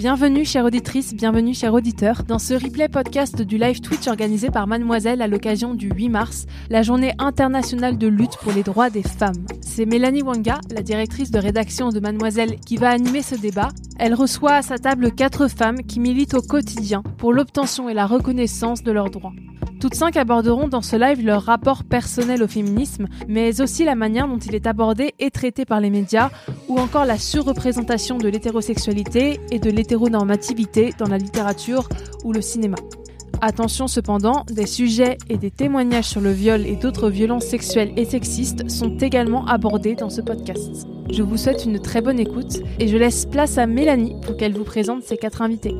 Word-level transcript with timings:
Bienvenue 0.00 0.46
chère 0.46 0.64
auditrice, 0.64 1.12
bienvenue 1.12 1.52
chers 1.52 1.74
auditeurs 1.74 2.22
dans 2.22 2.38
ce 2.38 2.54
replay 2.54 2.88
podcast 2.88 3.42
du 3.42 3.58
live 3.58 3.82
Twitch 3.82 4.08
organisé 4.08 4.48
par 4.48 4.66
Mademoiselle 4.66 5.20
à 5.20 5.26
l'occasion 5.26 5.74
du 5.74 5.90
8 5.90 6.08
mars, 6.08 6.46
la 6.70 6.80
journée 6.80 7.12
internationale 7.18 7.98
de 7.98 8.06
lutte 8.06 8.38
pour 8.38 8.50
les 8.52 8.62
droits 8.62 8.88
des 8.88 9.02
femmes. 9.02 9.44
C'est 9.60 9.84
Mélanie 9.84 10.22
Wanga, 10.22 10.58
la 10.70 10.80
directrice 10.80 11.30
de 11.30 11.38
rédaction 11.38 11.90
de 11.90 12.00
Mademoiselle, 12.00 12.58
qui 12.60 12.78
va 12.78 12.88
animer 12.88 13.20
ce 13.20 13.34
débat. 13.34 13.68
Elle 13.98 14.14
reçoit 14.14 14.54
à 14.54 14.62
sa 14.62 14.78
table 14.78 15.12
quatre 15.12 15.48
femmes 15.48 15.82
qui 15.82 16.00
militent 16.00 16.32
au 16.32 16.40
quotidien 16.40 17.02
pour 17.18 17.34
l'obtention 17.34 17.90
et 17.90 17.94
la 17.94 18.06
reconnaissance 18.06 18.82
de 18.82 18.92
leurs 18.92 19.10
droits. 19.10 19.34
Toutes 19.80 19.94
cinq 19.94 20.16
aborderont 20.16 20.68
dans 20.68 20.82
ce 20.82 20.96
live 20.96 21.24
leur 21.24 21.42
rapport 21.42 21.84
personnel 21.84 22.42
au 22.42 22.48
féminisme, 22.48 23.06
mais 23.28 23.60
aussi 23.60 23.84
la 23.84 23.94
manière 23.94 24.28
dont 24.28 24.38
il 24.38 24.54
est 24.54 24.66
abordé 24.66 25.14
et 25.18 25.30
traité 25.30 25.64
par 25.64 25.80
les 25.80 25.90
médias, 25.90 26.30
ou 26.68 26.78
encore 26.78 27.06
la 27.06 27.18
surreprésentation 27.18 28.18
de 28.18 28.28
l'hétérosexualité 28.28 29.40
et 29.50 29.58
de 29.58 29.70
l'hétéronormativité 29.70 30.92
dans 30.98 31.08
la 31.08 31.18
littérature 31.18 31.88
ou 32.24 32.32
le 32.32 32.42
cinéma. 32.42 32.76
Attention 33.42 33.86
cependant, 33.86 34.44
des 34.50 34.66
sujets 34.66 35.16
et 35.30 35.38
des 35.38 35.50
témoignages 35.50 36.04
sur 36.04 36.20
le 36.20 36.30
viol 36.30 36.66
et 36.66 36.76
d'autres 36.76 37.08
violences 37.08 37.46
sexuelles 37.46 37.92
et 37.96 38.04
sexistes 38.04 38.68
sont 38.68 38.98
également 38.98 39.46
abordés 39.46 39.94
dans 39.94 40.10
ce 40.10 40.20
podcast. 40.20 40.86
Je 41.10 41.22
vous 41.22 41.38
souhaite 41.38 41.64
une 41.64 41.80
très 41.80 42.02
bonne 42.02 42.20
écoute 42.20 42.60
et 42.78 42.86
je 42.86 42.98
laisse 42.98 43.24
place 43.24 43.56
à 43.56 43.66
Mélanie 43.66 44.16
pour 44.26 44.36
qu'elle 44.36 44.52
vous 44.52 44.64
présente 44.64 45.04
ses 45.04 45.16
quatre 45.16 45.40
invités. 45.40 45.74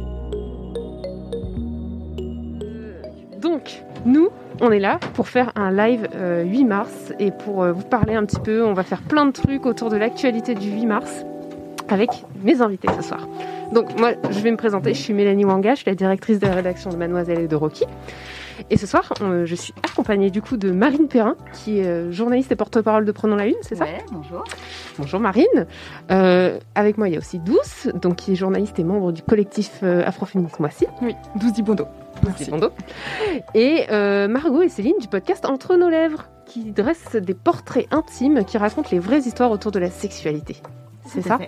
Donc, 3.41 3.83
nous, 4.05 4.29
on 4.61 4.71
est 4.71 4.79
là 4.79 4.99
pour 5.15 5.29
faire 5.29 5.53
un 5.57 5.73
live 5.73 6.09
8 6.45 6.65
mars 6.65 7.13
et 7.19 7.31
pour 7.31 7.65
vous 7.65 7.85
parler 7.85 8.15
un 8.15 8.25
petit 8.25 8.41
peu, 8.41 8.65
on 8.65 8.75
va 8.75 8.83
faire 8.83 9.01
plein 9.01 9.25
de 9.27 9.33
trucs 9.33 9.67
autour 9.67 9.89
de 9.89 9.97
l'actualité 9.97 10.55
du 10.55 10.71
8 10.71 10.87
mars 10.87 11.25
avec 11.89 12.11
mes 12.43 12.61
invités 12.61 12.89
ce 12.97 13.03
soir. 13.03 13.27
Donc 13.73 13.99
moi, 13.99 14.13
je 14.31 14.41
vais 14.41 14.51
me 14.51 14.57
présenter, 14.57 14.95
je 14.95 15.01
suis 15.01 15.15
Mélanie 15.15 15.45
Wanga, 15.45 15.75
je 15.75 15.81
suis 15.81 15.91
la 15.91 15.95
directrice 15.95 16.39
de 16.39 16.47
la 16.47 16.55
rédaction 16.55 16.91
de 16.91 16.97
Mademoiselle 16.97 17.41
et 17.41 17.49
de 17.49 17.57
Rocky. 17.57 17.85
Et 18.69 18.77
ce 18.77 18.87
soir, 18.87 19.13
je 19.45 19.55
suis 19.55 19.73
accompagnée 19.83 20.31
du 20.31 20.43
coup 20.43 20.57
de 20.57 20.71
Marine 20.71 21.09
Perrin, 21.09 21.37
qui 21.55 21.81
est 21.81 22.13
journaliste 22.13 22.53
et 22.53 22.57
porte-parole 22.57 23.05
de 23.05 23.13
Prenons 23.13 23.37
la 23.37 23.47
Une, 23.47 23.55
c'est 23.63 23.75
ça? 23.75 23.85
Ouais, 23.85 24.05
bonjour. 24.13 24.45
Bonjour 24.99 25.21
Marine. 25.21 25.67
Euh, 26.11 26.59
avec 26.75 26.99
moi, 26.99 27.09
il 27.09 27.13
y 27.13 27.17
a 27.17 27.19
aussi 27.19 27.39
Douce, 27.39 27.89
donc 27.95 28.17
qui 28.17 28.33
est 28.33 28.37
journaliste 28.37 28.79
et 28.79 28.85
membre 28.85 29.13
du 29.13 29.23
collectif 29.23 29.81
euh, 29.83 30.05
Afroféminisme 30.05 30.57
Moissy. 30.61 30.87
Oui, 31.01 31.15
Douce 31.37 31.53
Dibondo. 31.53 31.87
Merci. 32.25 32.51
Bondo. 32.51 32.71
Et 33.55 33.87
euh, 33.91 34.29
Margot 34.29 34.63
et 34.63 34.69
Céline 34.69 34.99
du 35.01 35.09
podcast 35.09 35.47
Entre 35.47 35.77
nos 35.77 35.89
lèvres, 35.89 36.29
qui 36.47 36.73
dressent 36.73 37.17
des 37.17 37.35
portraits 37.35 37.87
intimes 37.91 38.45
qui 38.45 38.59
racontent 38.59 38.89
les 38.93 38.99
vraies 38.99 39.21
histoires 39.21 39.51
autour 39.51 39.73
de 39.73 39.79
la 39.79 39.91
sexualité. 39.91 40.57
C'est 41.07 41.23
ça 41.23 41.39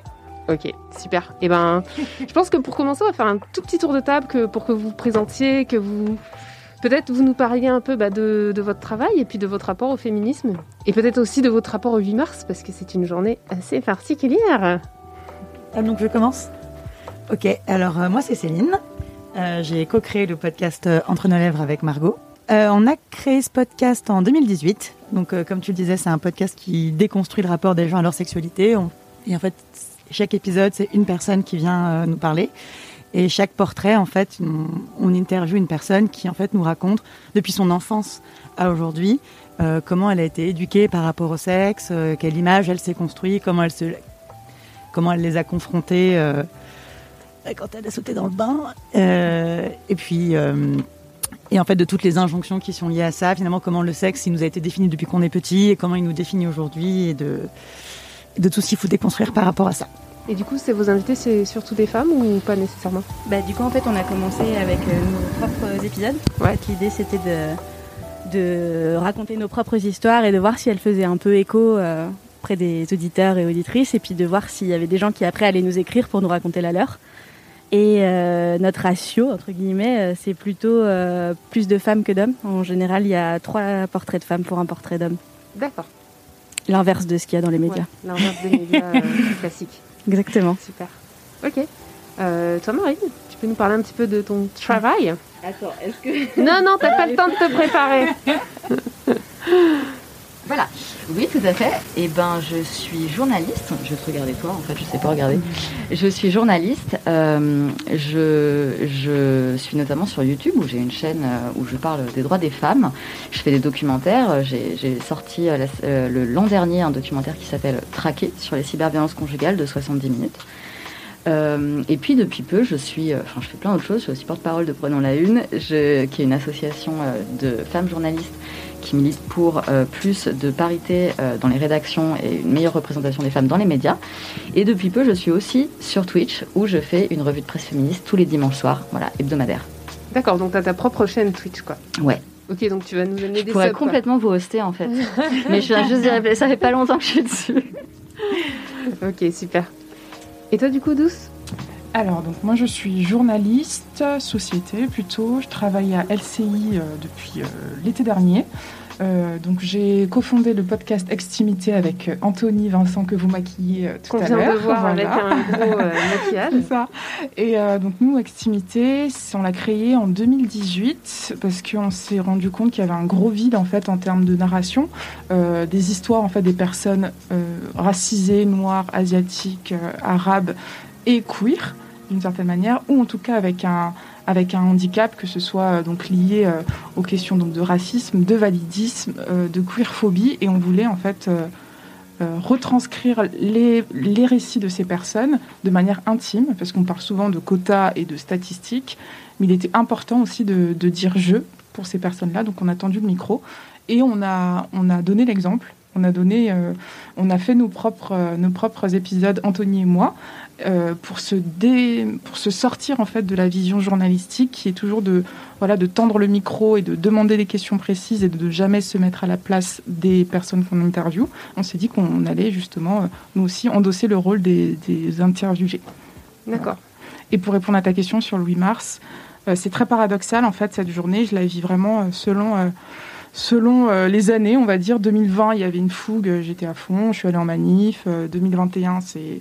Ok, 0.49 0.73
super. 0.99 1.35
Et 1.41 1.49
ben, 1.49 1.83
je 2.27 2.33
pense 2.33 2.51
que 2.51 2.57
pour 2.57 2.77
commencer, 2.77 3.03
on 3.03 3.07
va 3.07 3.13
faire 3.13 3.27
un 3.27 3.39
tout 3.39 3.63
petit 3.63 3.79
tour 3.79 3.93
de 3.93 4.01
table 4.01 4.27
que, 4.27 4.47
pour 4.47 4.65
que 4.65 4.73
vous 4.73 4.89
vous 4.89 4.95
présentiez, 4.95 5.65
que 5.65 5.77
vous 5.77 6.17
peut-être 6.83 7.13
vous 7.13 7.23
nous 7.23 7.35
parliez 7.35 7.69
un 7.69 7.81
peu 7.81 7.95
bah, 7.95 8.11
de, 8.11 8.53
de, 8.55 8.61
votre 8.61 8.81
travail 8.81 9.13
et 9.17 9.25
puis 9.25 9.39
de 9.39 9.47
votre 9.47 9.67
rapport 9.67 9.91
au 9.91 9.97
féminisme 9.97 10.55
et 10.85 10.93
peut-être 10.93 11.19
aussi 11.19 11.41
de 11.41 11.49
votre 11.49 11.71
rapport 11.71 11.93
au 11.93 11.99
8 11.99 12.15
mars 12.15 12.45
parce 12.45 12.65
que 12.65 12.73
c'est 12.73 12.95
une 12.95 13.05
journée 13.05 13.39
assez 13.51 13.81
particulière. 13.81 14.81
Ah, 15.75 15.83
donc 15.83 16.01
je 16.01 16.09
commence? 16.09 16.49
Ok, 17.33 17.47
alors 17.69 18.01
euh, 18.01 18.09
moi 18.09 18.21
c'est 18.21 18.35
Céline. 18.35 18.81
Euh, 19.37 19.63
J'ai 19.63 19.87
co-créé 19.87 20.27
le 20.27 20.37
podcast 20.37 20.87
euh, 20.87 21.01
Entre 21.09 21.29
nos 21.29 21.37
lèvres 21.37 21.61
avec 21.61 21.83
Margot. 21.83 22.19
Euh, 22.51 22.69
on 22.71 22.87
a 22.87 22.97
créé 23.11 23.41
ce 23.41 23.49
podcast 23.49 24.11
en 24.11 24.21
2018. 24.21 24.95
Donc 25.13 25.35
comme 25.45 25.61
tu 25.61 25.71
le 25.71 25.77
disais, 25.77 25.97
c'est 25.97 26.11
un 26.11 26.19
podcast 26.19 26.59
qui 26.59 26.91
déconstruit 26.91 27.43
le 27.43 27.49
rapport 27.49 27.75
des 27.75 27.89
gens 27.89 27.99
à 27.99 28.03
leur 28.03 28.15
sexualité. 28.15 28.77
Et 29.27 29.37
en 29.37 29.39
fait, 29.39 29.55
chaque 30.11 30.35
épisode, 30.35 30.73
c'est 30.75 30.89
une 30.93 31.07
personne 31.07 31.45
qui 31.45 31.57
vient 31.57 32.05
nous 32.07 32.17
parler. 32.17 32.51
Et 33.15 33.29
chaque 33.29 33.51
portrait, 33.51 33.95
en 33.95 34.07
fait, 34.07 34.39
on, 34.41 34.67
on 34.99 35.15
interviewe 35.15 35.57
une 35.57 35.67
personne 35.67 36.09
qui, 36.09 36.29
en 36.29 36.35
fait, 36.35 36.55
nous 36.55 36.63
raconte, 36.63 37.03
depuis 37.35 37.53
son 37.53 37.71
enfance 37.71 38.23
à 38.57 38.71
aujourd'hui, 38.71 39.21
comment 39.85 40.11
elle 40.11 40.21
a 40.21 40.25
été 40.25 40.49
éduquée 40.49 40.89
par 40.89 41.05
rapport 41.05 41.31
au 41.31 41.37
sexe, 41.37 41.93
quelle 42.19 42.37
image 42.37 42.69
elle 42.69 42.81
s'est 42.81 42.95
construite, 42.95 43.45
comment 43.45 43.63
elle, 43.63 43.71
se, 43.71 43.85
comment 44.93 45.13
elle 45.13 45.23
les 45.23 45.37
a 45.37 45.43
confrontées 45.43 46.17
euh, 46.17 46.45
quand 47.57 47.75
elle 47.75 47.87
a 47.87 47.91
sauté 47.91 48.15
dans 48.15 48.25
le 48.25 48.31
bain. 48.31 48.75
et 48.95 49.95
puis, 49.97 50.35
et 51.51 51.61
en 51.61 51.65
fait, 51.65 51.77
de 51.77 51.85
toutes 51.85 52.03
les 52.03 52.17
injonctions 52.17 52.61
qui 52.61 52.73
sont 52.73 52.89
liées 52.89 53.03
à 53.03 53.13
ça, 53.13 53.35
finalement, 53.35 53.61
comment 53.61 53.83
le 53.83 53.93
sexe, 53.93 54.27
il 54.27 54.33
nous 54.33 54.43
a 54.43 54.47
été 54.47 54.61
défini 54.61 54.89
depuis 54.89 55.07
qu'on 55.07 55.21
est 55.21 55.29
petit, 55.29 55.69
et 55.69 55.77
comment 55.77 55.97
il 55.97 56.05
nous 56.05 56.15
définit 56.15 56.47
aujourd'hui, 56.47 57.09
et 57.11 57.15
de, 57.15 57.41
de 58.39 58.49
tout 58.49 58.61
ce 58.61 58.69
qu'il 58.69 58.79
faut 58.79 58.89
déconstruire 58.89 59.33
par 59.33 59.45
rapport 59.45 59.69
à 59.69 59.73
ça. 59.73 59.87
Et 60.29 60.35
du 60.35 60.45
coup, 60.45 60.57
c'est 60.57 60.73
vos 60.73 60.89
invités, 60.89 61.15
c'est 61.15 61.45
surtout 61.45 61.75
des 61.75 61.87
femmes 61.87 62.11
ou 62.11 62.39
pas 62.39 62.57
nécessairement? 62.57 63.03
Bah 63.27 63.43
du 63.43 63.55
coup, 63.55 63.65
en 63.65 63.71
fait, 63.71 63.83
on 63.87 63.97
a 63.97 64.05
commencé 64.05 64.57
avec 64.57 64.79
euh, 64.79 65.11
nos 65.11 65.47
propres 65.47 65.85
épisodes. 65.85 66.15
Ouais. 66.41 66.57
L'idée, 66.69 66.91
c'était 66.91 67.19
de, 67.19 68.33
de 68.33 68.97
raconter 68.97 69.37
nos 69.37 69.49
propres 69.49 69.85
histoires 69.85 70.25
et 70.25 70.33
de 70.33 70.39
voir 70.39 70.59
si 70.59 70.71
elles 70.71 70.79
faisaient 70.79 71.05
un 71.05 71.17
peu 71.17 71.35
écho 71.35 71.77
euh, 71.77 72.09
auprès 72.41 72.55
des 72.55 72.87
auditeurs 72.93 73.37
et 73.37 73.45
auditrices, 73.45 73.95
et 73.95 73.99
puis 73.99 74.15
de 74.15 74.25
voir 74.25 74.49
s'il 74.49 74.69
y 74.69 74.75
avait 74.75 74.87
des 74.87 74.99
gens 74.99 75.11
qui 75.11 75.25
après 75.25 75.45
allaient 75.47 75.61
nous 75.61 75.79
écrire 75.79 76.09
pour 76.09 76.23
nous 76.23 76.29
raconter 76.29 76.61
la 76.61 76.73
leur. 76.73 76.99
Et 77.75 78.01
euh, 78.01 78.59
notre 78.59 78.83
ratio, 78.83 79.31
entre 79.31 79.51
guillemets, 79.51 80.15
c'est 80.21 80.35
plutôt 80.35 80.69
euh, 80.69 81.33
plus 81.51 81.67
de 81.67 81.79
femmes 81.79 82.05
que 82.05 82.13
d'hommes. 82.13 82.35
En 82.45 82.63
général, 82.63 83.05
il 83.05 83.09
y 83.09 83.15
a 83.15 83.41
trois 83.41 83.87
portraits 83.91 84.21
de 84.21 84.27
femmes 84.27 84.45
pour 84.45 84.59
un 84.59 84.67
portrait 84.67 84.99
d'homme. 84.99 85.17
D'accord. 85.57 85.87
L'inverse 86.69 87.07
de 87.07 87.17
ce 87.17 87.27
qu'il 87.27 87.39
y 87.39 87.43
a 87.43 87.43
dans 87.43 87.51
les 87.51 87.59
médias. 87.59 87.85
Ouais, 88.05 88.09
L'inverse 88.09 88.37
des 88.43 88.51
médias 88.51 88.83
classiques. 89.41 89.81
Exactement. 90.07 90.57
Super. 90.63 90.87
Ok. 91.45 91.67
Euh, 92.21 92.59
toi, 92.59 92.73
Marine, 92.75 92.97
tu 93.31 93.39
peux 93.41 93.47
nous 93.47 93.55
parler 93.55 93.77
un 93.77 93.81
petit 93.81 93.95
peu 93.95 94.07
de 94.07 94.21
ton 94.21 94.49
travail? 94.55 95.15
Attends, 95.43 95.73
est-ce 95.83 95.97
que. 96.03 96.41
Non, 96.41 96.61
non, 96.63 96.77
t'as 96.79 96.95
pas 96.95 97.07
le 97.07 97.17
temps 97.17 97.29
de 97.29 97.33
te 97.33 97.53
préparer. 97.55 98.07
voilà. 100.55 100.69
Oui, 101.17 101.29
tout 101.33 101.41
à 101.47 101.55
fait. 101.55 101.73
Et 101.97 102.09
ben, 102.09 102.39
je 102.41 102.63
suis 102.63 103.09
journaliste. 103.09 103.73
Je 103.85 103.91
vais 103.91 103.97
te 103.97 104.05
regarder 104.05 104.33
toi, 104.35 104.51
en 104.51 104.59
fait, 104.59 104.75
je 104.79 104.85
sais 104.85 104.99
pas 104.99 105.09
regarder. 105.09 105.39
Je 105.91 106.07
suis 106.07 106.31
journaliste. 106.31 106.99
Euh, 107.09 107.71
je, 107.91 108.87
je 108.87 109.57
suis 109.57 109.79
notamment 109.79 110.05
sur 110.05 110.23
YouTube 110.23 110.53
où 110.57 110.69
j'ai 110.69 110.77
une 110.77 110.91
chaîne 110.91 111.25
où 111.57 111.65
je 111.65 111.77
parle 111.79 112.05
des 112.15 112.21
droits 112.21 112.37
des 112.37 112.51
femmes. 112.51 112.93
Je 113.31 113.39
fais 113.39 113.51
des 113.51 113.61
documentaires. 113.61 114.45
J'ai 114.45 115.01
sorti 115.01 115.49
euh, 115.49 115.67
euh, 115.85 116.09
le 116.11 116.27
l'an 116.27 116.47
dernier 116.47 116.83
un 116.83 116.91
documentaire 116.91 117.39
qui 117.39 117.47
s'appelle 117.47 117.81
Traqué 117.91 118.31
sur 118.37 118.55
les 118.55 118.63
cyberviolences 118.63 119.15
conjugales 119.15 119.57
de 119.57 119.65
70 119.65 120.11
minutes. 120.11 120.39
Euh, 121.29 121.83
et 121.89 121.97
puis 121.97 122.15
depuis 122.15 122.43
peu, 122.43 122.63
je 122.63 122.77
suis, 122.77 123.15
enfin, 123.15 123.41
je 123.41 123.49
fais 123.49 123.57
plein 123.57 123.73
d'autres 123.73 123.87
choses. 123.87 124.01
Je 124.01 124.03
suis 124.03 124.13
aussi 124.13 124.25
porte-parole 124.27 124.67
de 124.67 124.73
Prenons 124.73 125.01
la 125.01 125.15
Une, 125.15 125.45
qui 125.51 125.75
est 125.75 126.25
une 126.25 126.35
association 126.35 126.93
de 127.41 127.57
femmes 127.73 127.89
journalistes 127.89 128.35
qui 128.83 128.97
milite 128.97 129.19
pour 129.29 129.63
euh, 129.69 129.85
plus 129.85 130.29
de 130.29 130.51
parité 130.51 131.13
euh, 131.21 131.39
dans 131.39 131.49
les 131.49 131.57
rédactions 131.57 132.17
et 132.23 132.41
une 132.41 132.53
meilleure 132.53 132.75
représentation 132.75 133.23
des 133.23 133.31
femmes 133.31 133.47
dans 133.47 133.57
les 133.57 133.65
médias. 133.65 133.97
Et 134.55 134.65
depuis 134.65 134.91
peu, 134.91 135.05
je 135.05 135.13
suis 135.13 135.31
aussi 135.31 135.69
sur 135.81 136.05
Twitch 136.05 136.45
où 136.55 136.67
je 136.67 136.79
fais 136.79 137.07
une 137.11 137.23
revue 137.23 137.41
de 137.41 137.47
presse 137.47 137.65
féministe 137.65 138.03
tous 138.05 138.17
les 138.17 138.27
dimanches 138.27 138.57
soirs, 138.57 138.83
voilà, 138.91 139.11
hebdomadaire. 139.19 139.65
D'accord, 140.13 140.37
donc 140.37 140.53
tu 140.53 140.59
as 140.59 140.63
ta 140.63 140.75
propre 140.75 141.07
chaîne 141.07 141.33
Twitch, 141.33 141.63
quoi. 141.63 141.77
Ouais. 142.03 142.21
Ok, 142.51 142.69
donc 142.69 142.85
tu 142.85 142.97
vas 142.97 143.07
nous 143.07 143.19
amener 143.19 143.39
je 143.41 143.45
des 143.45 143.53
pourrais 143.53 143.69
subs, 143.69 143.79
complètement 143.79 144.19
vous 144.19 144.29
hoster 144.29 144.61
en 144.61 144.73
fait. 144.73 144.89
Mais 145.49 145.63
je 145.63 145.69
viens 145.69 145.89
juste 145.89 146.35
ça 146.35 146.49
fait 146.49 146.57
pas 146.57 146.71
longtemps 146.71 146.99
que 146.99 147.05
je 147.05 147.09
suis 147.09 147.23
dessus. 147.23 147.55
Ok, 149.03 149.33
super. 149.33 149.65
Et 150.51 150.59
toi, 150.59 150.69
du 150.69 150.81
coup, 150.81 150.95
Douce? 150.95 151.31
Alors, 151.95 152.23
donc 152.23 152.43
moi 152.43 152.55
je 152.55 152.65
suis 152.65 153.03
journaliste, 153.03 154.03
société 154.19 154.87
plutôt. 154.87 155.41
Je 155.43 155.49
travaille 155.49 155.95
à 155.95 156.05
LCI 156.09 156.79
euh, 156.79 156.81
depuis 157.01 157.43
euh, 157.43 157.45
l'été 157.85 158.03
dernier. 158.03 158.47
Euh, 159.01 159.39
donc 159.39 159.61
j'ai 159.61 160.07
cofondé 160.07 160.55
le 160.55 160.63
podcast 160.63 161.07
Extimité 161.11 161.75
avec 161.75 162.11
Anthony 162.23 162.69
Vincent 162.69 163.05
que 163.05 163.15
vous 163.15 163.29
maquillez 163.29 163.91
tout 164.09 164.17
à 164.17 164.27
l'heure. 164.27 164.39
Vient 164.39 164.55
de 164.55 164.59
voir 164.59 164.87
avec 164.87 165.07
un 165.07 165.43
gros 165.51 165.77
maquillage. 165.77 166.53
C'est 166.53 166.69
ça. 166.69 166.89
Et 167.37 167.57
donc 167.81 167.95
nous, 168.01 168.19
Extimité, 168.19 169.09
on 169.35 169.43
l'a 169.43 169.53
créé 169.53 169.97
en 169.97 170.07
2018 170.07 171.37
parce 171.41 171.63
qu'on 171.63 171.91
s'est 171.91 172.21
rendu 172.21 172.51
compte 172.51 172.71
qu'il 172.71 172.85
y 172.85 172.89
avait 172.89 172.99
un 172.99 173.05
gros 173.07 173.31
vide 173.31 173.57
en 173.57 173.65
fait 173.65 173.89
en 173.89 173.97
termes 173.97 174.25
de 174.25 174.37
narration, 174.37 174.89
des 175.31 175.91
histoires 175.91 176.23
en 176.23 176.29
fait 176.29 176.43
des 176.43 176.53
personnes 176.53 177.13
racisées, 177.75 178.45
noires, 178.45 178.87
asiatiques, 178.93 179.75
arabes 180.03 180.55
et 181.07 181.23
queer 181.23 181.75
d'une 182.13 182.21
certaine 182.21 182.47
manière, 182.47 182.81
ou 182.89 183.01
en 183.01 183.05
tout 183.05 183.19
cas 183.19 183.37
avec 183.37 183.65
un, 183.65 183.95
handicap, 184.55 185.17
que 185.17 185.27
ce 185.27 185.41
soit 185.41 185.63
euh, 185.63 185.83
donc 185.83 186.09
lié 186.09 186.45
euh, 186.45 186.63
aux 186.97 187.03
questions 187.03 187.37
de 187.37 187.61
racisme, 187.61 188.25
de 188.25 188.35
validisme, 188.35 189.15
euh, 189.29 189.49
de 189.49 189.61
queerphobie, 189.61 190.39
et 190.41 190.49
on 190.49 190.59
voulait 190.59 190.87
en 190.87 190.97
fait 190.97 191.29
retranscrire 192.21 193.25
les, 193.41 193.85
récits 194.27 194.61
de 194.61 194.69
ces 194.69 194.85
personnes 194.85 195.41
de 195.65 195.71
manière 195.71 196.01
intime, 196.07 196.55
parce 196.57 196.71
qu'on 196.71 196.85
parle 196.85 197.01
souvent 197.01 197.31
de 197.31 197.41
quotas 197.41 197.93
et 197.97 198.05
de 198.05 198.17
statistiques, 198.17 198.97
mais 199.41 199.47
il 199.49 199.53
était 199.53 199.71
important 199.75 200.23
aussi 200.23 200.45
de, 200.45 200.73
dire 200.89 201.15
je 201.17 201.39
pour 201.73 201.87
ces 201.87 201.99
personnes-là, 201.99 202.45
donc 202.45 202.63
on 202.63 202.69
a 202.69 202.77
tendu 202.77 203.01
le 203.01 203.09
micro 203.09 203.43
et 203.89 204.03
on 204.03 204.23
a, 204.23 204.69
on 204.73 204.89
a 204.89 205.03
donné 205.03 205.25
l'exemple. 205.25 205.75
On 205.97 206.05
a 206.05 207.39
fait 207.39 207.55
nos 207.57 207.69
propres 207.69 208.95
épisodes, 208.95 209.41
Anthony 209.43 209.83
et 209.83 209.85
moi, 209.85 210.15
euh, 210.67 210.95
pour, 211.01 211.19
se 211.19 211.35
dé... 211.35 212.07
pour 212.25 212.37
se 212.37 212.51
sortir 212.51 213.01
en 213.01 213.05
fait 213.05 213.23
de 213.23 213.35
la 213.35 213.49
vision 213.49 213.81
journalistique 213.81 214.51
qui 214.53 214.69
est 214.69 214.73
toujours 214.73 215.03
de, 215.03 215.25
voilà, 215.59 215.77
de 215.77 215.87
tendre 215.87 216.19
le 216.19 216.27
micro 216.27 216.77
et 216.77 216.83
de 216.83 216.95
demander 216.95 217.37
des 217.37 217.47
questions 217.47 217.79
précises 217.79 218.23
et 218.23 218.29
de 218.29 218.51
jamais 218.51 218.81
se 218.81 218.99
mettre 218.99 219.25
à 219.25 219.27
la 219.27 219.37
place 219.37 219.83
des 219.87 220.25
personnes 220.25 220.65
qu'on 220.65 220.85
interviewe, 220.85 221.29
on 221.57 221.63
s'est 221.63 221.79
dit 221.79 221.89
qu'on 221.89 222.27
allait 222.27 222.51
justement, 222.51 223.03
euh, 223.03 223.07
nous 223.35 223.43
aussi, 223.43 223.69
endosser 223.69 224.07
le 224.07 224.17
rôle 224.17 224.43
des, 224.43 224.79
des 224.87 225.21
interviewés. 225.21 225.81
D'accord. 226.47 226.77
Et 227.33 227.39
pour 227.39 227.55
répondre 227.55 227.79
à 227.79 227.83
ta 227.83 227.93
question 227.93 228.21
sur 228.21 228.39
8 228.39 228.57
mars, 228.57 229.01
euh, 229.49 229.57
c'est 229.57 229.71
très 229.71 229.87
paradoxal 229.87 230.45
en 230.45 230.53
fait 230.53 230.75
cette 230.75 230.91
journée, 230.91 231.25
je 231.25 231.35
la 231.35 231.47
vis 231.47 231.61
vraiment 231.61 232.13
selon 232.13 232.73
selon 233.33 234.07
les 234.07 234.31
années, 234.31 234.59
on 234.59 234.67
va 234.67 234.77
dire 234.77 235.01
2020, 235.01 235.55
il 235.55 235.61
y 235.61 235.65
avait 235.65 235.79
une 235.79 235.89
fougue, 235.89 236.41
j'étais 236.43 236.67
à 236.67 236.75
fond, 236.75 237.13
je 237.13 237.21
suis 237.21 237.29
allée 237.29 237.39
en 237.39 237.47
manif. 237.47 238.07
2021, 238.07 239.01
c'est 239.01 239.41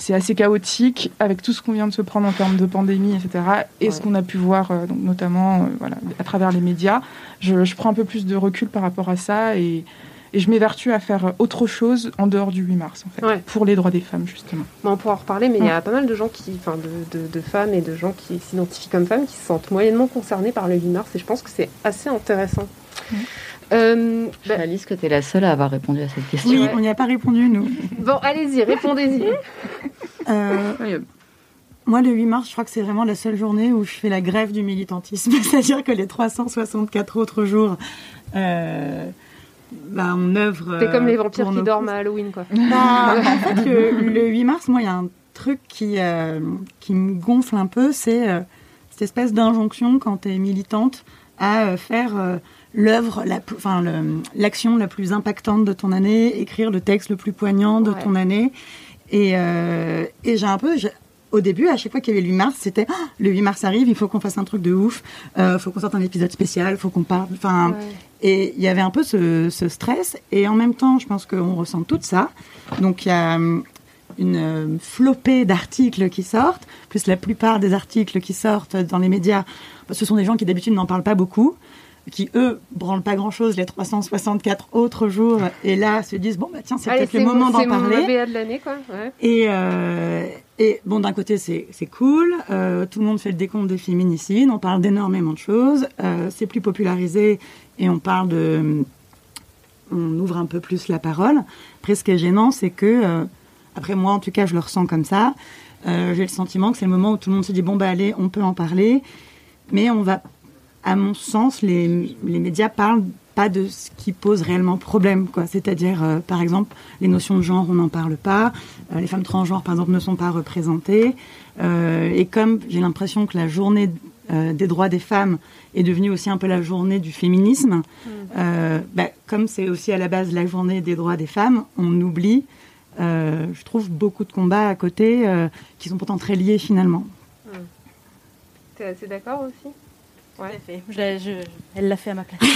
c'est 0.00 0.14
assez 0.14 0.34
chaotique 0.34 1.12
avec 1.20 1.42
tout 1.42 1.52
ce 1.52 1.60
qu'on 1.60 1.72
vient 1.72 1.86
de 1.86 1.92
se 1.92 2.00
prendre 2.02 2.26
en 2.26 2.32
termes 2.32 2.56
de 2.56 2.64
pandémie, 2.64 3.14
etc. 3.14 3.44
Et 3.80 3.90
ce 3.90 4.00
qu'on 4.00 4.14
a 4.14 4.22
pu 4.22 4.38
voir, 4.38 4.70
euh, 4.70 4.86
donc, 4.86 4.98
notamment 4.98 5.56
euh, 5.56 5.66
voilà, 5.78 5.96
à 6.18 6.24
travers 6.24 6.50
les 6.52 6.60
médias. 6.60 7.02
Je, 7.40 7.74
prends 7.74 7.90
un 7.90 7.94
peu 7.94 8.04
plus 8.04 8.24
de 8.26 8.34
recul 8.34 8.68
par 8.68 8.82
rapport 8.82 9.10
à 9.10 9.16
ça 9.16 9.56
et, 9.56 9.84
et 10.32 10.40
je 10.40 10.48
m'évertue 10.48 10.92
à 10.92 11.00
faire 11.00 11.34
autre 11.38 11.66
chose 11.66 12.12
en 12.18 12.26
dehors 12.26 12.50
du 12.50 12.62
8 12.62 12.76
mars, 12.76 13.04
en 13.06 13.10
fait, 13.10 13.42
pour 13.44 13.66
les 13.66 13.76
droits 13.76 13.90
des 13.90 14.00
femmes, 14.00 14.26
justement. 14.26 14.64
on 14.84 14.96
pourra 14.96 15.14
en 15.14 15.18
reparler, 15.18 15.48
mais 15.48 15.58
il 15.58 15.66
y 15.66 15.70
a 15.70 15.80
pas 15.82 15.90
mal 15.90 16.06
de 16.06 16.14
gens 16.14 16.28
qui, 16.28 16.52
enfin, 16.58 16.76
de, 16.76 17.18
de, 17.18 17.26
de, 17.26 17.40
femmes 17.40 17.74
et 17.74 17.80
de 17.82 17.94
gens 17.94 18.12
qui 18.12 18.38
s'identifient 18.38 18.88
comme 18.88 19.06
femmes 19.06 19.26
qui 19.26 19.34
se 19.34 19.46
sentent 19.46 19.70
moyennement 19.70 20.06
concernés 20.06 20.52
par 20.52 20.68
le 20.68 20.76
8 20.76 20.88
mars, 20.88 21.08
et 21.14 21.18
je 21.18 21.24
pense 21.24 21.42
que 21.42 21.50
c'est 21.50 21.68
assez 21.84 22.08
intéressant. 22.08 22.66
Euh, 23.72 24.26
bah... 24.46 24.54
Alice 24.58 24.86
que 24.86 24.94
tu 24.94 25.06
es 25.06 25.08
la 25.08 25.22
seule 25.22 25.44
à 25.44 25.52
avoir 25.52 25.70
répondu 25.70 26.02
à 26.02 26.08
cette 26.08 26.28
question. 26.28 26.50
Oui, 26.50 26.68
on 26.74 26.80
n'y 26.80 26.88
a 26.88 26.94
pas 26.94 27.06
répondu, 27.06 27.48
nous. 27.48 27.68
bon, 27.98 28.16
allez-y, 28.22 28.62
répondez-y. 28.64 29.24
Euh, 30.28 30.98
moi, 31.86 32.02
le 32.02 32.10
8 32.10 32.26
mars, 32.26 32.48
je 32.48 32.52
crois 32.52 32.64
que 32.64 32.70
c'est 32.70 32.82
vraiment 32.82 33.04
la 33.04 33.14
seule 33.14 33.36
journée 33.36 33.72
où 33.72 33.84
je 33.84 33.92
fais 33.92 34.08
la 34.08 34.20
grève 34.20 34.52
du 34.52 34.62
militantisme. 34.62 35.32
C'est-à-dire 35.42 35.84
que 35.84 35.92
les 35.92 36.06
364 36.06 37.16
autres 37.16 37.44
jours, 37.44 37.76
euh, 38.36 39.08
bah, 39.72 40.14
on 40.16 40.36
œuvre. 40.36 40.78
C'est 40.80 40.90
comme 40.90 41.06
les 41.06 41.16
vampires 41.16 41.50
qui 41.50 41.62
dorment 41.62 41.88
à 41.88 41.96
Halloween, 41.96 42.32
quoi. 42.32 42.44
Bah, 42.50 43.14
en 43.18 43.54
fait, 43.54 43.64
le, 43.64 44.28
8 44.28 44.44
mars, 44.44 44.68
moi, 44.68 44.82
il 44.82 44.84
y 44.84 44.88
a 44.88 44.94
un 44.94 45.08
truc 45.34 45.60
qui, 45.68 45.94
euh, 45.98 46.40
qui 46.80 46.94
me 46.94 47.14
gonfle 47.14 47.56
un 47.56 47.66
peu, 47.66 47.92
c'est 47.92 48.26
cette 48.90 49.02
espèce 49.02 49.32
d'injonction 49.32 49.98
quand 49.98 50.22
tu 50.22 50.32
es 50.32 50.38
militante 50.38 51.04
à 51.38 51.76
faire 51.78 52.12
l'œuvre, 52.74 53.24
la, 53.26 53.40
enfin 53.56 53.82
l'action 54.34 54.76
la 54.76 54.88
plus 54.88 55.12
impactante 55.12 55.64
de 55.64 55.72
ton 55.72 55.92
année, 55.92 56.40
écrire 56.40 56.70
le 56.70 56.80
texte 56.80 57.10
le 57.10 57.16
plus 57.16 57.32
poignant 57.32 57.80
de 57.80 57.92
ton 57.92 58.14
année. 58.14 58.52
Et, 59.10 59.32
euh, 59.34 60.04
et 60.24 60.36
j'ai 60.36 60.46
un 60.46 60.58
peu, 60.58 60.76
au 61.32 61.40
début, 61.40 61.68
à 61.68 61.76
chaque 61.76 61.92
fois 61.92 62.00
qu'il 62.00 62.14
y 62.14 62.16
avait 62.16 62.26
le 62.26 62.32
8 62.32 62.36
mars, 62.36 62.56
c'était 62.58 62.86
oh, 62.88 62.94
le 63.18 63.30
8 63.30 63.42
mars 63.42 63.64
arrive, 63.64 63.88
il 63.88 63.94
faut 63.94 64.08
qu'on 64.08 64.20
fasse 64.20 64.38
un 64.38 64.44
truc 64.44 64.62
de 64.62 64.72
ouf, 64.72 65.02
euh, 65.38 65.58
faut 65.58 65.70
qu'on 65.70 65.80
sorte 65.80 65.94
un 65.94 66.00
épisode 66.00 66.30
spécial, 66.30 66.76
faut 66.76 66.90
qu'on 66.90 67.02
parle. 67.02 67.28
Enfin, 67.32 67.74
et 68.22 68.54
il 68.56 68.62
y 68.62 68.68
avait 68.68 68.80
un 68.80 68.90
peu 68.90 69.02
ce, 69.02 69.48
ce, 69.50 69.68
stress. 69.68 70.16
Et 70.30 70.46
en 70.46 70.54
même 70.54 70.74
temps, 70.74 70.98
je 70.98 71.06
pense 71.06 71.26
qu'on 71.26 71.54
ressent 71.54 71.82
tout 71.82 71.98
ça. 72.02 72.30
Donc 72.80 73.04
il 73.04 73.08
y 73.08 73.12
a 73.12 73.34
hum, 73.34 73.64
une 74.18 74.36
euh, 74.36 74.78
flopée 74.80 75.44
d'articles 75.44 76.08
qui 76.08 76.22
sortent, 76.22 76.66
plus 76.88 77.06
la 77.06 77.16
plupart 77.16 77.58
des 77.58 77.72
articles 77.72 78.20
qui 78.20 78.32
sortent 78.32 78.76
dans 78.76 78.98
les 78.98 79.08
médias, 79.08 79.44
ce 79.90 80.04
sont 80.04 80.16
des 80.16 80.24
gens 80.24 80.36
qui 80.36 80.44
d'habitude 80.44 80.74
n'en 80.74 80.86
parlent 80.86 81.02
pas 81.02 81.14
beaucoup 81.14 81.56
qui 82.10 82.28
eux 82.34 82.60
branlent 82.72 83.02
pas 83.02 83.14
grand 83.14 83.30
chose 83.30 83.56
les 83.56 83.64
364 83.64 84.68
autres 84.72 85.08
jours 85.08 85.40
et 85.64 85.76
là 85.76 86.02
se 86.02 86.16
disent 86.16 86.38
bon 86.38 86.50
bah 86.52 86.60
tiens 86.64 86.76
c'est 86.78 86.90
peut-être 86.90 87.12
le 87.12 87.24
moment 87.24 87.50
d'en 87.50 87.66
parler. 87.66 88.04
C'est 88.06 88.26
de 88.26 88.32
l'année 88.32 88.58
quoi. 88.58 88.74
Ouais. 88.90 89.12
Et 89.20 89.46
euh, 89.48 90.26
et 90.58 90.80
bon 90.84 91.00
d'un 91.00 91.12
côté 91.12 91.38
c'est 91.38 91.68
c'est 91.70 91.86
cool, 91.86 92.34
euh, 92.50 92.86
tout 92.86 93.00
le 93.00 93.06
monde 93.06 93.20
fait 93.20 93.30
le 93.30 93.36
décompte 93.36 93.68
des 93.68 93.78
féminicides, 93.78 94.50
on 94.50 94.58
parle 94.58 94.80
d'énormément 94.80 95.32
de 95.32 95.38
choses, 95.38 95.86
euh, 96.02 96.28
c'est 96.30 96.46
plus 96.46 96.60
popularisé 96.60 97.38
et 97.78 97.88
on 97.88 97.98
parle 97.98 98.28
de 98.28 98.84
on 99.92 100.18
ouvre 100.18 100.36
un 100.36 100.46
peu 100.46 100.60
plus 100.60 100.88
la 100.88 100.98
parole. 100.98 101.42
Après 101.80 101.94
ce 101.94 102.04
qui 102.04 102.10
est 102.10 102.18
gênant 102.18 102.50
c'est 102.50 102.70
que 102.70 103.26
après 103.76 103.94
moi 103.94 104.12
en 104.12 104.18
tout 104.18 104.30
cas 104.30 104.46
je 104.46 104.54
le 104.54 104.60
ressens 104.60 104.86
comme 104.86 105.04
ça, 105.04 105.34
j'ai 105.86 106.22
le 106.22 106.28
sentiment 106.28 106.72
que 106.72 106.78
c'est 106.78 106.84
le 106.84 106.90
moment 106.90 107.12
où 107.12 107.16
tout 107.16 107.30
le 107.30 107.36
monde 107.36 107.44
se 107.44 107.52
dit 107.52 107.62
bon 107.62 107.76
bah 107.76 107.88
allez 107.88 108.14
on 108.18 108.28
peut 108.28 108.42
en 108.42 108.54
parler, 108.54 109.02
mais 109.72 109.90
on 109.90 110.02
va 110.02 110.22
à 110.84 110.96
mon 110.96 111.14
sens, 111.14 111.62
les, 111.62 112.16
les 112.24 112.38
médias 112.38 112.68
parlent 112.68 113.04
pas 113.34 113.48
de 113.48 113.68
ce 113.68 113.90
qui 113.96 114.12
pose 114.12 114.42
réellement 114.42 114.76
problème, 114.76 115.26
quoi. 115.26 115.46
C'est-à-dire, 115.46 116.02
euh, 116.02 116.18
par 116.18 116.42
exemple, 116.42 116.74
les 117.00 117.08
notions 117.08 117.36
de 117.36 117.42
genre, 117.42 117.66
on 117.68 117.74
n'en 117.74 117.88
parle 117.88 118.16
pas. 118.16 118.52
Euh, 118.94 119.00
les 119.00 119.06
femmes 119.06 119.22
transgenres, 119.22 119.62
par 119.62 119.74
exemple, 119.74 119.92
ne 119.92 120.00
sont 120.00 120.16
pas 120.16 120.30
représentées. 120.30 121.14
Euh, 121.60 122.10
et 122.10 122.26
comme 122.26 122.60
j'ai 122.68 122.80
l'impression 122.80 123.26
que 123.26 123.36
la 123.36 123.48
journée 123.48 123.90
des 124.32 124.68
droits 124.68 124.88
des 124.88 125.00
femmes 125.00 125.38
est 125.74 125.82
devenue 125.82 126.08
aussi 126.08 126.30
un 126.30 126.38
peu 126.38 126.46
la 126.46 126.62
journée 126.62 127.00
du 127.00 127.10
féminisme, 127.10 127.82
mmh. 128.06 128.10
bah, 128.94 129.08
comme 129.26 129.48
c'est 129.48 129.68
aussi 129.68 129.90
à 129.90 129.98
la 129.98 130.06
base 130.06 130.32
la 130.32 130.46
journée 130.46 130.80
des 130.80 130.94
droits 130.94 131.16
des 131.16 131.26
femmes, 131.26 131.64
on 131.76 132.00
oublie, 132.00 132.44
je 133.00 133.64
trouve, 133.64 133.90
beaucoup 133.90 134.22
de 134.24 134.32
combats 134.32 134.68
à 134.68 134.76
côté 134.76 135.28
qui 135.80 135.88
sont 135.88 135.96
pourtant 135.96 136.16
très 136.16 136.36
liés 136.36 136.58
finalement. 136.58 137.04
Mmh. 137.46 137.56
Tu 138.76 138.82
es 138.84 138.86
assez 138.86 139.08
d'accord 139.08 139.40
aussi? 139.48 139.74
Ouais. 140.40 140.58
Fait. 140.66 140.82
Je, 140.88 141.42
elle 141.76 141.88
l'a 141.88 141.96
fait 141.96 142.10
à 142.10 142.14
ma 142.14 142.24
place. 142.24 142.40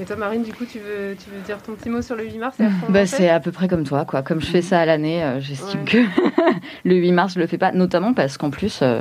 Et 0.00 0.04
toi, 0.04 0.14
Marine, 0.14 0.44
du 0.44 0.52
coup, 0.52 0.64
tu 0.64 0.78
veux, 0.78 1.16
tu 1.18 1.28
veux 1.30 1.40
dire 1.44 1.60
ton 1.60 1.74
petit 1.74 1.88
mot 1.88 2.02
sur 2.02 2.14
le 2.14 2.24
8 2.24 2.38
mars 2.38 2.56
bah, 2.88 3.04
C'est 3.06 3.28
à 3.28 3.40
peu 3.40 3.50
près 3.50 3.66
comme 3.66 3.82
toi. 3.82 4.04
Quoi. 4.04 4.22
Comme 4.22 4.40
je 4.40 4.46
fais 4.46 4.62
ça 4.62 4.80
à 4.80 4.86
l'année, 4.86 5.24
euh, 5.24 5.40
j'estime 5.40 5.84
que 5.84 5.98
le 6.84 6.94
8 6.94 7.12
mars, 7.12 7.34
je 7.34 7.40
le 7.40 7.46
fais 7.48 7.58
pas. 7.58 7.72
Notamment 7.72 8.14
parce 8.14 8.38
qu'en 8.38 8.50
plus, 8.50 8.80
euh, 8.82 9.00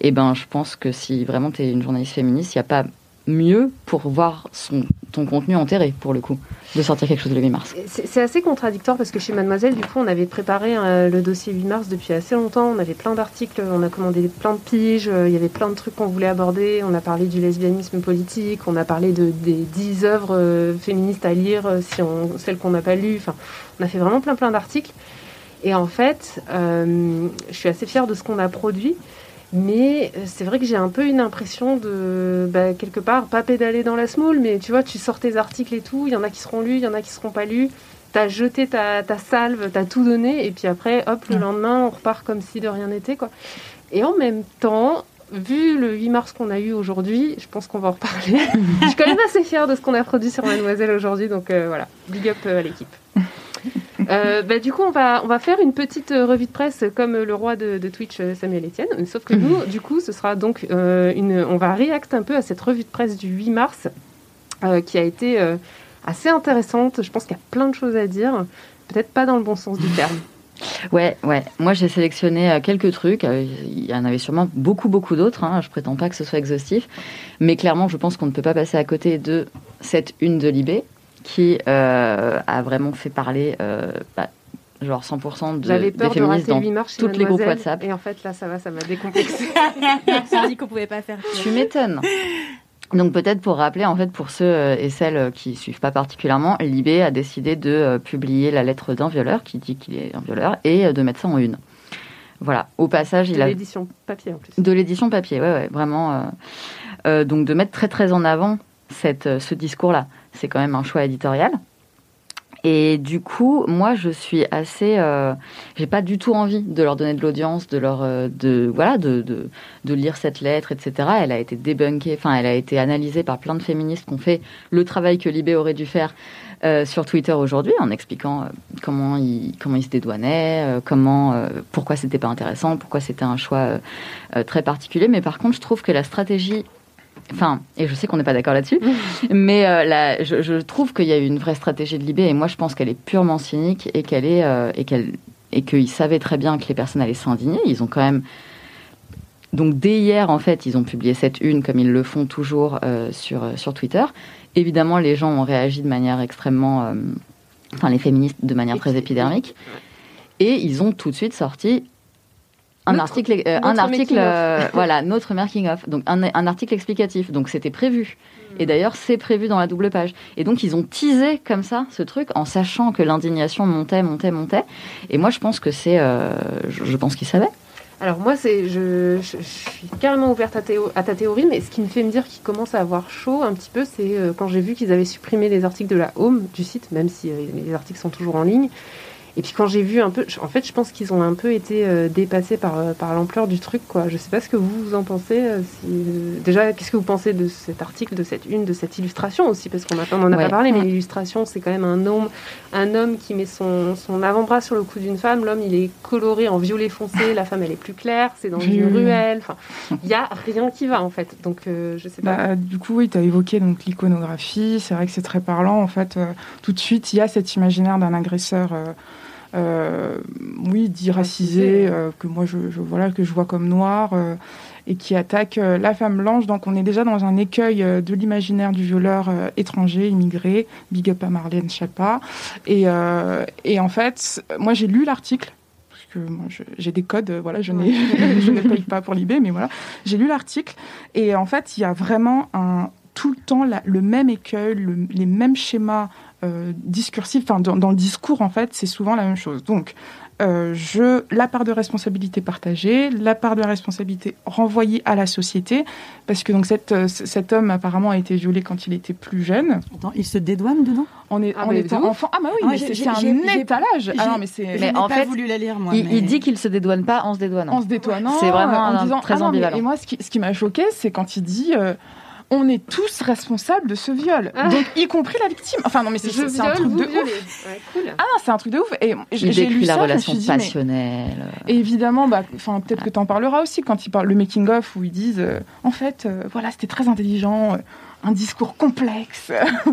eh 0.00 0.10
ben, 0.10 0.34
je 0.34 0.44
pense 0.48 0.76
que 0.76 0.92
si 0.92 1.24
vraiment 1.24 1.50
tu 1.50 1.62
es 1.62 1.70
une 1.70 1.82
journaliste 1.82 2.12
féministe, 2.12 2.54
il 2.54 2.58
n'y 2.58 2.60
a 2.60 2.64
pas 2.64 2.84
mieux 3.28 3.70
pour 3.86 4.08
voir 4.08 4.48
son, 4.52 4.84
ton 5.12 5.26
contenu 5.26 5.54
enterré, 5.54 5.94
pour 6.00 6.12
le 6.14 6.20
coup, 6.20 6.38
de 6.74 6.82
sortir 6.82 7.06
quelque 7.06 7.22
chose 7.22 7.34
le 7.34 7.40
8 7.40 7.50
mars. 7.50 7.74
C'est 7.86 8.22
assez 8.22 8.42
contradictoire 8.42 8.96
parce 8.96 9.10
que 9.10 9.18
chez 9.18 9.32
Mademoiselle, 9.32 9.74
du 9.74 9.82
coup, 9.82 9.98
on 9.98 10.06
avait 10.06 10.26
préparé 10.26 10.76
euh, 10.76 11.08
le 11.08 11.20
dossier 11.20 11.52
8 11.52 11.64
mars 11.64 11.88
depuis 11.88 12.14
assez 12.14 12.34
longtemps. 12.34 12.66
On 12.74 12.78
avait 12.78 12.94
plein 12.94 13.14
d'articles, 13.14 13.62
on 13.70 13.82
a 13.82 13.88
commandé 13.88 14.28
plein 14.28 14.54
de 14.54 14.58
piges, 14.58 15.08
euh, 15.08 15.28
il 15.28 15.34
y 15.34 15.36
avait 15.36 15.48
plein 15.48 15.68
de 15.68 15.74
trucs 15.74 15.94
qu'on 15.94 16.06
voulait 16.06 16.26
aborder. 16.26 16.82
On 16.84 16.94
a 16.94 17.00
parlé 17.00 17.26
du 17.26 17.40
lesbianisme 17.40 18.00
politique, 18.00 18.66
on 18.66 18.76
a 18.76 18.84
parlé 18.84 19.12
de, 19.12 19.30
des 19.30 19.52
10 19.52 20.04
œuvres 20.04 20.34
euh, 20.34 20.74
féministes 20.74 21.26
à 21.26 21.34
lire, 21.34 21.68
si 21.82 22.02
on, 22.02 22.38
celles 22.38 22.56
qu'on 22.56 22.70
n'a 22.70 22.82
pas 22.82 22.94
lues. 22.94 23.16
Enfin, 23.18 23.34
on 23.78 23.84
a 23.84 23.88
fait 23.88 23.98
vraiment 23.98 24.20
plein 24.20 24.34
plein 24.34 24.50
d'articles. 24.50 24.92
Et 25.64 25.74
en 25.74 25.86
fait, 25.86 26.40
je 26.48 27.28
suis 27.50 27.68
assez 27.68 27.84
fière 27.84 28.06
de 28.06 28.14
ce 28.14 28.22
qu'on 28.22 28.38
a 28.38 28.48
produit. 28.48 28.94
Mais 29.52 30.12
euh, 30.16 30.24
c'est 30.26 30.44
vrai 30.44 30.58
que 30.58 30.66
j'ai 30.66 30.76
un 30.76 30.88
peu 30.88 31.06
une 31.06 31.20
impression 31.20 31.76
de, 31.76 32.48
bah, 32.50 32.74
quelque 32.74 33.00
part, 33.00 33.26
pas 33.26 33.42
pédaler 33.42 33.82
dans 33.82 33.96
la 33.96 34.06
smoule, 34.06 34.40
mais 34.40 34.58
tu 34.58 34.72
vois, 34.72 34.82
tu 34.82 34.98
sors 34.98 35.18
tes 35.18 35.36
articles 35.36 35.74
et 35.74 35.80
tout, 35.80 36.06
il 36.06 36.12
y 36.12 36.16
en 36.16 36.22
a 36.22 36.30
qui 36.30 36.40
seront 36.40 36.60
lus, 36.60 36.76
il 36.76 36.80
y 36.80 36.86
en 36.86 36.94
a 36.94 37.02
qui 37.02 37.10
seront 37.10 37.30
pas 37.30 37.44
lus. 37.44 37.70
T'as 38.12 38.28
jeté 38.28 38.66
ta, 38.66 39.02
ta 39.02 39.18
salve, 39.18 39.70
t'as 39.70 39.84
tout 39.84 40.04
donné, 40.04 40.46
et 40.46 40.50
puis 40.50 40.66
après, 40.66 41.04
hop, 41.06 41.24
le 41.28 41.36
lendemain, 41.36 41.84
on 41.84 41.90
repart 41.90 42.24
comme 42.24 42.40
si 42.40 42.60
de 42.60 42.68
rien 42.68 42.88
n'était, 42.88 43.16
quoi. 43.16 43.30
Et 43.92 44.04
en 44.04 44.16
même 44.16 44.44
temps, 44.60 45.04
vu 45.32 45.78
le 45.78 45.94
8 45.94 46.08
mars 46.10 46.32
qu'on 46.32 46.50
a 46.50 46.58
eu 46.58 46.72
aujourd'hui, 46.72 47.34
je 47.38 47.46
pense 47.48 47.66
qu'on 47.66 47.78
va 47.78 47.88
en 47.88 47.92
reparler. 47.92 48.38
je 48.82 48.86
suis 48.86 48.96
quand 48.96 49.06
même 49.06 49.18
assez 49.26 49.44
fière 49.44 49.66
de 49.66 49.74
ce 49.74 49.80
qu'on 49.80 49.94
a 49.94 50.04
produit 50.04 50.30
sur 50.30 50.44
Mademoiselle 50.44 50.90
aujourd'hui, 50.90 51.28
donc 51.28 51.50
euh, 51.50 51.68
voilà, 51.68 51.88
big 52.08 52.28
up 52.28 52.36
euh, 52.46 52.58
à 52.58 52.62
l'équipe. 52.62 52.88
Euh, 54.10 54.42
bah, 54.42 54.58
du 54.58 54.72
coup, 54.72 54.82
on 54.82 54.90
va, 54.90 55.22
on 55.24 55.26
va 55.26 55.38
faire 55.38 55.58
une 55.60 55.72
petite 55.72 56.12
euh, 56.12 56.24
revue 56.24 56.46
de 56.46 56.50
presse 56.50 56.84
comme 56.94 57.16
le 57.16 57.34
roi 57.34 57.56
de, 57.56 57.78
de 57.78 57.88
Twitch, 57.88 58.18
euh, 58.20 58.34
Samuel 58.34 58.64
Etienne. 58.64 59.06
Sauf 59.06 59.24
que 59.24 59.34
nous, 59.34 59.64
du 59.66 59.80
coup, 59.80 60.00
ce 60.00 60.12
sera 60.12 60.36
donc 60.36 60.66
euh, 60.70 61.12
une. 61.14 61.44
On 61.44 61.56
va 61.56 61.74
réacter 61.74 62.16
un 62.16 62.22
peu 62.22 62.36
à 62.36 62.42
cette 62.42 62.60
revue 62.60 62.84
de 62.84 62.88
presse 62.88 63.16
du 63.16 63.28
8 63.28 63.50
mars 63.50 63.88
euh, 64.64 64.80
qui 64.80 64.98
a 64.98 65.02
été 65.02 65.38
assez 66.06 66.28
intéressante. 66.28 67.02
Je 67.02 67.10
pense 67.10 67.24
qu'il 67.24 67.36
y 67.36 67.40
a 67.40 67.42
plein 67.50 67.68
de 67.68 67.74
choses 67.74 67.96
à 67.96 68.06
dire. 68.06 68.46
Peut-être 68.88 69.10
pas 69.10 69.26
dans 69.26 69.36
le 69.36 69.42
bon 69.42 69.56
sens 69.56 69.78
du 69.78 69.88
terme. 69.88 70.16
Ouais, 70.90 71.16
ouais. 71.22 71.44
Moi, 71.60 71.72
j'ai 71.72 71.86
sélectionné 71.86 72.58
quelques 72.64 72.90
trucs. 72.90 73.22
Il 73.22 73.84
y 73.84 73.94
en 73.94 74.04
avait 74.04 74.18
sûrement 74.18 74.48
beaucoup, 74.54 74.88
beaucoup 74.88 75.14
d'autres. 75.14 75.44
Hein. 75.44 75.60
Je 75.60 75.68
prétends 75.68 75.94
pas 75.94 76.08
que 76.08 76.16
ce 76.16 76.24
soit 76.24 76.40
exhaustif. 76.40 76.88
Mais 77.38 77.54
clairement, 77.54 77.86
je 77.86 77.96
pense 77.96 78.16
qu'on 78.16 78.26
ne 78.26 78.32
peut 78.32 78.42
pas 78.42 78.54
passer 78.54 78.76
à 78.76 78.82
côté 78.82 79.18
de 79.18 79.46
cette 79.80 80.14
une 80.20 80.38
de 80.38 80.48
Libé 80.48 80.82
qui 81.22 81.58
euh, 81.68 82.40
a 82.46 82.62
vraiment 82.62 82.92
fait 82.92 83.10
parler, 83.10 83.56
euh, 83.60 83.92
bah, 84.16 84.28
genre 84.82 85.02
100% 85.02 85.60
de, 85.60 85.78
des 85.78 85.90
de 85.90 86.08
féministes 86.08 86.48
dans 86.48 86.58
le 86.58 86.64
8 86.66 86.70
mars 86.70 86.94
chez 86.94 87.00
toutes 87.00 87.16
les 87.16 87.24
groupes 87.24 87.40
WhatsApp. 87.40 87.82
Et 87.84 87.92
en 87.92 87.98
fait, 87.98 88.22
là, 88.24 88.32
ça 88.32 88.48
va, 88.48 88.58
ça 88.58 88.70
m'a 88.70 88.80
décomplexé. 88.80 89.48
On 90.06 90.26
s'est 90.26 90.48
dit 90.48 90.56
qu'on 90.56 90.66
pouvait 90.66 90.86
pas 90.86 91.02
faire. 91.02 91.18
pire. 91.18 91.42
Tu 91.42 91.50
m'étonnes. 91.50 92.00
Donc 92.94 93.12
peut-être 93.12 93.40
pour 93.40 93.56
rappeler, 93.56 93.84
en 93.84 93.96
fait, 93.96 94.10
pour 94.10 94.30
ceux 94.30 94.44
euh, 94.46 94.76
et 94.78 94.88
celles 94.88 95.30
qui 95.32 95.56
suivent 95.56 95.80
pas 95.80 95.90
particulièrement, 95.90 96.56
Libé 96.60 97.02
a 97.02 97.10
décidé 97.10 97.54
de 97.54 98.00
publier 98.02 98.50
la 98.50 98.62
lettre 98.62 98.94
d'un 98.94 99.08
violeur 99.08 99.42
qui 99.42 99.58
dit 99.58 99.76
qu'il 99.76 99.96
est 99.96 100.14
un 100.14 100.20
violeur 100.20 100.56
et 100.64 100.92
de 100.92 101.02
mettre 101.02 101.20
ça 101.20 101.28
en 101.28 101.36
une. 101.38 101.58
Voilà. 102.40 102.68
Au 102.78 102.88
passage, 102.88 103.28
de 103.28 103.34
il 103.34 103.42
a 103.42 103.48
l'édition 103.48 103.88
papier 104.06 104.32
en 104.32 104.38
plus. 104.38 104.52
de 104.56 104.72
l'édition 104.72 105.10
papier, 105.10 105.40
ouais, 105.40 105.52
ouais, 105.52 105.68
vraiment. 105.70 106.12
euh, 106.12 106.20
euh, 107.06 107.24
donc 107.24 107.46
de 107.46 107.54
mettre 107.54 107.72
très 107.72 107.88
très 107.88 108.12
en 108.12 108.24
avant 108.24 108.58
cette, 108.90 109.38
ce 109.38 109.54
discours-là, 109.54 110.06
c'est 110.38 110.48
quand 110.48 110.60
même 110.60 110.74
un 110.74 110.82
choix 110.82 111.04
éditorial. 111.04 111.52
Et 112.64 112.98
du 112.98 113.20
coup, 113.20 113.64
moi, 113.68 113.94
je 113.94 114.10
suis 114.10 114.44
assez, 114.50 114.98
euh, 114.98 115.32
j'ai 115.76 115.86
pas 115.86 116.02
du 116.02 116.18
tout 116.18 116.34
envie 116.34 116.60
de 116.60 116.82
leur 116.82 116.96
donner 116.96 117.14
de 117.14 117.20
l'audience, 117.20 117.68
de 117.68 117.78
leur, 117.78 118.02
euh, 118.02 118.28
de 118.28 118.70
voilà, 118.74 118.98
de, 118.98 119.22
de, 119.22 119.94
lire 119.94 120.16
cette 120.16 120.40
lettre, 120.40 120.72
etc. 120.72 121.08
Elle 121.20 121.32
a 121.32 121.38
été 121.38 121.54
débunkée, 121.54 122.14
enfin, 122.18 122.34
elle 122.34 122.46
a 122.46 122.54
été 122.54 122.78
analysée 122.78 123.22
par 123.22 123.38
plein 123.38 123.54
de 123.54 123.62
féministes 123.62 124.06
qui 124.06 124.14
ont 124.14 124.18
fait 124.18 124.40
le 124.70 124.84
travail 124.84 125.18
que 125.18 125.28
Libé 125.28 125.54
aurait 125.54 125.74
dû 125.74 125.86
faire 125.86 126.14
euh, 126.64 126.84
sur 126.84 127.06
Twitter 127.06 127.32
aujourd'hui, 127.32 127.74
en 127.78 127.92
expliquant 127.92 128.42
euh, 128.42 128.46
comment 128.82 129.16
ils 129.16 129.54
comment 129.60 129.76
ils 129.76 129.84
se 129.84 129.88
dédouanaient, 129.88 130.80
comment, 130.84 131.48
pourquoi 131.70 131.94
c'était 131.94 132.18
pas 132.18 132.28
intéressant, 132.28 132.76
pourquoi 132.76 132.98
c'était 132.98 133.24
un 133.24 133.36
choix 133.36 133.78
très 134.46 134.62
particulier. 134.62 135.06
Mais 135.06 135.20
par 135.20 135.38
contre, 135.38 135.54
je 135.54 135.60
trouve 135.60 135.82
que 135.82 135.92
la 135.92 136.02
stratégie 136.02 136.64
Enfin, 137.32 137.60
et 137.76 137.86
je 137.86 137.94
sais 137.94 138.06
qu'on 138.06 138.16
n'est 138.16 138.24
pas 138.24 138.32
d'accord 138.32 138.54
là-dessus, 138.54 138.80
mais 139.30 139.66
euh, 139.66 140.24
je, 140.24 140.42
je 140.42 140.54
trouve 140.54 140.92
qu'il 140.92 141.06
y 141.06 141.12
a 141.12 141.18
eu 141.18 141.26
une 141.26 141.38
vraie 141.38 141.54
stratégie 141.54 141.98
de 141.98 142.04
Libé, 142.04 142.24
et 142.24 142.34
moi 142.34 142.46
je 142.46 142.56
pense 142.56 142.74
qu'elle 142.74 142.88
est 142.88 142.98
purement 142.98 143.38
cynique 143.38 143.90
et 143.94 144.02
qu'elle 144.02 144.24
est 144.24 144.44
euh, 144.44 144.72
et 144.74 144.84
qu'elle 144.84 145.12
et 145.52 145.62
qu'ils 145.62 145.88
savaient 145.88 146.18
très 146.18 146.36
bien 146.36 146.58
que 146.58 146.66
les 146.68 146.74
personnes 146.74 147.02
allaient 147.02 147.14
s'indigner. 147.14 147.60
Ils 147.66 147.82
ont 147.82 147.86
quand 147.86 148.00
même 148.00 148.22
donc 149.52 149.78
dès 149.78 149.98
hier 149.98 150.30
en 150.30 150.38
fait, 150.38 150.66
ils 150.66 150.76
ont 150.76 150.84
publié 150.84 151.14
cette 151.14 151.40
une 151.40 151.62
comme 151.62 151.78
ils 151.78 151.90
le 151.90 152.02
font 152.02 152.26
toujours 152.26 152.80
euh, 152.82 153.12
sur 153.12 153.42
sur 153.56 153.74
Twitter. 153.74 154.04
Évidemment, 154.56 154.98
les 154.98 155.14
gens 155.14 155.30
ont 155.30 155.44
réagi 155.44 155.82
de 155.82 155.88
manière 155.88 156.20
extrêmement, 156.20 156.92
enfin 157.74 157.90
les 157.90 157.98
féministes 157.98 158.38
de 158.42 158.54
manière 158.54 158.78
très 158.78 158.96
épidermique, 158.96 159.54
et 160.40 160.54
ils 160.54 160.82
ont 160.82 160.92
tout 160.92 161.10
de 161.10 161.14
suite 161.14 161.34
sorti 161.34 161.84
un 162.88 162.92
Notre- 162.92 163.02
article, 163.04 163.42
euh, 163.46 163.58
un 163.62 163.76
article, 163.78 164.14
euh, 164.16 164.66
voilà, 164.72 165.02
notre 165.02 165.34
making 165.34 165.68
of, 165.68 165.88
donc 165.88 166.02
un, 166.06 166.22
un 166.22 166.46
article 166.46 166.74
explicatif. 166.74 167.30
Donc 167.30 167.48
c'était 167.48 167.70
prévu. 167.70 168.16
Et 168.58 168.66
d'ailleurs, 168.66 168.96
c'est 168.96 169.18
prévu 169.18 169.46
dans 169.46 169.58
la 169.58 169.66
double 169.66 169.90
page. 169.90 170.14
Et 170.36 170.42
donc 170.44 170.62
ils 170.62 170.74
ont 170.74 170.82
teasé 170.82 171.38
comme 171.46 171.62
ça 171.62 171.86
ce 171.90 172.02
truc 172.02 172.28
en 172.34 172.44
sachant 172.44 172.92
que 172.92 173.02
l'indignation 173.02 173.66
montait, 173.66 174.02
montait, 174.02 174.30
montait. 174.30 174.64
Et 175.10 175.18
moi, 175.18 175.30
je 175.30 175.38
pense 175.38 175.60
que 175.60 175.70
c'est, 175.70 175.98
euh, 175.98 176.32
je, 176.68 176.84
je 176.84 176.96
pense 176.96 177.14
qu'ils 177.14 177.28
savaient. 177.28 177.50
Alors 178.00 178.18
moi, 178.20 178.36
c'est, 178.36 178.68
je, 178.68 179.18
je, 179.20 179.38
je 179.38 179.42
suis 179.42 179.88
carrément 180.00 180.30
ouverte 180.30 180.54
à, 180.54 180.62
théo- 180.62 180.92
à 180.94 181.02
ta 181.02 181.14
théorie, 181.16 181.46
mais 181.50 181.60
ce 181.60 181.68
qui 181.68 181.80
me 181.80 181.88
fait 181.88 182.04
me 182.04 182.12
dire 182.12 182.24
qu'ils 182.28 182.42
commencent 182.42 182.76
à 182.76 182.80
avoir 182.80 183.10
chaud 183.10 183.42
un 183.42 183.52
petit 183.52 183.70
peu, 183.72 183.84
c'est 183.84 184.14
quand 184.36 184.46
j'ai 184.46 184.60
vu 184.60 184.74
qu'ils 184.74 184.92
avaient 184.92 185.04
supprimé 185.04 185.48
les 185.48 185.64
articles 185.64 185.90
de 185.90 185.96
la 185.98 186.12
Home 186.14 186.46
du 186.54 186.62
site, 186.62 186.92
même 186.92 187.08
si 187.08 187.28
les 187.66 187.74
articles 187.74 187.98
sont 187.98 188.08
toujours 188.08 188.36
en 188.36 188.44
ligne. 188.44 188.68
Et 189.38 189.42
puis 189.42 189.52
quand 189.56 189.68
j'ai 189.68 189.82
vu 189.82 190.00
un 190.00 190.10
peu, 190.10 190.26
en 190.42 190.48
fait, 190.48 190.66
je 190.66 190.72
pense 190.72 190.90
qu'ils 190.90 191.12
ont 191.12 191.22
un 191.22 191.34
peu 191.34 191.52
été 191.54 191.86
euh, 191.86 192.08
dépassés 192.08 192.56
par, 192.56 192.76
euh, 192.76 192.92
par 192.92 193.14
l'ampleur 193.14 193.46
du 193.46 193.60
truc, 193.60 193.80
quoi. 193.86 194.08
Je 194.08 194.16
sais 194.16 194.30
pas 194.30 194.40
ce 194.40 194.48
que 194.48 194.56
vous, 194.56 194.82
vous 194.84 194.94
en 194.96 195.04
pensez. 195.04 195.38
euh, 195.38 195.60
si, 195.62 195.86
euh, 195.86 196.40
déjà, 196.44 196.72
qu'est-ce 196.72 196.90
que 196.90 196.96
vous 196.96 197.04
pensez 197.04 197.32
de 197.34 197.46
cet 197.46 197.80
article, 197.80 198.16
de 198.16 198.24
cette 198.24 198.46
une, 198.46 198.64
de 198.64 198.72
cette 198.72 198.98
illustration 198.98 199.48
aussi, 199.48 199.68
parce 199.68 199.84
qu'on 199.84 199.96
a- 200.00 200.06
on 200.10 200.22
en 200.24 200.32
a 200.32 200.36
Ouais. 200.36 200.42
pas 200.42 200.48
parlé, 200.50 200.72
mais 200.72 200.80
l'illustration, 200.80 201.44
c'est 201.46 201.60
quand 201.60 201.70
même 201.70 201.84
un 201.84 202.04
homme, 202.06 202.28
un 202.72 202.94
homme 202.96 203.16
qui 203.16 203.34
met 203.34 203.46
son, 203.46 203.94
son 203.94 204.24
avant-bras 204.24 204.60
sur 204.60 204.74
le 204.74 204.82
cou 204.82 204.98
d'une 204.98 205.16
femme. 205.18 205.44
L'homme, 205.44 205.62
il 205.62 205.72
est 205.72 205.90
coloré 206.02 206.48
en 206.48 206.58
violet 206.58 206.88
foncé, 206.88 207.32
la 207.32 207.44
femme, 207.44 207.62
elle 207.62 207.70
est 207.70 207.76
plus 207.76 207.94
claire, 207.94 208.32
c'est 208.40 208.50
dans 208.50 208.58
une 208.58 208.92
ruelle. 208.92 209.38
Enfin, 209.38 209.54
il 210.02 210.08
y 210.08 210.14
a 210.14 210.28
rien 210.46 210.68
qui 210.72 210.88
va 210.88 211.00
en 211.00 211.10
fait. 211.10 211.36
Donc, 211.44 211.60
je 211.66 212.08
sais 212.08 212.22
pas. 212.22 212.36
Bah, 212.36 212.56
du 212.56 212.78
coup, 212.78 212.96
oui, 212.96 213.08
tu 213.08 213.16
as 213.16 213.22
évoqué 213.22 213.60
donc 213.60 213.84
l'iconographie. 213.84 214.80
C'est 214.80 214.94
vrai 214.94 215.06
que 215.06 215.12
c'est 215.12 215.22
très 215.22 215.38
parlant. 215.40 215.80
En 215.80 215.86
fait, 215.86 216.18
tout 216.62 216.72
de 216.72 216.78
suite, 216.80 217.12
il 217.12 217.16
y 217.16 217.20
a 217.20 217.28
cet 217.28 217.54
imaginaire 217.54 217.98
d'un 217.98 218.14
agresseur, 218.14 218.70
oui, 219.54 220.88
dit 220.88 221.10
racisé, 221.10 221.86
euh, 221.88 222.10
que 222.18 222.26
moi, 222.26 222.44
je, 222.46 222.70
je- 222.70 222.80
voilà, 222.80 223.10
que 223.10 223.24
je 223.24 223.32
vois 223.32 223.44
comme 223.44 223.68
noir, 223.68 224.10
euh, 224.12 224.34
et 224.86 224.94
qui 224.94 225.14
attaque 225.14 225.58
euh, 225.58 225.76
la 225.78 225.94
femme 225.94 226.16
blanche. 226.16 226.46
Donc, 226.46 226.66
on 226.66 226.74
est 226.74 226.82
déjà 226.82 227.04
dans 227.04 227.24
un 227.24 227.36
écueil 227.36 227.82
euh, 227.82 228.00
de 228.00 228.14
l'imaginaire 228.14 228.72
du 228.72 228.82
violeur 228.84 229.28
euh, 229.28 229.50
étranger, 229.56 230.08
immigré. 230.08 230.66
Big 230.92 231.10
up 231.10 231.22
à 231.22 231.28
Marlène 231.30 231.68
Schiappa. 231.68 232.20
Et, 232.66 232.84
euh, 232.86 233.44
et 233.64 233.80
en 233.80 233.88
fait, 233.88 234.42
moi, 234.58 234.72
j'ai 234.74 234.86
lu 234.86 235.04
l'article. 235.04 235.52
parce 235.90 236.04
que 236.12 236.18
moi, 236.30 236.46
j'ai 236.78 236.92
des 236.92 237.02
codes, 237.02 237.30
euh, 237.30 237.40
voilà, 237.42 237.60
je, 237.60 237.72
n'ai, 237.72 237.92
je 238.40 238.50
ne 238.50 238.60
paye 238.60 238.80
pas 238.82 239.02
pour 239.02 239.14
l'IB, 239.14 239.34
mais 239.42 239.50
voilà. 239.50 239.68
J'ai 240.06 240.16
lu 240.16 240.26
l'article 240.26 240.74
et 241.14 241.34
en 241.34 241.44
fait, 241.46 241.76
il 241.76 241.82
y 241.82 241.84
a 241.84 241.92
vraiment 241.92 242.48
un, 242.54 242.88
tout 243.14 243.30
le 243.30 243.36
temps 243.44 243.64
la- 243.64 243.82
le 243.84 244.00
même 244.00 244.30
écueil, 244.30 244.74
le- 244.74 245.06
les 245.10 245.26
mêmes 245.26 245.56
schémas 245.56 246.08
euh, 246.44 246.72
discursifs. 246.76 247.44
Enfin, 247.50 247.60
dans, 247.60 247.76
dans 247.76 247.90
le 247.90 247.96
discours, 247.96 248.42
en 248.42 248.48
fait, 248.50 248.70
c'est 248.72 248.86
souvent 248.86 249.14
la 249.16 249.24
même 249.24 249.36
chose. 249.36 249.64
Donc, 249.64 249.94
euh, 250.40 250.72
je, 250.72 251.24
la 251.34 251.48
part 251.48 251.64
de 251.64 251.72
responsabilité 251.72 252.40
partagée, 252.40 253.10
la 253.10 253.34
part 253.34 253.56
de 253.56 253.62
responsabilité 253.64 254.36
renvoyée 254.46 255.02
à 255.04 255.16
la 255.16 255.26
société, 255.26 255.84
parce 256.28 256.44
que 256.44 256.52
donc 256.52 256.64
cette, 256.64 256.92
euh, 256.92 257.08
cet 257.08 257.52
homme 257.52 257.72
apparemment 257.72 258.10
a 258.10 258.18
été 258.18 258.36
violé 258.36 258.62
quand 258.62 258.86
il 258.86 258.92
était 258.92 259.14
plus 259.14 259.42
jeune, 259.42 259.80
Attends, 259.96 260.12
il 260.14 260.24
se 260.24 260.38
dédouane 260.38 260.84
dedans? 260.84 261.06
En, 261.30 261.42
est, 261.42 261.54
Ah, 261.58 261.66
en 261.66 261.70
mais 261.70 261.80
étant 261.80 262.04
enfant. 262.04 262.30
Ah 262.32 262.38
bah 262.40 262.50
oui, 262.52 262.60
Ah, 262.62 262.66
mais 262.70 262.78
c'est 262.78 263.08
un 263.08 263.58
étalage. 263.58 264.12
Ah 264.16 264.28
non, 264.28 264.38
mais 264.38 264.46
c'est 264.46 264.78
Mais 264.78 264.96
en 264.96 265.08
pas 265.08 265.16
fait, 265.16 265.24
voulu 265.24 265.46
la 265.48 265.58
lire, 265.58 265.76
moi. 265.80 265.92
il, 265.96 266.04
mais- 266.06 266.18
il 266.18 266.24
dit 266.26 266.38
qu'il 266.38 266.56
se 266.56 266.68
dédouane 266.68 267.04
pas 267.04 267.22
en 267.24 267.34
se 267.34 267.40
dédouanant. 267.40 267.72
en 267.72 267.82
se 267.82 267.86
détournant. 267.88 268.34
C'est 268.38 268.50
vraiment 268.50 268.78
en 268.78 268.94
un- 268.94 269.02
disant, 269.02 269.18
très 269.18 269.34
ah 269.34 269.38
non, 269.38 269.42
mais- 269.46 269.48
ambivalent. 269.58 269.76
Et 269.76 269.82
moi, 269.82 269.96
ce 269.96 270.06
qui, 270.06 270.18
ce 270.20 270.30
qui 270.30 270.38
m'a 270.38 270.52
choqué, 270.52 270.84
c'est 270.92 271.10
quand 271.10 271.36
il 271.36 271.42
dit. 271.42 271.72
euh, 271.76 271.94
on 272.50 272.68
est 272.68 272.84
tous 272.86 273.20
responsables 273.20 273.86
de 273.88 273.94
ce 273.94 274.10
viol, 274.10 274.52
Ah. 274.56 274.68
donc 274.68 274.84
y 274.96 275.06
compris 275.06 275.36
la 275.42 275.48
victime. 275.48 275.80
Enfin 275.84 276.02
non 276.02 276.10
mais 276.10 276.18
c'est 276.18 276.28
un 276.60 276.70
truc 276.72 276.86
vous 276.88 276.98
de 276.98 277.04
violez. 277.04 277.22
ouf. 277.30 277.66
Ouais, 277.66 277.80
cool. 277.92 278.02
Ah 278.16 278.22
non 278.22 278.40
c'est 278.42 278.50
un 278.50 278.56
truc 278.56 278.72
de 278.72 278.78
ouf. 278.78 278.90
Et 279.02 279.14
j'ai 279.32 279.64
Il 279.64 279.68
lu 279.70 279.80
la 279.80 279.86
ça, 279.86 279.92
je 279.94 279.98
me 279.98 280.02
relation 280.04 280.32
suis 280.32 280.40
dit, 280.40 280.48
mais- 280.48 280.56
passionnelle. 280.56 281.46
Et 281.66 281.74
évidemment, 281.74 282.26
bah, 282.28 282.42
enfin 282.54 282.80
peut-être 282.80 283.04
que 283.04 283.10
tu 283.10 283.18
en 283.18 283.26
parleras 283.26 283.60
aussi 283.62 283.82
quand 283.82 284.06
ils 284.06 284.10
parlent 284.10 284.28
le 284.28 284.34
making 284.34 284.68
of 284.68 284.96
où 284.96 285.04
ils 285.04 285.10
disent, 285.10 285.40
euh, 285.40 285.60
en 285.84 285.90
fait, 285.90 286.24
euh, 286.26 286.44
voilà 286.50 286.70
c'était 286.70 286.86
très 286.86 287.08
intelligent, 287.08 287.74
euh, 287.74 287.78
un 288.24 288.32
discours 288.32 288.76
complexe 288.76 289.52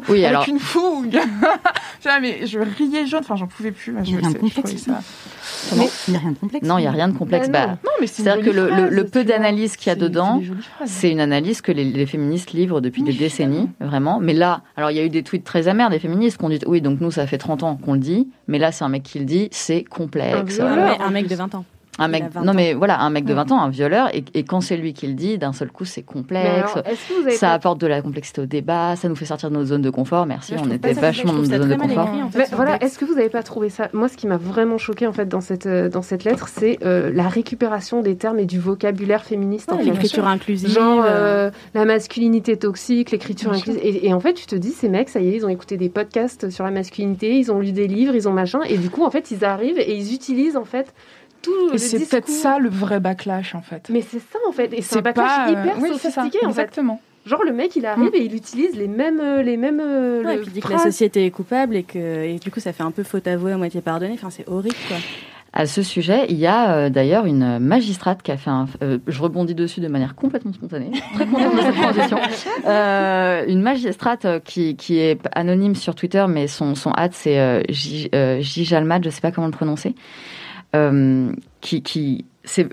Oui, 0.10 0.26
avec 0.26 0.26
alors 0.26 0.50
une 0.50 0.60
fougue. 0.60 1.20
Mais 2.22 2.46
je 2.46 2.60
riais 2.60 3.06
jaune, 3.06 3.22
enfin 3.22 3.36
j'en 3.36 3.48
pouvais 3.48 3.72
plus. 3.72 3.96
Il 4.04 4.12
y 4.12 4.16
a 4.16 4.20
Je, 4.20 4.22
rien 4.22 4.30
de 4.30 4.36
je 4.36 4.40
complexe, 4.40 4.84
trouvais 4.84 5.00
ça. 5.00 5.02
Comment 5.70 5.88
Il 6.08 6.12
n'y 6.12 6.18
a 6.18 6.20
rien 6.20 6.32
de 6.32 6.38
complexe. 6.38 6.68
non, 6.68 6.78
il 6.78 6.84
y 6.84 6.88
a 6.88 6.92
rien 6.92 7.08
de 7.08 7.18
complexe. 7.18 7.50
Bah, 7.50 7.66
Bah, 7.66 7.68
non. 7.68 7.78
Non 7.84 7.92
mais 8.02 8.08
c'est 8.08 8.20
une 8.22 8.26
C'est-à-dire 8.26 8.46
que 8.46 8.96
le, 8.96 9.06
peu 9.06 9.24
d'analyse 9.24 9.76
qu'il 9.78 9.90
y 9.90 9.92
a 9.92 9.96
dedans. 9.96 10.42
C'est 10.86 11.12
une 11.12 11.20
analyse 11.20 11.62
que 11.62 11.72
les, 11.72 11.84
les 11.84 12.06
féministes 12.06 12.52
livrent 12.52 12.82
depuis 12.82 13.04
des 13.04 13.14
décennies, 13.14 13.70
vraiment. 13.80 14.20
Mais 14.20 14.34
là, 14.34 14.62
alors 14.78 14.92
il 14.92 14.98
y 14.98 15.00
a 15.00 15.04
eu 15.04 15.10
des 15.10 15.24
tweets 15.24 15.44
très 15.44 15.68
amers 15.68 15.90
des 15.90 16.00
féministes 16.00 16.38
qui 16.38 16.46
ont 16.46 16.50
dit 16.50 16.60
oui, 16.68 16.82
donc 16.82 17.02
nous 17.02 17.12
ça 17.12 17.28
fait 17.28 17.38
30 17.38 17.64
ans 17.64 17.76
qu'on 17.78 17.94
le 17.94 18.00
dit, 18.00 18.30
mais 18.48 18.60
là 18.60 18.72
c'est 18.72 18.84
un 18.84 18.90
mec 18.90 19.04
qui 19.04 19.20
le 19.20 19.26
dit, 19.26 19.50
c'est 19.52 19.84
complexe. 19.84 20.60
Un 20.60 21.10
mec 21.12 21.28
de 21.28 21.36
20 21.36 21.56
ans. 21.56 21.66
Un 21.98 22.08
mec, 22.10 22.24
a 22.24 22.28
20 22.30 22.42
non 22.44 22.52
ans. 22.52 22.54
mais 22.56 22.74
voilà, 22.74 23.00
un 23.02 23.10
mec 23.10 23.24
de 23.26 23.34
Mm. 23.34 23.38
20 23.38 23.52
ans, 23.52 23.62
un 23.62 23.70
violeur, 23.70 24.14
et, 24.14 24.24
et 24.34 24.44
quand 24.44 24.60
c'est 24.62 24.76
lui 24.78 24.94
qui 24.94 25.08
le 25.08 25.14
dit, 25.14 25.38
d'un 25.38 25.54
seul 25.54 25.72
coup 25.72 25.86
c'est 25.86 26.02
complexe. 26.04 26.46
alors, 26.76 26.84
ça 27.32 27.54
apporte 27.54 27.80
de 27.80 27.88
la 27.88 28.02
complexité 28.02 28.42
au 28.42 28.46
débat, 28.46 28.96
ça 28.96 29.08
nous 29.08 29.16
fait 29.16 29.26
sortir 29.26 29.50
de 29.50 29.56
notre 29.56 29.68
zone 29.68 29.82
de 29.82 29.90
confort. 29.90 30.26
Merci, 30.26 30.56
on 30.62 30.70
était 30.72 30.94
vachement 30.94 31.32
dans 31.34 31.40
complexe, 31.40 31.52
notre 31.60 31.64
je 31.64 31.70
zone 31.70 31.78
trouve 31.80 31.90
de 31.90 31.96
confort. 31.96 32.08
écrit, 32.14 32.24
en 32.24 32.30
fait, 32.30 32.38
Mais 32.40 32.46
sur 32.48 32.56
voilà, 32.58 32.84
est-ce 32.84 33.00
que 33.00 33.06
vous 33.06 33.16
n'avez 33.16 33.30
pas 33.30 33.44
trouvé 33.44 33.70
ça? 33.70 33.90
Moi, 33.94 34.08
ce 34.10 34.18
qui 34.18 34.28
m'a 34.28 34.38
vraiment 34.38 34.78
choqué 34.78 35.08
en 35.08 35.14
fait 35.14 35.28
dans 35.28 35.42
cette 35.42 35.66
euh, 35.68 35.90
dans 35.90 36.02
cette 36.02 36.24
lettre, 36.26 36.48
c'est 36.50 36.80
euh, 36.84 37.12
la 37.14 37.28
récupération 37.30 38.02
des 38.02 38.16
termes 38.18 38.40
et 38.40 38.46
du 38.46 38.60
vocabulaire 38.60 39.24
féministe. 39.24 39.72
en 39.72 39.78
Ouais, 39.78 39.84
fait. 39.84 39.92
L'écriture 39.92 40.28
inclusive. 40.28 40.70
Genre 40.70 41.04
euh, 41.06 41.50
la 41.74 41.86
masculinité 41.86 42.58
toxique, 42.58 43.12
l'écriture 43.12 43.52
inclusive. 43.54 43.80
Et, 43.84 44.08
et 44.08 44.14
en 44.14 44.20
fait, 44.20 44.34
tu 44.34 44.46
te 44.46 44.56
dis, 44.56 44.72
ces 44.72 44.90
mecs, 44.90 45.10
ça 45.10 45.20
y 45.22 45.30
est, 45.30 45.36
ils 45.38 45.46
ont 45.46 45.50
écouté 45.50 45.78
des 45.78 45.90
podcasts 45.90 46.50
sur 46.50 46.64
la 46.66 46.72
masculinité, 46.72 47.38
ils 47.38 47.52
ont 47.52 47.60
lu 47.60 47.72
des 47.72 47.88
livres, 47.88 48.16
ils 48.16 48.28
ont 48.28 48.34
machin. 48.34 48.60
Et 48.68 48.78
du 48.78 48.90
coup, 48.90 49.04
en 49.06 49.12
fait, 49.12 49.32
ils 49.32 49.46
arrivent 49.46 49.80
et 49.80 49.96
ils 49.96 50.14
utilisent 50.14 50.58
en 50.58 50.66
fait 50.66 50.94
tout 51.46 51.68
le 51.70 51.76
Et 51.76 51.78
c'est 51.78 52.00
peut-être 52.10 52.28
ça 52.30 52.60
le 52.60 52.70
vrai 52.70 53.00
backlash 53.00 53.56
en 53.56 53.62
fait. 53.62 53.88
Mais 53.90 54.02
c'est 54.02 54.20
ça 54.20 54.40
en 54.48 54.52
fait. 54.52 54.74
Et 54.74 54.82
c'est 54.82 54.98
un 54.98 55.02
backlash 55.02 55.28
pas, 55.28 55.48
euh, 55.48 55.52
hyper 55.52 55.76
oui, 55.82 55.90
ça, 55.98 56.10
sophistiqué 56.12 56.46
en 56.46 56.52
fait. 56.52 56.62
exactement. 56.62 57.02
Genre 57.26 57.44
le 57.44 57.54
mec 57.54 57.76
il 57.76 57.86
arrive 57.86 58.12
et 58.14 58.24
il 58.24 58.36
utilise 58.36 58.76
les 58.76 58.88
mêmes 58.88 59.20
euh, 59.20 59.42
les 59.42 59.58
mêmes 59.58 59.80
euh, 59.84 60.24
Ouais, 60.24 60.36
le 60.36 60.42
et 60.42 60.42
puis 60.42 60.48
il 60.52 60.54
dit 60.54 60.60
que 60.62 60.72
la 60.74 60.78
société 60.80 61.26
est 61.26 61.32
coupable 61.32 61.76
et 61.76 61.84
que 61.84 62.24
et 62.24 62.38
du 62.38 62.52
coup 62.52 62.60
ça 62.60 62.72
fait 62.74 62.84
un 62.84 62.92
peu 62.92 63.04
faute 63.04 63.28
avouée 63.28 63.52
à 63.54 63.58
moitié 63.58 63.82
pardonnée. 63.82 64.14
Enfin, 64.14 64.30
c'est 64.30 64.48
horrible 64.48 64.76
quoi. 64.88 64.98
À 65.58 65.68
ce 65.68 65.82
sujet, 65.84 66.26
il 66.28 66.36
y 66.36 66.48
a 66.48 66.74
euh, 66.76 66.90
d'ailleurs 66.90 67.26
une 67.26 67.60
magistrate 67.60 68.22
qui 68.22 68.30
a 68.32 68.36
fait 68.36 68.50
un. 68.50 68.68
euh, 68.84 68.98
je 69.08 69.22
rebondis 69.22 69.56
dessus 69.56 69.80
de 69.80 69.88
manière 69.88 70.14
complètement 70.14 70.52
spontanée. 70.52 70.92
Très 71.16 71.26
contente 71.26 71.56
de 71.56 71.62
cette 71.62 71.76
transition. 71.76 72.18
Euh, 72.68 73.46
une 73.48 73.62
magistrate 73.62 74.44
qui, 74.44 74.76
qui 74.76 75.00
est 75.00 75.18
anonyme 75.34 75.76
sur 75.76 75.96
Twitter, 75.96 76.26
mais 76.28 76.48
son, 76.48 76.76
son 76.76 76.92
hâte, 76.92 77.14
c'est 77.14 77.40
euh, 77.40 77.62
J- 77.70 78.10
euh, 78.14 78.42
Jijalmad, 78.42 79.04
je 79.06 79.10
sais 79.10 79.22
pas 79.22 79.32
comment 79.32 79.48
le 79.48 79.54
prononcer. 79.54 79.96
Euh, 80.76 81.32
qui. 81.62 82.26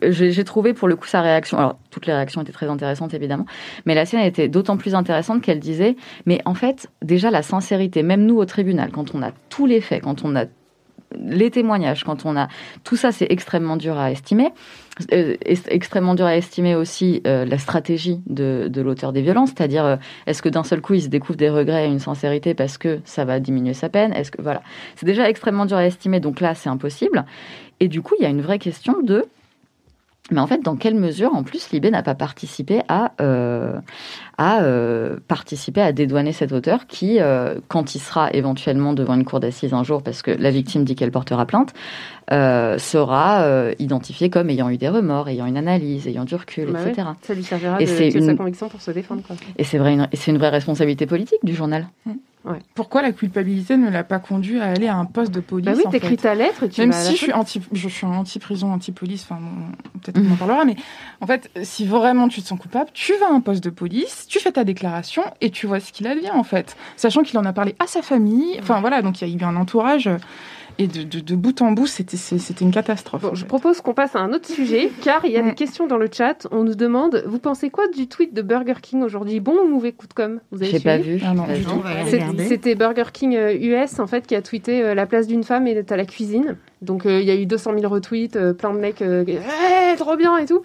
j'ai 0.02 0.44
trouvé 0.44 0.74
pour 0.74 0.86
le 0.86 0.96
coup 0.96 1.06
sa 1.06 1.22
réaction. 1.22 1.56
Alors 1.56 1.78
toutes 1.90 2.06
les 2.06 2.12
réactions 2.12 2.42
étaient 2.42 2.52
très 2.52 2.68
intéressantes 2.68 3.14
évidemment, 3.14 3.46
mais 3.86 3.94
la 3.94 4.04
sienne 4.04 4.20
était 4.20 4.48
d'autant 4.48 4.76
plus 4.76 4.94
intéressante 4.94 5.40
qu'elle 5.40 5.60
disait 5.60 5.96
mais 6.26 6.40
en 6.44 6.54
fait 6.54 6.90
déjà 7.00 7.30
la 7.30 7.42
sincérité, 7.42 8.02
même 8.02 8.26
nous 8.26 8.36
au 8.36 8.44
tribunal, 8.44 8.90
quand 8.92 9.14
on 9.14 9.22
a 9.22 9.30
tous 9.48 9.64
les 9.64 9.80
faits, 9.80 10.02
quand 10.02 10.24
on 10.24 10.36
a 10.36 10.44
les 11.18 11.50
témoignages, 11.50 12.04
quand 12.04 12.24
on 12.24 12.36
a 12.36 12.48
tout 12.84 12.96
ça, 12.96 13.12
c'est 13.12 13.26
extrêmement 13.30 13.76
dur 13.76 13.98
à 13.98 14.10
estimer. 14.10 14.50
Euh, 15.12 15.36
extrêmement 15.68 16.14
dur 16.14 16.26
à 16.26 16.36
estimer 16.36 16.74
aussi 16.74 17.22
euh, 17.26 17.46
la 17.46 17.56
stratégie 17.56 18.20
de, 18.26 18.70
l'auteur 18.76 19.12
des 19.12 19.22
violences, 19.22 19.50
c'est-à-dire 19.56 19.98
est-ce 20.26 20.42
que 20.42 20.50
d'un 20.50 20.64
seul 20.64 20.82
coup 20.82 20.94
il 20.94 21.02
se 21.02 21.08
découvre 21.08 21.38
des 21.38 21.48
regrets 21.48 21.86
et 21.86 21.90
une 21.90 21.98
sincérité 21.98 22.52
parce 22.52 22.76
que 22.76 23.00
ça 23.04 23.24
va 23.24 23.40
diminuer 23.40 23.72
sa 23.72 23.88
peine? 23.88 24.12
Est-ce 24.12 24.30
que 24.30 24.42
voilà, 24.42 24.62
c'est 24.96 25.06
déjà 25.06 25.28
extrêmement 25.30 25.64
dur 25.64 25.78
à 25.78 25.86
estimer, 25.86 26.20
donc 26.20 26.40
là 26.40 26.54
c'est 26.54 26.68
impossible. 26.68 27.24
Et 27.82 27.88
du 27.88 28.00
coup 28.00 28.14
il 28.16 28.22
y 28.22 28.26
a 28.26 28.30
une 28.30 28.42
vraie 28.42 28.60
question 28.60 29.02
de 29.02 29.26
mais 30.30 30.40
en 30.40 30.46
fait, 30.46 30.62
dans 30.62 30.76
quelle 30.76 30.94
mesure, 30.94 31.34
en 31.34 31.42
plus, 31.42 31.70
Libé 31.72 31.90
n'a 31.90 32.02
pas 32.02 32.14
participé 32.14 32.82
à, 32.88 33.12
euh, 33.20 33.78
euh, 34.40 35.18
dédouaner 35.92 36.32
cet 36.32 36.52
auteur 36.52 36.86
qui, 36.86 37.20
euh, 37.20 37.56
quand 37.68 37.94
il 37.94 37.98
sera 37.98 38.32
éventuellement 38.32 38.92
devant 38.92 39.14
une 39.14 39.24
cour 39.24 39.40
d'assises 39.40 39.74
un 39.74 39.82
jour, 39.82 40.02
parce 40.02 40.22
que 40.22 40.30
la 40.30 40.50
victime 40.50 40.84
dit 40.84 40.94
qu'elle 40.94 41.10
portera 41.10 41.44
plainte, 41.44 41.74
euh, 42.30 42.78
sera 42.78 43.42
euh, 43.42 43.74
identifié 43.78 44.30
comme 44.30 44.48
ayant 44.50 44.70
eu 44.70 44.76
des 44.76 44.88
remords, 44.88 45.28
ayant 45.28 45.46
une 45.46 45.56
analyse, 45.56 46.06
ayant 46.06 46.24
du 46.24 46.34
recul, 46.34 46.70
Bah 46.72 46.80
etc. 46.86 47.08
ouais, 47.08 47.14
ça 47.22 47.34
lui 47.34 47.42
servira 47.44 47.80
Et 47.80 47.84
de, 47.84 47.90
c'est 47.90 48.10
de 48.10 48.20
sa 48.20 48.30
une- 48.32 48.36
conviction 48.38 48.68
pour 48.68 48.80
se 48.80 48.90
défendre. 48.90 49.22
Quoi. 49.26 49.36
Et 49.58 49.64
c'est 49.64 49.78
vrai, 49.78 49.94
une- 49.94 50.08
c'est 50.12 50.30
une 50.30 50.38
vraie 50.38 50.50
responsabilité 50.50 51.06
politique 51.06 51.40
du 51.42 51.54
journal. 51.54 51.88
Pourquoi 52.74 53.02
la 53.02 53.12
culpabilité 53.12 53.76
ne 53.76 53.88
l'a 53.88 54.02
pas 54.02 54.18
conduit 54.18 54.58
à 54.60 54.64
aller 54.70 54.88
à 54.88 54.96
un 54.96 55.04
poste 55.04 55.30
de 55.32 55.38
police 55.38 55.64
Bah 55.66 55.74
oui, 55.76 55.84
t'écris 55.92 56.16
ta 56.16 56.34
lettre 56.34 56.64
et 56.64 56.68
tu 56.68 56.80
Même 56.80 56.92
si 56.92 57.12
je 57.12 57.16
suis 57.16 57.32
anti, 57.32 57.60
je 57.72 57.88
suis 57.88 58.04
anti-prison, 58.04 58.72
anti-police, 58.72 59.24
enfin, 59.30 59.40
bon, 59.40 60.00
peut-être 60.00 60.20
qu'on 60.20 60.32
en 60.32 60.36
parlera, 60.36 60.64
mais 60.64 60.74
en 61.20 61.26
fait, 61.28 61.50
si 61.62 61.86
vraiment 61.86 62.26
tu 62.26 62.42
te 62.42 62.46
sens 62.48 62.58
coupable, 62.58 62.90
tu 62.94 63.12
vas 63.20 63.26
à 63.28 63.32
un 63.32 63.40
poste 63.40 63.62
de 63.62 63.70
police, 63.70 64.26
tu 64.28 64.40
fais 64.40 64.50
ta 64.50 64.64
déclaration 64.64 65.22
et 65.40 65.50
tu 65.50 65.68
vois 65.68 65.78
ce 65.78 65.92
qu'il 65.92 66.08
advient, 66.08 66.32
en 66.32 66.42
fait. 66.42 66.76
Sachant 66.96 67.22
qu'il 67.22 67.38
en 67.38 67.44
a 67.44 67.52
parlé 67.52 67.76
à 67.78 67.86
sa 67.86 68.02
famille, 68.02 68.56
enfin 68.60 68.80
voilà, 68.80 69.02
donc 69.02 69.22
il 69.22 69.28
y 69.28 69.32
a 69.32 69.38
eu 69.40 69.44
un 69.48 69.54
entourage, 69.54 70.08
euh, 70.08 70.16
et 70.78 70.86
de, 70.86 71.02
de, 71.02 71.20
de 71.20 71.36
bout 71.36 71.60
en 71.62 71.72
bout, 71.72 71.86
c'était 71.86 72.16
une 72.60 72.70
catastrophe. 72.70 73.22
Bon, 73.22 73.28
en 73.30 73.34
je 73.34 73.42
fait. 73.42 73.46
propose 73.46 73.80
qu'on 73.80 73.94
passe 73.94 74.16
à 74.16 74.20
un 74.20 74.32
autre 74.32 74.48
sujet, 74.48 74.90
car 75.02 75.24
il 75.24 75.32
y 75.32 75.36
a 75.36 75.42
des 75.42 75.54
questions 75.54 75.86
dans 75.86 75.96
le 75.96 76.08
chat. 76.10 76.46
On 76.50 76.64
nous 76.64 76.74
demande, 76.74 77.24
vous 77.26 77.38
pensez 77.38 77.70
quoi 77.70 77.88
du 77.88 78.08
tweet 78.08 78.34
de 78.34 78.42
Burger 78.42 78.80
King 78.80 79.02
aujourd'hui? 79.02 79.40
Bon 79.40 79.56
ou 79.64 79.68
mauvais 79.68 79.92
coup 79.92 80.06
de 80.06 80.14
com? 80.14 80.40
Vous 80.50 80.62
avez 80.62 80.70
J'ai 80.70 80.80
pas 80.80 80.98
vu. 80.98 81.20
Ah. 81.24 81.34
C'était 82.48 82.74
Burger 82.74 83.04
King 83.12 83.36
euh, 83.36 83.54
US 83.54 83.98
en 83.98 84.06
fait 84.06 84.26
qui 84.26 84.34
a 84.34 84.42
tweeté 84.42 84.82
euh, 84.82 84.94
la 84.94 85.06
place 85.06 85.26
d'une 85.26 85.44
femme 85.44 85.66
est 85.66 85.92
à 85.92 85.96
la 85.96 86.04
cuisine. 86.04 86.56
Donc 86.82 87.06
euh, 87.06 87.20
il 87.20 87.26
y 87.26 87.30
a 87.30 87.34
eu 87.36 87.46
200 87.46 87.78
000 87.78 87.92
retweets, 87.92 88.36
euh, 88.36 88.52
plein 88.52 88.74
de 88.74 88.78
mecs, 88.78 89.00
euh, 89.02 89.24
Eh, 89.26 89.96
trop 89.96 90.16
bien 90.16 90.36
et 90.36 90.46
tout. 90.46 90.62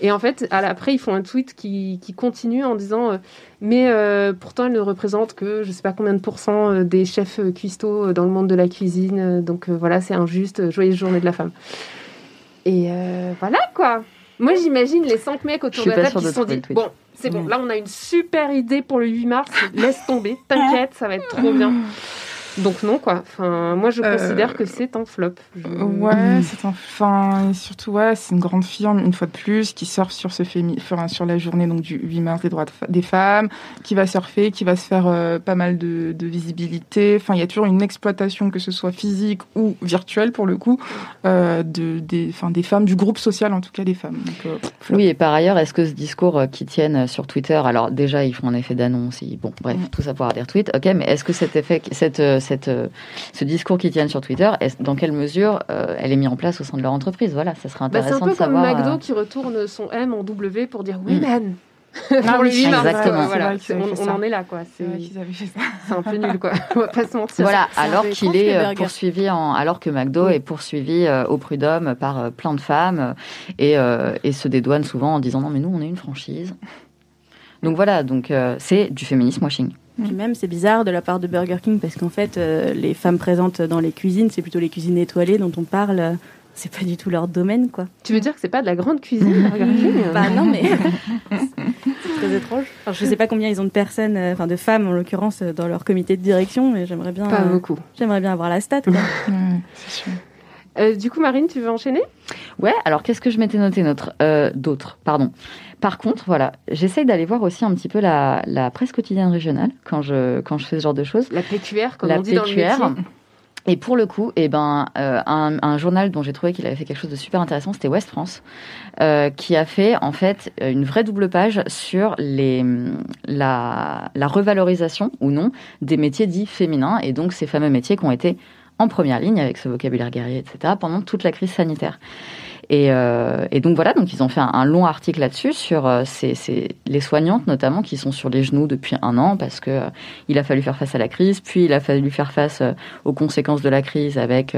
Et 0.00 0.10
en 0.10 0.18
fait, 0.18 0.46
à 0.50 0.58
après 0.58 0.92
ils 0.92 0.98
font 0.98 1.14
un 1.14 1.22
tweet 1.22 1.54
qui, 1.54 2.00
qui 2.02 2.12
continue 2.12 2.64
en 2.64 2.74
disant, 2.74 3.18
mais 3.60 3.90
pourtant 4.40 4.66
elle 4.66 4.72
ne 4.72 4.80
représente 4.80 5.34
que 5.34 5.62
je 5.62 5.70
sais 5.72 5.82
pas 5.82 5.92
combien 5.92 6.14
de 6.14 6.20
pourcents 6.20 6.82
des 6.82 7.04
chefs 7.04 7.40
cuistots 7.54 8.12
dans 8.12 8.24
le 8.24 8.30
monde 8.30 8.48
de 8.48 8.54
la 8.54 8.68
cuisine. 8.68 9.40
Donc 9.42 9.68
voilà, 9.68 10.00
c'est 10.00 10.14
injuste. 10.14 10.70
Joyeuse 10.70 10.96
journée 10.96 11.20
de 11.20 11.24
la 11.24 11.32
femme. 11.32 11.52
Et 12.64 12.88
voilà 13.38 13.58
quoi. 13.74 14.02
Moi 14.38 14.54
j'imagine 14.54 15.04
les 15.04 15.18
cinq 15.18 15.44
mecs 15.44 15.60
Je 15.62 15.66
autour 15.66 15.84
de 15.84 15.90
la 15.90 16.10
table 16.10 16.20
qui 16.20 16.24
se 16.24 16.32
sont 16.32 16.44
dit, 16.44 16.62
bon, 16.70 16.88
c'est 17.14 17.28
bon, 17.28 17.46
là 17.46 17.60
on 17.62 17.68
a 17.68 17.76
une 17.76 17.86
super 17.86 18.50
idée 18.50 18.80
pour 18.80 18.98
le 18.98 19.06
8 19.06 19.26
mars. 19.26 19.50
Laisse 19.74 20.00
tomber, 20.06 20.38
t'inquiète, 20.48 20.94
ça 20.94 21.08
va 21.08 21.16
être 21.16 21.28
trop 21.28 21.52
bien. 21.52 21.72
Donc 22.58 22.82
non 22.82 22.98
quoi. 22.98 23.22
Enfin, 23.26 23.76
moi 23.76 23.90
je 23.90 24.02
Euh, 24.02 24.16
considère 24.16 24.54
que 24.54 24.64
c'est 24.64 24.96
un 24.96 25.04
flop. 25.04 25.34
Je- 25.56 25.68
Ouais, 25.68 26.40
c'est 26.42 26.64
enfin 26.66 27.50
et 27.50 27.54
surtout 27.54 27.92
ouais, 27.92 28.14
c'est 28.16 28.34
une 28.34 28.40
grande 28.40 28.64
firme 28.64 28.98
une 28.98 29.12
fois 29.12 29.26
de 29.26 29.32
plus 29.32 29.72
qui 29.72 29.86
surfe 29.86 30.12
sur 30.12 30.32
ce 30.32 30.42
fémi... 30.42 30.74
enfin, 30.78 31.08
sur 31.08 31.26
la 31.26 31.38
journée 31.38 31.66
donc 31.66 31.80
du 31.82 31.96
8 32.02 32.20
mars 32.20 32.42
des 32.42 32.48
droits 32.48 32.64
de 32.64 32.70
fa- 32.70 32.86
des 32.88 33.02
femmes, 33.02 33.48
qui 33.84 33.94
va 33.94 34.06
surfer, 34.06 34.50
qui 34.50 34.64
va 34.64 34.76
se 34.76 34.86
faire 34.86 35.06
euh, 35.06 35.38
pas 35.38 35.54
mal 35.54 35.78
de, 35.78 36.12
de 36.12 36.26
visibilité. 36.26 37.16
Enfin, 37.20 37.34
il 37.34 37.40
y 37.40 37.42
a 37.42 37.46
toujours 37.46 37.66
une 37.66 37.82
exploitation 37.82 38.50
que 38.50 38.58
ce 38.58 38.70
soit 38.70 38.92
physique 38.92 39.40
ou 39.54 39.76
virtuelle 39.82 40.32
pour 40.32 40.46
le 40.46 40.56
coup 40.56 40.80
euh, 41.24 41.62
de 41.62 41.98
des 42.00 42.28
enfin 42.30 42.50
des 42.50 42.62
femmes 42.62 42.84
du 42.84 42.96
groupe 42.96 43.18
social 43.18 43.52
en 43.52 43.60
tout 43.60 43.70
cas 43.72 43.84
des 43.84 43.94
femmes. 43.94 44.18
Donc, 44.24 44.46
euh, 44.46 44.56
flop. 44.80 44.96
Oui, 44.96 45.06
et 45.06 45.14
par 45.14 45.32
ailleurs, 45.32 45.58
est-ce 45.58 45.72
que 45.74 45.84
ce 45.86 45.92
discours 45.92 46.38
euh, 46.38 46.46
qu'ils 46.46 46.66
tiennent 46.66 47.06
sur 47.06 47.26
Twitter, 47.26 47.54
alors 47.64 47.90
déjà, 47.90 48.24
ils 48.24 48.34
font 48.34 48.48
un 48.48 48.54
effet 48.54 48.74
d'annonce, 48.74 49.22
ils- 49.22 49.36
bon, 49.38 49.52
bref, 49.62 49.76
Mm. 49.76 49.88
tout 49.90 50.02
ça 50.02 50.14
pour 50.14 50.24
avoir 50.26 50.34
des 50.34 50.40
retweets, 50.40 50.70
ok, 50.74 50.84
mais 50.96 51.04
est-ce 51.04 51.22
que 51.24 51.32
cet 51.32 51.54
effet, 51.56 51.80
cette, 51.92 52.20
euh, 52.20 52.39
cette, 52.40 52.68
euh, 52.68 52.88
ce 53.32 53.44
discours 53.44 53.78
qu'ils 53.78 53.90
tiennent 53.90 54.08
sur 54.08 54.20
Twitter, 54.20 54.50
est 54.60 54.80
dans 54.82 54.96
quelle 54.96 55.12
mesure 55.12 55.60
euh, 55.70 55.94
elle 55.98 56.12
est 56.12 56.16
mise 56.16 56.28
en 56.28 56.36
place 56.36 56.60
au 56.60 56.64
sein 56.64 56.76
de 56.76 56.82
leur 56.82 56.92
entreprise? 56.92 57.32
Voilà, 57.32 57.54
ça 57.54 57.68
serait 57.68 57.88
Bah, 57.88 58.02
c'est 58.02 58.10
un 58.12 58.16
intéressant 58.16 58.24
peu 58.26 58.32
de 58.32 58.36
comme 58.36 58.54
savoir. 58.54 58.76
McDo 58.76 58.90
euh, 58.90 58.98
qui 58.98 59.12
retourne 59.12 59.66
son 59.66 59.90
M 59.90 60.14
en 60.14 60.22
W 60.24 60.66
pour 60.66 60.84
dire 60.84 60.98
oui 61.06 61.14
Mm. 61.16 61.20
man. 61.20 61.54
Ah 62.12 62.34
pour 62.34 62.42
oui, 62.42 62.54
8 62.54 62.68
mars, 62.70 62.86
exactement. 62.86 63.26
quoi, 63.26 63.58
C'est 63.58 63.74
voilà. 63.74 63.94
on, 64.00 64.08
en 64.10 64.22
est 64.22 64.28
là 64.28 64.44
quoi. 64.44 64.60
C'est 64.76 64.84
c'est 65.86 65.92
un 65.92 66.02
peu 66.02 66.16
nul 66.16 66.38
quoi. 66.38 66.52
On 66.76 66.80
va 66.80 66.86
pas 66.86 67.04
se 67.04 67.16
mentir. 67.16 67.44
Voilà, 67.44 67.66
alors 67.76 68.08
qu'il 68.10 68.36
est 68.36 68.56
euh, 68.56 68.74
poursuivi 68.74 69.28
en, 69.28 69.54
alors 69.54 69.80
que 69.80 69.90
McDo 69.90 70.28
est 70.28 70.38
poursuivi 70.38 71.06
euh, 71.06 71.24
au 71.26 71.36
prud'homme 71.36 71.96
par 71.98 72.18
euh, 72.20 72.30
plein 72.30 72.54
de 72.54 72.60
femmes 72.60 73.16
et, 73.58 73.76
euh, 73.76 74.14
et 74.22 74.30
se 74.30 74.46
dédouane 74.46 74.84
souvent 74.84 75.14
en 75.16 75.18
disant 75.18 75.40
non 75.40 75.50
mais 75.50 75.58
nous 75.58 75.72
on 75.74 75.80
est 75.82 75.88
une 75.88 75.96
franchise. 75.96 76.54
Donc 77.64 77.74
voilà, 77.74 78.04
donc 78.04 78.30
euh, 78.30 78.54
c'est 78.60 78.88
du 78.94 79.04
féminisme 79.04 79.42
washing. 79.42 79.72
Puis 80.04 80.12
même, 80.14 80.34
c'est 80.34 80.46
bizarre 80.46 80.84
de 80.84 80.90
la 80.90 81.02
part 81.02 81.20
de 81.20 81.26
Burger 81.26 81.58
King 81.62 81.78
parce 81.78 81.96
qu'en 81.96 82.08
fait, 82.08 82.36
euh, 82.36 82.72
les 82.74 82.94
femmes 82.94 83.18
présentes 83.18 83.60
dans 83.62 83.80
les 83.80 83.92
cuisines, 83.92 84.30
c'est 84.30 84.42
plutôt 84.42 84.58
les 84.60 84.68
cuisines 84.68 84.98
étoilées 84.98 85.38
dont 85.38 85.52
on 85.56 85.62
parle. 85.62 85.98
euh, 86.00 86.12
C'est 86.54 86.70
pas 86.76 86.84
du 86.84 86.96
tout 86.96 87.10
leur 87.10 87.28
domaine, 87.28 87.70
quoi. 87.70 87.86
Tu 88.04 88.12
veux 88.12 88.20
dire 88.20 88.34
que 88.34 88.40
c'est 88.40 88.48
pas 88.48 88.60
de 88.60 88.66
la 88.66 88.74
grande 88.76 89.00
cuisine 89.00 89.48
Burger 89.48 89.64
King 89.76 89.94
Bah 90.12 90.28
non, 90.30 90.44
mais 90.44 90.62
c'est 91.30 92.16
très 92.16 92.34
étrange. 92.36 92.64
Enfin, 92.84 92.92
je 92.92 93.04
sais 93.06 93.16
pas 93.16 93.26
combien 93.26 93.48
ils 93.48 93.60
ont 93.60 93.64
de 93.64 93.70
personnes, 93.70 94.16
euh, 94.16 94.32
enfin 94.32 94.46
de 94.46 94.56
femmes 94.56 94.86
en 94.88 94.92
l'occurrence, 94.92 95.42
dans 95.42 95.68
leur 95.68 95.84
comité 95.84 96.16
de 96.16 96.22
direction, 96.22 96.70
mais 96.72 96.86
j'aimerais 96.86 97.12
bien, 97.12 97.26
Pas 97.26 97.42
euh, 97.42 97.52
beaucoup. 97.52 97.78
j'aimerais 97.98 98.20
bien 98.20 98.32
avoir 98.32 98.48
la 98.48 98.60
stat. 98.60 98.82
Quoi. 98.82 98.92
Ouais, 98.92 99.60
c'est 99.74 100.02
sûr. 100.02 100.12
Euh, 100.78 100.94
du 100.94 101.10
coup 101.10 101.20
Marine, 101.20 101.46
tu 101.48 101.60
veux 101.60 101.70
enchaîner? 101.70 102.02
Ouais, 102.58 102.74
alors 102.84 103.02
qu'est-ce 103.02 103.20
que 103.20 103.30
je 103.30 103.38
m'étais 103.38 103.58
noté 103.58 103.84
euh, 104.22 104.50
d'autres, 104.54 104.98
pardon. 105.04 105.32
Par 105.80 105.98
contre, 105.98 106.24
voilà, 106.26 106.52
j'essaye 106.70 107.04
d'aller 107.06 107.24
voir 107.24 107.42
aussi 107.42 107.64
un 107.64 107.74
petit 107.74 107.88
peu 107.88 108.00
la, 108.00 108.42
la 108.46 108.70
presse 108.70 108.92
quotidienne 108.92 109.30
régionale 109.30 109.70
quand 109.84 110.02
je 110.02 110.40
quand 110.40 110.58
je 110.58 110.66
fais 110.66 110.78
ce 110.78 110.82
genre 110.82 110.94
de 110.94 111.04
choses. 111.04 111.30
La 111.32 111.42
PQR 111.42 111.96
comme 111.98 112.08
la 112.08 112.18
on 112.18 112.22
dit 112.22 112.34
dans 112.34 112.44
le 112.44 112.48
métier. 112.54 112.66
Et 113.66 113.76
pour 113.76 113.96
le 113.96 114.06
coup, 114.06 114.32
eh 114.36 114.48
ben, 114.48 114.86
euh, 114.96 115.20
un, 115.26 115.58
un 115.62 115.76
journal 115.76 116.10
dont 116.10 116.22
j'ai 116.22 116.32
trouvé 116.32 116.52
qu'il 116.52 116.66
avait 116.66 116.76
fait 116.76 116.86
quelque 116.86 116.98
chose 116.98 117.10
de 117.10 117.16
super 117.16 117.40
intéressant, 117.42 117.74
c'était 117.74 117.88
Ouest 117.88 118.08
France, 118.08 118.42
euh, 119.00 119.28
qui 119.28 119.54
a 119.54 119.66
fait 119.66 119.96
en 120.00 120.12
fait 120.12 120.50
une 120.60 120.84
vraie 120.84 121.04
double 121.04 121.28
page 121.28 121.62
sur 121.66 122.14
les, 122.18 122.64
la, 123.26 124.10
la 124.14 124.26
revalorisation 124.26 125.12
ou 125.20 125.30
non 125.30 125.52
des 125.82 125.98
métiers 125.98 126.26
dits 126.26 126.46
féminins 126.46 126.98
et 126.98 127.12
donc 127.12 127.34
ces 127.34 127.46
fameux 127.46 127.68
métiers 127.68 127.96
qui 127.96 128.04
ont 128.04 128.10
été 128.10 128.38
en 128.80 128.88
première 128.88 129.20
ligne 129.20 129.40
avec 129.40 129.56
ce 129.58 129.68
vocabulaire 129.68 130.10
guerrier, 130.10 130.38
etc., 130.38 130.74
pendant 130.80 131.00
toute 131.02 131.22
la 131.22 131.30
crise 131.32 131.52
sanitaire. 131.52 131.98
Et, 132.72 132.92
euh, 132.92 133.46
et 133.50 133.58
donc 133.60 133.74
voilà, 133.74 133.94
donc 133.94 134.12
ils 134.12 134.22
ont 134.22 134.28
fait 134.28 134.38
un, 134.40 134.50
un 134.52 134.64
long 134.64 134.86
article 134.86 135.18
là-dessus 135.18 135.52
sur 135.52 135.86
euh, 135.88 136.02
ces, 136.04 136.36
ces- 136.36 136.68
les 136.86 137.00
soignantes 137.00 137.48
notamment 137.48 137.82
qui 137.82 137.96
sont 137.96 138.12
sur 138.12 138.30
les 138.30 138.44
genoux 138.44 138.68
depuis 138.68 138.94
un 139.02 139.18
an 139.18 139.36
parce 139.36 139.58
que 139.58 139.70
euh, 139.72 139.80
il 140.28 140.38
a 140.38 140.44
fallu 140.44 140.62
faire 140.62 140.76
face 140.76 140.94
à 140.94 140.98
la 140.98 141.08
crise, 141.08 141.40
puis 141.40 141.64
il 141.64 141.72
a 141.72 141.80
fallu 141.80 142.10
faire 142.12 142.30
face 142.30 142.62
aux 143.04 143.12
conséquences 143.12 143.60
de 143.62 143.68
la 143.68 143.82
crise 143.82 144.18
avec 144.18 144.56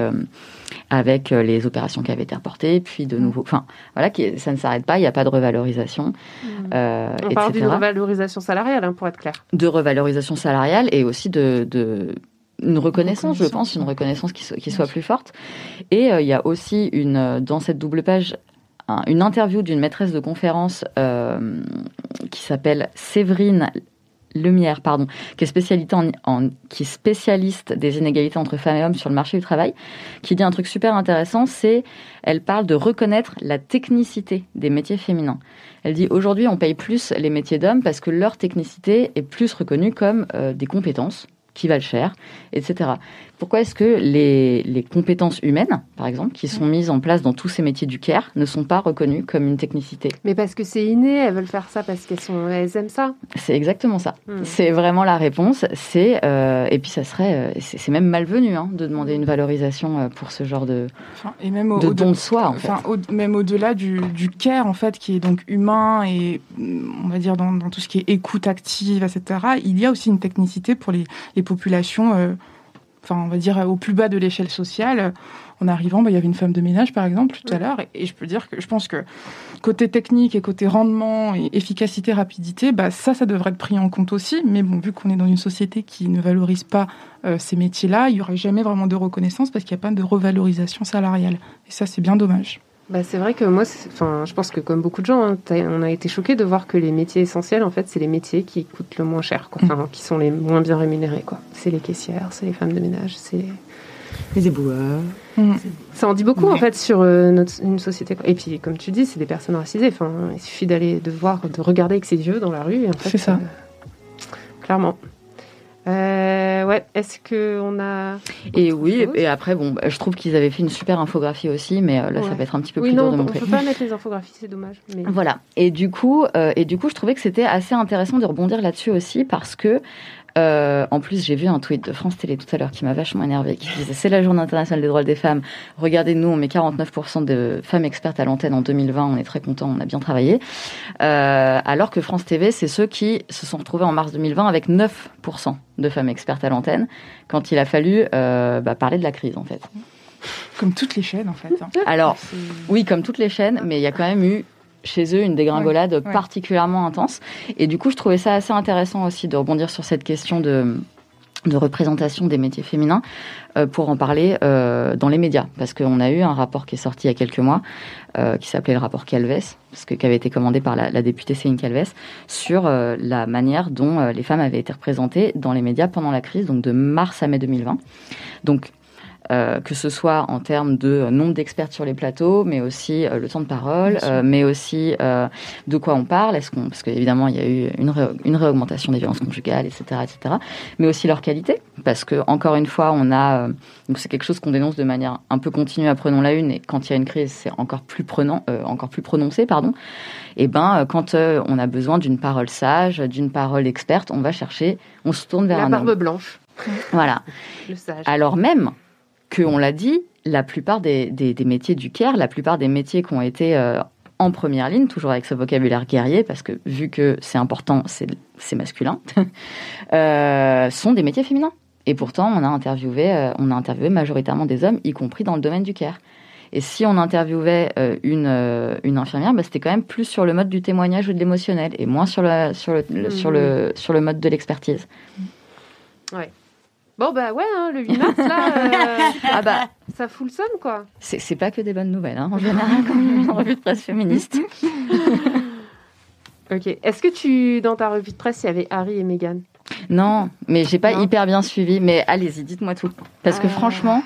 avec 0.91 1.31
les 1.31 1.67
opérations 1.67 2.03
qui 2.03 2.13
avaient 2.13 2.23
été 2.25 2.35
reportées, 2.35 2.81
puis 2.81 3.07
de 3.07 3.19
nouveau, 3.19 3.43
enfin 3.43 3.65
voilà, 3.95 4.11
qui, 4.11 4.39
ça 4.39 4.53
ne 4.53 4.57
s'arrête 4.57 4.85
pas, 4.85 4.99
il 4.99 5.01
n'y 5.03 5.07
a 5.07 5.13
pas 5.13 5.25
de 5.25 5.29
revalorisation, 5.31 6.13
euh, 6.75 7.09
On 7.25 7.35
parle 7.35 7.51
etc. 7.51 7.61
d'une 7.65 7.75
revalorisation 7.75 8.41
salariale 8.41 8.85
hein, 8.85 8.93
pour 8.93 9.09
être 9.09 9.19
clair. 9.19 9.33
de 9.53 9.67
revalorisation 9.67 10.37
salariale 10.37 10.89
et 10.93 11.05
aussi 11.05 11.31
de, 11.31 11.67
de 11.71 12.15
une 12.63 12.79
reconnaissance, 12.79 13.37
je 13.37 13.45
Reconnaissance, 13.45 13.69
pense, 13.73 13.75
une 13.77 13.89
reconnaissance 13.89 14.33
qui, 14.33 14.45
soit- 14.45 14.57
qui 14.57 14.71
soit 14.71 14.87
plus 14.87 15.03
forte. 15.03 15.33
Et 15.91 16.13
euh, 16.13 16.21
il 16.21 16.27
y 16.27 16.33
a 16.33 16.47
aussi 16.47 16.87
une 16.93 17.17
euh, 17.17 17.41
dans 17.41 17.61
cette 17.61 17.79
double 17.79 18.03
page 18.03 18.37
un- 18.89 19.03
une 19.07 19.23
interview 19.23 19.63
d'une 19.63 19.79
maîtresse 19.81 20.13
de 20.13 20.21
conférence 20.21 20.85
euh, 20.99 21.63
qui 22.31 22.41
s'appelle 22.43 22.89
Séverine 22.95 23.71
Lumière, 24.35 24.81
pardon, 24.81 25.07
qui 25.37 25.45
est, 25.45 25.47
spécialité 25.47 25.95
en, 26.25 26.49
qui 26.71 26.85
est 26.85 26.87
spécialiste 26.87 27.75
des 27.75 27.99
inégalités 27.99 28.39
entre 28.39 28.57
femmes 28.57 28.77
et 28.77 28.83
hommes 28.85 28.95
sur 28.95 29.11
le 29.11 29.15
marché 29.15 29.37
du 29.37 29.43
travail, 29.43 29.75
qui 30.23 30.35
dit 30.35 30.43
un 30.43 30.51
truc 30.51 30.67
super 30.67 30.95
intéressant, 30.95 31.45
c'est, 31.45 31.85
elle 32.23 32.41
parle 32.41 32.65
de 32.65 32.75
reconnaître 32.75 33.35
la 33.43 33.59
technicité 33.59 34.45
des 34.55 34.71
métiers 34.71 34.97
féminins. 34.97 35.39
Elle 35.83 35.93
dit 35.93 36.07
aujourd'hui 36.09 36.49
on 36.49 36.57
paye 36.57 36.73
plus 36.73 37.13
les 37.19 37.29
métiers 37.29 37.59
d'hommes 37.59 37.83
parce 37.83 38.01
que 38.01 38.11
leur 38.11 38.39
technicité 38.39 39.13
est 39.17 39.23
plus 39.23 39.53
reconnue 39.53 39.93
comme 39.93 40.27
euh, 40.35 40.55
des 40.55 40.67
compétences 40.67 41.27
qui 41.55 41.69
valent 41.69 41.83
cher, 41.83 42.15
etc. 42.53 42.95
Pourquoi 43.43 43.63
est-ce 43.63 43.75
que 43.75 43.99
les, 43.99 44.63
les, 44.63 44.85
compétences 44.85 45.41
humaines, 45.43 45.83
par 45.97 46.07
exemple, 46.07 46.31
qui 46.31 46.47
sont 46.47 46.65
mises 46.65 46.91
en 46.91 47.01
place 47.01 47.23
dans 47.23 47.33
tous 47.33 47.49
ces 47.49 47.61
métiers 47.61 47.89
du 47.89 47.99
care, 47.99 48.31
ne 48.37 48.45
sont 48.45 48.63
pas 48.63 48.79
reconnues 48.79 49.25
comme 49.25 49.49
une 49.49 49.57
technicité? 49.57 50.11
Mais 50.23 50.37
parce 50.37 50.55
que 50.55 50.63
c'est 50.63 50.87
inné, 50.87 51.17
elles 51.17 51.35
veulent 51.35 51.49
faire 51.49 51.69
ça 51.69 51.83
parce 51.83 52.07
qu'elles 52.07 52.21
sont, 52.21 52.47
elles 52.47 52.77
aiment 52.77 52.89
ça. 52.89 53.17
C'est 53.35 53.57
exactement 53.57 53.99
ça. 53.99 54.15
Hmm. 54.29 54.45
C'est 54.45 54.71
vraiment 54.71 55.03
la 55.03 55.17
réponse. 55.17 55.65
C'est 55.75 56.25
euh, 56.25 56.69
et 56.71 56.79
puis 56.79 56.93
ça 56.93 57.03
serait, 57.03 57.35
euh, 57.35 57.53
c'est 57.59 57.91
même 57.91 58.05
malvenu 58.05 58.55
hein, 58.55 58.71
de 58.73 58.87
demander 58.87 59.15
une 59.15 59.25
valorisation 59.25 59.99
euh, 59.99 60.09
pour 60.09 60.31
ce 60.31 60.45
genre 60.45 60.65
de 60.65 60.87
enfin, 61.15 61.35
et 61.43 61.51
même 61.51 61.73
au, 61.73 61.81
de 61.81 61.93
don 61.93 62.11
de 62.11 62.17
soi. 62.17 62.47
En 62.47 62.55
enfin, 62.55 62.81
même 63.11 63.35
au-delà 63.35 63.75
du, 63.75 64.01
du, 64.15 64.31
care 64.31 64.69
en 64.69 64.73
fait, 64.73 65.01
qui 65.01 65.17
est 65.17 65.21
donc 65.21 65.43
humain 65.49 66.05
et 66.05 66.41
on 66.61 67.09
va 67.09 67.19
dire 67.19 67.37
dans, 67.37 67.51
dans, 67.51 67.71
tout 67.71 67.81
ce 67.81 67.89
qui 67.89 67.99
est 67.99 68.09
écoute 68.09 68.47
active, 68.47 69.03
etc. 69.03 69.41
Il 69.65 69.81
y 69.81 69.85
a 69.85 69.91
aussi 69.91 70.11
une 70.11 70.21
technicité 70.21 70.77
pour 70.77 70.93
les, 70.93 71.03
les 71.35 71.43
populations 71.43 72.37
enfin 73.03 73.17
on 73.17 73.29
va 73.29 73.39
dire 73.39 73.59
au 73.69 73.77
plus 73.77 73.93
bas 73.93 74.09
de 74.09 74.19
l'échelle 74.19 74.51
sociale. 74.51 75.13
En 75.61 75.69
arrivant, 75.69 76.03
bah, 76.03 76.11
il 76.11 76.15
y 76.15 76.17
avait 76.17 76.27
une 76.27 76.35
femme 76.35 76.53
de 76.53 76.61
ménage 76.61 76.93
par 76.93 77.05
exemple 77.05 77.39
tout 77.39 77.55
à 77.55 77.59
l'heure, 77.59 77.79
et, 77.95 78.05
je 78.05 78.15
peux 78.15 78.27
dire 78.27 78.49
que 78.49 78.61
je 78.61 78.67
pense 78.67 78.89
que 78.89 79.05
côté 79.61 79.89
technique 79.89 80.35
et 80.35 80.41
côté 80.41 80.67
rendement 80.67 81.37
et 81.37 81.51
efficacité, 81.53 82.13
rapidité, 82.13 82.73
bah, 82.73 82.91
ça, 82.91 83.15
ça 83.15 83.27
devrait 83.27 83.51
être 83.51 83.59
pris 83.59 83.79
en 83.79 83.89
compte 83.89 84.13
aussi. 84.13 84.43
Mais 84.45 84.65
bon, 84.65 84.81
vu 84.81 84.93
qu'on 84.93 85.09
est 85.11 85.17
dans 85.17 85.27
une 85.27 85.37
société 85.37 85.85
qui 85.85 86.09
ne 86.09 86.21
valorise 86.21 86.65
pas 86.65 86.89
euh, 87.25 87.39
ces 87.39 87.55
métiers-là, 87.55 88.09
il 88.09 88.17
y 88.17 88.21
aurait 88.21 88.37
jamais 88.37 88.65
vraiment 88.65 88.89
de 88.89 88.97
reconnaissance 88.97 89.53
parce 89.53 89.65
qu'il 89.65 89.77
n'y 89.77 89.81
a 89.81 89.83
pas 89.83 89.93
de 89.93 90.03
revalorisation 90.03 90.85
salariale. 90.85 91.35
Et 91.69 91.71
ça, 91.71 91.87
c'est 91.87 92.01
bien 92.01 92.17
dommage. 92.17 92.61
Bah, 92.93 93.03
c'est 93.03 93.17
vrai 93.17 93.33
que 93.33 93.47
moi, 93.47 93.63
enfin, 93.89 94.25
je 94.27 94.35
pense 94.35 94.51
que 94.51 94.61
comme 94.61 94.83
beaucoup 94.83 95.01
de 95.01 95.07
gens, 95.07 95.23
hein, 95.23 95.39
on 95.51 95.81
a 95.81 95.91
été 95.91 96.11
choqués 96.11 96.37
de 96.37 96.45
voir 96.45 96.67
que 96.67 96.77
les 96.77 96.93
métiers 96.93 97.23
essentiels, 97.23 97.63
en 97.63 97.71
fait, 97.71 97.89
c'est 97.89 97.99
les 97.99 98.07
métiers 98.07 98.43
qui 98.43 98.67
coûtent 98.67 98.99
le 98.99 99.05
moins 99.07 99.23
cher, 99.23 99.49
quoi. 99.51 99.63
Enfin, 99.65 99.89
qui 99.91 100.03
sont 100.03 100.19
les 100.19 100.31
moins 100.31 100.61
bien 100.61 100.77
rémunérés. 100.77 101.23
Quoi. 101.25 101.39
C'est 101.55 101.71
les 101.71 101.79
caissières, 101.79 102.29
c'est 102.33 102.45
les 102.45 102.53
femmes 102.53 102.75
de 102.75 102.81
ménage, 102.81 103.17
c'est 103.17 103.47
les 104.37 104.47
éboueurs. 104.47 105.01
Mm. 105.39 105.55
Ça 105.95 106.07
en 106.07 106.13
dit 106.13 106.23
beaucoup 106.23 106.49
en 106.49 106.57
fait 106.57 106.75
sur 106.75 107.01
euh, 107.01 107.31
notre, 107.31 107.63
une 107.63 107.79
société. 107.79 108.15
Et 108.27 108.35
puis, 108.35 108.61
comme 108.61 108.77
tu 108.77 108.91
dis, 108.91 109.07
c'est 109.07 109.19
des 109.19 109.25
personnes 109.25 109.57
racisées. 109.57 109.89
Enfin, 109.89 110.11
il 110.35 110.41
suffit 110.41 110.67
d'aller, 110.67 111.01
de 111.01 111.11
voir, 111.11 111.41
de 111.49 111.63
regarder 111.63 111.95
avec 111.95 112.05
ses 112.05 112.17
yeux 112.17 112.41
dans 112.41 112.51
la 112.51 112.63
rue. 112.63 112.85
c'est 113.01 113.17
ça. 113.17 113.33
Euh, 113.33 114.27
clairement. 114.61 114.99
Euh, 115.89 116.65
ouais, 116.65 116.85
est-ce 116.95 117.19
que 117.19 117.61
on 117.61 117.81
a 117.81 118.19
Et 118.55 118.73
oui, 118.73 119.09
et 119.15 119.27
après 119.27 119.57
bon, 119.57 119.73
bah, 119.73 119.89
je 119.89 119.99
trouve 119.99 120.15
qu'ils 120.15 120.37
avaient 120.37 120.51
fait 120.51 120.63
une 120.63 120.69
super 120.69 121.01
infographie 121.01 121.49
aussi, 121.49 121.83
mais 121.83 122.01
euh, 122.01 122.11
là 122.11 122.23
ça 122.23 122.35
va 122.35 122.45
être 122.45 122.55
un 122.55 122.61
petit 122.61 122.73
peu 122.73 122.81
plus 122.81 122.93
dur 122.93 123.11
de 123.11 123.17
montrer. 123.17 123.41
On 123.43 123.45
peut 123.45 123.51
pas 123.51 123.63
mettre 123.63 123.83
les 123.83 123.93
infographies, 123.93 124.33
c'est 124.39 124.49
dommage. 124.49 124.77
Mais... 124.95 125.03
Voilà. 125.09 125.41
Et 125.57 125.73
du 125.73 125.91
coup, 125.91 126.25
euh, 126.37 126.53
et 126.55 126.65
du 126.65 126.79
coup, 126.79 126.89
je 126.89 126.95
trouvais 126.95 127.15
que 127.15 127.21
c'était 127.21 127.45
assez 127.45 127.75
intéressant 127.75 128.19
de 128.19 128.27
rebondir 128.27 128.61
là-dessus 128.63 128.91
aussi 128.91 129.25
parce 129.25 129.57
que 129.57 129.81
euh, 130.39 130.87
en 130.91 131.01
plus, 131.01 131.25
j'ai 131.25 131.35
vu 131.35 131.47
un 131.47 131.61
tweet 131.61 131.85
de 131.85 131.93
France 131.93 132.17
Télé 132.17 132.37
tout 132.37 132.47
à 132.55 132.59
l'heure 132.59 132.71
qui 132.71 132.85
m'a 132.85 132.93
vachement 132.93 133.25
énervé, 133.25 133.57
qui 133.57 133.69
disait 133.77 133.93
c'est 133.93 134.09
la 134.09 134.23
journée 134.23 134.41
internationale 134.41 134.81
des 134.81 134.89
droits 134.89 135.05
des 135.05 135.15
femmes. 135.15 135.43
Regardez-nous, 135.79 136.29
on 136.29 136.37
met 136.37 136.47
49% 136.47 137.25
de 137.25 137.61
femmes 137.63 137.85
expertes 137.85 138.21
à 138.21 138.25
l'antenne 138.25 138.55
en 138.55 138.63
2020. 138.63 139.05
On 139.05 139.17
est 139.17 139.25
très 139.25 139.41
contents, 139.41 139.75
on 139.77 139.81
a 139.81 139.85
bien 139.85 140.01
travaillé. 140.01 140.41
Euh, 141.03 141.61
alors 141.65 141.91
que 141.91 142.01
France 142.01 142.25
TV, 142.25 142.51
c'est 142.51 142.69
ceux 142.69 142.87
qui 142.87 143.25
se 143.29 143.47
sont 143.47 143.59
retrouvés 143.59 143.85
en 143.85 143.93
mars 143.93 144.13
2020 144.13 144.47
avec 144.47 144.69
9% 144.69 145.57
de 145.79 145.89
femmes 145.89 146.09
expertes 146.09 146.45
à 146.45 146.49
l'antenne 146.49 146.87
quand 147.29 147.53
il 147.53 147.59
a 147.59 147.65
fallu 147.65 148.05
euh, 148.15 148.61
bah, 148.61 148.75
parler 148.75 148.99
de 148.99 149.03
la 149.03 149.13
crise 149.13 149.37
en 149.37 149.45
fait. 149.45 149.61
Comme 150.57 150.73
toutes 150.73 150.95
les 150.95 151.03
chaînes 151.03 151.29
en 151.29 151.35
fait. 151.35 151.53
Hein. 151.61 151.69
Alors 151.87 152.17
oui, 152.69 152.85
comme 152.85 153.03
toutes 153.03 153.19
les 153.19 153.29
chaînes, 153.29 153.61
mais 153.65 153.79
il 153.79 153.83
y 153.83 153.87
a 153.87 153.93
quand 153.93 154.07
même 154.07 154.23
eu 154.23 154.45
chez 154.85 155.15
eux 155.15 155.23
une 155.23 155.35
dégringolade 155.35 156.01
particulièrement 156.01 156.87
intense. 156.87 157.21
Et 157.59 157.67
du 157.67 157.79
coup, 157.79 157.91
je 157.91 157.97
trouvais 157.97 158.19
ça 158.19 158.35
assez 158.35 158.53
intéressant 158.53 159.05
aussi 159.05 159.29
de 159.29 159.37
rebondir 159.37 159.71
sur 159.71 159.85
cette 159.85 160.05
question 160.05 160.41
de 160.41 160.77
de 161.47 161.57
représentation 161.57 162.27
des 162.27 162.39
métiers 162.39 162.63
féminins 162.63 163.03
euh, 163.57 163.67
pour 163.67 163.89
en 163.89 163.97
parler 163.97 164.37
euh, 164.45 164.95
dans 164.95 165.09
les 165.09 165.19
médias. 165.19 165.47
Parce 165.59 165.75
qu'on 165.75 165.99
a 165.99 166.11
eu 166.11 166.21
un 166.21 166.35
rapport 166.35 166.67
qui 166.67 166.77
est 166.77 166.79
sorti 166.79 167.07
il 167.07 167.11
y 167.11 167.15
a 167.15 167.15
quelques 167.15 167.41
mois 167.41 167.63
euh, 168.17 168.37
qui 168.37 168.49
s'appelait 168.49 168.75
le 168.75 168.79
rapport 168.79 169.05
Calves 169.05 169.57
parce 169.71 169.85
que 169.85 169.95
qui 169.95 170.07
avait 170.07 170.17
été 170.17 170.31
commandé 170.31 170.61
par 170.61 170.77
la, 170.77 170.91
la 170.91 171.03
députée 171.03 171.35
Céline 171.35 171.57
Calves 171.57 171.93
sur 172.29 172.65
la 172.65 173.27
manière 173.27 173.71
dont 173.71 174.07
les 174.09 174.23
femmes 174.23 174.41
avaient 174.41 174.59
été 174.59 174.73
représentées 174.73 175.33
dans 175.35 175.53
les 175.53 175.63
médias 175.63 175.89
pendant 175.89 176.11
la 176.11 176.21
crise 176.21 176.47
donc 176.47 176.61
de 176.61 176.73
mars 176.73 177.23
à 177.23 177.27
mai 177.27 177.39
2020 177.39 177.79
donc 178.45 178.71
euh, 179.31 179.61
que 179.61 179.75
ce 179.75 179.89
soit 179.89 180.27
en 180.29 180.41
termes 180.41 180.77
de 180.77 181.09
nombre 181.11 181.33
d'experts 181.33 181.73
sur 181.73 181.85
les 181.85 181.95
plateaux, 181.95 182.43
mais 182.45 182.61
aussi 182.61 183.07
euh, 183.07 183.21
le 183.21 183.29
temps 183.29 183.41
de 183.41 183.47
parole, 183.47 183.99
euh, 184.03 184.21
mais 184.25 184.43
aussi 184.43 184.95
de 184.99 185.77
quoi 185.77 185.95
on 185.95 186.05
parle. 186.05 186.37
Est-ce 186.37 186.51
qu'on, 186.51 186.69
parce 186.69 186.83
qu'évidemment 186.83 187.29
il 187.29 187.37
y 187.37 187.39
a 187.39 187.49
eu 187.49 187.71
une, 187.79 187.95
une 188.25 188.37
réaugmentation 188.37 188.93
des 188.93 188.99
violences 188.99 189.21
conjugales, 189.21 189.67
etc., 189.67 189.85
etc. 190.03 190.35
Mais 190.79 190.87
aussi 190.89 191.07
leur 191.07 191.21
qualité, 191.21 191.61
parce 191.85 192.05
que 192.05 192.23
encore 192.27 192.57
une 192.57 192.67
fois, 192.67 192.93
on 192.93 193.13
a 193.13 193.49
donc 193.89 193.99
c'est 193.99 194.09
quelque 194.09 194.25
chose 194.25 194.41
qu'on 194.41 194.51
dénonce 194.51 194.77
de 194.77 194.85
manière 194.85 195.21
un 195.31 195.39
peu 195.39 195.51
continue 195.51 195.89
à 195.89 195.95
prenons 195.95 196.21
la 196.21 196.33
une, 196.33 196.51
et 196.51 196.59
quand 196.59 196.89
il 196.89 196.91
y 196.91 196.93
a 196.95 196.97
une 196.97 197.05
crise, 197.05 197.33
c'est 197.33 197.53
encore 197.59 197.83
plus 197.83 198.05
prenant, 198.05 198.45
encore 198.65 198.89
plus 198.89 199.03
prononcé, 199.03 199.47
pardon. 199.47 199.73
Et 200.37 200.49
ben 200.49 200.85
quand 200.89 201.15
on 201.15 201.59
a 201.59 201.67
besoin 201.67 201.99
d'une 201.99 202.19
parole 202.19 202.49
sage, 202.49 202.99
d'une 202.99 203.31
parole 203.31 203.67
experte, 203.67 204.11
on 204.11 204.21
va 204.21 204.33
chercher, 204.33 204.79
on 205.05 205.13
se 205.13 205.27
tourne 205.27 205.47
vers 205.47 205.59
la 205.59 205.65
un 205.65 205.71
barbe 205.71 205.95
blanche. 205.95 206.41
Voilà. 206.93 207.23
Le 207.69 207.77
sage. 207.77 208.05
Alors 208.07 208.37
même 208.37 208.73
que, 209.33 209.43
on 209.43 209.57
l'a 209.57 209.73
dit, 209.73 210.03
la 210.27 210.43
plupart 210.43 210.83
des, 210.83 211.11
des, 211.11 211.45
métiers 211.45 211.75
du 211.75 211.91
care, 211.91 212.17
la 212.17 212.29
plupart 212.29 212.59
des 212.59 212.69
métiers 212.69 213.03
qui 213.03 213.15
ont 213.15 213.23
été 213.23 213.57
euh, 213.57 213.81
en 214.19 214.31
première 214.31 214.69
ligne, 214.69 214.89
toujours 214.89 215.11
avec 215.11 215.25
ce 215.25 215.35
vocabulaire 215.35 215.87
guerrier, 215.87 216.23
parce 216.23 216.43
que 216.43 216.61
vu 216.67 216.91
que 216.91 217.17
c'est 217.23 217.39
important, 217.39 217.83
c'est 217.87 218.57
masculin, 218.57 219.01
euh, 219.95 220.71
sont 220.71 220.93
des 220.93 221.03
métiers 221.03 221.25
féminins. 221.25 221.53
Et 221.87 221.95
pourtant, 221.95 222.31
on 222.31 222.45
a 222.45 222.47
interviewé, 222.47 223.11
euh, 223.11 223.33
on 223.39 223.51
a 223.51 223.55
interviewé 223.55 223.89
majoritairement 223.89 224.45
des 224.45 224.65
hommes, 224.65 224.81
y 224.85 224.93
compris 224.93 225.25
dans 225.25 225.35
le 225.35 225.41
domaine 225.41 225.63
du 225.63 225.73
care. 225.73 225.99
Et 226.53 226.61
si 226.61 226.85
on 226.85 226.99
interviewait 226.99 227.73
une, 228.03 228.79
une 228.85 228.99
infirmière, 228.99 229.33
bah, 229.33 229.43
c'était 229.43 229.59
quand 229.59 229.71
même 229.71 229.83
plus 229.83 230.05
sur 230.05 230.27
le 230.27 230.35
mode 230.35 230.51
du 230.51 230.61
témoignage 230.61 231.09
ou 231.09 231.15
de 231.15 231.19
l'émotionnel, 231.19 231.73
et 231.79 231.87
moins 231.87 232.05
sur 232.05 232.21
le, 232.21 232.53
sur 232.53 232.75
le, 232.75 233.09
sur 233.09 233.31
le, 233.31 233.71
mmh. 233.71 233.77
sur 233.77 233.95
le 233.95 234.03
mode 234.03 234.21
de 234.21 234.29
l'expertise. 234.29 234.87
Ouais. 236.13 236.31
Bon, 236.99 237.13
bah 237.13 237.33
ouais, 237.33 237.45
hein, 237.57 237.71
le 237.73 237.81
8 237.81 237.99
mars, 237.99 238.17
là, 238.19 238.57
euh, 238.57 238.99
ah 239.33 239.43
bah, 239.43 239.69
ça 239.97 240.09
fout 240.09 240.27
le 240.27 240.33
somme, 240.33 240.61
quoi. 240.61 240.85
C'est 241.01 241.37
pas 241.37 241.51
que 241.51 241.61
des 241.61 241.73
bonnes 241.73 241.91
nouvelles, 241.91 242.19
hein, 242.19 242.31
en 242.33 242.39
général, 242.39 242.85
quand 242.87 242.95
une 242.95 243.31
revue 243.31 243.55
de 243.55 243.61
presse 243.61 243.83
féministe. 243.83 244.39
ok. 246.51 246.67
Est-ce 246.83 247.03
que 247.03 247.09
tu, 247.09 247.61
dans 247.63 247.77
ta 247.77 247.89
revue 247.89 248.13
de 248.13 248.17
presse, 248.17 248.43
il 248.43 248.47
y 248.47 248.51
avait 248.51 248.67
Harry 248.71 248.99
et 248.99 249.05
Meghan? 249.05 249.41
Non, 249.89 250.29
mais 250.49 250.65
j'ai 250.65 250.79
pas 250.79 250.93
hyper 250.93 251.25
bien 251.27 251.41
suivi. 251.41 251.81
Mais 251.81 252.05
allez-y, 252.07 252.45
dites-moi 252.45 252.75
tout. 252.75 252.91
Parce 253.23 253.39
que 253.39 253.47
ah. 253.47 253.51
franchement, 253.51 254.03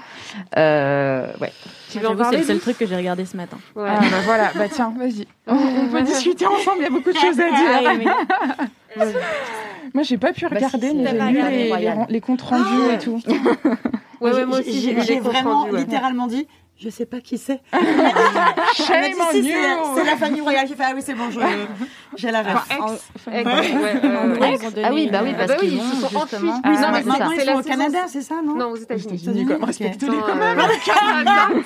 euh, 0.56 1.26
ouais. 1.40 1.52
Tu 1.96 2.02
veux 2.02 2.08
en 2.08 2.16
parler 2.16 2.38
C'est 2.38 2.52
le 2.52 2.58
seul 2.58 2.60
truc 2.60 2.78
que 2.78 2.86
j'ai 2.86 2.96
regardé 2.96 3.24
ce 3.24 3.36
matin. 3.36 3.58
Ouais. 3.74 3.88
Ah, 3.88 4.00
bah 4.00 4.16
voilà, 4.24 4.52
bah 4.54 4.68
tiens, 4.70 4.92
vas-y. 4.96 5.26
On, 5.46 5.88
peut 5.88 6.02
discuter 6.02 6.46
ensemble, 6.46 6.78
il 6.78 6.82
y 6.82 6.86
a 6.86 6.90
beaucoup 6.90 7.12
de 7.12 7.18
choses 7.18 7.40
à 7.40 7.50
dire. 7.50 9.06
moi, 9.94 10.02
j'ai 10.02 10.18
pas 10.18 10.32
pu 10.32 10.42
bah, 10.42 10.56
regarder, 10.56 10.92
mais 10.92 11.06
j'ai 11.06 11.32
lu 11.32 11.42
les, 11.50 11.94
les, 12.08 12.20
comptes 12.20 12.42
rendus 12.42 12.94
et 12.94 12.98
tout. 12.98 13.20
ouais, 14.20 14.32
ouais, 14.32 14.44
moi 14.44 14.58
aussi, 14.60 14.94
j'ai 15.06 15.20
vraiment 15.20 15.66
littéralement 15.66 16.26
dit 16.26 16.46
je 16.78 16.90
sais 16.90 17.06
pas 17.06 17.20
qui 17.20 17.38
c'est. 17.38 17.60
Shame 17.72 19.14
on 19.18 19.36
you. 19.36 19.54
C'est 19.94 20.04
la 20.04 20.16
famille 20.16 20.42
royale 20.42 20.66
qui 20.66 20.74
fait 20.74 20.84
ah 20.84 20.92
oui 20.94 21.02
c'est 21.04 21.14
bon 21.14 21.24
j'ai 22.16 22.30
la 22.30 22.42
ref. 22.42 22.68
ah 22.70 22.90
oui 24.92 25.08
bah 25.10 25.20
oui 25.24 25.34
parce 25.36 25.48
bah 25.48 25.56
qu'ils 25.56 25.80
se 25.80 25.96
sont 25.96 26.16
enfuis. 26.16 26.36
Oui, 26.42 26.50
non, 26.64 26.88
mais 26.92 27.02
maintenant 27.02 27.30
ils 27.30 27.40
sont 27.40 27.58
au 27.58 27.62
Canada 27.62 27.98
c'est 28.06 28.20
ça 28.20 28.36
non? 28.44 28.56
Non? 28.56 28.70
Aux 28.72 28.76
États-Unis. 28.76 29.46
Respecte-les 29.62 30.08
quand 30.08 30.34
même. 30.34 30.58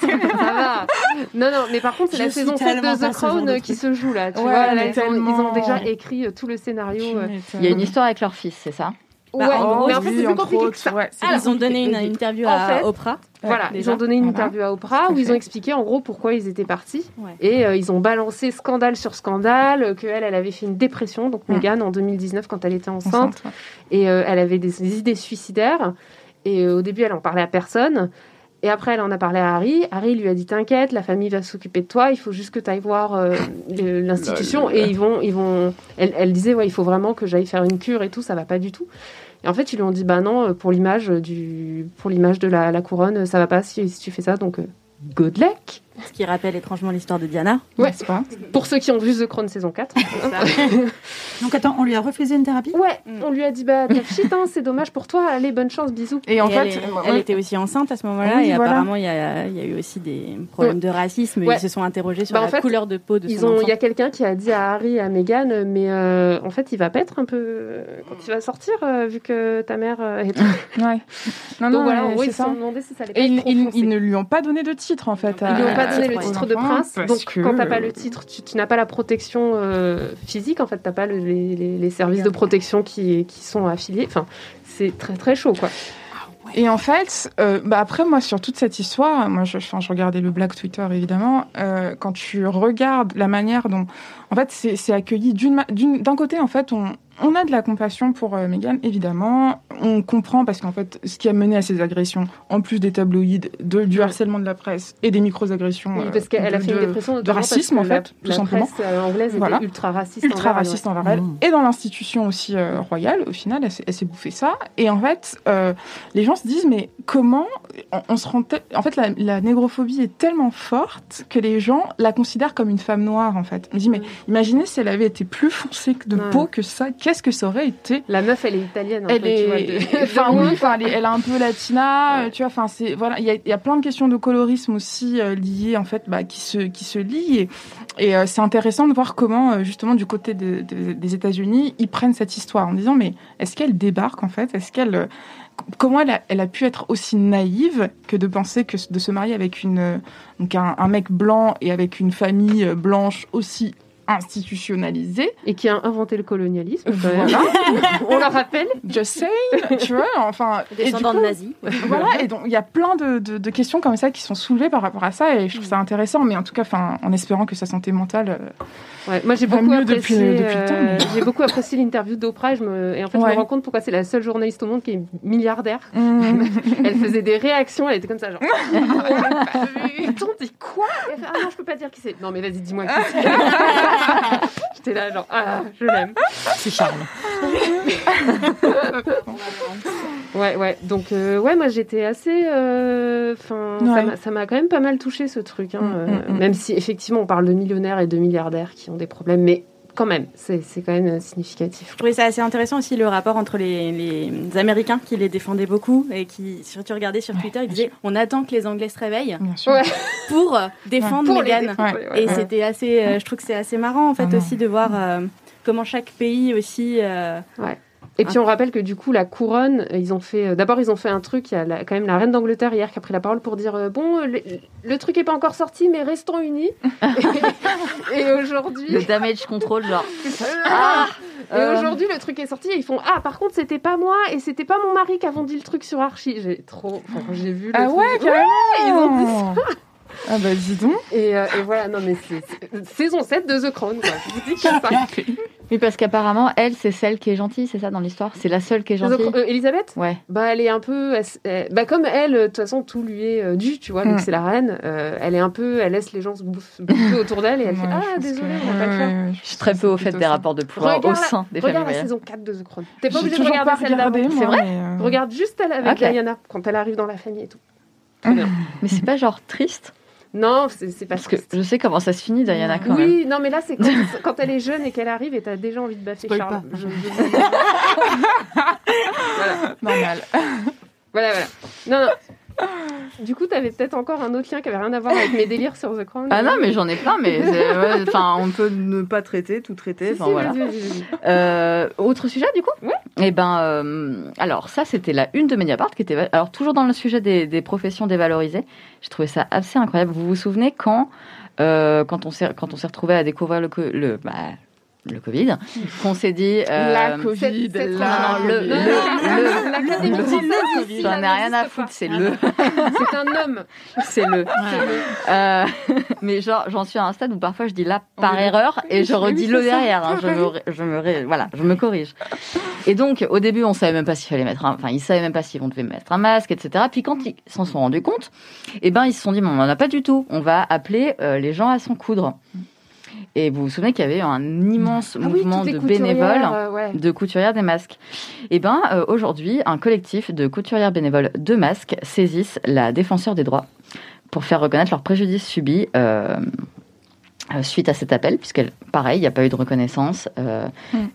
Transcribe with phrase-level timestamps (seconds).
[0.00, 0.86] Ça va.
[1.34, 4.12] Non non mais par contre c'est la saison 7 de The Crown qui se joue
[4.12, 4.32] là.
[4.32, 7.16] Tu vois ils ont déjà écrit euh, tout le scénario.
[7.16, 7.26] Euh.
[7.54, 8.92] Il y a une histoire avec leur fils c'est ça?
[9.32, 10.92] Bah, ouais, mais en fait, c'est plus compliqué que ça.
[11.34, 13.18] ils ont donné une interview à Oprah.
[13.42, 16.34] Voilà, ils ont donné une interview à Oprah où ils ont expliqué en gros pourquoi
[16.34, 17.10] ils étaient partis.
[17.40, 21.48] Et euh, ils ont balancé scandale sur scandale, qu'elle, elle avait fait une dépression, donc
[21.48, 23.42] Meghan, en 2019, quand elle était enceinte.
[23.90, 25.94] Et euh, elle avait des, idées suicidaires.
[26.44, 28.10] Et euh, au début, elle en parlait à personne.
[28.62, 29.86] Et après, elle en a parlé à Harry.
[29.90, 32.10] Harry lui a dit T'inquiète, la famille va s'occuper de toi.
[32.10, 33.34] Il faut juste que tu ailles voir euh,
[33.68, 34.70] l'institution.
[34.70, 35.72] Et ils vont, ils vont.
[35.96, 38.22] Elle, elle disait Ouais, il faut vraiment que j'aille faire une cure et tout.
[38.22, 38.86] Ça va pas du tout.
[39.44, 42.38] Et en fait, ils lui ont dit Bah non, euh, pour l'image du, pour l'image
[42.38, 44.36] de la, couronne, ça va pas si, si tu fais ça.
[44.36, 44.66] Donc, euh,
[45.14, 45.82] good luck.
[46.06, 47.60] Ce qui rappelle étrangement l'histoire de Diana.
[47.78, 47.88] Ouais.
[47.88, 49.94] N'est-ce pas Pour ceux qui ont vu The Crown saison 4.
[51.42, 52.72] Donc attends, on lui a refusé une thérapie?
[52.74, 55.26] Ouais, on lui a dit Bah, t'as shit, hein, c'est dommage pour toi.
[55.30, 56.20] Allez, bonne chance, bisous.
[56.26, 58.54] Et en Et fait, elle, est- elle était aussi enceinte à ce moment-là Oui, et
[58.54, 58.70] voilà.
[58.72, 61.44] apparemment il y, a, il y a eu aussi des problèmes de racisme.
[61.44, 61.56] Ouais.
[61.56, 63.46] Ils se sont interrogés sur Bah, en la fait, couleur de peau de Ils son
[63.46, 63.62] ont, enfant.
[63.62, 66.38] il y a quelqu'un qui a dit à Harry et à Meghan, euh, mais euh,
[66.44, 69.20] en fait, il va pas être un peu euh, quand il va sortir, euh, vu
[69.20, 70.38] que ta mère euh, est.
[70.78, 71.00] ouais.
[71.60, 72.44] Non, Donc non, voilà, en gros, c'est ils se ça.
[72.44, 74.42] sont demandé si ça allait pas Et être ils, ils- ils ne lui ont pas
[74.42, 75.36] donné de titre en fait.
[75.42, 77.80] Ils lui ont pas à- donné le titre de prince, donc que- quand t'as pas
[77.80, 80.60] le titre, tu, tu n'as pas la protection euh, physique.
[80.60, 84.04] En fait, t'as pas le- les, les- les services de protection qui, qui sont affiliés.
[84.06, 84.26] Enfin,
[84.64, 85.68] c'est très très chaud, quoi.
[86.56, 89.88] Et en fait, euh, bah après moi sur toute cette histoire, moi je, enfin, je
[89.88, 91.44] regardais le Black Twitter évidemment.
[91.58, 93.86] euh, quand tu regardes la manière dont,
[94.30, 95.62] en fait, c'est accueilli d'une-
[96.00, 96.86] d'un côté en fait on
[97.22, 99.62] on a de la compassion pour euh, Meghan évidemment.
[99.82, 102.92] On comprend parce qu'en fait ce qui a mené à ces agressions, en plus des
[102.92, 106.60] tabloïds, de, du harcèlement de la presse et des micro-agressions, Oui, euh, parce qu'elle a
[106.60, 108.66] fait une dépression de racisme en fait, la, tout la simplement.
[108.66, 109.56] presse euh, anglaise Voilà.
[109.56, 110.24] était ultra raciste.
[110.24, 111.36] ultra envers elle, raciste envers elle Mmh.
[111.42, 114.88] et dans l'institution aussi euh, royale au final elle, s'est- elle s'est bouffée ça et
[114.90, 115.72] en fait euh,
[116.14, 117.46] les gens se disent mais comment
[117.92, 118.42] on, on se rend
[118.74, 122.78] en fait la, la négrophobie est tellement forte que les gens la considèrent comme une
[122.78, 126.16] femme noire en fait on dit mais imaginez si elle avait été plus foncée de
[126.16, 128.04] peau que ça qu'est-ce que ça aurait été?
[128.08, 129.04] La meuf, elle est italienne.
[129.08, 132.22] elle peu, tu vois, est, de- enfin oui, enfin, elle, est- elle un peu latina,
[132.22, 132.46] euh, tu vois.
[132.46, 135.20] Enfin c'est voilà, il y a, il y a plein de questions de colorisme aussi
[135.20, 137.48] euh, liées en fait, bah, qui se qui se lient et,
[137.98, 141.74] et, euh, c'est intéressant de voir comment euh, justement du côté de- de- des États-Unis
[141.78, 145.08] ils prennent cette histoire en disant mais est-ce qu'elle débarque en fait, est-ce qu'elle
[145.78, 149.10] comment elle a, elle a pu être aussi naïve que de penser que de se
[149.10, 150.00] marier avec une
[150.38, 153.74] donc un, un mec blanc et avec une famille blanche aussi
[154.16, 156.90] institutionnalisée Et qui a inventé le colonialisme.
[156.90, 157.26] quand même.
[157.28, 157.38] voilà
[158.08, 158.66] On le rappelle.
[158.88, 161.48] just saying tu vois enfin Descendant de nazis.
[161.86, 164.34] voilà, et donc il y a plein de, de- de questions comme ça qui sont
[164.34, 166.98] soulevées par rapport à ça, et je trouve ça intéressant, mais en tout cas, enfin,
[167.02, 168.38] en espérant que sa santé mentale.
[168.40, 168.64] euh,
[169.08, 171.78] Ouais, moi j'ai beaucoup mieux apprécié, depuis- depuis le temps, euh, mais- j'ai beaucoup apprécié
[171.78, 174.04] l'interview d'Oprah et, je me- et en fait je me rends compte pourquoi c'est la
[174.04, 175.78] seule journaliste au monde qui est milliardaire.
[175.96, 176.44] hum,
[176.84, 178.40] Elle faisait des réactions, elle était comme ça genre.
[180.08, 180.86] Attends, dis quoi?
[181.24, 182.14] Ah non, je peux pas dire qui c'est.
[182.20, 183.22] Non mais vas-y, dis-moi qui c'est.
[184.76, 186.14] J'étais là genre ah, je l'aime.
[186.56, 186.94] C'est Charles.
[190.34, 190.78] Ouais, ouais.
[190.82, 192.44] Donc euh, ouais, moi j'étais assez.
[192.46, 194.02] euh, Enfin, ça Ouais.
[194.04, 196.38] m'a- ça m'a quand même pas mal touché ce truc, hein, Mm, euh, mm, mm.
[196.38, 199.64] même si effectivement on parle de millionnaires et de milliardaires qui ont des problèmes, mais
[200.00, 201.90] quand même, c'est c'est quand même euh, significatif.
[201.92, 205.66] Je trouvais ça assez intéressant aussi le rapport entre les, les Américains qui les défendaient
[205.66, 208.88] beaucoup et qui, si tu regardais sur Twitter, ils disaient on attend que les Anglais
[208.88, 209.36] se réveillent.
[209.66, 209.82] Ouais.
[210.28, 211.74] pour défendre Meghan.
[211.78, 211.92] Ouais.
[211.92, 212.34] ouais, Et ouais.
[212.34, 214.90] c'était assez, euh, je trouve que c'est assez marrant en fait Ah aussi de voir
[214.94, 215.20] euh,
[215.64, 216.98] comment chaque pays aussi.
[217.02, 217.40] euh,
[218.20, 220.90] Et puis on rappelle que du coup la couronne, ils ont fait euh, d'abord ils
[220.90, 222.98] ont fait un truc, il y a la- quand même la reine d'Angleterre hier qui
[222.98, 224.40] a pris la parole pour dire euh, bon le,
[224.84, 226.70] le truc est pas encore sorti mais restons unis.
[228.14, 230.04] et et aujourd'hui Le damage control, genre.
[230.64, 231.06] Ah
[231.52, 231.76] Et Euh.
[231.78, 234.38] aujourd'hui, le truc est sorti et ils font Ah, par contre, c'était pas moi et
[234.38, 236.40] c'était pas mon mari qui avons dit le truc sur Archie.
[236.40, 237.02] J'ai trop.
[237.08, 237.68] Enfin, j'ai vu.
[237.68, 238.46] le Ah truc- ouais, carrément
[238.86, 239.60] ils ont dit
[240.28, 243.72] Ah bah dis donc Et, euh, et voilà, non, mais c'est saison 7 de The
[243.72, 244.10] Crown, quoi.
[244.28, 244.80] Je vous dis que ça.
[245.72, 248.32] Oui, parce qu'apparemment, elle, c'est celle qui est gentille, c'est ça dans l'histoire?
[248.34, 249.30] C'est la seule qui est gentille?
[249.36, 249.92] Euh, Elisabeth?
[249.96, 250.16] Ouais.
[250.28, 251.14] Bah, elle est un peu.
[251.14, 253.92] elle- elle- bah, comme elle, euh, de toute façon, tout lui est euh, dû, tu
[253.92, 254.16] vois, vu Mm.
[254.16, 254.80] que c'est la reine.
[254.82, 255.78] euh, elle est un peu.
[255.78, 258.14] Elle laisse les gens se bouffer, bouffer autour d'elle et elle fait Ouais, je Ah,
[258.16, 259.34] pense désolé, que- on va pas le faire.
[259.44, 260.28] Je suis très peu au fait des ça.
[260.30, 262.64] rapports de pouvoir Regarde au la- sein des familles Regarde la saison 4 de The
[262.64, 262.84] Crown.
[263.00, 264.28] T'es pas obligé de regarder celle d'avant.
[264.36, 264.66] C'est vrai?
[264.98, 266.10] Regarde juste elle avec Ok.
[266.10, 267.58] Diana quand elle arrive dans la famille et tout.
[268.22, 268.48] Très bien.
[268.82, 269.92] Mais c'est pas genre triste?
[270.32, 273.08] Non, c'est Parce que je sais comment ça se finit, Diana, quand même.
[273.10, 273.84] Oui, non, mais là, c'est quand,
[274.22, 276.62] quand elle est jeune et qu'elle arrive et t'as déjà envie de baffer Charles.
[276.62, 276.62] pas.
[276.72, 276.88] Je- je-
[279.36, 280.18] voilà, Normal.
[281.12, 281.46] voilà, voilà.
[281.86, 282.12] Non, non.
[283.20, 285.46] Du coup, t'avais peut-être encore un autre lien qui avait rien à voir avec mes
[285.46, 286.28] délires sur The Crown.
[286.30, 290.14] Ah non, mais j'en ai plein, mais ouais, on peut ne pas traiter, tout traiter.
[290.14, 290.52] Si, si, voilà.
[291.26, 292.70] Euh, autre sujet du coup?
[292.82, 292.94] Ouais.
[293.18, 296.84] Eh ben, euh, alors ça c'était la une de Mediapart qui était, alors toujours dans
[296.84, 298.64] le sujet des, des professions dévalorisées.
[299.02, 300.12] J'ai trouvé ça assez incroyable.
[300.12, 301.10] Vous vous souvenez quand,
[301.60, 304.32] euh, quand on s'est quand on s'est retrouvé à découvrir le, le bah,
[305.04, 305.56] le Covid,
[306.02, 306.62] qu'on s'est dit.
[306.68, 308.68] euh, La Covid, cette- cette- la non, le- Covid.
[308.68, 312.32] le- le- L'Académie le- française, J'en ai rien à foutre, c'est le.
[312.58, 313.64] C'est un homme.
[314.04, 314.44] C'est le.
[315.28, 315.64] Euh,
[316.22, 319.04] mais genre, j'en suis à un stade où parfois je dis là par erreur et
[319.04, 320.06] je redis c'est le derrière.
[320.06, 320.18] hein.
[320.22, 322.14] je, me, je me, voilà, je me corrige.
[322.86, 325.20] Et donc, au début, on savait même pas s'il fallait mettre un, enfin, ils savaient
[325.20, 326.84] même pas si on devait mettre un masque, etc.
[326.90, 328.30] Puis quand ils s'en sont rendus compte,
[328.82, 330.26] eh ben, ils se sont dit, bon, on en a pas du tout.
[330.30, 332.38] On va appeler euh, les gens à s'en coudre.
[333.34, 335.78] Et vous vous souvenez qu'il y avait eu un immense Ah oui, mouvement les de
[335.78, 336.92] couturières, bénévoles euh, ouais.
[336.94, 337.98] de couturières des masques.
[338.50, 343.44] Et ben euh, aujourd'hui, un collectif de couturières bénévoles de masques saisissent la défenseur des
[343.44, 343.66] droits
[344.30, 346.36] pour faire reconnaître leurs préjudices subis euh,
[347.54, 350.28] euh, suite à cet appel, puisqu'elle, pareil, il n'y a pas eu de reconnaissance.
[350.38, 350.66] euh.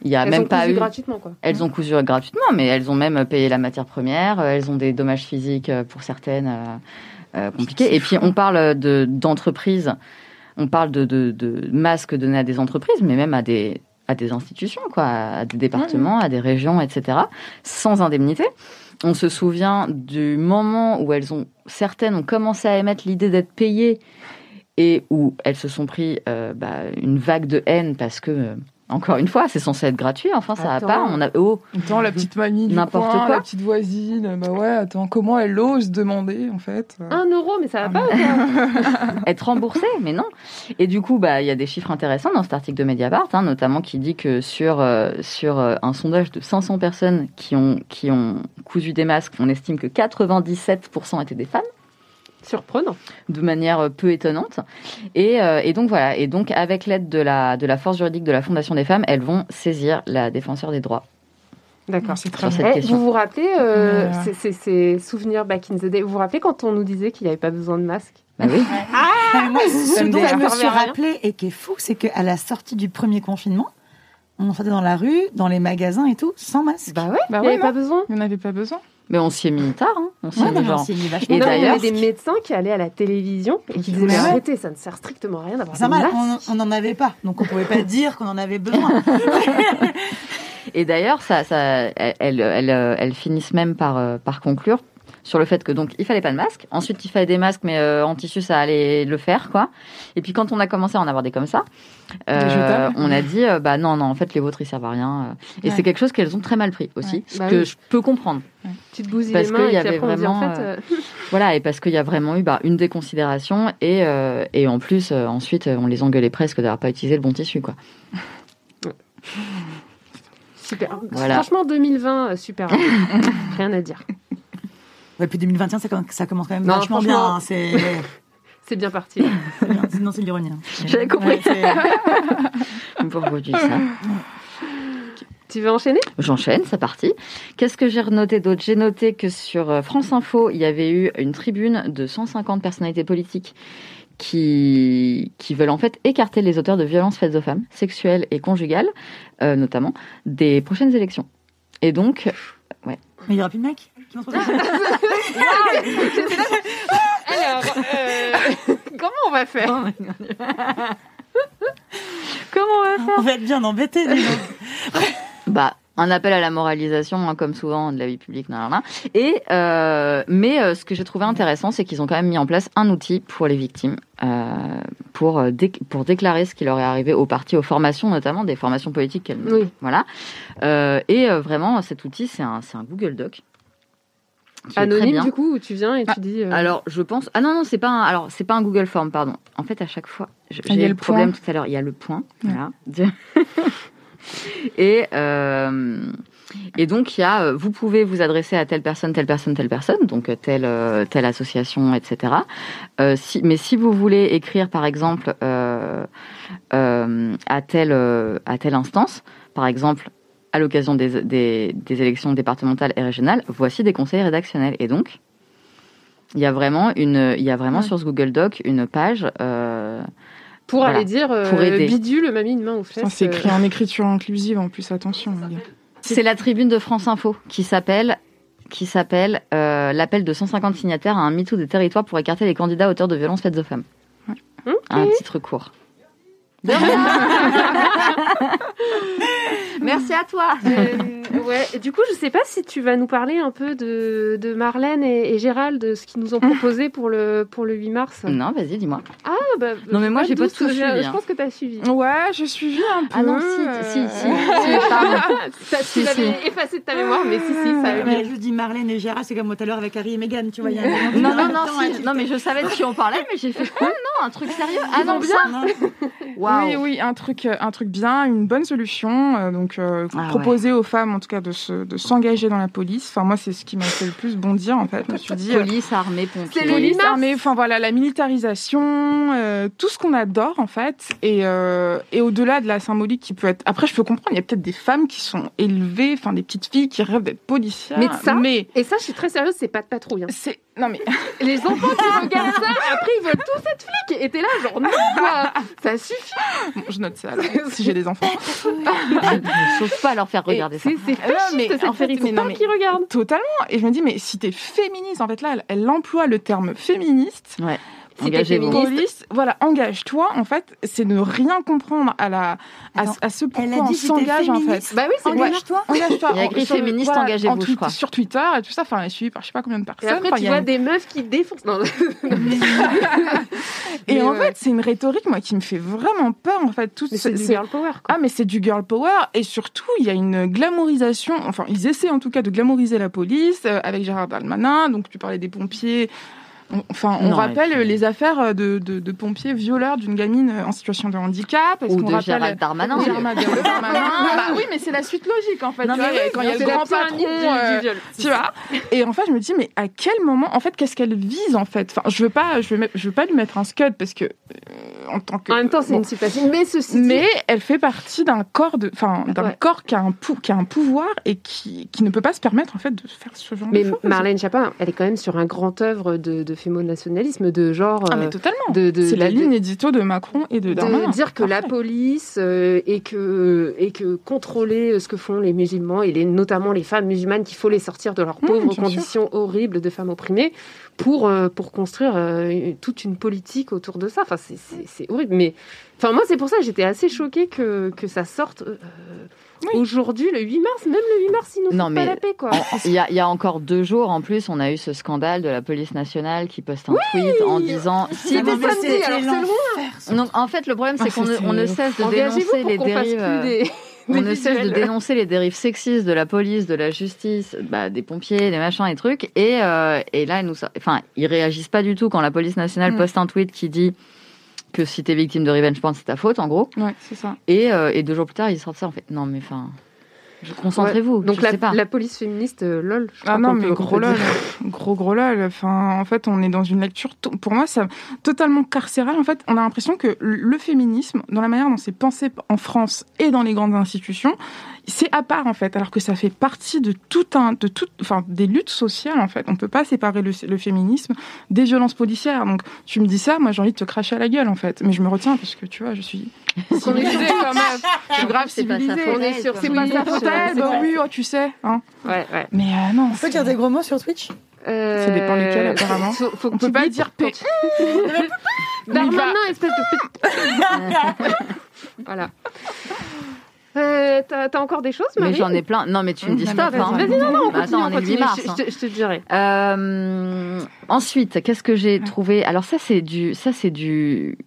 [0.03, 0.75] Il n'y a Elles même ont pas cousu eu.
[0.75, 1.31] gratuitement, quoi.
[1.41, 4.41] Elles ont cousu gratuitement, mais elles ont même payé la matière première.
[4.41, 6.79] Elles ont des dommages physiques pour certaines
[7.35, 7.95] euh, compliqués.
[7.95, 9.93] Et puis on parle de d'entreprises,
[10.57, 14.13] on parle de, de, de masques donnés à des entreprises, mais même à des à
[14.13, 17.17] des institutions, quoi, à des départements, à des régions, etc.,
[17.63, 18.45] sans indemnité.
[19.03, 23.51] On se souvient du moment où elles ont certaines ont commencé à émettre l'idée d'être
[23.51, 23.99] payées
[24.77, 28.55] et où elles se sont pris euh, bah, une vague de haine parce que euh,
[28.87, 30.29] encore une fois, c'est censé être gratuit.
[30.35, 30.87] Enfin, ça va Attends.
[30.87, 31.07] pas.
[31.09, 33.35] On a oh, Attends, la petite mamie du N'importe coin, quoi.
[33.35, 36.95] la petite voisine, bah ouais, attends, comment elle ose demander, en fait?
[37.09, 40.25] Un euro, mais ça va Ah, pas être remboursé, mais non.
[40.77, 43.27] Et du coup, bah, il y a des chiffres intéressants dans cet article de Mediapart,
[43.33, 47.55] hein, notamment qui dit que sur euh, sur euh, un sondage de 500 personnes qui
[47.55, 51.61] ont qui ont cousu des masques, on estime que 97% étaient des femmes,
[52.45, 52.95] Surprenant.
[53.29, 54.59] de manière euh, peu étonnante.
[55.15, 56.15] Et, euh, et donc voilà.
[56.15, 59.03] Et donc avec l'aide de la de la force juridique de la Fondation des femmes,
[59.07, 61.03] elles vont saisir la défenseur des droits
[61.87, 62.17] D'accord.
[62.17, 62.73] C'est très bien.
[62.81, 66.39] vous vous rappelez, euh, euh, c'est c'est souvenirs back in the day, vous vous rappelez
[66.39, 68.15] quand on nous disait qu'il n'y avait pas besoin de masque?
[68.39, 68.63] Bah oui.
[69.33, 72.37] Mais moi, ce dont je me suis rappelé et qui est fou, c'est qu'à la
[72.37, 73.67] sortie du premier confinement,
[74.39, 76.93] on sortait dans la rue, dans les magasins et tout, sans masque.
[76.95, 78.03] Bah ouais, Bah il n'y avait pas besoin.
[78.09, 78.79] Il n'y en avait pas besoin.
[79.09, 79.87] Mais on s'y est mis tard.
[79.97, 80.09] Hein.
[80.23, 80.81] On s'y Ouais, est mis genre.
[80.81, 83.79] est Et mais il y d'ailleurs- avait des médecins qui allaient à la télévision et
[83.79, 86.43] qui disaient Mais arrêtez, ça ne sert strictement à rien d'avoir normal, masques.
[86.49, 89.03] on on n'en avait pas, donc on pouvait pas dire qu'on en avait besoin.
[90.73, 91.57] Et d'ailleurs, ça, ça,
[91.95, 94.79] elles, elles, elles, euh, elles finissent même par, euh, par conclure
[95.23, 96.67] sur le fait que donc il fallait pas de masque.
[96.71, 99.69] Ensuite, il fallait des masques, mais euh, en tissu, ça allait le faire, quoi.
[100.15, 101.63] Et puis quand on a commencé à en avoir des comme ça,
[102.29, 104.91] euh, on a dit euh, bah non, non, en fait les vôtres ils servent à
[104.91, 105.21] rien.
[105.31, 105.33] euh.
[105.63, 105.75] Et Ouais.
[105.75, 107.23] c'est quelque chose qu'elles ont très mal pris aussi, Ouais.
[107.27, 107.65] ce Bah que oui.
[107.65, 108.41] je peux comprendre.
[108.93, 110.59] Tu te bousilles Parce qu'il y avait en vraiment, fait...
[110.61, 110.77] euh,
[111.31, 114.79] Voilà, et parce qu'il y a vraiment eu bah, une déconsidération et, euh, et en
[114.79, 117.75] plus euh, ensuite on les engueulait presque d'avoir pas utilisé le bon tissu, quoi.
[120.55, 120.99] Super.
[121.11, 121.35] Voilà.
[121.35, 122.67] Franchement, 2020, euh, super.
[123.57, 124.01] Rien à dire.
[125.19, 127.35] Et puis 2021, ça, commence- ça commence quand même Non, vachement franchement- bien.
[127.35, 127.71] hein, C'est
[128.67, 129.21] C'est bien parti.
[129.59, 129.81] c'est bien.
[130.01, 130.49] non, c'est de l'ironie.
[130.51, 130.59] hein.
[130.85, 131.39] J'avais compris.
[131.45, 133.79] Ouais, Pourquoi tu dis ça
[135.49, 135.99] tu veux enchaîner?
[136.17, 137.13] J'enchaîne, c'est parti.
[137.55, 138.61] Qu'est-ce que j'ai noté d'autre?
[138.65, 142.61] J'ai noté que sur euh, France Info, il y avait eu une tribune de 150
[142.61, 143.53] personnalités politiques
[144.17, 148.39] qui, qui veulent en fait écarter les auteurs de violences faites aux femmes, sexuelles et
[148.39, 148.87] conjugales,
[149.43, 149.93] euh, notamment,
[150.25, 151.27] des prochaines élections.
[151.81, 152.29] Et donc,
[152.85, 152.97] Mais
[153.29, 153.91] il y aura plus de mecs?
[157.27, 157.63] Alors,
[157.95, 158.31] euh,
[158.97, 159.67] comment on va faire
[162.51, 163.75] comment on va faire On va être bien donc.
[165.47, 168.69] Bah, un appel à la moralisation, hein, comme souvent de la vie publique, nan, nan,
[168.71, 168.81] nan.
[169.13, 172.37] Et euh, mais euh, ce que j'ai trouvé intéressant, c'est qu'ils ont quand même mis
[172.37, 174.49] en place un outil pour les victimes, euh,
[175.13, 178.55] pour dé- pour déclarer ce qui leur est arrivé aux partis, aux formations, notamment des
[178.57, 179.23] formations politiques.
[179.23, 179.69] qu'elles- Oui.
[179.81, 180.05] Voilà.
[180.63, 183.41] Euh, et euh, vraiment, cet outil, c'est un c'est un Google Doc.
[184.75, 186.41] Anonyme du coup, où tu viens et tu dis...
[186.43, 187.29] euh, Alors, je pense.
[187.33, 188.01] Ah non, non, c'est pas un.
[188.01, 189.33] Alors, c'est pas un Google Form, pardon.
[189.57, 191.67] En fait, à chaque fois, Ah, j'ai le le problème tout à l'heure.
[191.67, 192.23] Il y a le point.
[192.43, 192.51] Ouais.
[192.51, 192.71] Voilà.
[194.77, 195.99] et euh,
[196.77, 197.43] et donc il y a.
[197.43, 200.67] euh, Vous pouvez vous adresser à telle personne, telle personne, telle personne, donc telle
[201.09, 202.33] telle association, etc.
[203.01, 205.35] Euh, si, mais si vous voulez écrire, par exemple,
[206.71, 207.91] à telle
[208.45, 209.23] à telle instance,
[209.53, 210.09] par exemple.
[210.55, 214.77] À l'occasion des, des, des élections départementales et régionales, voici des conseils rédactionnels.
[214.79, 215.19] Et donc,
[216.33, 217.83] il y a vraiment une, il y a vraiment Ouais.
[217.85, 219.27] sur ce Google Doc une page.
[219.41, 220.01] euh,
[220.67, 220.95] pour voilà.
[220.95, 221.85] aller dire euh, Pour aider.
[221.87, 223.03] bidule m'a mis une main aux fesses.
[223.09, 225.33] C'est euh, écrit en écriture inclusive en plus, attention.
[226.01, 228.17] c'est la tribune de France Info qui s'appelle
[228.69, 232.53] qui s'appelle euh, l'appel de 150 signataires à un MeToo des territoires pour écarter les
[232.55, 233.83] candidats auteurs de violences faites aux femmes.
[234.29, 234.37] Ok.
[234.89, 235.71] Un titre court.
[239.85, 240.49] Merci à toi.
[241.35, 241.79] Euh, ouais.
[241.79, 245.03] Du coup, je sais pas si tu vas nous parler un peu de, de Marlène
[245.03, 248.23] et, et Gérald, de ce qu'ils nous ont proposé pour le, pour le 8 mars.
[248.27, 249.01] Non, vas-y, dis-moi.
[249.25, 251.11] Ah, bah, Non, mais moi, pas j'ai pas tout je- suivi, Je hein.
[251.11, 251.79] pense que t'as suivi.
[251.89, 253.09] Ouais, j'ai suivi un peu.
[253.15, 255.17] Ah non, si, euh, si, si, si, pardon.
[255.61, 256.47] Ça, tu Si, l'avais si.
[256.47, 259.53] effacé de ta mémoire, mais si, si, ça je dis Marlène et Gérard, c'est comme
[259.55, 260.71] tout à l'heure avec Harry et Meghan, tu vois.
[260.71, 262.01] y a un moment Non, non, non, temps, si.
[262.03, 263.87] non, mais je savais de qui on parlait, mais j'ai fait quoi?
[263.87, 265.19] Non, un truc sérieux Ah non.
[266.37, 269.37] Waouh Oui, oui, un truc, euh, un truc bien, une bonne solution.
[269.37, 272.57] euh, donc, euh, Ah proposer aux femmes, en tout cas, de se, de s'engager dans
[272.57, 273.07] la police.
[273.09, 275.05] Enfin, moi, c'est ce qui m'a fait le plus bondir, en fait.
[275.07, 276.61] Je me suis dit, euh, Police, armée, pompiers.
[276.65, 277.09] Police, 8 mars.
[277.09, 278.81] armée, enfin voilà, la militarisation,
[279.33, 283.33] euh, tout ce qu'on adore en fait, et, euh, et au-delà de la symbolique qui
[283.33, 283.61] peut être.
[283.65, 286.43] Après, je peux comprendre, il y a peut-être des femmes qui sont élevées, enfin des
[286.43, 287.99] petites filles qui rêvent d'être policières.
[287.99, 290.23] Mais ça, mais Et ça, je suis très sérieuse, c'est pas de patrouille.
[290.23, 290.27] hein.
[290.29, 290.99] c'est non mais
[291.41, 294.21] Les enfants qui regardent ça, après ils veulent tous être flics.
[294.21, 295.53] Et t'es là, genre non, quoi.
[295.81, 296.33] Ça suffit.
[296.75, 297.29] bon, je note ça
[297.69, 298.27] si j'ai des enfants.
[299.79, 300.89] Sauf pas à leur faire regarder Et ça.
[301.05, 302.19] C'est c'est Ah mais fasciste, cette en fait, série.
[302.21, 303.07] mais Faut non, pas mais- qu'ils regardent.
[303.07, 303.43] Totalement.
[303.69, 306.39] Et je me dis mais si t'es féministe, en fait là, elle, elle emploie le
[306.39, 307.57] terme féministe.
[307.61, 307.79] Ouais.
[308.17, 310.29] Féministe, Police, voilà, engage-toi.
[310.35, 312.57] En fait, c'est ne rien comprendre à la
[312.95, 314.93] à, Attends, à ce elle a pourquoi on s'engage en fait.
[314.95, 315.83] Bah oui, c'est Engage-toi.
[315.89, 316.29] Engage-toi.
[316.33, 317.89] Il y a écrit féministe, voilà, engagez-vous, je crois.
[317.89, 319.83] Sur Twitter et tout ça, enfin, elle est suivie par je sais pas combien de
[319.83, 320.09] Et personnes.
[320.09, 321.65] après, Enfin, tu il y a vois une- des meufs qui défoncent.
[321.65, 321.79] Non.
[324.07, 324.39] Et Mais en ouais.
[324.39, 326.89] fait, c'est une rhétorique, moi, qui me fait vraiment peur, en fait.
[326.93, 328.15] Tout c'est du girl power, quoi.
[328.15, 329.09] Ah, mais c'est du girl power.
[329.33, 331.35] Et surtout, il y a une glamourisation.
[331.47, 334.89] Enfin, ils essaient en tout cas de glamouriser la police euh, avec Gérard Darmanin.
[334.89, 336.09] Donc, tu parlais des pompiers.
[336.75, 340.49] On- Enfin, on Non, rappelle puis- les affaires de, de, de pompiers violeurs d'une gamine
[340.49, 341.83] euh, en situation de handicap.
[341.87, 342.99] Ou de rappelle- Gérald Darmanin.
[343.03, 343.93] Gérald Darmanin.
[344.35, 345.85] bah oui, mais c'est la suite logique, en fait.
[345.85, 347.17] Non, tu vois, mais oui, quand il y a le grand patron.
[347.25, 347.95] euh, du viol.
[348.17, 348.53] tu vois
[348.91, 351.55] et en fait je me dis mais à quel moment en fait qu'est-ce qu'elle vise
[351.55, 351.93] en fait?
[351.95, 354.13] Enfin je veux pas je veux, mettre- je veux pas lui mettre un scud parce
[354.13, 354.29] que euh,
[355.11, 355.99] en tant que En même temps, c'est bon.
[355.99, 356.49] une si facile.
[356.51, 359.55] Mais ceci dit, mais elle fait partie d'un corps de enfin d'un Ouais.
[359.59, 362.33] corps qui a un pou- qui a un pouvoir et qui, qui ne peut pas
[362.33, 364.93] se permettre en fait de faire ce genre Mais de choses Marlène Chapin, elle est
[364.93, 368.03] quand même sur un grand œuvre de, de fémonationalisme, de genre.
[368.11, 370.69] ah mais euh, totalement de, de- c'est la de- ligne édito de Macron et de
[370.69, 375.17] de Darmanin dire que la police euh, et que et que contrôler euh, ce que
[375.17, 378.35] font les musulmans et les, notamment les femmes musulmanes qu'il faut les sortir de leurs
[378.41, 378.83] Mmh, pauvres sûr.
[378.83, 380.51] conditions horribles de femmes opprimées
[380.97, 385.53] pour euh, pour construire euh, toute une politique autour de ça enfin c'est- horrible mais
[385.97, 388.75] enfin moi c'est pour ça que j'étais assez choquée que que ça sorte euh,
[389.73, 389.79] Oui.
[389.79, 392.15] aujourd'hui le 8 mars même le 8 mars ils nous Non, font mais pas la
[392.17, 392.51] paix quoi
[392.85, 394.93] Il y, a, il y a encore deux jours, en plus, on a eu ce
[394.93, 399.41] scandale de la police nationale qui poste un tweet en disant si samedi, alors c'est
[399.41, 400.15] l'enfer.
[400.15, 402.63] Donc, en fait, le problème, c'est Ah, qu'on ne, c'est- on ne cesse de dénoncer
[402.63, 403.17] les dérives.
[403.21, 403.63] euh,
[404.07, 407.89] On ne cesse de dénoncer les dérives sexistes de la police, de la justice, bah,
[407.89, 409.31] des pompiers, des machins et trucs.
[409.35, 412.29] Et, euh, et là, ils nous, sor- enfin, ils réagissent pas du tout quand la
[412.29, 412.97] police nationale Mm.
[412.97, 413.93] poste un tweet qui dit
[414.75, 416.69] que si t'es victime de revenge porn, c'est ta faute, en gros.
[416.77, 418.87] ouais c'est ça Et, euh, et deux jours plus tard, ils sortent ça.
[418.87, 419.69] En fait, non, mais enfin,
[420.53, 421.23] concentrez-vous.
[421.23, 421.73] donc je la, sais pas.
[421.73, 424.15] la police féministe euh, lol je Ah crois non, mais peut- gros lol,
[424.65, 425.41] gros gros lol.
[425.43, 427.87] Enfin, en fait, on est dans une lecture, pour moi, ça
[428.23, 429.15] totalement carcérale.
[429.19, 432.57] En fait, on a l'impression que le féminisme, dans la manière dont c'est pensé en
[432.57, 434.35] France et dans les grandes institutions,
[434.87, 437.87] c'est à part en fait, alors que ça fait partie de tout un, de tout,
[438.01, 439.45] enfin, des luttes sociales en fait.
[439.47, 441.15] On peut pas séparer le, le féminisme
[441.49, 442.45] des violences policières.
[442.45, 444.53] Donc, tu me dis ça, moi, j'ai envie de te cracher à la gueule en
[444.55, 444.81] fait.
[444.85, 446.29] Mais je me retiens parce que tu vois, je suis
[446.71, 447.63] civilisée quand même.
[448.09, 449.01] Je suis grave C'est pas sa civilisée.
[449.11, 450.23] faute, on est sur C'est pas sa faute,
[450.53, 451.51] c'est bah pas- oui, oh, tu sais.
[451.63, 451.81] Hein.
[452.05, 453.09] ouais ouais Mais euh, non.
[453.13, 454.29] On peut dire des gros mots sur Twitch?
[454.67, 456.11] Euh, Ça dépend lesquels, apparemment.
[456.11, 457.31] Faut, faut que On tu peut pas dire P.
[458.87, 461.33] Darmanin, espèce de.
[462.05, 462.29] voilà.
[463.77, 465.85] Euh, T'as encore des choses, Mais Marie j'en ai plein.
[465.85, 466.69] Non, mais tu me dis Non, stop.
[466.73, 466.91] mais Hein.
[466.93, 468.19] vas-y, non, non, on Bah, continue, Attends, on on est le 8 continue.
[468.19, 468.39] mars.
[468.43, 468.55] Je, hein.
[468.57, 469.21] je te- je te dirai.
[469.31, 472.45] Euh, ensuite, qu'est-ce que j'ai trouvé?
[472.45, 474.37] Alors ça, c'est du, ça c'est du,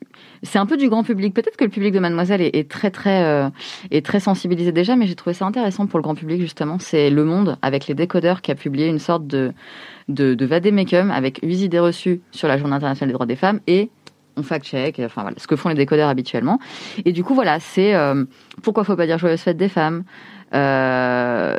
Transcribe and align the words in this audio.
c'est 0.43 0.59
un 0.59 0.67
peu 0.67 0.77
du 0.77 0.89
grand 0.89 1.03
public. 1.03 1.35
Peut-être 1.35 1.57
que 1.57 1.65
le 1.65 1.71
public 1.71 1.93
de 1.93 1.99
Mademoiselle 1.99 2.41
est, 2.41 2.71
très 2.71 2.91
très 2.91 3.25
euh, 3.25 3.49
est 3.91 4.05
très 4.05 4.21
sensibilisé 4.21 4.73
déjà, 4.73 4.97
mais 4.97 5.07
j'ai 5.07 5.15
trouvé 5.15 5.35
ça 5.35 5.47
intéressant 5.47 5.87
pour 5.87 5.99
le 5.99 6.03
grand 6.03 6.15
public 6.15 6.41
justement. 6.41 6.79
C'est 6.79 7.11
Le 7.11 7.25
Monde 7.25 7.57
avec 7.63 7.87
les 7.87 7.95
décodeurs 7.95 8.43
qui 8.43 8.51
a 8.51 8.55
publié 8.55 8.87
une 8.87 8.99
sorte 8.99 9.27
de 9.27 9.53
de, 10.09 10.35
de 10.35 10.47
vademecum 10.47 11.11
avec 11.11 11.41
huit 11.43 11.61
idées 11.61 11.81
reçues 11.81 12.21
sur 12.31 12.49
la 12.49 12.57
Journée 12.57 12.75
internationale 12.75 13.11
des 13.11 13.15
droits 13.15 13.27
des 13.27 13.37
femmes 13.37 13.61
et 13.67 13.91
on 14.39 14.43
fact-check, 14.43 15.01
enfin 15.05 15.23
voilà, 15.23 15.37
ce 15.39 15.47
que 15.47 15.57
font 15.57 15.69
les 15.69 15.75
décodeurs 15.75 16.09
habituellement. 16.09 16.59
Et 17.05 17.13
du 17.13 17.25
coup, 17.25 17.35
voilà, 17.35 17.59
c'est 17.61 17.95
euh, 17.95 18.25
pourquoi 18.63 18.85
faut 18.85 18.97
pas 18.97 19.07
dire 19.07 19.19
joyeuse 19.19 19.41
fête 19.41 19.57
des 19.57 19.69
femmes. 19.69 20.05
Euh, 20.55 21.59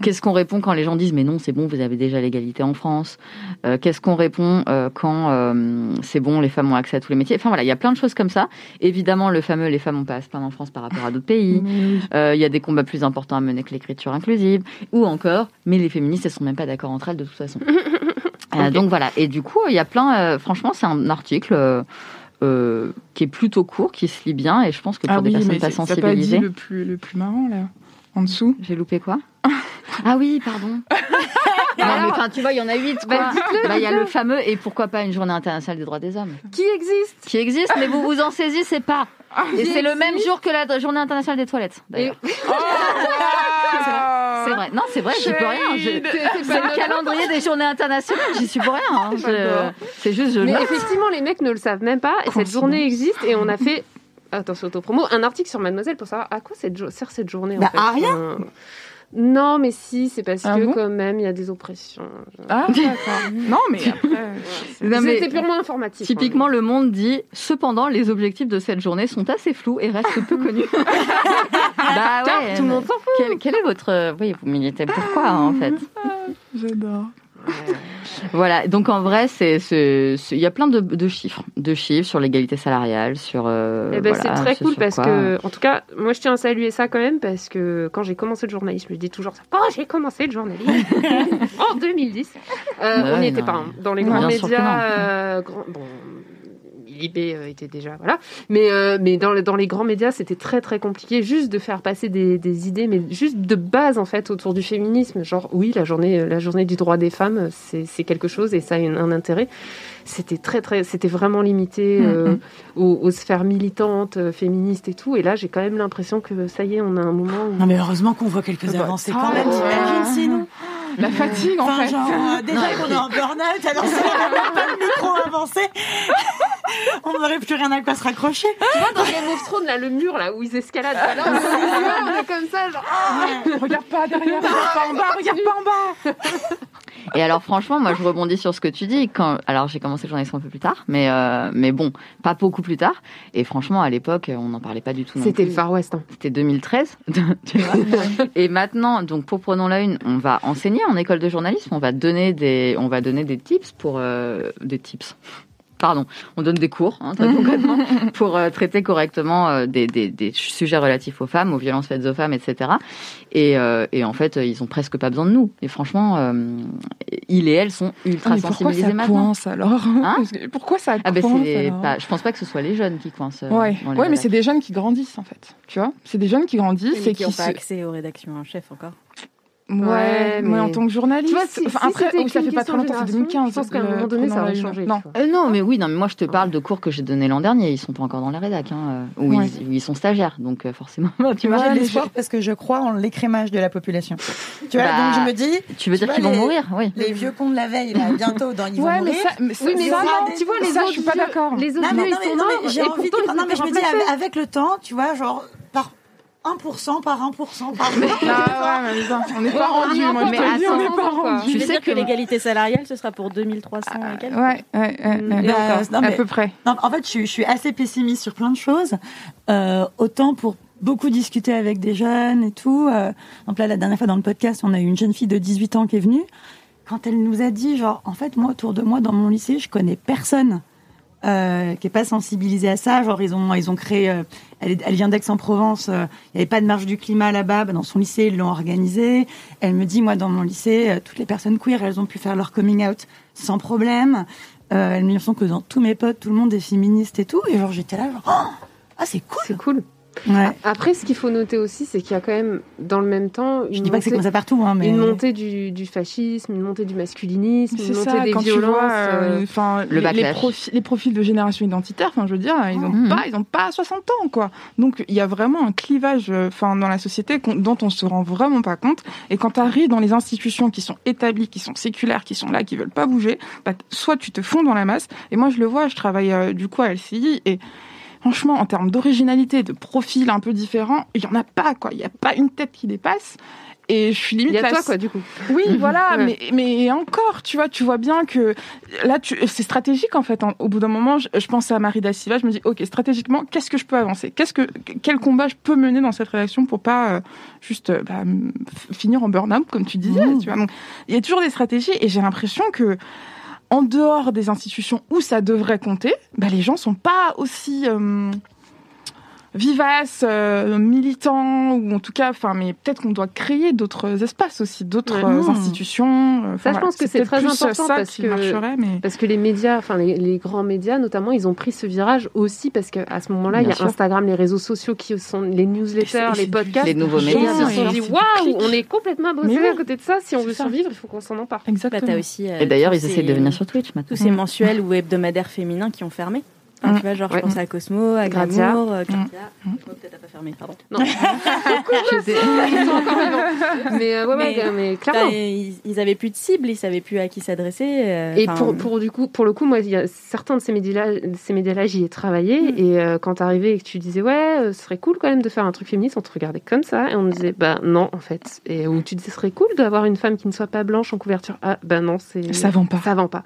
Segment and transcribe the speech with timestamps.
[0.00, 2.62] Qu'est-ce qu'on répond quand les gens disent mais non c'est bon vous avez déjà l'égalité
[2.62, 3.18] en France?
[3.66, 7.10] Euh, Qu'est-ce qu'on répond euh, quand euh, c'est bon les femmes ont accès à tous
[7.10, 7.36] les métiers?
[7.36, 8.48] Enfin voilà il y a plein de choses comme ça.
[8.80, 11.10] Évidemment le fameux les femmes ont pas à se plaindre en France par rapport à
[11.10, 11.62] d'autres pays.
[12.14, 15.78] Il y a des combats plus importants à mener que l'écriture inclusive ou encore mais
[15.78, 17.58] les féministes elles sont même pas d'accord entre elles de toute façon.
[18.72, 21.84] Donc voilà et du coup il y a plein franchement c'est un article.
[22.40, 25.32] qui est plutôt court, qui se lit bien, et je pense que pour Ah des
[25.32, 26.38] personnes pas t'as pas dit sensibilisées.
[26.38, 27.64] le plus, le plus marrant, là,
[28.14, 28.56] en dessous.
[28.62, 29.18] J'ai loupé quoi
[30.04, 30.68] Ah oui, pardon.
[31.78, 32.98] non, mais enfin, tu vois, il y en a huit.
[33.06, 33.30] quoi.
[33.66, 36.16] Bah, Il y a le fameux et pourquoi pas une journée internationale des droits des
[36.16, 39.06] hommes Qui existe qui existe, mais vous vous en saisissez pas.
[39.56, 41.82] Et c'est le même jour que la journée internationale des toilettes.
[41.96, 42.10] Et-
[42.48, 42.52] Oh,
[44.44, 44.70] c'est vrai.
[44.72, 45.76] Non, c'est vrai, j'y peux rien.
[45.76, 46.00] Je-.
[46.42, 48.82] C'est le calendrier des journées internationales, j'y suis pour rien.
[48.92, 49.10] hein.
[49.16, 49.70] Je-.
[49.98, 52.16] C'est juste, je Mais effectivement, les mecs ne le savent même pas.
[52.26, 53.84] Et cette journée existe et on a fait.
[54.32, 57.56] Attention, autopromo, un article sur Mademoiselle pour savoir à quoi cette sert cette journée.
[57.56, 57.78] Bah, en fait.
[57.78, 58.16] à rien.
[58.16, 58.36] Euh,
[59.14, 62.02] Non, mais si, c'est parce Ah que bon quand même, il y a des oppressions.
[62.50, 63.32] Ah, d'accord.
[63.32, 64.34] Non, mais après.
[65.00, 66.06] C'était purement informatif.
[66.06, 70.26] Typiquement, le monde dit cependant, les objectifs de cette journée sont assez flous et restent
[70.28, 70.64] peu connus.
[70.72, 72.54] bah Car ouais.
[72.56, 73.12] tout le monde s'en fout.
[73.16, 74.14] Quel, quel est votre.
[74.20, 75.74] Oui, vous militez pourquoi hein, en fait?
[76.54, 77.04] J'adore.
[78.32, 79.58] Voilà, donc en vrai, c'est
[80.32, 83.44] il y a plein de, de chiffres, de chiffres sur l'égalité salariale, sur.
[83.46, 86.20] euh, Eh ben, voilà, c'est très cool parce quoi- que, en tout cas, moi je
[86.20, 89.10] tiens à saluer ça quand même parce que quand j'ai commencé le journalisme, je dis
[89.10, 89.42] toujours ça.
[89.50, 90.70] Quand j'ai commencé le journalisme
[91.70, 92.32] en 2010,
[92.82, 93.66] euh, Ouais, on n'y était pas hein.
[93.82, 94.82] dans les grands médias.
[94.82, 95.80] euh, bon,
[96.98, 98.18] l'IB euh, était déjà voilà,
[98.48, 101.58] mais euh, mais dans, les- dans les grands médias, c'était très très compliqué juste de
[101.58, 105.22] faire passer des, des idées, mais juste de base en fait autour du féminisme.
[105.24, 108.74] Genre oui, la journée la journée du droit des femmes, c'est quelque chose et ça
[108.74, 109.48] a un intérêt.
[110.04, 112.36] C'était très très, c'était vraiment limité euh,
[112.76, 115.16] aux, aux sphères militantes, euh, féministes et tout.
[115.16, 117.58] Et là, j'ai quand même l'impression que ça y est, on a un moment où
[117.60, 120.46] Non, mais heureusement qu'on voit quelques Bah, avancées ah, quand même, t'imagines sinon
[120.96, 121.88] La fatigue, en Enfin, fait.
[121.90, 125.08] genre, euh, déjà qu'on est en burn-out, alors si on n'a même pas le micro
[125.26, 125.60] avancé,
[127.04, 128.48] on n'aurait plus rien à quoi se raccrocher.
[128.72, 131.34] Tu vois, dans Game of Thrones, là, le mur, là, où ils escaladent, là, on
[131.34, 131.38] est-
[132.16, 132.84] on est comme ça, genre.
[133.60, 136.14] Regarde pas derrière, regarde pas en bas, regarde pas en bas.
[137.14, 139.08] Et alors franchement, moi je rebondis sur ce que tu dis.
[139.08, 141.92] Quand alors j'ai commencé le journalisme un peu plus tard, mais euh, mais bon,
[142.22, 143.02] pas beaucoup plus tard.
[143.34, 145.18] Et franchement, à l'époque, on n'en parlait pas du tout.
[145.22, 145.94] C'était le Far West.
[145.94, 146.02] hein.
[146.10, 146.98] C'était 2013.
[147.46, 147.74] tu vois.
[148.34, 151.74] et maintenant, donc pour prenons la une, on va enseigner en école de journalisme.
[151.74, 155.16] On va donner des, on va donner des tips pour euh, des tips.
[155.78, 156.06] Pardon,
[156.36, 157.78] on donne des cours, hein, très concrètement,
[158.14, 162.04] pour euh, traiter correctement euh, des, des, des sujets relatifs aux femmes, aux violences faites
[162.04, 162.70] aux femmes, etc.
[163.32, 165.50] Et, euh, et en fait, ils ont presque pas besoin de nous.
[165.62, 166.32] Et franchement, euh,
[167.28, 169.26] ils et elles sont ultra Ah, pourquoi sensibilisés ça maintenant.
[169.26, 170.22] coince alors Hein
[170.52, 172.74] Pourquoi ça Ah ben coince c'est alors pas, je pense pas que ce soit les
[172.74, 173.46] jeunes qui coincent.
[173.50, 173.76] Ouais,
[174.08, 175.54] mais c'est des jeunes qui grandissent en fait.
[175.66, 177.90] Tu vois, c'est des jeunes qui grandissent et qui qui n'ont pas se- accès aux
[177.90, 178.92] rédactions en chef encore.
[179.70, 180.60] Ouais, mais...
[180.60, 181.28] en tant que journaliste.
[181.28, 183.48] Tu vois, si- enfin, si après, oui, ça fait pas très longtemps, c'est génération, 2015.
[183.50, 184.86] Je pense qu'à un moment donné, ça va la changer.
[184.86, 185.02] Non.
[185.16, 187.28] Euh, non, mais oui, non, mais moi je te parle de cours que j'ai donnés
[187.28, 187.70] l'an dernier.
[187.70, 189.46] Ils sont pas encore dans les rédacs, hein, euh, où, Ouais.
[189.60, 191.10] ils, où ils sont stagiaires, donc euh, forcément.
[191.38, 193.68] Tu Moi, vois, j'ai de les l'espoir parce que je crois en l'écrémage de la
[193.68, 194.16] population.
[194.70, 196.90] Tu vois, Bah, donc je me dis, tu veux Tu dire qu'ils vont mourir, oui.
[196.96, 199.14] les vieux cons de la veille, là, bientôt, dans, ils vont Ouais, mourir.
[199.40, 199.96] mais ça, Oui, mais ça,
[200.38, 201.54] tu vois, les autres je suis pas d'accord.
[201.56, 203.36] Les autres ils sont non, morts.
[203.36, 205.92] Non, mais je me dis, avec le temps, tu vois, genre, par
[206.56, 208.04] 1% par 1% par 1%.
[208.28, 210.78] Ah ouais, mais on n'est pas rendu, moi je mais te le dis, on attends,
[210.78, 211.10] n'est pas quoi.
[211.38, 211.46] rendu.
[211.46, 214.36] Tu Tu veux sais dire que l'égalité salariale, ce sera pour 2300 Ah, et quelques
[214.36, 216.52] Ouais, ouais, ouais, Mm, Bah, non, À peu près.
[216.66, 218.94] Non, en fait, je, suis- je suis assez pessimiste sur plein de choses.
[219.50, 222.88] Euh, autant pour beaucoup discuter avec des jeunes et tout.
[222.92, 223.12] Euh,
[223.46, 225.38] donc là, la dernière fois dans le podcast, on a eu une jeune fille de
[225.38, 226.22] 18 ans qui est venue.
[226.88, 229.58] Quand elle nous a dit, genre, en fait, moi, autour de moi, dans mon lycée,
[229.58, 230.60] je connais personne
[231.24, 233.02] euh, qui est pas sensibilisé à ça.
[233.02, 234.10] Genre, ils ont, ils ont créé.
[234.10, 234.22] euh,
[234.60, 235.88] elle, elle vient d'Aix-en-Provence.
[235.88, 237.64] euh, Il n'y avait pas de marche du climat là-bas.
[237.64, 239.26] Bah, dans son lycée, ils l'ont organisé.
[239.60, 242.36] Elle me dit, moi, dans mon lycée, toutes les personnes queer, elles ont pu faire
[242.36, 244.26] leur coming out sans problème.
[244.70, 247.40] Elle me dit que dans tous mes potes, tout le monde est féministe et tout.
[247.48, 248.66] Et genre, j'étais là, genre, oh,
[248.98, 249.42] ah, c'est cool.
[249.46, 249.82] C'est cool.
[250.26, 250.50] Ouais.
[250.64, 253.30] Après, ce qu'il faut noter aussi, c'est qu'il y a quand même, dans le même
[253.30, 254.88] temps, une Je dis pas que c'est montée- comme ça partout, hein, mais.
[254.88, 258.46] Une montée du, du fascisme, une montée du masculinisme, une montée ça, des quand tu
[258.46, 258.70] violences.
[258.70, 262.54] vois, euh, euh, le les, profils, les profils de génération identitaire, enfin, je veux dire,
[262.72, 263.08] ils ont Mhm.
[263.08, 264.50] pas, ils ont pas 60 ans, quoi.
[264.78, 268.04] Donc, il y a vraiment un clivage, euh, enfin, dans la société dont on se
[268.06, 269.02] rend vraiment pas compte.
[269.30, 272.48] Et quand tu arrives dans les institutions qui sont établies, qui sont séculaires, qui sont
[272.50, 275.08] là, qui veulent pas bouger, bah, soit tu te fonds dans la masse.
[275.30, 277.58] Et moi, je le vois, je travaille euh, du coup à LCI et
[278.20, 281.90] franchement, en termes d'originalité, de profil un peu différent, il y en a pas, quoi.
[281.92, 283.36] Il y a pas une tête qui dépasse.
[283.90, 285.20] Et je suis limite Il y a la toi, quoi, du coup.
[285.48, 286.26] oui, voilà, Ouais.
[286.26, 288.54] mais, mais encore, tu vois, tu vois bien que
[289.02, 290.44] là, tu, c'est stratégique en fait.
[290.44, 292.82] En- Au bout d'un moment, je, je pense à Marie Dassiva, je me dis, ok,
[292.84, 294.30] stratégiquement, qu'est-ce que je peux avancer?
[294.30, 294.66] Qu'est-ce que,
[295.02, 297.20] quel combat je peux mener dans cette rédaction pour pas euh,
[297.62, 298.24] juste euh, bah,
[298.92, 300.38] finir en burn-out, comme tu disais, Mmh.
[300.40, 300.58] tu vois?
[300.58, 300.68] Donc,
[301.08, 302.98] il y a toujours des stratégies et j'ai l'impression que
[303.70, 308.30] en dehors des institutions où ça devrait compter, bah, les gens sont pas aussi euh,
[309.58, 314.60] vivaces, euh, militants, ou en tout cas, enfin, mais peut-être qu'on doit créer d'autres espaces
[314.60, 315.24] aussi, d'autres Ouais.
[315.24, 315.50] euh, Mmh.
[315.50, 316.44] institutions.
[316.44, 318.76] euh, enfin, Ça, je pense que c'est très plus important ça parce qui que- marcherait,
[318.76, 321.86] mais Parce que les médias, enfin les, les grands médias notamment, ils ont pris ce
[321.86, 323.86] virage aussi parce qu'à ce moment-là, il y a sûr.
[323.86, 326.86] Instagram, les réseaux sociaux qui sont les Et newsletters, les podcasts.
[326.86, 327.52] Les nouveaux Et médias.
[327.60, 329.66] ils se sont dit waouh, on est complètement bossé oui.
[329.66, 330.18] à côté de ça.
[330.22, 330.64] Si on veut ça.
[330.64, 331.60] survivre, il faut qu'on s'en empare.
[331.66, 332.14] Bah, exactement.
[332.18, 334.16] aussi, euh, Et d'ailleurs, ils essaient de venir sur Twitch maintenant.
[334.16, 336.42] Tous ces mensuels ou hebdomadaires féminins qui ont fermé.
[336.82, 338.72] Enfin, tu vois, genre, je pense à Cosmo, à Grazia.
[338.72, 339.04] Glamour, euh, Mm.
[339.04, 339.24] Grazia.
[339.64, 339.70] Mm.
[339.74, 340.74] Oh, peut-être à pas fermer, pardon.
[340.90, 340.98] Non.
[341.02, 343.98] Ils sont encore vivants.
[343.98, 345.30] Mais euh, ouais, ouais, Mais- clairement.
[345.32, 347.84] ils, ils avaient plus de cible, ils savaient plus à qui s'adresser.
[348.06, 350.60] euh, Et pour, pour, du coup, pour le coup, moi, il y a certains de
[350.62, 352.60] ces médias-là, ces médias-là, j'y ai travaillé.
[352.60, 352.74] Mm.
[352.78, 355.42] Et euh, quand t'arrivais et que tu disais, ouais, euh, ce serait cool quand même
[355.42, 357.10] de faire un truc féministe, on te regardait comme ça.
[357.10, 358.60] Et on disait, bah non, en fait.
[358.66, 361.12] Et où tu disais, ce serait cool d'avoir une femme qui ne soit pas blanche
[361.12, 361.56] en couverture.
[361.62, 362.52] Ah, bah non, c'est.
[362.54, 362.98] Ça vend pas.
[363.04, 363.42] Ça vend pas.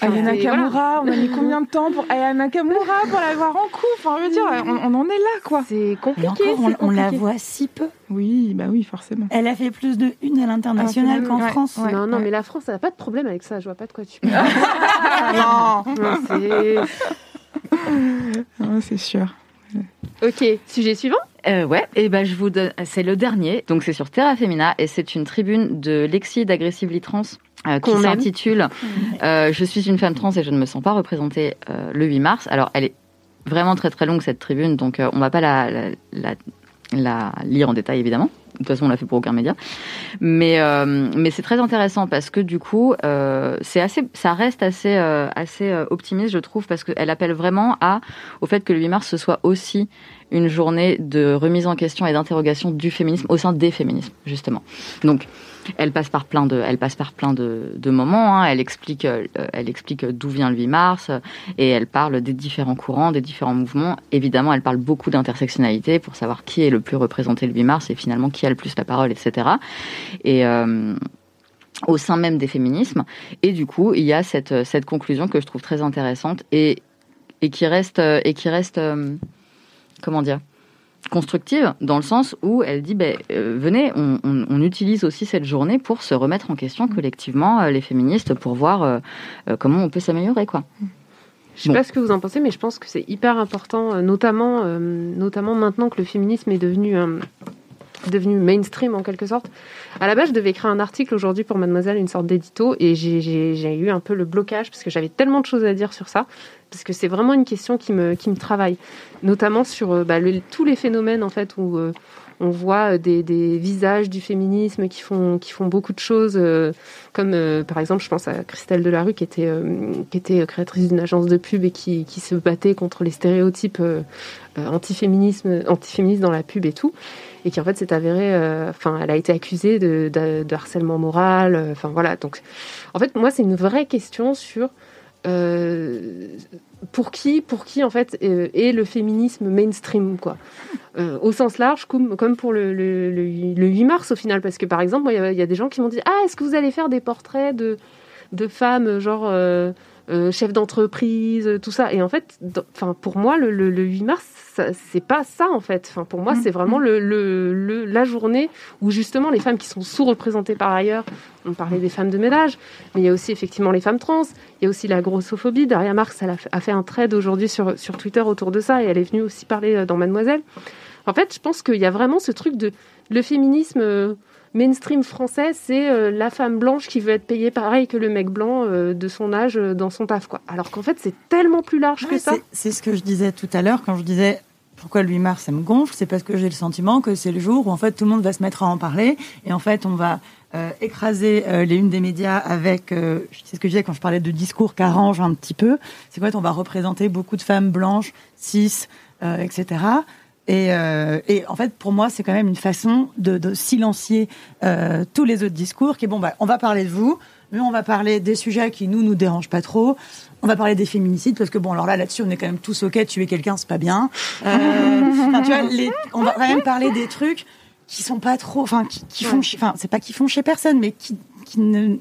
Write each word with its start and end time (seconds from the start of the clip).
Aya 0.00 0.12
c'est- 0.14 0.22
Nakamura, 0.22 1.02
on 1.04 1.08
a 1.08 1.16
mis 1.16 1.28
combien 1.28 1.60
de 1.60 1.66
temps 1.66 1.90
pour 1.92 2.04
Aya 2.08 2.32
Nakamura 2.34 3.02
pour 3.08 3.20
l'avoir 3.20 3.50
en 3.56 3.64
couple 3.68 3.86
Enfin, 3.98 4.16
je 4.18 4.24
veux 4.24 4.30
dire, 4.30 4.44
on, 4.66 4.92
on 4.92 4.94
en 5.00 5.04
est 5.06 5.18
là, 5.18 5.40
quoi. 5.44 5.62
C'est 5.68 5.96
compliqué. 6.00 6.28
encore, 6.54 6.76
on, 6.80 6.90
la 6.90 7.10
voit 7.10 7.34
si 7.38 7.68
peu. 7.68 7.88
Oui, 8.08 8.54
bah 8.54 8.64
oui, 8.70 8.82
forcément. 8.82 9.26
Elle 9.30 9.46
a 9.46 9.54
fait 9.54 9.70
plus 9.70 9.98
de 9.98 10.12
une 10.22 10.40
à 10.40 10.46
l'international 10.46 11.22
Ah, 11.24 11.28
qu'en 11.28 11.40
ouais, 11.40 11.48
France. 11.48 11.76
ouais. 11.76 11.92
non, 11.92 12.06
non, 12.06 12.18
mais 12.18 12.30
la 12.30 12.42
France, 12.42 12.64
elle 12.68 12.74
n'a 12.74 12.78
pas 12.78 12.90
de 12.90 12.96
problème 12.96 13.26
avec 13.26 13.42
ça. 13.42 13.60
Je 13.60 13.64
vois 13.64 13.74
pas 13.74 13.86
de 13.86 13.92
quoi 13.92 14.04
tu 14.04 14.20
parles. 14.20 14.32
non, 15.36 15.84
Non, 18.58 18.80
c'est- 18.80 18.96
sûr. 18.96 19.34
ok, 20.22 20.44
sujet 20.66 20.94
suivant. 20.94 21.16
Euh, 21.46 21.64
ouais, 21.64 21.86
et 21.94 22.08
ben 22.10 22.24
je 22.24 22.34
vous 22.34 22.50
donne, 22.50 22.72
c'est 22.84 23.02
le 23.02 23.16
dernier, 23.16 23.64
donc 23.66 23.82
c'est 23.82 23.94
sur 23.94 24.10
Terra 24.10 24.36
Femina 24.36 24.74
et 24.78 24.86
c'est 24.86 25.14
une 25.14 25.24
tribune 25.24 25.80
de 25.80 26.06
Lexi 26.10 26.44
d'Aggressively 26.44 27.00
Trans 27.00 27.22
euh, 27.66 27.78
qui 27.78 27.90
s'intitule 27.90 28.68
euh, 29.22 29.52
Je 29.52 29.64
suis 29.64 29.88
une 29.88 29.98
femme 29.98 30.14
trans 30.14 30.30
et 30.30 30.42
je 30.42 30.50
ne 30.50 30.58
me 30.58 30.64
sens 30.66 30.82
pas 30.82 30.92
représentée 30.92 31.56
euh, 31.68 31.90
le 31.92 32.06
8 32.06 32.20
mars. 32.20 32.48
Alors 32.50 32.70
elle 32.72 32.84
est 32.84 32.94
vraiment 33.46 33.74
très 33.74 33.90
très 33.90 34.06
longue 34.06 34.22
cette 34.22 34.38
tribune, 34.38 34.76
donc 34.76 35.00
on 35.00 35.18
va 35.18 35.30
pas 35.30 35.40
la, 35.40 35.70
la, 35.70 35.90
la, 36.12 36.34
la 36.92 37.32
lire 37.44 37.68
en 37.68 37.74
détail 37.74 38.00
évidemment. 38.00 38.30
De 38.54 38.58
toute 38.58 38.66
façon, 38.66 38.86
on 38.86 38.88
l'a 38.88 38.96
fait 38.96 39.06
pour 39.06 39.16
aucun 39.18 39.32
média, 39.32 39.54
mais 40.20 40.58
mais 41.16 41.30
c'est 41.30 41.40
très 41.40 41.58
intéressant 41.58 42.06
parce 42.06 42.28
que 42.28 42.40
du 42.40 42.58
coup, 42.58 42.94
c'est 43.62 43.80
assez, 43.80 44.02
ça 44.12 44.34
reste 44.34 44.62
assez 44.62 44.94
assez 44.96 45.72
optimiste, 45.90 46.32
je 46.34 46.38
trouve, 46.38 46.66
parce 46.66 46.84
qu'elle 46.84 47.08
appelle 47.08 47.32
vraiment 47.32 47.78
à 47.80 48.02
au 48.42 48.46
fait 48.46 48.62
que 48.62 48.74
le 48.74 48.80
8 48.80 48.88
mars 48.88 49.06
ce 49.06 49.16
soit 49.16 49.40
aussi 49.42 49.88
une 50.30 50.48
journée 50.48 50.96
de 50.98 51.32
remise 51.32 51.66
en 51.66 51.76
question 51.76 52.06
et 52.06 52.12
d'interrogation 52.12 52.70
du 52.70 52.90
féminisme 52.90 53.26
au 53.30 53.38
sein 53.38 53.54
des 53.54 53.70
féminismes 53.70 54.12
justement. 54.26 54.62
Donc 55.02 55.26
elle 55.76 55.92
passe 55.92 56.08
par 56.08 56.24
plein 56.24 56.46
de, 56.46 56.62
elle 56.64 56.78
passe 56.78 56.94
par 56.94 57.12
plein 57.12 57.32
de, 57.32 57.90
moments. 57.90 58.38
hein. 58.38 58.44
Elle 58.44 58.60
explique, 58.60 59.04
euh, 59.04 59.26
elle 59.52 59.68
explique 59.68 60.04
d'où 60.04 60.28
vient 60.28 60.50
le 60.50 60.56
8 60.56 60.66
mars 60.66 61.10
et 61.58 61.68
elle 61.68 61.86
parle 61.86 62.20
des 62.20 62.32
différents 62.32 62.76
courants, 62.76 63.12
des 63.12 63.20
différents 63.20 63.54
mouvements. 63.54 63.96
Évidemment, 64.12 64.52
elle 64.52 64.62
parle 64.62 64.76
beaucoup 64.76 65.10
d'intersectionnalité 65.10 65.98
pour 65.98 66.16
savoir 66.16 66.44
qui 66.44 66.62
est 66.62 66.70
le 66.70 66.80
plus 66.80 66.96
représenté 66.96 67.46
le 67.46 67.52
8 67.52 67.64
mars 67.64 67.90
et 67.90 67.94
finalement 67.94 68.30
qui 68.30 68.46
a 68.46 68.48
le 68.48 68.54
plus 68.54 68.74
la 68.76 68.84
parole, 68.84 69.10
etc. 69.10 69.48
Et 70.24 70.46
euh, 70.46 70.94
au 71.86 71.96
sein 71.96 72.16
même 72.16 72.38
des 72.38 72.46
féminismes. 72.46 73.04
Et 73.42 73.52
du 73.52 73.66
coup, 73.66 73.94
il 73.94 74.04
y 74.04 74.12
a 74.12 74.22
cette, 74.22 74.64
cette 74.64 74.84
conclusion 74.84 75.28
que 75.28 75.40
je 75.40 75.46
trouve 75.46 75.62
très 75.62 75.82
intéressante 75.82 76.44
et, 76.52 76.82
et 77.40 77.50
qui 77.50 77.66
reste, 77.66 77.98
et 77.98 78.34
qui 78.34 78.48
reste, 78.48 78.78
euh, 78.78 79.16
comment 80.02 80.22
dire, 80.22 80.40
constructive 81.10 81.74
dans 81.80 81.96
le 81.96 82.02
sens 82.02 82.36
où 82.42 82.62
elle 82.62 82.82
dit 82.82 82.94
ben, 82.94 83.16
euh, 83.32 83.56
venez, 83.58 83.90
on, 83.96 84.18
on- 84.22 84.46
on 84.48 84.62
utilise 84.62 85.02
aussi 85.04 85.26
cette 85.26 85.44
journée 85.44 85.78
pour 85.78 86.02
se 86.02 86.14
remettre 86.14 86.50
en 86.50 86.56
question 86.56 86.86
collectivement, 86.88 87.60
euh, 87.62 87.70
les 87.70 87.80
féministes, 87.80 88.34
pour 88.34 88.54
voir 88.54 88.82
euh, 88.82 88.98
comment 89.58 89.82
on 89.82 89.88
peut 89.88 90.00
s'améliorer. 90.00 90.46
quoi. 90.46 90.64
Je 91.56 91.62
sais 91.62 91.68
Bon. 91.70 91.74
pas 91.74 91.82
ce 91.84 91.92
que 91.92 92.00
vous 92.00 92.10
en 92.10 92.20
pensez, 92.20 92.38
mais 92.40 92.50
je 92.50 92.58
pense 92.58 92.78
que 92.78 92.86
c'est 92.86 93.04
hyper 93.08 93.36
important, 93.38 94.00
notamment, 94.02 94.64
notamment 94.64 95.54
maintenant 95.54 95.88
que 95.88 95.98
le 95.98 96.04
féminisme 96.04 96.50
est 96.52 96.58
devenu, 96.58 96.96
euh, 96.96 97.18
devenu 98.08 98.38
mainstream 98.38 98.94
en 98.94 99.02
quelque 99.02 99.26
sorte. 99.26 99.50
À 100.00 100.06
la 100.06 100.14
base, 100.14 100.28
je 100.28 100.34
devais 100.34 100.50
écrire 100.50 100.70
un 100.70 100.80
article 100.80 101.14
aujourd'hui 101.14 101.44
pour 101.44 101.58
Mademoiselle, 101.58 101.96
une 101.96 102.08
sorte 102.08 102.26
d'édito, 102.26 102.74
et 102.78 102.94
j'ai- 102.94 103.76
eu 103.76 103.90
un 103.90 104.00
peu 104.00 104.14
le 104.14 104.24
blocage 104.24 104.70
parce 104.70 104.82
que 104.82 104.90
j'avais 104.90 105.08
tellement 105.08 105.40
de 105.40 105.46
choses 105.46 105.64
à 105.64 105.74
dire 105.74 105.92
sur 105.92 106.08
ça, 106.08 106.26
parce 106.70 106.84
que 106.84 106.92
c'est 106.92 107.08
vraiment 107.08 107.34
une 107.34 107.44
question 107.44 107.78
qui 107.78 107.92
me, 107.92 108.16
travaille, 108.34 108.76
notamment 109.22 109.64
sur 109.64 109.92
euh, 109.92 110.04
bah, 110.04 110.18
tous 110.50 110.64
les 110.64 110.76
phénomènes 110.76 111.22
en 111.22 111.28
fait 111.28 111.56
où 111.56 111.76
euh, 111.76 111.92
on 112.38 112.50
voit 112.50 112.94
euh, 112.94 112.98
des, 112.98 113.58
visages 113.58 114.08
du 114.08 114.20
féminisme 114.20 114.88
qui 114.88 115.02
font, 115.02 115.38
beaucoup 115.60 115.92
de 115.92 115.98
choses, 115.98 116.40
comme 117.12 117.64
par 117.64 117.78
exemple, 117.78 118.02
je 118.02 118.08
pense 118.08 118.28
à 118.28 118.44
Christelle 118.44 118.82
Delarue 118.82 119.14
qui 119.14 119.24
était, 119.24 120.46
créatrice 120.46 120.88
d'une 120.88 121.00
agence 121.00 121.26
de 121.26 121.36
pub 121.36 121.64
et 121.64 121.70
qui, 121.70 122.04
se 122.06 122.34
battait 122.34 122.74
contre 122.74 123.04
les 123.04 123.10
stéréotypes 123.10 123.82
antiféminisme, 124.56 125.62
antiféministes 125.68 126.22
dans 126.22 126.30
la 126.30 126.42
pub 126.42 126.64
et 126.66 126.72
tout, 126.72 126.92
et 127.44 127.50
qui 127.50 127.60
en 127.60 127.64
fait 127.64 127.76
s'est 127.76 127.92
avérée, 127.92 128.34
euh, 128.34 128.70
enfin, 128.70 128.98
elle 129.02 129.10
a 129.10 129.16
été 129.16 129.32
accusée 129.32 129.78
de, 129.78 130.44
harcèlement 130.52 130.98
moral, 130.98 131.54
euh, 131.54 131.72
enfin 131.72 131.88
voilà. 131.88 132.16
Donc, 132.16 132.42
en 132.94 132.98
fait, 132.98 133.14
moi, 133.14 133.30
c'est 133.30 133.42
une 133.42 133.56
vraie 133.56 133.86
question 133.86 134.34
sur 134.34 134.68
euh, 135.26 136.28
pour 136.92 137.10
qui, 137.10 137.40
pour 137.42 137.64
qui 137.64 137.84
en 137.84 137.90
fait 137.90 138.16
est 138.22 138.72
le 138.74 138.84
féminisme 138.84 139.48
mainstream 139.48 140.16
quoi. 140.18 140.36
Au 141.22 141.30
sens 141.32 141.58
large, 141.58 141.84
comme, 141.86 142.16
pour 142.36 142.52
le, 142.52 142.72
le, 142.74 143.10
le, 143.10 143.22
le 143.54 143.66
8 143.66 143.84
mars 143.84 144.10
au 144.12 144.16
final, 144.16 144.40
parce 144.40 144.58
que 144.58 144.66
par 144.66 144.80
exemple, 144.80 145.10
il 145.12 145.34
y 145.34 145.42
a- 145.42 145.46
des 145.46 145.54
gens 145.54 145.68
qui 145.68 145.80
m'ont 145.80 145.88
dit 145.88 146.00
ah 146.06 146.22
est-ce 146.24 146.36
que 146.36 146.44
vous 146.44 146.54
allez 146.54 146.70
faire 146.70 146.88
des 146.88 147.00
portraits 147.00 147.54
de 147.54 147.76
de 148.32 148.48
femmes 148.48 148.98
genre 148.98 149.30
euh, 150.10 150.30
chefs 150.32 150.52
d'entreprise, 150.52 151.46
euh, 151.46 151.58
tout 151.58 151.70
ça. 151.70 151.92
Et 151.92 152.02
en 152.02 152.08
fait, 152.08 152.38
enfin 152.74 152.94
pour 153.00 153.16
moi, 153.16 153.36
le, 153.38 153.50
le, 153.50 153.70
le 153.70 153.82
8 153.82 154.02
mars, 154.04 154.26
c'est 154.90 155.04
pas 155.04 155.22
ça 155.24 155.48
en 155.50 155.60
fait. 155.60 155.86
Enfin 155.90 156.04
pour 156.04 156.20
moi, 156.20 156.34
c'est 156.34 156.50
vraiment 156.50 156.78
le, 156.78 156.98
le, 157.00 157.84
la 157.84 158.04
journée 158.04 158.50
où 158.82 158.90
justement 158.90 159.30
les 159.30 159.38
femmes 159.40 159.56
qui 159.58 159.68
sont 159.68 159.80
sous-représentées 159.80 160.54
par 160.56 160.72
ailleurs. 160.72 161.04
On 161.46 161.52
parlait 161.54 161.78
des 161.78 161.88
femmes 161.88 162.10
de 162.10 162.18
ménage, 162.18 162.58
mais 162.94 163.00
il 163.00 163.04
y 163.04 163.08
a 163.08 163.12
aussi 163.12 163.32
effectivement 163.32 163.70
les 163.70 163.80
femmes 163.80 163.98
trans. 163.98 164.22
Il 164.60 164.64
y 164.64 164.66
a 164.66 164.68
aussi 164.68 164.88
la 164.88 165.00
grossophobie. 165.00 165.66
Daria 165.66 165.94
Marx 165.94 166.20
elle 166.22 166.30
a, 166.30 166.60
fait- 166.60 166.72
un 166.72 166.82
trade 166.82 167.14
aujourd'hui 167.14 167.48
sur, 167.48 167.78
sur 167.78 167.96
Twitter 167.96 168.20
autour 168.20 168.50
de 168.50 168.60
ça 168.60 168.82
et 168.82 168.86
elle 168.86 168.98
est 168.98 169.10
venue 169.10 169.22
aussi 169.22 169.46
parler 169.46 169.74
euh, 169.76 169.86
dans 169.86 169.96
Mademoiselle. 169.96 170.42
En 171.06 171.14
fait, 171.14 171.32
je 171.34 171.40
pense 171.40 171.62
qu'il 171.62 171.76
y 171.76 171.86
a 171.86 171.90
vraiment 171.90 172.18
ce 172.18 172.30
truc 172.32 172.56
de 172.56 172.72
le 173.08 173.22
féminisme 173.22 173.80
mainstream 174.54 175.02
français, 175.02 175.52
c'est 175.54 175.90
euh, 175.90 176.10
la 176.10 176.30
femme 176.30 176.58
blanche 176.58 176.88
qui 176.88 177.00
veut 177.00 177.12
être 177.12 177.26
payée 177.26 177.50
pareil 177.50 177.86
que 177.86 177.96
le 177.96 178.08
mec 178.08 178.28
blanc 178.28 178.64
euh, 178.64 178.94
de 178.94 179.08
son 179.08 179.32
âge 179.32 179.56
euh, 179.56 179.74
dans 179.74 179.90
son 179.90 180.06
taf, 180.06 180.26
quoi. 180.26 180.40
Alors 180.48 180.70
qu'en 180.70 180.82
fait, 180.82 180.96
c'est 181.00 181.14
tellement 181.28 181.62
plus 181.62 181.78
large 181.78 182.06
que 182.08 182.18
ça. 182.18 182.34
c'est- 182.52 182.72
ce 182.72 182.82
que 182.82 182.94
je 182.94 183.02
disais 183.02 183.32
tout 183.32 183.48
à 183.52 183.62
l'heure 183.62 183.82
quand 183.84 183.96
je 183.96 184.02
disais 184.02 184.40
pourquoi 184.76 185.02
le 185.02 185.08
8 185.10 185.18
mars 185.18 185.42
ça 185.44 185.52
me 185.52 185.60
gonfle, 185.60 185.92
c'est 185.94 186.06
parce 186.06 186.22
que 186.22 186.38
j'ai 186.38 186.46
le 186.46 186.54
sentiment 186.54 187.02
que 187.02 187.14
c'est 187.14 187.32
le 187.32 187.38
jour 187.40 187.66
où 187.66 187.70
en 187.70 187.76
fait 187.76 187.92
tout 187.92 188.04
le 188.04 188.10
monde 188.10 188.22
va 188.22 188.32
se 188.32 188.42
mettre 188.42 188.62
à 188.62 188.66
en 188.66 188.78
parler 188.78 189.18
et 189.44 189.52
en 189.52 189.58
fait 189.58 189.84
on 189.84 189.94
va 189.94 190.20
euh, 190.54 190.70
écraser 190.80 191.44
euh, 191.46 191.66
les 191.66 191.76
unes 191.76 191.90
des 191.90 192.00
médias 192.00 192.38
avec, 192.38 192.90
euh, 192.90 193.20
c'est 193.44 193.56
ce 193.56 193.60
que 193.60 193.68
je 193.68 193.72
disais 193.72 193.82
quand 193.82 193.92
je 193.92 194.00
parlais 194.00 194.20
de 194.20 194.30
discours 194.30 194.74
qui 194.74 194.82
arrangent 194.82 195.20
un 195.20 195.34
petit 195.34 195.52
peu, 195.52 195.76
c'est 196.08 196.20
qu'en 196.20 196.26
fait 196.28 196.34
on 196.34 196.40
va 196.40 196.50
représenter 196.50 197.10
beaucoup 197.10 197.36
de 197.36 197.42
femmes 197.42 197.70
blanches, 197.70 198.12
cis, 198.36 198.86
etc. 199.22 199.84
Et, 200.50 200.74
euh, 200.74 201.20
et 201.28 201.46
en 201.46 201.54
fait, 201.54 201.72
pour 201.72 201.92
moi, 201.92 202.10
c'est 202.10 202.24
quand 202.24 202.32
même 202.32 202.48
une 202.48 202.56
façon 202.56 203.08
de, 203.18 203.38
de 203.38 203.54
silencier 203.54 204.28
euh, 204.64 205.04
tous 205.14 205.24
les 205.24 205.44
autres 205.44 205.54
discours. 205.54 205.96
Qui 205.96 206.06
est 206.06 206.08
bon, 206.08 206.18
bah, 206.18 206.34
on 206.40 206.44
va 206.44 206.58
parler 206.58 206.82
de 206.82 206.88
vous, 206.88 207.20
mais 207.52 207.60
on 207.60 207.70
va 207.70 207.84
parler 207.84 208.18
des 208.18 208.34
sujets 208.34 208.72
qui 208.72 208.88
nous 208.88 209.04
nous 209.04 209.14
dérangent 209.14 209.48
pas 209.48 209.62
trop. 209.62 209.96
On 210.42 210.48
va 210.48 210.56
parler 210.56 210.74
des 210.74 210.86
féminicides 210.86 211.38
parce 211.38 211.50
que 211.50 211.58
bon, 211.58 211.70
alors 211.70 211.86
là, 211.86 211.96
là-dessus, 211.96 212.22
on 212.22 212.30
est 212.30 212.36
quand 212.36 212.46
même 212.46 212.58
tous 212.58 212.82
ok. 212.82 213.06
Tuer 213.06 213.26
quelqu'un, 213.26 213.56
c'est 213.56 213.68
pas 213.68 213.78
bien. 213.78 214.10
Euh, 214.44 215.28
enfin, 215.28 215.42
tu 215.42 215.52
vois, 215.52 215.62
les, 215.62 215.92
on 216.14 216.24
va 216.24 216.32
quand 216.32 216.48
même 216.48 216.62
parler 216.62 216.90
des 216.90 217.06
trucs 217.06 217.46
qui 217.86 218.02
sont 218.02 218.18
pas 218.18 218.36
trop, 218.36 218.62
enfin, 218.62 218.84
qui, 218.84 219.04
qui 219.04 219.22
font, 219.22 219.38
enfin, 219.38 219.74
c'est 219.76 219.88
pas 219.88 220.00
qui 220.00 220.12
font 220.12 220.26
chez 220.26 220.42
personne, 220.42 220.80
mais 220.80 220.90
qui, 220.90 221.16
qui 221.46 221.60
ne 221.60 221.96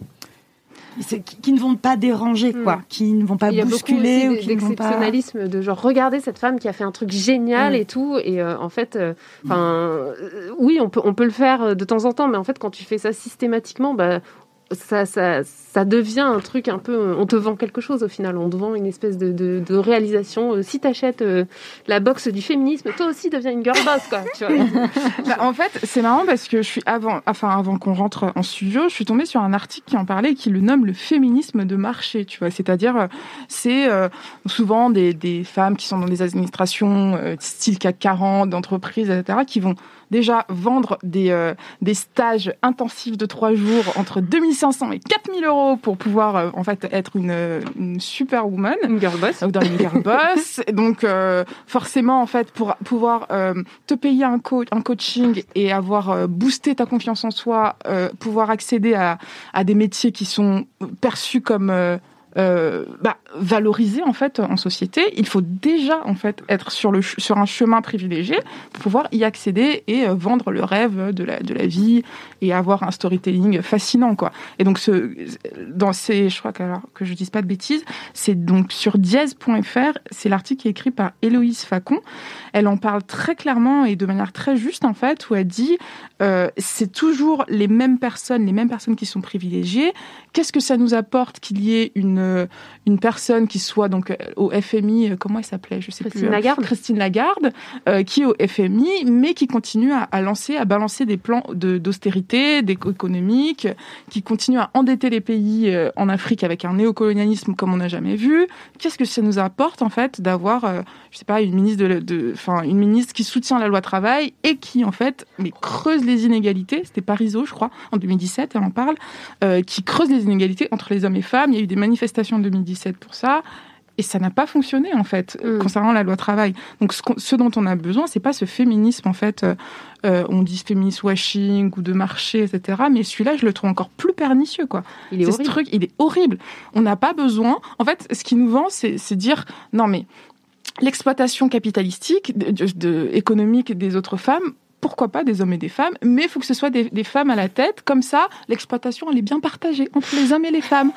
qui, 1.41 1.53
ne 1.53 1.59
vont 1.59 1.75
pas 1.75 1.97
déranger, 1.97 2.53
quoi, 2.53 2.77
Mm. 2.77 2.83
qui 2.89 3.13
ne 3.13 3.25
vont 3.25 3.37
pas 3.37 3.49
Il 3.51 3.57
y 3.57 3.61
a 3.61 3.63
beaucoup 3.65 3.71
bousculer 3.93 4.27
ou 4.29 4.31
aussi 4.33 4.41
qui 4.47 4.55
ne 4.55 4.59
vont 4.61 4.67
pas. 4.67 4.75
d'exceptionnalisme 4.75 5.47
de 5.47 5.61
genre 5.61 5.81
regardez 5.81 6.19
cette 6.19 6.39
femme 6.39 6.59
qui 6.59 6.67
a 6.67 6.73
fait 6.73 6.83
un 6.83 6.91
truc 6.91 7.11
génial 7.11 7.73
Mm. 7.73 7.75
et 7.75 7.85
tout 7.85 8.17
et 8.23 8.41
euh, 8.41 8.57
en 8.59 8.69
fait 8.69 8.95
euh, 8.95 9.13
enfin 9.45 9.57
euh, 9.59 10.13
oui 10.57 10.79
on 10.81 10.89
peut 10.89 11.01
on 11.03 11.13
peut 11.13 11.23
le 11.25 11.29
faire 11.31 11.75
de 11.75 11.85
temps 11.85 12.05
en 12.05 12.11
temps 12.13 12.27
mais 12.27 12.37
en 12.37 12.43
fait 12.43 12.59
quand 12.59 12.69
tu 12.71 12.83
fais 12.83 12.97
ça 12.97 13.13
systématiquement 13.13 13.93
bah 13.93 14.19
ça, 14.72 15.05
ça, 15.05 15.43
ça 15.43 15.86
devient 15.86 16.20
un 16.22 16.39
truc 16.39 16.67
un 16.67 16.78
peu. 16.78 17.15
On 17.17 17.26
te 17.26 17.36
vend 17.36 17.55
quelque 17.55 17.82
chose 17.82 18.03
au 18.03 18.07
final. 18.07 18.38
On 18.38 18.49
te 18.49 18.55
vend 18.55 18.76
une 18.76 18.86
espèce 18.86 19.17
de, 19.17 19.32
de, 19.32 19.61
de 19.65 19.76
réalisation. 19.76 20.53
Euh, 20.53 20.63
Si 20.63 20.80
t'achètes 20.80 21.22
euh, 21.22 21.45
la 21.88 21.99
box 21.99 22.28
du 22.28 22.41
féminisme, 22.41 22.91
toi 22.95 23.07
aussi 23.07 23.30
deviens 23.30 23.51
une 23.51 23.63
girl 23.63 23.78
boss, 23.84 24.07
quoi. 24.09 24.22
Tu 24.36 24.45
vois. 24.45 24.65
Bah, 25.26 25.38
en 25.39 25.53
fait, 25.53 25.72
c'est 25.84 26.01
marrant 26.01 26.26
parce 26.26 26.47
que 26.47 26.57
je 26.57 26.67
suis 26.67 26.82
avant, 26.86 27.22
enfin 27.28 27.49
avant 27.49 27.78
qu'on 27.78 27.93
rentre 27.93 28.32
en 28.36 28.43
studio, 28.43 28.84
je 28.89 28.93
suis 28.93 29.05
tombée 29.05 29.26
sur 29.26 29.41
un 29.41 29.53
article 29.53 29.88
qui 29.89 29.97
en 29.97 30.05
parlait 30.05 30.32
et 30.32 30.36
qui 30.36 30.49
le 30.49 30.61
nomme 30.61 30.86
le 30.86 30.93
féminisme 30.93 31.65
de 31.65 31.76
marché. 31.76 32.26
Tu 32.26 32.39
vois, 32.39 32.49
c'est-à-dire 32.51 32.95
euh, 32.95 33.07
c'est 33.47 33.89
euh, 33.89 34.09
souvent 34.45 34.89
des, 34.89 35.13
des 35.13 35.43
femmes 35.43 35.78
qui 35.78 35.88
sont 35.88 35.99
dans 35.99 36.07
des 36.07 36.22
administrations 36.22 37.15
euh, 37.15 37.36
style 37.39 37.78
CAC 37.78 37.99
40, 37.99 38.49
d'entreprises, 38.49 39.09
etc., 39.09 39.39
qui 39.45 39.59
vont 39.59 39.76
déjà 40.12 40.45
vendre 40.49 40.97
des, 41.03 41.32
euh, 41.32 41.53
des 41.82 41.93
stages 41.93 42.53
intensifs 42.62 43.18
de 43.18 43.26
trois 43.26 43.53
jours 43.53 43.84
entre 43.97 44.22
2006 44.22 44.60
1500 44.60 44.91
et 44.91 44.99
4000 44.99 45.45
euros 45.45 45.78
pour 45.78 45.97
pouvoir 45.97 46.36
euh, 46.36 46.49
en 46.53 46.64
fait 46.64 46.88
être 46.91 47.16
une, 47.16 47.62
une 47.78 47.99
superwoman, 47.99 48.76
Une 48.84 48.99
girl 48.99 49.18
boss. 49.20 49.41
ou 49.41 49.51
dans 49.51 49.62
une 49.62 49.78
girl 49.78 50.01
boss. 50.01 50.60
Et 50.68 50.72
donc 50.74 51.03
euh, 51.03 51.43
forcément 51.68 52.22
en 52.22 52.26
fait 52.26 52.51
pour 52.51 52.76
pouvoir 52.78 53.28
euh, 53.32 53.53
te 53.88 53.93
payer 53.93 54.24
un 54.26 54.39
coach, 54.39 54.68
un 54.72 54.82
coaching 54.82 55.43
et 55.55 55.72
avoir 55.72 56.10
euh, 56.10 56.28
boosté 56.28 56.76
ta 56.76 56.86
confiance 56.86 57.24
en 57.24 57.32
soi, 57.32 57.76
euh, 57.88 58.10
pouvoir 58.20 58.49
accéder 58.49 58.93
à, 58.95 59.18
à 59.53 59.64
des 59.64 59.76
métiers 59.76 60.12
qui 60.12 60.26
sont 60.26 60.66
perçus 61.01 61.41
comme 61.41 61.72
euh, 62.39 62.85
bah, 63.01 63.17
valorisés 63.35 64.01
en 64.03 64.13
fait 64.13 64.39
en 64.39 64.55
société, 64.55 65.01
il 65.17 65.27
faut 65.27 65.41
déjà 65.41 66.01
en 66.05 66.15
fait 66.15 66.41
être 66.47 66.71
sur 66.71 66.91
le 66.91 67.01
sur 67.01 67.37
un 67.37 67.45
chemin 67.45 67.81
privilégié 67.81 68.37
pour 68.71 68.83
pouvoir 68.83 69.07
y 69.11 69.25
accéder 69.25 69.83
et 69.87 70.07
euh, 70.07 70.13
vendre 70.13 70.51
le 70.51 70.63
rêve 70.63 71.13
de 71.13 71.23
la 71.25 71.41
de 71.41 71.53
la 71.53 71.67
vie 71.67 72.03
et 72.41 72.53
avoir 72.53 72.83
un 72.83 72.91
storytelling 72.91 73.61
fascinant 73.61 74.15
quoi. 74.15 74.31
Et 74.57 74.63
donc 74.63 74.79
ce 74.79 75.11
dans 75.67 75.91
ces 75.91 76.29
je 76.29 76.39
crois 76.39 76.53
que 76.53 76.63
alors 76.63 76.83
que 76.93 77.03
je 77.03 77.13
dise 77.13 77.29
pas 77.29 77.41
de 77.41 77.47
bêtises, 77.47 77.83
c'est 78.13 78.45
donc 78.45 78.71
sur 78.71 78.97
dièse.fr, 78.97 79.97
c'est 80.09 80.29
l'article 80.29 80.61
qui 80.61 80.67
est 80.69 80.71
écrit 80.71 80.91
par 80.91 81.11
Héloïse 81.21 81.63
Facon. 81.63 81.99
Elle 82.53 82.67
en 82.67 82.77
parle 82.77 83.03
très 83.03 83.35
clairement 83.35 83.85
et 83.85 83.95
de 83.95 84.05
manière 84.05 84.31
très 84.31 84.55
juste 84.55 84.85
en 84.85 84.93
fait 84.93 85.29
où 85.29 85.35
elle 85.35 85.47
dit 85.47 85.77
euh, 86.21 86.49
c'est 86.57 86.91
toujours 86.91 87.43
les 87.49 87.67
mêmes 87.67 87.99
personnes, 87.99 88.45
les 88.45 88.53
mêmes 88.53 88.69
personnes 88.69 88.95
qui 88.95 89.05
sont 89.05 89.21
privilégiées. 89.21 89.93
Qu'est-ce 90.33 90.53
que 90.53 90.59
ça 90.59 90.77
nous 90.77 90.93
apporte 90.93 91.39
qu'il 91.39 91.61
y 91.61 91.75
ait 91.75 91.91
une 91.95 92.19
une 92.88 92.99
personne 92.99 93.47
qui 93.47 93.59
soit 93.59 93.89
donc 93.89 94.11
euh, 94.11 94.15
au 94.36 94.49
FMI, 94.51 95.11
euh, 95.11 95.15
comment 95.17 95.39
elle 95.39 95.45
s'appelait, 95.45 95.82
je 95.82 95.91
sais 95.91 96.03
Christine 96.03 96.21
plus. 96.21 96.27
euh, 96.27 96.32
Lagarde. 96.32 96.61
Christine 96.63 96.97
Lagarde, 96.97 97.51
euh, 97.88 98.03
qui 98.03 98.21
est 98.21 98.25
au 98.25 98.34
FMI, 98.47 99.05
mais 99.05 99.34
qui 99.34 99.47
continue 99.47 99.91
à, 99.93 100.03
à 100.03 100.21
lancer, 100.21 100.57
à 100.57 100.65
balancer 100.65 101.05
des 101.05 101.17
plans 101.17 101.43
de- 101.53 101.77
d'austérité, 101.77 102.61
d'éco- 102.61 102.91
économique, 102.91 103.67
qui 104.09 104.21
continue 104.23 104.57
à 104.59 104.69
endetter 104.73 105.09
les 105.09 105.21
pays 105.21 105.69
euh, 105.69 105.89
en 105.95 106.09
Afrique 106.09 106.43
avec 106.43 106.65
un 106.65 106.73
néocolonialisme 106.73 107.53
comme 107.55 107.73
on 107.73 107.77
n'a 107.77 107.88
jamais 107.88 108.15
vu. 108.15 108.47
Qu'est-ce 108.77 108.97
que 108.97 109.05
ça 109.05 109.21
nous 109.21 109.39
apporte 109.39 109.82
en 109.82 109.89
fait 109.89 110.21
d'avoir, 110.21 110.65
euh, 110.65 110.82
je 111.11 111.17
sais 111.17 111.25
pas, 111.25 111.41
une 111.41 111.53
ministre 111.55 111.86
de, 111.88 111.99
de, 111.99 112.32
enfin 112.34 112.63
une 112.63 112.77
ministre 112.77 113.13
qui 113.13 113.23
soutient 113.23 113.59
la 113.59 113.67
loi 113.67 113.82
travail 113.82 114.34
et 114.43 114.55
qui 114.57 114.84
en 114.86 114.91
fait, 114.91 115.25
mais 115.38 115.51
creuse 115.61 116.03
les 116.05 116.25
inégalités? 116.25 116.82
C'était 116.84 117.01
Parisot, 117.01 117.45
je 117.45 117.51
crois, 117.53 117.69
en 117.91 117.97
2017, 117.97 118.51
elle 118.55 118.63
en 118.63 118.69
parle, 118.71 118.95
euh, 119.43 119.61
qui 119.61 119.84
creuse 119.84 120.09
les 120.09 120.23
inégalités 120.23 120.67
entre 120.71 120.93
les 120.93 121.05
hommes 121.05 121.15
et 121.15 121.21
femmes. 121.21 121.51
Il 121.53 121.57
y 121.57 121.59
a 121.59 121.63
eu 121.63 121.67
des 121.67 121.75
manifestations 121.75 121.99
en 122.34 122.39
2017 122.39 122.97
pour 122.97 123.14
ça. 123.16 123.41
Et 123.97 124.01
ça 124.01 124.18
n'a 124.18 124.30
pas 124.30 124.45
fonctionné 124.47 124.93
en 124.93 125.03
fait 125.03 125.38
Mm. 125.43 125.60
concernant 125.60 125.91
la 125.91 126.03
loi 126.03 126.16
travail. 126.16 126.53
Donc 126.80 126.93
ce, 126.93 127.36
dont 127.36 127.51
on 127.57 127.66
a 127.66 127.76
besoin, 127.76 128.07
c'est 128.07 128.22
pas 128.22 128.32
ce 128.32 128.45
féminisme 128.45 129.10
en 129.10 129.14
fait. 129.14 129.43
euh, 129.43 129.55
euh, 130.05 130.24
on 130.30 130.41
dit 130.41 130.57
féminisme 130.66 131.05
washing 131.07 131.70
ou 131.76 131.82
de 131.82 131.91
marché, 131.91 132.43
etc. 132.43 132.84
Mais 132.89 133.03
celui-là, 133.03 133.36
je 133.36 133.45
le 133.45 133.51
trouve 133.51 133.70
encore 133.70 133.89
plus 133.89 134.14
pernicieux 134.14 134.66
quoi. 134.68 134.84
Il 135.12 135.22
est 135.22 135.26
C'est 135.26 135.32
ce 135.32 135.36
horrible. 135.36 135.49
truc, 135.51 135.68
il 135.74 135.84
est 135.84 135.91
horrible. 135.99 136.38
On 136.74 136.82
n'a 136.82 136.95
pas 136.95 137.12
besoin. 137.12 137.60
En 137.78 137.84
fait, 137.84 138.07
ce 138.14 138.24
qui 138.24 138.36
nous 138.36 138.47
vend, 138.49 138.68
c'est 138.70 139.16
dire 139.18 139.43
non 139.74 139.88
mais 139.88 140.05
l'exploitation 140.82 141.49
capitalistique, 141.49 142.38
de, 142.38 142.51
de- 142.51 142.72
de- 142.76 143.10
économique 143.14 143.78
des 143.78 143.95
autres 143.95 144.18
femmes. 144.18 144.53
Pourquoi 144.82 145.10
pas 145.10 145.26
des 145.26 145.41
hommes 145.41 145.51
et 145.51 145.57
des 145.57 145.68
femmes, 145.68 145.93
mais 146.01 146.24
il 146.24 146.30
faut 146.30 146.39
que 146.39 146.45
ce 146.45 146.53
soit 146.53 146.70
des, 146.70 146.86
des 146.89 147.03
femmes 147.03 147.30
à 147.30 147.36
la 147.36 147.49
tête, 147.49 147.82
comme 147.84 148.01
ça 148.01 148.30
l'exploitation 148.47 149.07
elle 149.12 149.18
est 149.18 149.22
bien 149.22 149.41
partagée 149.41 149.89
entre 149.93 150.16
les 150.16 150.32
hommes 150.32 150.45
et 150.45 150.51
les 150.51 150.62
femmes. 150.62 150.93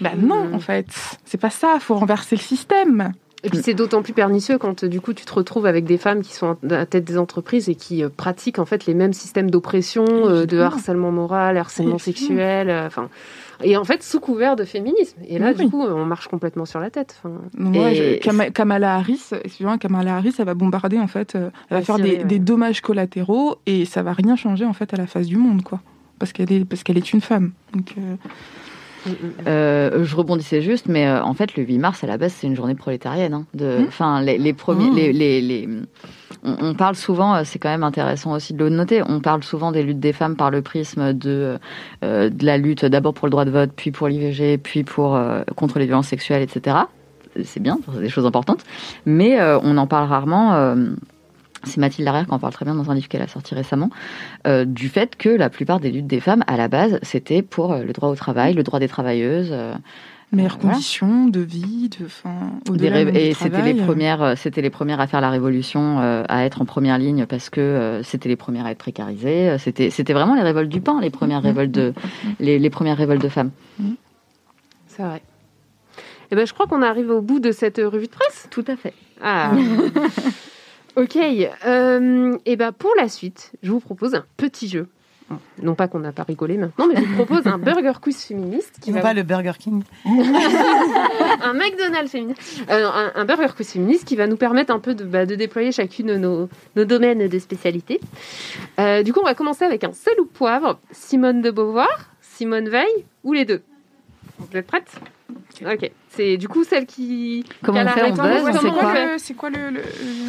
Ben 0.00 0.12
non, 0.20 0.44
Mm. 0.48 0.54
en 0.54 0.60
fait, 0.60 0.86
c'est 1.24 1.40
pas 1.40 1.50
ça, 1.50 1.78
faut 1.80 1.94
renverser 1.96 2.36
le 2.36 2.40
système. 2.42 3.12
Et 3.44 3.50
puis 3.50 3.60
c'est 3.62 3.74
d'autant 3.74 4.02
plus 4.02 4.12
pernicieux 4.14 4.58
quand 4.58 4.82
euh, 4.82 4.88
du 4.88 5.00
coup 5.00 5.12
tu 5.12 5.24
te 5.24 5.32
retrouves 5.32 5.64
avec 5.66 5.84
des 5.84 5.96
femmes 5.96 6.22
qui 6.22 6.32
sont 6.34 6.50
à 6.50 6.56
la 6.62 6.86
tête 6.86 7.04
des 7.04 7.16
entreprises 7.18 7.68
et 7.68 7.76
qui 7.76 8.02
euh, 8.02 8.08
pratiquent 8.08 8.58
en 8.58 8.64
fait 8.64 8.84
les 8.86 8.94
mêmes 8.94 9.12
systèmes 9.12 9.48
d'oppression, 9.48 10.04
euh, 10.08 10.44
de 10.44 10.58
harcèlement 10.58 11.12
moral, 11.12 11.56
harcèlement 11.56 11.98
sexuel, 11.98 12.68
euh, 12.68 12.88
enfin 12.88 13.08
et 13.62 13.76
en 13.76 13.84
fait 13.84 14.02
sous 14.02 14.18
couvert 14.18 14.56
de 14.56 14.64
féminisme. 14.64 15.18
Et 15.28 15.38
là 15.38 15.52
Oui. 15.56 15.66
du 15.66 15.70
coup 15.70 15.80
on 15.84 16.04
marche 16.04 16.26
complètement 16.26 16.64
sur 16.64 16.80
la 16.80 16.90
tête. 16.90 17.16
Enfin, 17.22 17.36
Moi, 17.56 17.92
Et- 17.92 17.94
je- 17.94 18.18
Kama- 18.28 18.50
Kamala 18.50 18.96
Harris, 18.96 19.22
excusez-moi, 19.44 19.78
Kamala 19.78 20.16
Harris, 20.16 20.34
elle 20.40 20.44
va 20.46 20.54
bombarder 20.54 20.98
en 20.98 21.06
fait, 21.06 21.36
elle 21.36 21.42
va 21.42 21.76
La 21.76 21.82
faire 21.82 21.94
Syrie, 21.94 22.10
des, 22.10 22.16
ouais. 22.18 22.24
des 22.24 22.38
dommages 22.40 22.80
collatéraux 22.80 23.58
et 23.66 23.84
ça 23.84 24.02
va 24.02 24.14
rien 24.14 24.34
changer 24.34 24.64
en 24.64 24.72
fait 24.72 24.92
à 24.94 24.96
la 24.96 25.06
face 25.06 25.28
du 25.28 25.36
monde, 25.36 25.62
quoi. 25.62 25.80
Parce 26.18 26.32
qu'elle 26.32 26.52
est, 26.52 26.64
parce 26.64 26.82
qu'elle 26.82 26.98
est 26.98 27.12
une 27.12 27.20
femme. 27.20 27.52
Donc, 27.72 27.94
euh. 27.98 28.16
Euh, 29.46 30.04
je 30.04 30.16
rebondissais 30.16 30.60
juste, 30.62 30.86
mais 30.88 31.06
euh, 31.06 31.22
en 31.22 31.34
fait, 31.34 31.56
le 31.56 31.62
8 31.64 31.78
mars, 31.78 32.04
à 32.04 32.06
la 32.06 32.18
base, 32.18 32.32
c'est 32.32 32.46
une 32.46 32.56
journée 32.56 32.74
prolétarienne. 32.74 33.34
hein, 33.34 33.44
de, 33.54 33.78
enfin, 33.88 34.20
les, 34.22 34.38
les 34.38 34.52
premiers, 34.52 34.90
les, 34.90 35.12
les, 35.12 35.40
les- 35.40 35.68
on, 36.44 36.56
on 36.60 36.74
parle 36.74 36.94
souvent, 36.94 37.34
euh, 37.34 37.42
c'est 37.44 37.58
quand 37.58 37.68
même 37.70 37.82
intéressant 37.84 38.32
aussi 38.32 38.54
de 38.54 38.62
le 38.62 38.70
noter. 38.70 39.02
On 39.08 39.20
parle 39.20 39.42
souvent 39.42 39.72
des 39.72 39.82
luttes 39.82 40.00
des 40.00 40.12
femmes 40.12 40.36
par 40.36 40.50
le 40.50 40.62
prisme 40.62 41.12
de 41.12 41.58
euh, 42.04 42.30
de 42.30 42.44
la 42.46 42.58
lutte 42.58 42.84
d'abord 42.84 43.14
pour 43.14 43.26
le 43.26 43.30
droit 43.30 43.44
de 43.44 43.50
vote, 43.50 43.70
puis 43.74 43.90
pour 43.90 44.08
l'IVG, 44.08 44.58
puis 44.58 44.84
pour 44.84 45.18
contre 45.56 45.78
les 45.78 45.86
violences 45.86 46.08
sexuelles, 46.08 46.42
etc. 46.42 46.76
C'est 47.44 47.60
bien, 47.60 47.78
c'est 47.92 48.00
des 48.00 48.08
choses 48.08 48.26
importantes, 48.26 48.64
mais 49.06 49.38
on 49.62 49.76
en 49.76 49.86
parle 49.86 50.08
rarement. 50.08 50.74
C'est 51.64 51.78
Mathilde 51.78 52.06
Larrière 52.06 52.26
qui 52.26 52.32
en 52.32 52.38
parle 52.38 52.52
très 52.52 52.64
bien 52.64 52.74
dans 52.74 52.90
un 52.90 52.94
livre 52.94 53.08
qu'elle 53.08 53.22
a 53.22 53.28
sorti 53.28 53.54
récemment, 53.54 53.90
euh, 54.46 54.64
du 54.64 54.88
fait 54.88 55.16
que 55.16 55.28
la 55.28 55.50
plupart 55.50 55.80
des 55.80 55.90
luttes 55.90 56.06
des 56.06 56.20
femmes, 56.20 56.44
à 56.46 56.56
la 56.56 56.68
base, 56.68 56.98
c'était 57.02 57.42
pour 57.42 57.72
euh, 57.72 57.82
le 57.82 57.92
droit 57.92 58.08
au 58.08 58.14
travail, 58.14 58.54
le 58.54 58.62
droit 58.62 58.78
des 58.80 58.88
travailleuses, 58.88 59.50
euh, 59.52 59.74
meilleures 60.32 60.58
Voilà. 60.60 60.74
conditions 60.74 61.26
de 61.26 61.40
vie, 61.40 61.88
de, 61.88 62.76
des 62.76 62.90
du 62.90 63.18
et 63.18 63.34
c'était 63.34 63.62
les 63.62 63.74
premières, 63.74 64.36
c'était 64.36 64.60
les 64.60 64.70
premières 64.70 65.00
à 65.00 65.06
faire 65.06 65.20
la 65.20 65.30
révolution, 65.30 66.00
euh, 66.00 66.22
à 66.28 66.44
être 66.44 66.60
en 66.60 66.64
première 66.66 66.98
ligne 66.98 67.24
parce 67.26 67.48
que 67.48 67.60
euh, 67.60 68.02
c'était 68.02 68.28
les 68.28 68.36
premières 68.36 68.66
à 68.66 68.72
être 68.72 68.78
précarisées. 68.78 69.56
C'était, 69.58 69.90
c'était 69.90 70.12
vraiment 70.12 70.34
les 70.34 70.42
révoltes 70.42 70.68
du 70.68 70.80
pain, 70.80 71.00
les 71.00 71.10
premières 71.10 71.42
révoltes 71.42 71.70
de, 71.70 71.94
les, 72.40 72.58
les 72.58 72.70
premières 72.70 72.96
révoltes 72.98 73.22
de 73.22 73.28
femmes. 73.28 73.50
C'est 74.86 75.02
vrai. 75.02 75.22
Et 76.30 76.36
ben 76.36 76.46
je 76.46 76.52
crois 76.52 76.66
qu'on 76.66 76.82
arrive 76.82 77.08
au 77.10 77.22
bout 77.22 77.40
de 77.40 77.52
cette 77.52 77.78
revue 77.78 78.06
de 78.06 78.12
presse. 78.12 78.48
Tout 78.50 78.64
à 78.68 78.76
fait. 78.76 78.92
Ah. 79.22 79.52
ok. 81.02 81.16
Euh, 81.66 82.36
et 82.46 82.56
ben 82.56 82.72
pour 82.72 82.92
la 82.98 83.08
suite, 83.08 83.52
je 83.62 83.70
vous 83.70 83.80
propose 83.80 84.14
un 84.14 84.24
petit 84.36 84.68
jeu. 84.68 84.88
Non 85.62 85.74
pas 85.74 85.88
qu'on 85.88 85.98
n'a 85.98 86.12
pas 86.12 86.22
rigolé 86.22 86.56
maintenant, 86.56 86.86
mais 86.86 86.96
je 86.96 87.02
vous 87.04 87.14
propose 87.24 87.46
un 87.46 87.58
burger 87.58 87.92
quiz 88.00 88.16
féministe 88.16 88.76
qui 88.76 88.80
Qui 88.80 88.92
va 88.92 89.02
pas 89.02 89.12
le 89.12 89.22
Burger 89.24 89.52
King. 89.58 89.82
un 90.06 91.52
McDonald's 91.52 92.10
féministe, 92.10 92.62
Euh, 92.70 92.88
un, 92.88 93.12
un 93.14 93.24
burger 93.26 93.48
quiz 93.54 93.68
féministe 93.72 94.06
qui 94.06 94.16
va 94.16 94.26
nous 94.26 94.38
permettre 94.38 94.72
un 94.72 94.78
peu 94.78 94.94
de, 94.94 95.04
bah, 95.04 95.26
de 95.26 95.34
déployer 95.34 95.70
chacune 95.70 96.16
nos, 96.16 96.48
nos 96.76 96.84
domaines 96.86 97.28
de 97.28 97.38
spécialité. 97.38 98.00
Euh, 98.80 99.02
du 99.02 99.12
coup, 99.12 99.20
on 99.20 99.26
va 99.26 99.34
commencer 99.34 99.66
avec 99.66 99.84
un 99.84 99.92
sel 99.92 100.18
ou 100.18 100.24
poivre, 100.24 100.80
Simone 100.92 101.42
de 101.42 101.50
Beauvoir, 101.50 102.08
Simone 102.22 102.70
Veil 102.70 103.04
ou 103.22 103.34
les 103.34 103.44
deux? 103.44 103.60
Vous 104.38 104.56
êtes 104.56 104.66
prêtes? 104.66 104.98
Ok. 105.64 105.90
C'est 106.10 106.36
du 106.36 106.48
coup 106.48 106.64
celle 106.64 106.86
qui. 106.86 107.44
Comment 107.64 107.80
on 107.82 107.88
fait, 107.88 108.10
on 108.10 108.14
buzz, 108.14 108.58
c'est 108.60 108.70
quoi, 108.70 108.92
on 109.14 109.18
c'est 109.18 109.34
quoi 109.34 109.50
le, 109.50 109.70
le- 109.70 109.80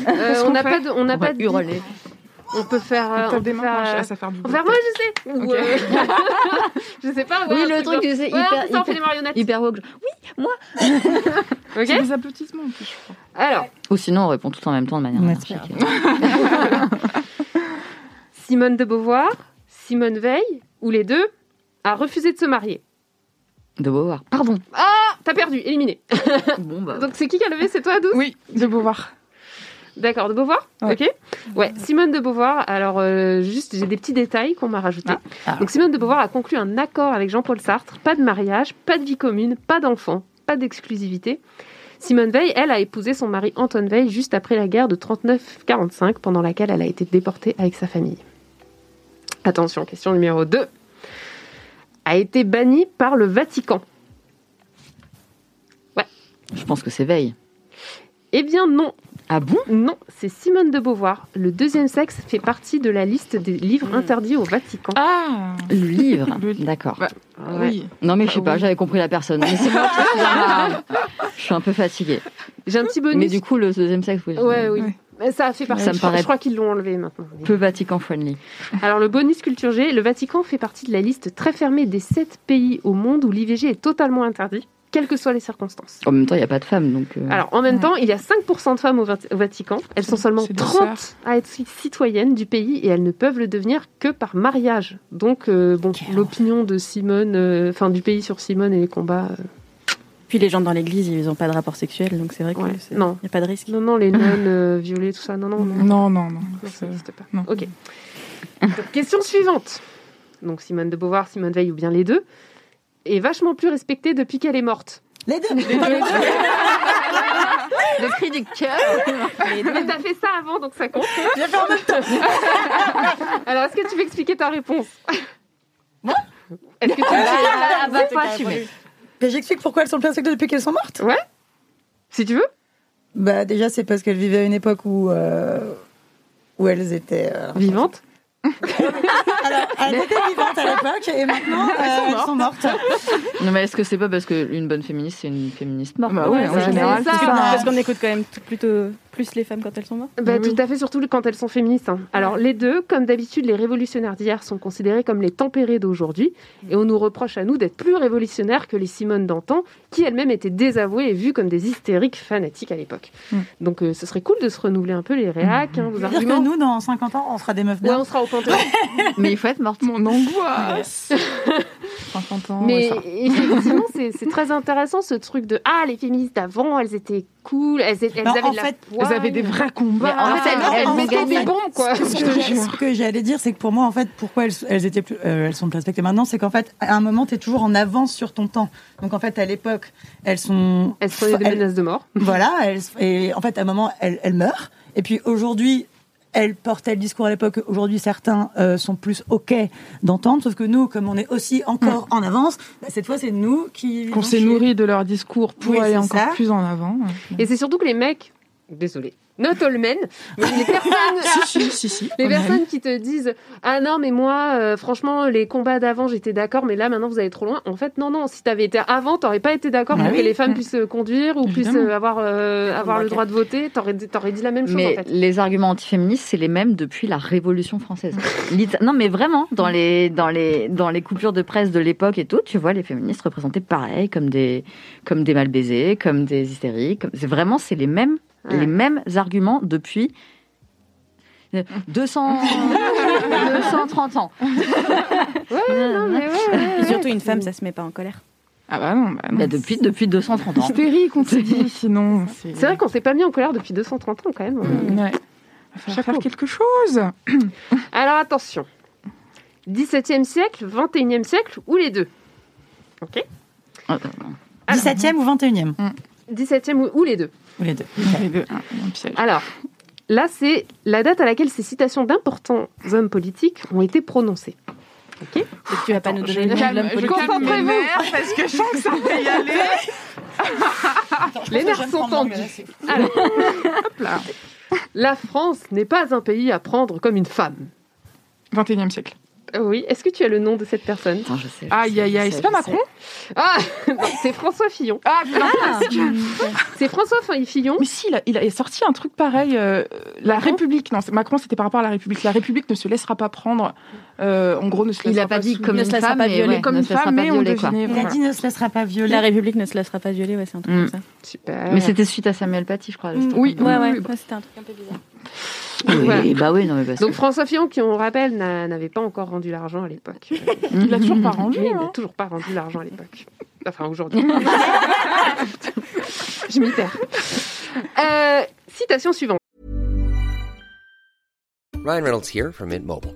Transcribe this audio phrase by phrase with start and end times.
[0.08, 1.82] Euh, on n'a pas de, on n'a pas de hurler.
[2.58, 3.12] On peut faire.
[3.14, 5.14] euh, T'as on peut faire, moi, je euh, faire Enfin, moi, je sais.
[5.38, 5.78] Ou, euh,
[7.04, 7.46] je sais pas.
[7.48, 9.38] ouais, Oui, le truc, tu sais, Ouais, hyper- ça, on fait hyper- des marionnettes.
[9.38, 9.78] Hyper woke.
[11.78, 11.86] Ok.
[11.86, 13.16] C'est des applaudissements en plus, je crois.
[13.36, 15.56] Alors, Ou sinon, on répond tout en même temps de manière anarchique.
[18.48, 19.30] Simone de Beauvoir,
[19.68, 20.44] Simone Veil,
[20.82, 21.28] ou les deux,
[21.84, 22.82] a refusé de se marier.
[23.80, 24.24] De Beauvoir.
[24.30, 24.56] Pardon.
[24.74, 26.00] Ah, t'as perdu, éliminé.
[26.60, 26.98] Bon, bah.
[26.98, 29.14] Donc c'est qui qui a levé C'est toi, Douce Oui, de Beauvoir.
[29.98, 30.94] D'accord, de Beauvoir Ouais.
[30.94, 31.10] Ok.
[31.56, 32.64] Ouais, Simone de Beauvoir.
[32.68, 35.14] Alors, euh, juste, j'ai des petits détails qu'on m'a rajoutés.
[35.46, 35.58] Ah.
[35.58, 37.98] Donc, Simone de Beauvoir a conclu un accord avec Jean-Paul Sartre.
[38.00, 41.42] Pas de mariage, pas de vie commune, pas d'enfants, pas d'exclusivité.
[42.00, 46.14] Simone Veil, elle, a épousé son mari Antoine Veil juste après la guerre de 39-45,
[46.20, 48.18] pendant laquelle elle a été déportée avec sa famille.
[49.44, 50.66] Attention, question numéro 2.
[52.10, 53.82] A été bannie par le Vatican.
[56.56, 57.36] Je pense que c'est Veille.
[58.32, 58.96] Eh bien non,
[59.32, 59.58] Ah bon?
[59.70, 61.28] Non, c'est Simone de Beauvoir.
[61.36, 64.92] Le deuxième sexe fait partie de la liste des livres interdits au Vatican.
[64.96, 66.38] Ah Le livre.
[66.66, 66.98] D'accord.
[67.00, 67.08] Bah,
[67.38, 67.70] Ouais.
[67.70, 67.86] Oui.
[68.02, 69.40] Non, mais je sais Ah pas, j'avais compris la personne.
[69.42, 72.20] Mais c'est moi qui suis- Je suis un peu fatiguée.
[72.68, 73.18] J'ai un petit bonus.
[73.18, 74.36] Mais du coup, le deuxième sexe, oui.
[74.38, 74.82] Ouais, oui.
[74.82, 75.32] Ouais.
[75.32, 75.84] Ça a fait partie.
[75.84, 77.26] Ça me paraît- je crois qu'ils l'ont enlevé maintenant.
[77.46, 78.36] Peu Vatican friendly.
[78.82, 82.00] Alors, le bonus culture G, le Vatican fait partie de la liste très fermée des
[82.00, 86.00] sept pays au monde où l'IVG est totalement interdit, quelles que soient les circonstances.
[86.06, 87.16] En même temps, il n'y a pas de femmes, donc.
[87.18, 89.78] euh, Alors, en même temps, il y a 5% de femmes au, Vati- au Vatican.
[89.96, 93.12] Elles sont seulement c'est des 30 à être ci- citoyennes du pays et elles ne
[93.12, 94.98] peuvent le devenir que par mariage.
[95.12, 99.30] Donc, euh, bon, l'opinion de Simone, euh, enfin, du pays sur Simone et les combats.
[99.32, 99.44] euh,
[100.28, 102.60] Puis les gens dans l'église, ils n'ont pas de rapport sexuel, donc c'est vrai que
[102.62, 103.18] Ouais, c'est- non.
[103.22, 103.68] il n'y a pas de risque.
[103.68, 105.38] Non, non, les nonnes euh, violées, tout ça.
[105.38, 105.76] Non, non, non.
[105.84, 106.40] Non, non, non.
[106.40, 107.26] Non, ça n'existe pas.
[107.34, 107.44] non.
[107.48, 107.68] Ok.
[108.62, 109.82] Donc, question suivante.
[110.42, 112.24] Donc Simone de Beauvoir, Simone Veil ou bien les deux,
[113.16, 115.02] est vachement plus respectée depuis qu'elle est morte.
[115.28, 115.48] Les deux.
[118.02, 118.78] Le cri du cœur.
[119.64, 121.06] Mais t'as fait ça avant, donc ça compte.
[121.36, 122.00] J'ai fait en même temps.
[123.46, 124.88] Alors, est-ce que tu veux expliquer ta réponse?
[126.82, 128.68] Est-ce que tu Ah, bah, faut assumer.
[129.22, 131.02] Mais j'explique pourquoi elles sont plus respectées depuis qu'elles sont mortes.
[132.10, 132.48] Si tu veux.
[133.16, 135.74] Bah déjà c'est parce qu'elles vivaient à une époque où euh,
[136.60, 138.04] où elles étaient euh, Vivante
[138.44, 142.66] Alors elles étaient vivantes à l'époque et maintenant euh, elles sont mortes.
[143.44, 146.14] Non, mais est-ce que c'est pas parce qu'une bonne féministe, c'est une féministe morte?
[146.14, 147.12] Bah ouais, en c'est général, ça.
[147.20, 147.34] c'est ça.
[147.36, 150.12] Parce qu'on écoute quand même tout- plutôt plus les femmes quand elles sont mortes.
[150.24, 150.50] Bah, Oui.
[150.50, 151.90] Tout à fait, surtout quand elles sont féministes.
[151.90, 152.00] hein.
[152.14, 156.32] Alors, les deux, comme d'habitude, les révolutionnaires d'hier sont considérés comme les tempérés d'aujourd'hui.
[156.70, 160.32] Et on nous reproche à nous d'être plus révolutionnaires que les Simone d'antan, qui elles-mêmes
[160.32, 163.12] étaient désavouées et vues comme des hystériques fanatiques à l'époque.
[163.34, 163.38] Mm.
[163.60, 166.10] Donc, euh, ce serait cool de se renouveler un peu les réacs, hein, vos Dire
[166.12, 166.40] que arguments.
[166.42, 168.56] nous dans 50 ans on sera des meufs Ouais, on sera au Panthéon.
[169.18, 169.82] Mais il faut être morte.
[169.82, 171.12] Mon angoisse
[172.14, 172.96] 50 ans, Mais ouais, ça.
[173.06, 177.82] effectivement, c'est c'est très intéressant ce truc de Ah, les féministes d'avant, elles étaient cool,
[177.82, 179.08] elles, étaient- elles Non, avaient en de la fait, poigne.
[179.10, 180.16] Elles avaient des vrais combats.
[180.16, 181.96] Mais en fait, elles- non, elles en fait, mettaient des bombes, quoi.
[181.96, 185.18] Ce que, j'allais dire, c'est que pour moi, en fait, pourquoi elles, elles étaient plus,
[185.26, 187.64] euh, elles sont plus respectées maintenant, c'est qu'en fait, à un moment, tu es toujours
[187.64, 188.70] en avance sur ton temps.
[189.02, 189.92] Donc, en fait, à l'époque,
[190.26, 192.06] elles sont, Elles se prenaient des elles- menaces de mort.
[192.16, 194.72] voilà, elles, et en fait, à un moment, elles, elles meurent.
[194.96, 195.86] Et puis aujourd'hui,
[196.34, 197.60] elles portaient le discours à l'époque.
[197.68, 199.54] Aujourd'hui, certains euh, sont plus ok
[200.04, 203.32] d'entendre, sauf que nous, comme on est aussi encore en avance, bah, cette fois, c'est
[203.32, 204.10] nous qui.
[204.12, 206.30] Qu'on s'est nourri de leur discours pour Oui, aller encore ça.
[206.36, 206.98] plus en avant.
[207.38, 208.32] Et c'est surtout que les mecs,
[208.72, 209.98] désolé, not all men,
[210.38, 210.92] mais les personnes,
[211.46, 212.10] si, si, si, si.
[212.20, 213.34] les personnes qui te disent
[213.64, 217.20] ah non mais moi euh, franchement les combats d'avant j'étais d'accord mais là maintenant vous
[217.20, 217.62] allez trop loin.
[217.66, 220.20] En fait non non si t'avais été avant t'aurais pas été d'accord Ah pour oui.
[220.20, 220.54] que les femmes Mm.
[220.56, 221.90] puissent euh, conduire ou puissent Évidemment.
[221.90, 223.10] euh, avoir euh, avoir le braquet.
[223.10, 225.10] droit de voter t'aurais dit- t'aurais dit la même chose Mais en fait.
[225.10, 228.16] les arguments antiféministes, c'est les mêmes depuis la Révolution française.
[228.82, 232.26] Non, mais vraiment, dans les, dans, les, dans les coupures de presse de l'époque et
[232.26, 234.64] tout, tu vois les féministes représentés pareil, comme des,
[235.06, 237.02] comme des mal baisés, comme des hystériques.
[237.02, 238.58] comme- C'est vraiment, c'est les mêmes, Ouais.
[238.58, 240.14] les mêmes arguments depuis
[241.56, 242.42] euh, 200,
[243.62, 244.32] 230 ans.
[244.42, 244.50] Ouais
[245.70, 248.22] non mais ouais, ouais, Et surtout, une femme, ça se met pas en colère.
[248.70, 249.40] Ah bah non, bah non.
[249.40, 250.62] Bah, depuis, depuis 230 ans.
[250.62, 252.28] Hystérique, on s'est dit, sinon.
[252.28, 254.60] C'est vrai qu'on s'est pas mis en colère depuis 230 ans quand même.
[254.60, 255.12] Ouais.
[255.74, 257.02] Va falloir faire quelque chose.
[257.92, 258.66] Alors attention.
[259.68, 262.08] 17e siècle, 21e siècle ou les deux?
[263.02, 263.24] Ok
[263.88, 264.34] Attends, non.
[264.76, 265.74] 17e ou 21e
[266.32, 267.86] 17e ou, ou les deux les deux.
[268.22, 269.14] Les deux, un, un piège.
[269.18, 269.42] Alors,
[270.08, 274.56] là, c'est la date à laquelle ces citations d'importants hommes politiques ont été prononcées.
[275.22, 275.46] Ok Et
[275.86, 279.20] tu vas pas nous donner le nom nerfs parce que je sens que ça va
[279.20, 279.52] y aller.
[281.52, 282.34] Les nerfs sont tendus.
[282.88, 284.20] Alors, hop là.
[284.94, 287.56] La France n'est pas un pays à prendre comme une femme.
[288.56, 289.16] 21e siècle.
[289.60, 291.20] Oui, est-ce que tu as le nom de cette personne?
[291.26, 291.68] Attends, je sais.
[291.70, 292.32] je Aïe, aïe, aïe.
[292.32, 292.78] C'est pas Macron?
[293.36, 295.00] Ah, non, c'est François Fillon.
[295.06, 296.14] Ah, putain.
[296.78, 297.78] C'est François Fillon?
[297.80, 299.56] Mais si, il a, il a sorti un truc pareil.
[299.58, 299.84] euh,
[300.22, 302.24] la République, non, c'est- Macron, c'était par rapport à la République.
[302.24, 303.74] La République ne se laissera pas prendre.
[304.22, 306.28] euh, en gros, ne se Il laissera a pas dit comme ne une femme, pas
[306.28, 306.56] violer.
[306.56, 307.70] ouais, comme ne une femme, pas mais on violer, quoi.
[307.70, 307.88] devinait.
[308.02, 309.10] Il a dit ne se laissera pas violer.
[309.12, 310.80] La République ne se laissera pas violer, ouais, c'est un truc Mm.
[310.90, 310.98] comme ça.
[311.24, 311.72] Super.
[311.74, 313.16] Mais c'était suite à Samuel Paty, je crois.
[313.16, 313.56] juste Oui.
[313.60, 314.00] Ouais, oui, ouais, oui.
[314.00, 315.00] ouais, c'était un truc un peu bizarre.
[315.88, 316.22] Oui, Voilà.
[316.34, 319.02] bah oui, non, mais parce Donc que- François Fillon, qui on rappelle, n'a- n'avait pas
[319.02, 320.30] encore rendu l'argent à l'époque.
[320.74, 321.60] Il a toujours pas rendu.
[321.60, 321.92] Mais il n'a hein.
[321.94, 323.26] toujours pas rendu l'argent à l'époque.
[323.68, 324.22] Enfin, aujourd'hui.
[326.50, 326.98] Je m'y perds.
[328.00, 329.38] Euh, citation suivante.
[331.86, 333.16] Ryan Reynolds here from Mint Mobile.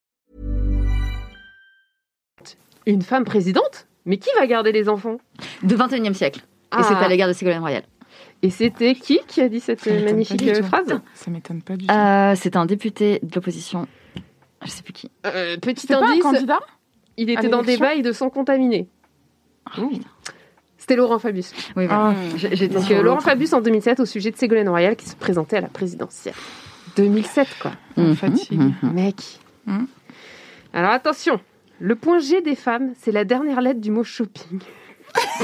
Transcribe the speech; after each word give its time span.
Une 2.87 3.01
femme 3.01 3.23
présidente 3.25 3.87
Mais 4.05 4.17
qui 4.17 4.29
va 4.39 4.47
garder 4.47 4.71
les 4.71 4.89
enfants? 4.89 5.17
De 5.63 5.75
21e 5.75 6.13
siècle. 6.13 6.41
Ah. 6.71 6.79
Et 6.79 6.83
c'est 6.83 6.95
à 6.95 7.07
l'égard 7.07 7.27
de 7.27 7.33
Ségolène 7.33 7.59
Royal. 7.61 7.83
Et 8.41 8.49
c'était 8.49 8.95
qui 8.95 9.19
qui 9.27 9.41
a 9.41 9.49
dit 9.49 9.59
cette 9.59 9.85
magnifique 9.85 10.37
du 10.43 10.51
tout. 10.51 10.63
phrase? 10.63 10.99
Ça 11.13 11.29
m'étonne 11.31 11.61
pas 11.61 11.75
du 11.77 11.85
tout. 11.85 11.93
Euh, 11.93 12.33
C'était 12.35 12.57
un 12.57 12.65
député 12.65 13.19
de 13.21 13.29
l'opposition. 13.35 13.87
Je 14.63 14.69
sais 14.69 14.81
plus 14.83 14.93
qui. 14.93 15.11
Euh, 15.25 15.57
Petit 15.57 15.85
C'est 15.87 15.93
pas 15.93 16.05
un 16.05 16.09
indice, 16.11 16.23
candidat? 16.23 16.59
il 17.17 17.29
était 17.29 17.49
dans 17.49 17.61
des 17.61 17.77
bails 17.77 18.01
de 18.01 18.11
sang 18.11 18.29
contaminé. 18.29 18.87
Oh. 19.77 19.89
C'était 20.77 20.95
Laurent 20.95 21.19
Fabius. 21.19 21.51
Oui, 21.75 21.85
Ah. 21.89 22.13
voilà. 22.15 22.37
J'ai- 22.37 22.55
J'étais 22.55 22.73
Donc 22.75 22.83
sur 22.85 22.97
euh, 22.97 23.03
Laurent. 23.03 23.19
Fabius 23.19 23.53
en 23.53 23.61
2007 23.61 23.99
au 23.99 24.05
sujet 24.05 24.31
de 24.31 24.37
Ségolène 24.37 24.69
Royal 24.69 24.95
qui 24.95 25.07
se 25.07 25.15
présentait 25.15 25.57
à 25.57 25.61
la 25.61 25.67
présidentielle. 25.67 26.33
2007 26.95 27.47
quoi. 27.61 27.71
Mhm, 27.97 28.15
fatigue. 28.15 28.59
mhm. 28.59 28.91
Mec. 28.93 29.15
Hmm. 29.67 29.85
Alors 30.73 30.91
attention, 30.91 31.39
le 31.81 31.95
point 31.95 32.19
G 32.19 32.41
des 32.41 32.55
femmes, 32.55 32.93
c'est 33.01 33.11
la 33.11 33.25
dernière 33.25 33.59
lettre 33.59 33.81
du 33.81 33.91
mot 33.91 34.03
shopping. 34.03 34.59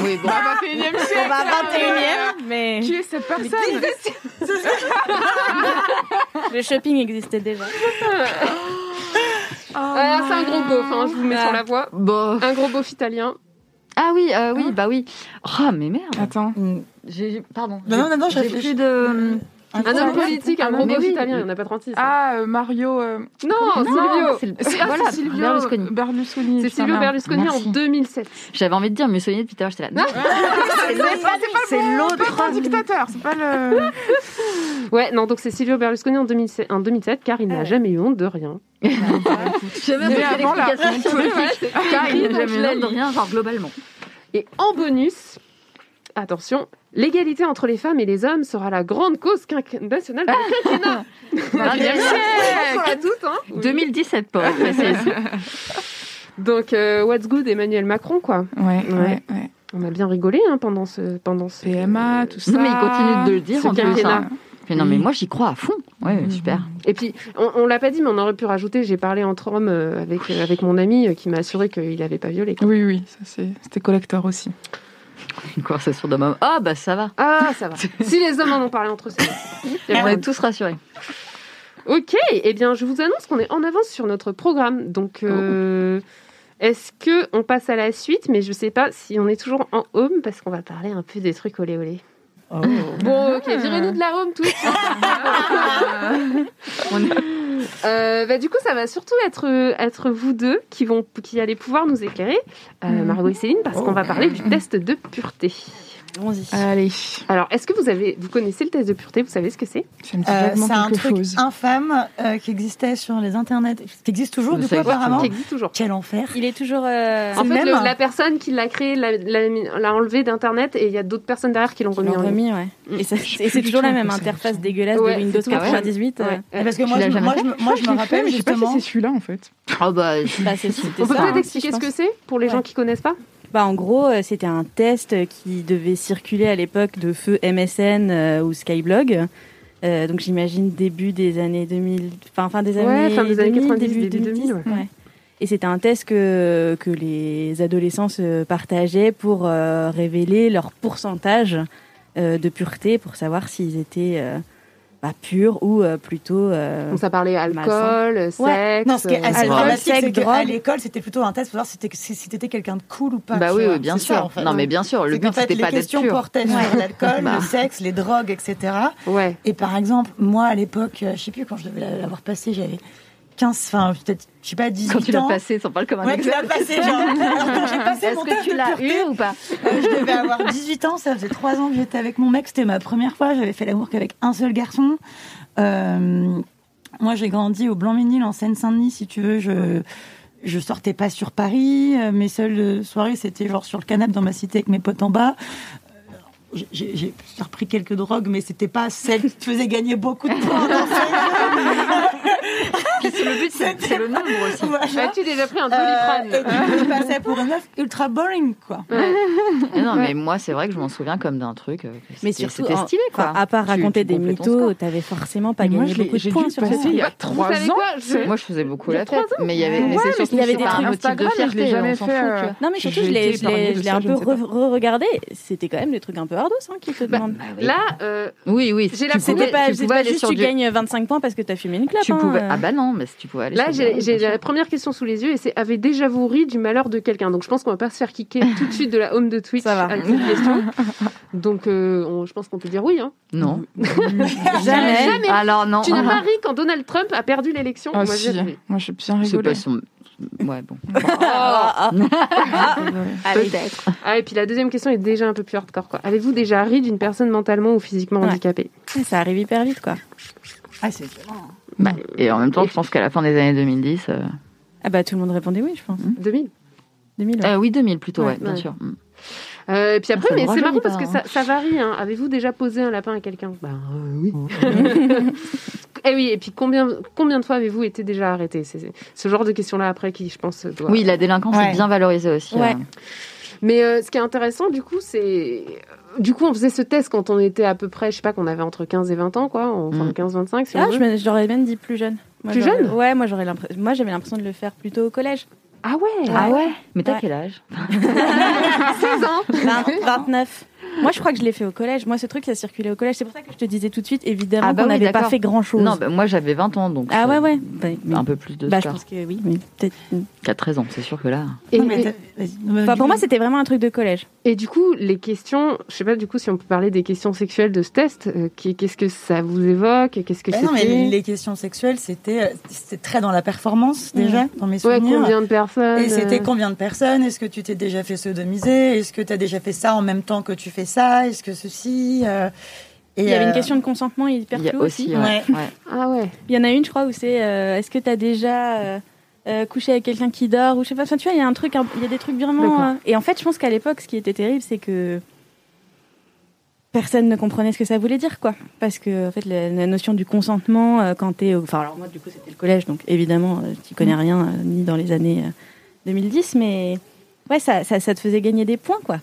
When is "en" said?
21.43-21.49, 27.68-27.72, 36.18-36.24, 36.72-36.80, 44.57-44.74, 63.65-63.74, 78.51-78.63, 83.51-83.63, 89.71-89.86, 117.36-117.43, 122.10-122.22, 129.12-129.20, 133.66-133.74, 164.26-164.30, 188.24-188.32, 195.02-195.10, 262.32-262.39, 329.95-330.02, 336.58-336.64, 343.16-343.22, 349.28-349.32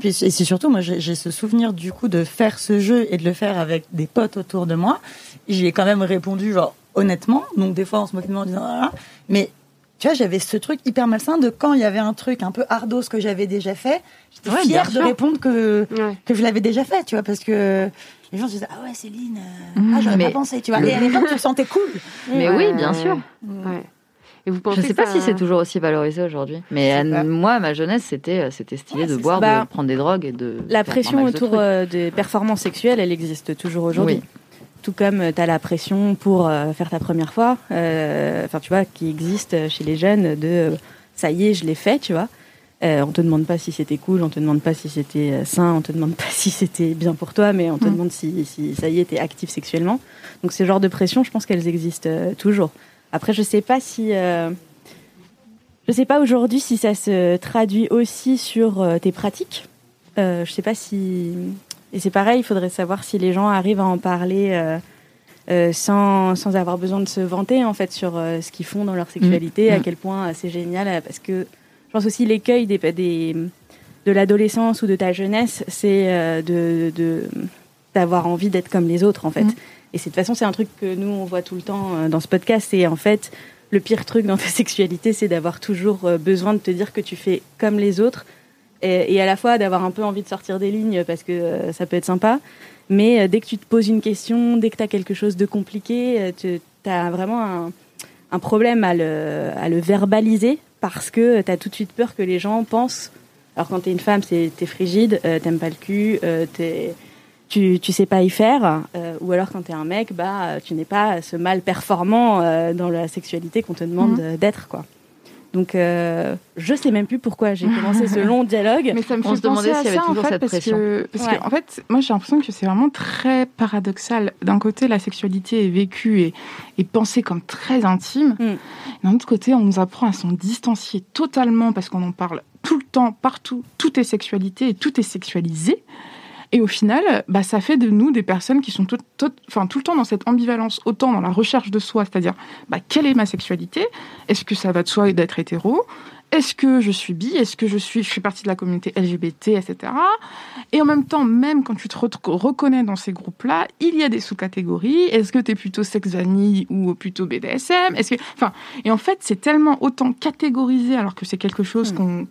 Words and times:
Puis 0.00 0.12
c'est 0.12 0.30
surtout, 0.30 0.68
moi, 0.70 0.80
j'ai 0.80 1.14
ce 1.14 1.30
souvenir 1.30 1.72
du 1.72 1.92
coup 1.92 2.08
de 2.08 2.24
faire 2.24 2.58
ce 2.58 2.78
jeu 2.80 3.06
et 3.10 3.16
de 3.16 3.24
le 3.24 3.32
faire 3.32 3.58
avec 3.58 3.84
des 3.92 4.06
potes 4.06 4.36
autour 4.36 4.66
de 4.66 4.74
moi. 4.74 5.00
J'y 5.48 5.66
ai 5.66 5.72
quand 5.72 5.84
même 5.84 6.02
répondu, 6.02 6.52
genre, 6.52 6.74
honnêtement. 6.94 7.44
Donc, 7.56 7.74
des 7.74 7.84
fois, 7.84 8.02
on 8.02 8.06
se 8.06 8.14
moquait 8.16 8.28
de 8.28 8.32
moi 8.32 8.42
en 8.42 8.46
disant, 8.46 8.62
ah, 8.64 8.90
ah. 8.92 8.98
mais 9.28 9.50
tu 9.98 10.08
vois, 10.08 10.14
j'avais 10.14 10.38
ce 10.38 10.58
truc 10.58 10.80
hyper 10.84 11.06
malsain 11.06 11.38
de 11.38 11.48
quand 11.48 11.72
il 11.72 11.80
y 11.80 11.84
avait 11.84 11.98
un 11.98 12.12
truc 12.12 12.42
un 12.42 12.52
peu 12.52 12.64
ardos 12.68 13.02
que 13.10 13.18
j'avais 13.20 13.46
déjà 13.46 13.74
fait, 13.74 14.02
j'étais 14.34 14.50
Ouais, 14.50 14.62
fière 14.64 14.90
de 14.90 15.00
répondre 15.00 15.38
que, 15.40 15.86
Ouais. 15.90 16.16
que 16.26 16.34
je 16.34 16.42
l'avais 16.42 16.60
déjà 16.60 16.84
fait, 16.84 17.02
tu 17.04 17.14
vois, 17.14 17.22
parce 17.22 17.40
que 17.40 17.88
les 18.32 18.38
gens 18.38 18.46
se 18.46 18.52
disaient, 18.52 18.68
ah 18.70 18.84
ouais, 18.86 18.92
Céline, 18.92 19.38
euh, 19.38 19.80
Mmh, 19.80 19.94
ah, 19.96 20.00
j'aurais 20.02 20.18
pas 20.18 20.30
pensé, 20.30 20.60
tu 20.60 20.70
vois. 20.70 20.80
le- 20.80 20.88
Et 20.88 20.94
à 20.94 21.00
l'époque, 21.00 21.24
tu 21.28 21.34
te 21.36 21.40
sentais 21.40 21.64
cool. 21.64 21.80
Mais 22.34 22.50
Ouais. 22.50 22.56
oui, 22.68 22.72
bien 22.74 22.92
sûr. 22.92 23.18
Et 24.46 24.50
vous 24.50 24.60
pensez 24.60 24.76
Je 24.80 24.86
sais 24.86 24.92
que 24.92 24.96
pas 24.96 25.06
ça- 25.06 25.12
si 25.12 25.20
c'est 25.20 25.34
toujours 25.34 25.58
aussi 25.58 25.78
valorisé 25.80 26.22
aujourd'hui. 26.22 26.62
Mais 26.70 26.90
sais 27.02 27.12
à- 27.14 27.24
moi, 27.24 27.58
ma 27.58 27.74
jeunesse, 27.74 28.04
c'était 28.04 28.40
euh, 28.40 28.50
c'était 28.50 28.76
stylé 28.76 29.02
Ouais, 29.02 29.08
de 29.08 29.16
boire, 29.16 29.40
ça. 29.40 29.46
de 29.46 29.60
Bah, 29.60 29.66
prendre 29.68 29.88
des 29.88 29.96
drogues 29.96 30.24
et 30.24 30.32
de. 30.32 30.58
La 30.68 30.84
pression 30.84 31.24
de 31.24 31.28
autour 31.30 31.50
euh, 31.54 31.84
des 31.84 32.10
performances 32.10 32.60
sexuelles, 32.60 33.00
elle 33.00 33.12
existe 33.12 33.56
toujours 33.56 33.84
aujourd'hui. 33.84 34.16
Oui. 34.16 34.22
Tout 34.82 34.92
comme 34.92 35.20
tu 35.34 35.40
as 35.42 35.46
la 35.46 35.58
pression 35.58 36.14
pour 36.14 36.46
euh, 36.48 36.72
faire 36.72 36.90
ta 36.90 37.00
première 37.00 37.32
fois, 37.32 37.58
euh, 37.72 38.44
enfin 38.44 38.60
tu 38.60 38.68
vois, 38.68 38.84
qui 38.84 39.10
existe 39.10 39.68
chez 39.68 39.82
les 39.82 39.96
jeunes 39.96 40.36
de 40.36 40.46
euh, 40.46 40.70
ça 41.16 41.30
y 41.32 41.48
est, 41.48 41.54
je 41.54 41.64
l'ai 41.64 41.74
fait, 41.74 41.98
tu 41.98 42.12
vois. 42.12 42.28
Euh, 42.84 43.02
on 43.02 43.10
te 43.10 43.20
demande 43.22 43.46
pas 43.46 43.56
si 43.58 43.72
c'était 43.72 43.96
cool, 43.96 44.22
on 44.22 44.28
te 44.28 44.38
demande 44.38 44.60
pas 44.60 44.74
si 44.74 44.88
c'était 44.88 45.30
euh, 45.32 45.44
sain, 45.44 45.72
on 45.74 45.80
te 45.80 45.90
demande 45.90 46.14
pas 46.14 46.24
si 46.30 46.50
c'était 46.50 46.94
bien 46.94 47.14
pour 47.14 47.34
toi, 47.34 47.52
mais 47.52 47.68
on 47.70 47.78
te 47.78 47.86
Mm. 47.88 47.92
demande 47.92 48.12
si, 48.12 48.44
si 48.44 48.74
ça 48.76 48.88
y 48.88 49.00
est, 49.00 49.06
t'es 49.06 49.18
actif 49.18 49.50
sexuellement. 49.50 49.98
Donc 50.44 50.52
ce 50.52 50.64
genre 50.64 50.78
de 50.78 50.86
pression, 50.88 51.24
je 51.24 51.30
pense 51.32 51.46
qu'elles 51.46 51.66
existent 51.66 52.08
euh, 52.08 52.34
toujours. 52.38 52.70
Après, 53.12 53.32
je 53.32 53.42
sais 53.42 53.60
pas 53.62 53.80
si, 53.80 54.12
euh, 54.12 54.50
je 55.88 55.92
sais 55.92 56.04
pas 56.04 56.20
aujourd'hui 56.20 56.60
si 56.60 56.76
ça 56.76 56.94
se 56.94 57.36
traduit 57.36 57.88
aussi 57.90 58.38
sur 58.38 58.82
euh, 58.82 58.98
tes 58.98 59.12
pratiques. 59.12 59.66
Euh, 60.18 60.44
je 60.44 60.52
sais 60.52 60.62
pas 60.62 60.74
si 60.74 61.32
et 61.92 62.00
c'est 62.00 62.10
pareil, 62.10 62.40
il 62.40 62.42
faudrait 62.42 62.68
savoir 62.68 63.04
si 63.04 63.16
les 63.18 63.32
gens 63.32 63.48
arrivent 63.48 63.80
à 63.80 63.84
en 63.84 63.96
parler 63.96 64.78
euh, 65.48 65.72
sans, 65.72 66.34
sans 66.34 66.56
avoir 66.56 66.76
besoin 66.76 66.98
de 66.98 67.08
se 67.08 67.20
vanter 67.20 67.64
en 67.64 67.72
fait 67.72 67.92
sur 67.92 68.16
euh, 68.16 68.40
ce 68.40 68.50
qu'ils 68.50 68.66
font 68.66 68.84
dans 68.84 68.94
leur 68.96 69.08
sexualité, 69.08 69.70
Mmh. 69.70 69.74
à 69.74 69.78
quel 69.78 69.96
point 69.96 70.28
euh, 70.28 70.32
c'est 70.34 70.50
génial. 70.50 71.00
Parce 71.02 71.20
que 71.20 71.46
je 71.86 71.92
pense 71.92 72.04
aussi 72.04 72.26
l'écueil 72.26 72.66
des, 72.66 72.78
des, 72.78 73.36
de 74.04 74.12
l'adolescence 74.12 74.82
ou 74.82 74.88
de 74.88 74.96
ta 74.96 75.12
jeunesse, 75.12 75.64
c'est 75.68 76.42
de, 76.42 76.90
de 76.94 77.28
d'avoir 77.94 78.26
envie 78.26 78.50
d'être 78.50 78.68
comme 78.68 78.88
les 78.88 79.04
autres 79.04 79.24
en 79.24 79.30
fait. 79.30 79.44
Mmh. 79.44 79.54
Et 79.96 80.10
de 80.10 80.14
toute 80.14 80.14
façon 80.14 80.34
c'est 80.34 80.44
un 80.44 80.52
truc 80.52 80.68
que 80.80 80.94
nous 80.94 81.08
on 81.08 81.24
voit 81.24 81.42
tout 81.42 81.54
le 81.54 81.62
temps 81.62 81.96
euh, 81.96 82.08
dans 82.08 82.20
ce 82.20 82.28
podcast. 82.28 82.72
Et 82.74 82.86
en 82.86 82.96
fait 82.96 83.30
le 83.70 83.80
pire 83.80 84.04
truc 84.04 84.26
dans 84.26 84.36
ta 84.36 84.46
sexualité, 84.46 85.12
c'est 85.12 85.28
d'avoir 85.28 85.60
toujours 85.60 86.04
euh, 86.04 86.18
besoin 86.18 86.54
de 86.54 86.58
te 86.58 86.70
dire 86.70 86.92
que 86.92 87.00
tu 87.00 87.16
fais 87.16 87.42
comme 87.58 87.78
les 87.78 88.00
autres 88.00 88.26
et, 88.82 89.20
à 89.20 89.26
la 89.26 89.36
fois 89.36 89.58
d'avoir 89.58 89.84
un 89.84 89.90
peu 89.90 90.04
envie 90.04 90.22
de 90.22 90.28
sortir 90.28 90.58
des 90.58 90.70
lignes 90.70 91.02
parce 91.04 91.22
que 91.22 91.32
euh, 91.32 91.72
ça 91.72 91.86
peut 91.86 91.96
être 91.96 92.04
sympa. 92.04 92.40
Mais 92.88 93.26
dès 93.26 93.40
que 93.40 93.46
tu 93.46 93.58
te 93.58 93.64
poses 93.66 93.88
une 93.88 94.00
question, 94.00 94.58
dès 94.58 94.70
que 94.70 94.76
tu 94.76 94.82
as 94.82 94.86
quelque 94.86 95.12
chose 95.12 95.34
de 95.36 95.44
compliqué, 95.44 96.32
tu 96.36 96.60
as 96.84 97.10
vraiment 97.10 97.72
un, 98.30 98.38
problème 98.38 98.84
à 98.84 98.94
le, 98.94 99.80
verbaliser 99.80 100.60
parce 100.80 101.10
que 101.10 101.40
tu 101.40 101.50
as 101.50 101.56
tout 101.56 101.68
de 101.68 101.74
suite 101.74 101.90
peur 101.90 102.14
que 102.14 102.22
les 102.22 102.38
gens 102.38 102.62
pensent. 102.62 103.10
Alors 103.56 103.68
quand 103.68 103.80
tu 103.80 103.88
es 103.88 103.92
une 103.92 104.00
femme, 104.00 104.20
t'es 104.20 104.50
frigide, 104.66 105.18
euh, 105.24 105.38
t'aimes 105.38 105.58
pas 105.58 105.70
le 105.70 105.74
cul, 105.74 106.18
euh, 106.22 106.44
t'es- 106.52 106.94
tu, 107.48 107.78
tu 107.80 107.92
sais 107.92 108.06
pas 108.06 108.22
y 108.22 108.30
faire. 108.30 108.82
euh, 108.96 109.14
ou 109.20 109.32
alors 109.32 109.50
quand 109.50 109.62
tu 109.62 109.72
es 109.72 109.74
un 109.74 109.84
mec, 109.84 110.12
bah, 110.12 110.60
tu 110.64 110.74
n'es 110.74 110.84
pas 110.84 111.22
ce 111.22 111.36
mal 111.36 111.60
performant 111.62 112.40
euh, 112.40 112.72
dans 112.74 112.88
la 112.88 113.08
sexualité 113.08 113.62
qu'on 113.62 113.74
te 113.74 113.84
demande 113.84 114.18
euh, 114.20 114.36
d'être. 114.36 114.68
quoi. 114.68 114.84
Donc 115.52 115.74
euh, 115.74 116.34
je 116.58 116.74
sais 116.74 116.90
même 116.90 117.06
plus 117.06 117.18
pourquoi 117.18 117.54
j'ai 117.54 117.66
commencé 117.66 118.06
ce 118.08 118.18
long 118.30 118.44
dialogue. 118.44 118.92
Mais 118.94 119.00
ça 119.02 119.16
me 119.16 119.22
On 119.26 119.34
fait 119.34 119.40
se 119.40 119.46
à 119.46 119.56
s'il 119.56 119.68
y 119.68 119.88
avait 119.88 119.96
ça, 119.96 120.02
en 120.04 120.08
toujours 120.08 120.24
fait, 120.24 120.28
cette 120.32 120.40
parce 120.40 120.52
pression. 120.52 120.76
Que, 120.76 121.08
parce 121.10 121.26
Ouais. 121.26 121.38
que, 121.38 121.44
en 121.44 121.48
fait, 121.50 121.82
moi, 121.88 122.00
j'ai 122.00 122.12
l'impression 122.12 122.40
que 122.40 122.52
c'est 122.52 122.66
vraiment 122.66 122.90
très 122.90 123.46
paradoxal. 123.46 124.32
D'un 124.42 124.58
côté, 124.58 124.86
la 124.86 124.98
sexualité 124.98 125.64
est 125.64 125.70
vécue 125.70 126.20
et, 126.20 126.34
et 126.76 126.84
pensée 126.84 127.22
comme 127.22 127.40
très 127.40 127.86
intime. 127.86 128.36
Mm. 128.38 129.06
D'un 129.08 129.14
autre 129.14 129.24
côté, 129.26 129.54
on 129.54 129.60
nous 129.60 129.78
apprend 129.78 130.08
à 130.08 130.12
s'en 130.12 130.32
distancier 130.32 131.02
totalement 131.14 131.72
parce 131.72 131.88
qu'on 131.88 132.02
en 132.02 132.12
parle 132.12 132.42
tout 132.62 132.76
le 132.76 132.84
temps, 132.84 133.12
partout. 133.12 133.62
Tout 133.78 133.98
est 133.98 134.04
sexualité 134.04 134.68
et 134.70 134.74
tout 134.74 134.98
est 135.00 135.04
sexualisé. 135.04 135.82
Et 136.52 136.60
au 136.60 136.66
final, 136.66 137.24
bah, 137.28 137.42
ça 137.42 137.60
fait 137.60 137.76
de 137.76 137.88
nous 137.90 138.10
des 138.12 138.22
personnes 138.22 138.60
qui 138.60 138.70
sont 138.70 138.84
tout, 138.84 138.98
tout- 139.16 139.32
enfin, 139.48 139.66
tout 139.66 139.78
le 139.78 139.84
temps 139.84 139.96
dans 139.96 140.04
cette 140.04 140.26
ambivalence, 140.28 140.80
autant 140.84 141.12
dans 141.12 141.20
la 141.20 141.30
recherche 141.30 141.70
de 141.70 141.78
soi, 141.78 142.04
c'est-à-dire 142.04 142.34
bah, 142.68 142.78
quelle 142.88 143.06
est 143.06 143.14
ma 143.14 143.26
sexualité? 143.26 143.86
Est-ce 144.28 144.44
que 144.44 144.54
ça 144.54 144.72
va 144.72 144.82
de 144.82 144.88
soi 144.88 145.12
d'être 145.12 145.38
hétéro? 145.38 145.82
Est-ce 146.32 146.56
que 146.56 146.80
je 146.80 146.90
suis 146.90 147.14
bi? 147.14 147.36
Est-ce 147.36 147.56
que 147.56 147.68
je 147.68 147.78
suis, 147.78 148.02
je 148.02 148.10
fais 148.10 148.20
partie 148.20 148.42
de 148.42 148.48
la 148.48 148.56
communauté 148.56 148.92
LGBT, 148.96 149.48
etc. 149.48 149.92
Et 150.72 150.82
en 150.82 150.84
même 150.84 151.04
temps, 151.04 151.22
même 151.24 151.62
quand 151.62 151.76
tu 151.76 151.86
te 151.88 151.96
re- 151.96 152.10
reconnais 152.26 152.82
dans 152.82 152.96
ces 152.96 153.12
groupes-là, 153.12 153.68
il 153.78 153.94
y 153.94 154.02
a 154.02 154.08
des 154.08 154.18
sous-catégories. 154.18 155.04
Est-ce 155.04 155.30
que 155.32 155.38
tu 155.38 155.52
es 155.52 155.54
plutôt 155.54 155.84
sex 155.84 156.08
vanille 156.10 156.66
ou 156.68 156.94
plutôt 156.96 157.26
BDSM 157.26 157.94
Est-ce 157.94 158.16
que, 158.16 158.20
enfin, 158.34 158.52
et 158.84 158.90
en 158.90 158.96
fait, 158.96 159.18
c'est 159.20 159.40
tellement 159.40 159.78
autant 159.82 160.12
catégorisé 160.12 160.96
alors 160.96 161.14
que 161.14 161.24
c'est 161.24 161.38
quelque 161.38 161.62
chose 161.62 161.92
Mm. 161.92 161.96
qu'on 161.96 162.26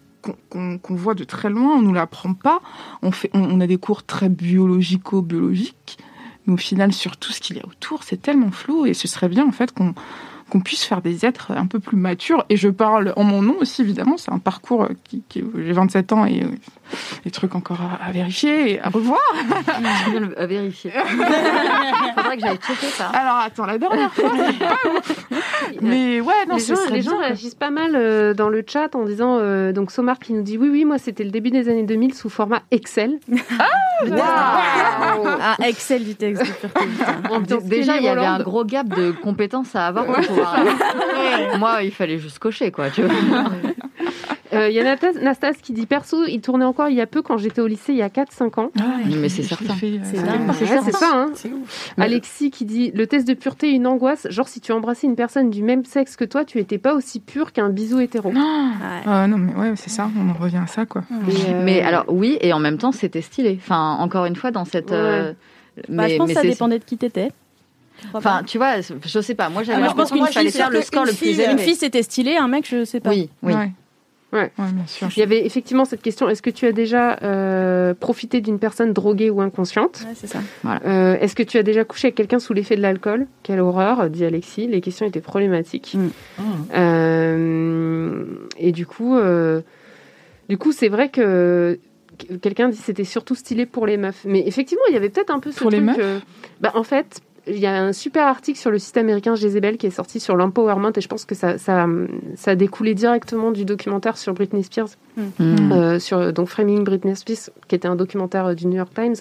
qu'on- 0.50 0.80
voit 0.96 1.14
de 1.16 1.24
très 1.24 1.50
loin, 1.50 1.76
on 1.78 1.82
nous 1.82 1.94
l'apprend 1.94 2.34
pas. 2.34 2.60
On, 3.02 3.12
fait, 3.12 3.30
on 3.34 3.60
a 3.62 3.68
des 3.68 3.78
cours 3.78 4.04
très 4.04 4.30
biologico-biologiques, 4.30 5.98
mais 6.46 6.54
au 6.54 6.58
final, 6.58 6.94
sur 6.94 7.18
tout 7.18 7.32
ce 7.32 7.40
qu'il 7.42 7.58
y 7.58 7.60
a 7.60 7.66
autour, 7.66 8.04
c'est 8.04 8.22
tellement 8.22 8.52
flou 8.52 8.86
et 8.86 8.94
ce 8.94 9.08
serait 9.08 9.30
bien 9.30 9.48
en 9.48 9.52
fait 9.52 9.72
qu'on 9.74 9.94
qu'on 10.50 10.60
puisse 10.60 10.84
faire 10.84 11.02
des 11.02 11.26
êtres 11.26 11.52
un 11.52 11.66
peu 11.66 11.80
plus 11.80 11.98
matures. 11.98 12.46
Et 12.50 12.58
je 12.58 12.70
parle 12.70 13.14
en 13.16 13.24
mon 13.24 13.42
nom 13.42 13.56
aussi, 13.60 13.82
évidemment. 13.82 14.18
C'est 14.18 14.32
un 14.32 14.40
parcours 14.40 14.84
euh, 14.84 14.90
qui, 15.04 15.24
qui 15.28 15.44
j'ai 15.58 15.74
27 15.74 16.14
ans 16.14 16.26
et 16.26 16.44
euh, 16.44 16.48
des 17.24 17.32
trucs 17.32 17.56
encore 17.56 17.82
à, 17.82 18.06
à 18.06 18.12
vérifier 18.12 18.74
et 18.74 18.82
à 18.82 18.90
revoir. 18.90 19.20
à 20.38 20.46
vérifier. 20.46 20.92
Faudrait 22.16 22.38
que 22.38 22.42
j'aille 22.42 22.58
checker 22.58 22.88
ça. 22.88 23.08
Alors 23.08 23.38
attends, 23.38 23.66
la 23.66 23.78
dernière 23.78 24.14
fois, 24.14 24.32
c'est 24.36 24.60
pas 24.60 24.78
ouf. 24.96 25.28
Mais 25.82 26.22
ouais, 26.22 26.46
non, 26.48 26.56
les 26.56 26.64
gens, 26.64 26.76
les 26.92 27.02
gens 27.02 27.18
réagissent 27.18 27.56
pas 27.56 27.72
mal 27.72 27.92
euh, 27.96 28.34
dans 28.34 28.50
le 28.50 28.64
chat 28.66 28.96
en 28.96 29.06
disant 29.06 29.38
euh, 29.40 29.72
donc 29.72 29.92
Somar 29.92 30.20
qui 30.20 30.34
nous 30.34 30.44
dit 30.44 30.58
oui 30.58 30.70
oui 30.70 30.86
moi 30.86 30.98
c'était 30.98 31.24
le 31.24 31.32
début 31.32 31.52
des 31.52 31.70
années 31.70 31.84
2000 31.84 32.14
sous 32.14 32.30
format 32.30 32.62
Excel. 32.72 33.20
Ah, 34.08 35.56
Excel 35.66 36.04
du 36.04 36.16
texte. 36.16 36.44
du 36.44 37.48
texte. 37.48 37.68
Déjà, 37.68 37.98
il 37.98 38.04
y 38.04 38.10
avait 38.10 38.26
un 38.26 38.40
gros 38.40 38.66
gap 38.66 38.88
de 38.88 39.12
compétences 39.12 39.74
à 39.74 39.88
avoir 39.88 40.06
pour 40.06 40.35
pouvoir. 40.36 41.58
Moi, 41.60 41.84
il 41.84 41.92
fallait 41.92 42.18
juste 42.20 42.40
cocher, 42.40 42.72
quoi. 42.72 42.90
Tu 42.90 43.02
vois. 43.04 43.14
Euh, 44.54 44.70
Il 44.70 44.76
y 44.76 44.80
a 44.80 44.84
Nastas, 44.84 45.14
Nastas 45.22 45.54
qui 45.62 45.74
dit 45.74 45.86
perso, 45.88 46.24
il 46.28 46.40
tournait 46.40 46.64
encore 46.66 46.88
il 46.88 46.96
y 46.96 47.02
a 47.02 47.08
peu 47.08 47.22
quand 47.24 47.38
j'étais 47.38 47.60
au 47.62 47.68
lycée 47.68 47.92
il 47.92 47.98
y 47.98 48.04
a 48.04 48.08
4-5 48.10 48.60
ans. 48.62 48.72
mais 49.20 49.28
c'est 49.28 49.42
certain. 49.44 49.76
C'est. 50.04 50.18
Ouais, 50.18 50.92
ça. 50.92 51.12
Hein. 51.14 51.32
Alexis 51.98 52.52
qui 52.52 52.64
dit 52.64 52.92
le 52.94 53.06
test 53.08 53.28
de 53.28 53.34
pureté 53.34 53.72
une 53.72 53.86
angoisse. 53.88 54.28
Genre 54.30 54.48
si 54.48 54.62
tu 54.62 54.72
embrassais 54.72 55.08
une 55.08 55.16
personne 55.16 55.50
du 55.50 55.62
même 55.64 55.84
sexe 55.84 56.16
que 56.16 56.24
toi, 56.24 56.46
tu 56.46 56.60
étais 56.60 56.78
pas 56.78 56.94
aussi 56.94 57.20
pur 57.20 57.52
qu'un 57.52 57.70
bisou 57.70 58.00
hétéro. 58.00 58.30
Ouais. 58.30 58.36
Ah 59.06 59.28
non, 59.28 59.38
mais 59.40 59.54
ouais, 59.56 59.74
c'est 59.76 59.90
ça, 59.90 60.10
on 60.18 60.30
en 60.30 60.34
revient 60.34 60.62
à 60.64 60.68
ça, 60.68 60.86
quoi. 60.86 61.04
Euh, 61.12 61.62
Mais 61.66 61.82
alors 61.82 62.06
oui, 62.08 62.38
et 62.40 62.54
en 62.54 62.60
même 62.60 62.78
temps, 62.78 62.92
c'était 62.94 63.22
stylé. 63.22 63.58
Enfin, 63.62 63.98
encore 64.00 64.26
une 64.26 64.36
fois, 64.36 64.52
dans 64.52 64.64
cette. 64.64 64.92
euh, 64.92 65.34
Bah, 65.90 66.08
je 66.08 66.16
pense 66.18 66.30
que 66.30 66.36
ça 66.36 66.44
dépendait 66.44 66.80
de 66.80 66.86
qui 66.86 66.98
t'étais. 66.98 67.32
Enfin, 68.14 68.44
tu 68.46 68.58
vois, 68.58 68.82
je 68.82 69.20
sais 69.22 69.36
pas. 69.36 69.50
Moi, 69.50 69.64
j'avais 69.64 69.82
Ah, 69.84 69.90
je 69.90 69.94
pense 69.96 70.12
l'impression 70.12 70.16
qu'une 70.18 70.26
qu'il 70.26 70.34
fallait 70.34 70.50
fille, 70.52 70.60
faire 70.60 70.70
le 70.70 70.82
score 70.82 71.04
une 71.04 71.10
le 71.10 71.16
plus 71.16 71.26
fille, 71.26 71.42
élevé. 71.42 71.52
Une 71.54 71.60
fille, 71.60 71.76
c'était 71.76 72.04
stylé, 72.04 72.38
un 72.38 72.48
mec, 72.48 72.68
je 72.70 72.86
sais 72.86 73.00
pas. 73.00 73.10
Oui, 73.12 73.30
oui. 73.44 73.54
Ouais. 73.54 73.72
Ouais. 74.34 74.52
Ouais, 74.58 74.72
bien 74.74 74.86
sûr. 74.88 75.08
Il 75.16 75.20
y 75.20 75.24
avait 75.24 75.46
effectivement 75.46 75.86
cette 75.86 76.02
question 76.02 76.28
est-ce 76.28 76.42
que 76.42 76.50
tu 76.50 76.66
as 76.66 76.74
déjà 76.74 77.18
euh, 77.24 77.94
profité 77.94 78.42
d'une 78.42 78.60
personne 78.60 78.92
droguée 78.92 79.30
ou 79.30 79.40
inconsciente? 79.40 80.04
Ouais, 80.06 80.14
c'est 80.14 80.28
ça. 80.28 80.40
Euh, 80.86 81.18
Est-ce 81.22 81.36
que 81.36 81.44
tu 81.44 81.58
as 81.58 81.64
déjà 81.64 81.86
couché 81.86 82.08
avec 82.08 82.16
quelqu'un 82.16 82.40
sous 82.40 82.52
l'effet 82.52 82.76
de 82.76 82.82
l'alcool? 82.82 83.28
Quelle 83.44 83.62
horreur, 83.62 84.10
dit 84.10 84.26
Alexis. 84.26 84.68
Les 84.68 84.82
questions 84.82 85.06
étaient 85.06 85.22
problématiques. 85.22 85.96
Mm. 85.98 86.10
Euh, 86.76 88.26
et 88.58 88.72
du 88.72 88.86
coup, 88.86 89.16
euh, 89.16 89.62
du 90.50 90.58
coup, 90.58 90.72
c'est 90.72 90.90
vrai 90.90 91.10
que 91.10 91.80
quelqu'un 92.42 92.70
dit 92.70 92.78
c'était 92.78 93.04
surtout 93.04 93.36
stylé 93.36 93.66
pour 93.66 93.86
les 93.88 93.98
meufs. 93.98 94.24
Mais 94.26 94.46
effectivement, 94.46 94.84
il 94.90 94.94
y 94.94 94.98
avait 94.98 95.10
peut-être 95.10 95.32
un 95.34 95.40
peu 95.40 95.52
ce 95.52 95.60
Pour 95.60 95.72
les 95.72 95.82
meufs? 95.82 95.98
euh, 96.00 96.20
bah, 96.62 96.72
en 96.76 96.84
fait, 96.84 97.22
il 97.48 97.60
y 97.60 97.66
a 97.66 97.84
un 97.84 97.94
super 97.94 98.28
article 98.28 98.60
sur 98.60 98.72
le 98.72 98.80
site 98.80 98.98
américain 98.98 99.36
Jezebel 99.36 99.78
qui 99.78 99.88
est 99.88 99.92
sorti 99.92 100.20
sur 100.20 100.36
l'empowerment 100.36 100.92
et 100.96 101.02
je 101.02 101.08
pense 101.08 101.26
que 101.26 101.36
ça, 101.36 101.58
ça, 101.58 101.86
ça 102.36 102.52
a 102.52 102.56
découlé 102.56 102.94
directement 102.94 103.52
du 103.52 103.66
documentaire 103.66 104.18
sur 104.18 104.34
Britney 104.34 104.64
Spears 104.64 104.90
Mm. 105.40 105.72
euh, 105.72 106.00
sur 106.00 106.34
donc 106.34 106.50
Framing 106.50 106.84
Britney 106.84 107.16
Spears, 107.16 107.50
qui 107.68 107.76
était 107.76 107.88
un 107.88 107.96
documentaire 107.96 108.48
euh, 108.48 108.54
du 108.54 108.68
New 108.68 108.76
York 108.76 108.92
Times, 108.94 109.16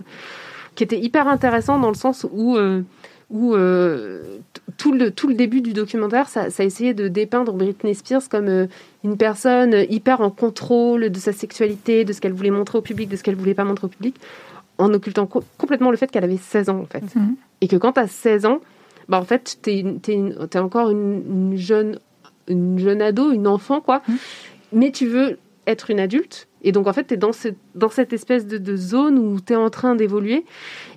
qui 0.74 0.82
était 0.82 0.98
hyper 0.98 1.28
intéressant 1.28 1.78
dans 1.78 1.88
le 1.88 1.94
sens 1.94 2.26
où 2.32 2.56
euh, 2.56 2.82
où 3.30 3.54
euh, 3.54 4.22
tout 4.76 4.92
le 4.92 5.10
tout 5.10 5.28
le 5.28 5.34
début 5.34 5.60
du 5.60 5.72
documentaire, 5.72 6.28
ça, 6.28 6.50
ça 6.50 6.64
essayait 6.64 6.94
de 6.94 7.08
dépeindre 7.08 7.52
Britney 7.52 7.94
Spears 7.94 8.28
comme 8.28 8.48
euh, 8.48 8.66
une 9.04 9.16
personne 9.16 9.84
hyper 9.88 10.20
en 10.20 10.30
contrôle 10.30 11.10
de 11.10 11.18
sa 11.18 11.32
sexualité, 11.32 12.04
de 12.04 12.12
ce 12.12 12.20
qu'elle 12.20 12.32
voulait 12.32 12.50
montrer 12.50 12.78
au 12.78 12.82
public, 12.82 13.08
de 13.08 13.16
ce 13.16 13.22
qu'elle 13.22 13.36
voulait 13.36 13.54
pas 13.54 13.64
montrer 13.64 13.86
au 13.86 13.90
public, 13.90 14.16
en 14.78 14.92
occultant 14.92 15.26
co- 15.26 15.44
complètement 15.58 15.90
le 15.90 15.96
fait 15.96 16.10
qu'elle 16.10 16.24
avait 16.24 16.36
16 16.36 16.68
ans 16.68 16.80
en 16.80 16.86
fait, 16.86 17.04
Mhm. 17.14 17.36
et 17.60 17.68
que 17.68 17.76
quand 17.76 17.92
tu 17.92 18.00
as 18.00 18.08
16 18.08 18.44
ans, 18.46 18.60
bah 19.08 19.18
en 19.20 19.24
fait 19.24 19.58
une- 19.66 20.00
t'es 20.00 20.58
encore 20.58 20.90
une, 20.90 21.22
une 21.52 21.56
jeune 21.56 21.98
une 22.48 22.78
jeune 22.78 23.00
ado, 23.00 23.32
une 23.32 23.46
enfant 23.46 23.80
quoi, 23.80 24.02
mais 24.72 24.90
tu 24.90 25.06
veux 25.06 25.38
être 25.66 25.90
une 25.90 25.98
adulte. 26.00 26.46
Et 26.66 26.72
donc, 26.72 26.86
en 26.86 26.92
fait, 26.94 27.06
tu 27.06 27.14
es 27.14 27.16
dans, 27.18 27.32
ce- 27.32 27.48
dans 27.74 27.88
cette 27.90 28.12
espèce 28.12 28.46
de, 28.46 28.56
de 28.58 28.76
zone 28.76 29.18
où 29.18 29.38
tu 29.40 29.52
es 29.54 29.56
en 29.56 29.68
train 29.70 29.94
d'évoluer. 29.94 30.44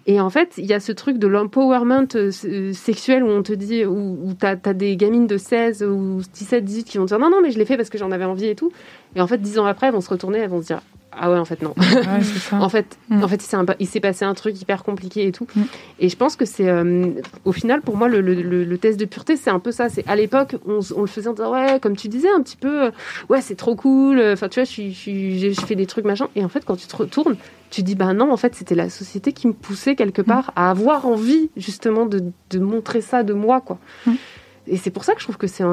Et 0.07 0.19
en 0.21 0.29
fait, 0.29 0.53
il 0.57 0.65
y 0.65 0.73
a 0.73 0.79
ce 0.81 0.91
truc 0.93 1.17
de 1.19 1.27
l'empowerment 1.27 2.07
euh, 2.15 2.31
euh, 2.45 2.73
sexuel 2.73 3.23
où 3.23 3.27
on 3.27 3.43
te 3.43 3.51
dit, 3.53 3.85
où, 3.85 4.17
où 4.25 4.33
tu 4.37 4.45
as, 4.45 4.55
des 4.73 4.95
gamines 4.97 5.27
de 5.27 5.37
16 5.37 5.83
ou 5.83 6.21
17, 6.33 6.63
18 6.65 6.83
qui 6.85 6.97
vont 6.97 7.05
te 7.05 7.09
dire 7.09 7.19
non, 7.19 7.29
non, 7.29 7.41
mais 7.41 7.51
je 7.51 7.57
l'ai 7.59 7.65
fait 7.65 7.75
parce 7.77 7.89
que 7.89 7.97
j'en 7.97 8.11
avais 8.11 8.25
envie 8.25 8.47
et 8.47 8.55
tout. 8.55 8.71
Et 9.15 9.21
en 9.21 9.27
fait, 9.27 9.37
10 9.41 9.57
ans 9.59 9.65
après, 9.65 9.87
elles 9.87 9.93
vont 9.93 10.01
se 10.01 10.09
retourner, 10.09 10.39
elles 10.39 10.49
vont 10.49 10.61
se 10.61 10.67
dire 10.67 10.81
ah 11.19 11.31
ouais, 11.31 11.37
en 11.39 11.45
fait, 11.45 11.61
non. 11.61 11.73
Ouais, 11.77 11.83
c'est 12.21 12.39
ça. 12.49 12.57
En 12.61 12.69
fait, 12.69 12.97
Mm. 13.09 13.23
en 13.23 13.27
fait, 13.27 13.43
il 13.79 13.87
s'est 13.87 13.99
passé 13.99 14.25
un 14.25 14.33
truc 14.33 14.61
hyper 14.61 14.83
compliqué 14.83 15.27
et 15.27 15.31
tout. 15.31 15.47
Mm. 15.55 15.61
Et 15.99 16.09
je 16.09 16.15
pense 16.17 16.35
que 16.35 16.45
c'est, 16.45 16.67
euh, 16.69 17.07
au 17.45 17.51
final, 17.51 17.81
pour 17.81 17.95
moi, 17.97 18.07
le, 18.07 18.21
le- 18.21 18.33
le- 18.41 18.63
le 18.63 18.77
test 18.77 18.99
de 18.99 19.05
pureté, 19.05 19.35
c'est 19.37 19.49
un 19.49 19.59
peu 19.59 19.71
ça. 19.71 19.89
C'est 19.89 20.07
à 20.07 20.15
l'époque, 20.15 20.55
on, 20.67 20.79
le 21.01 21.07
faisait 21.07 21.27
en 21.29 21.33
disant 21.33 21.51
ouais, 21.53 21.79
comme 21.81 21.95
tu 21.95 22.07
disais, 22.07 22.29
un 22.29 22.41
petit 22.41 22.57
peu, 22.57 22.83
euh, 22.85 22.91
ouais, 23.29 23.41
c'est 23.41 23.55
trop 23.55 23.75
cool. 23.75 24.19
Enfin, 24.33 24.49
tu 24.49 24.59
vois, 24.59 24.65
je 24.65 25.65
fais 25.65 25.75
des 25.75 25.85
trucs 25.85 26.05
machin. 26.05 26.27
Et 26.35 26.43
en 26.43 26.49
fait, 26.49 26.63
quand 26.65 26.75
tu 26.75 26.87
te 26.87 26.95
retournes, 26.95 27.35
tu 27.69 27.83
dis 27.83 27.95
bah 27.95 28.13
non, 28.13 28.31
en 28.31 28.37
fait, 28.37 28.55
c'était 28.55 28.75
la 28.75 28.89
société 28.89 29.33
qui 29.33 29.47
me 29.47 29.53
poussait 29.53 29.95
quelque 29.95 30.21
part 30.21 30.51
à 30.55 30.69
avoir 30.69 31.05
envie 31.05 31.49
justement 31.57 32.05
de, 32.05 32.23
de 32.49 32.59
montrer 32.59 33.01
ça 33.01 33.23
de 33.23 33.33
moi, 33.33 33.59
quoi. 33.61 33.77
Mm. 34.05 34.11
Et 34.69 34.75
c'est 34.77 34.89
pour 34.91 35.05
ça 35.05 35.13
que 35.13 35.19
je 35.19 35.25
trouve 35.25 35.37
que 35.37 35.47
c'est, 35.47 35.63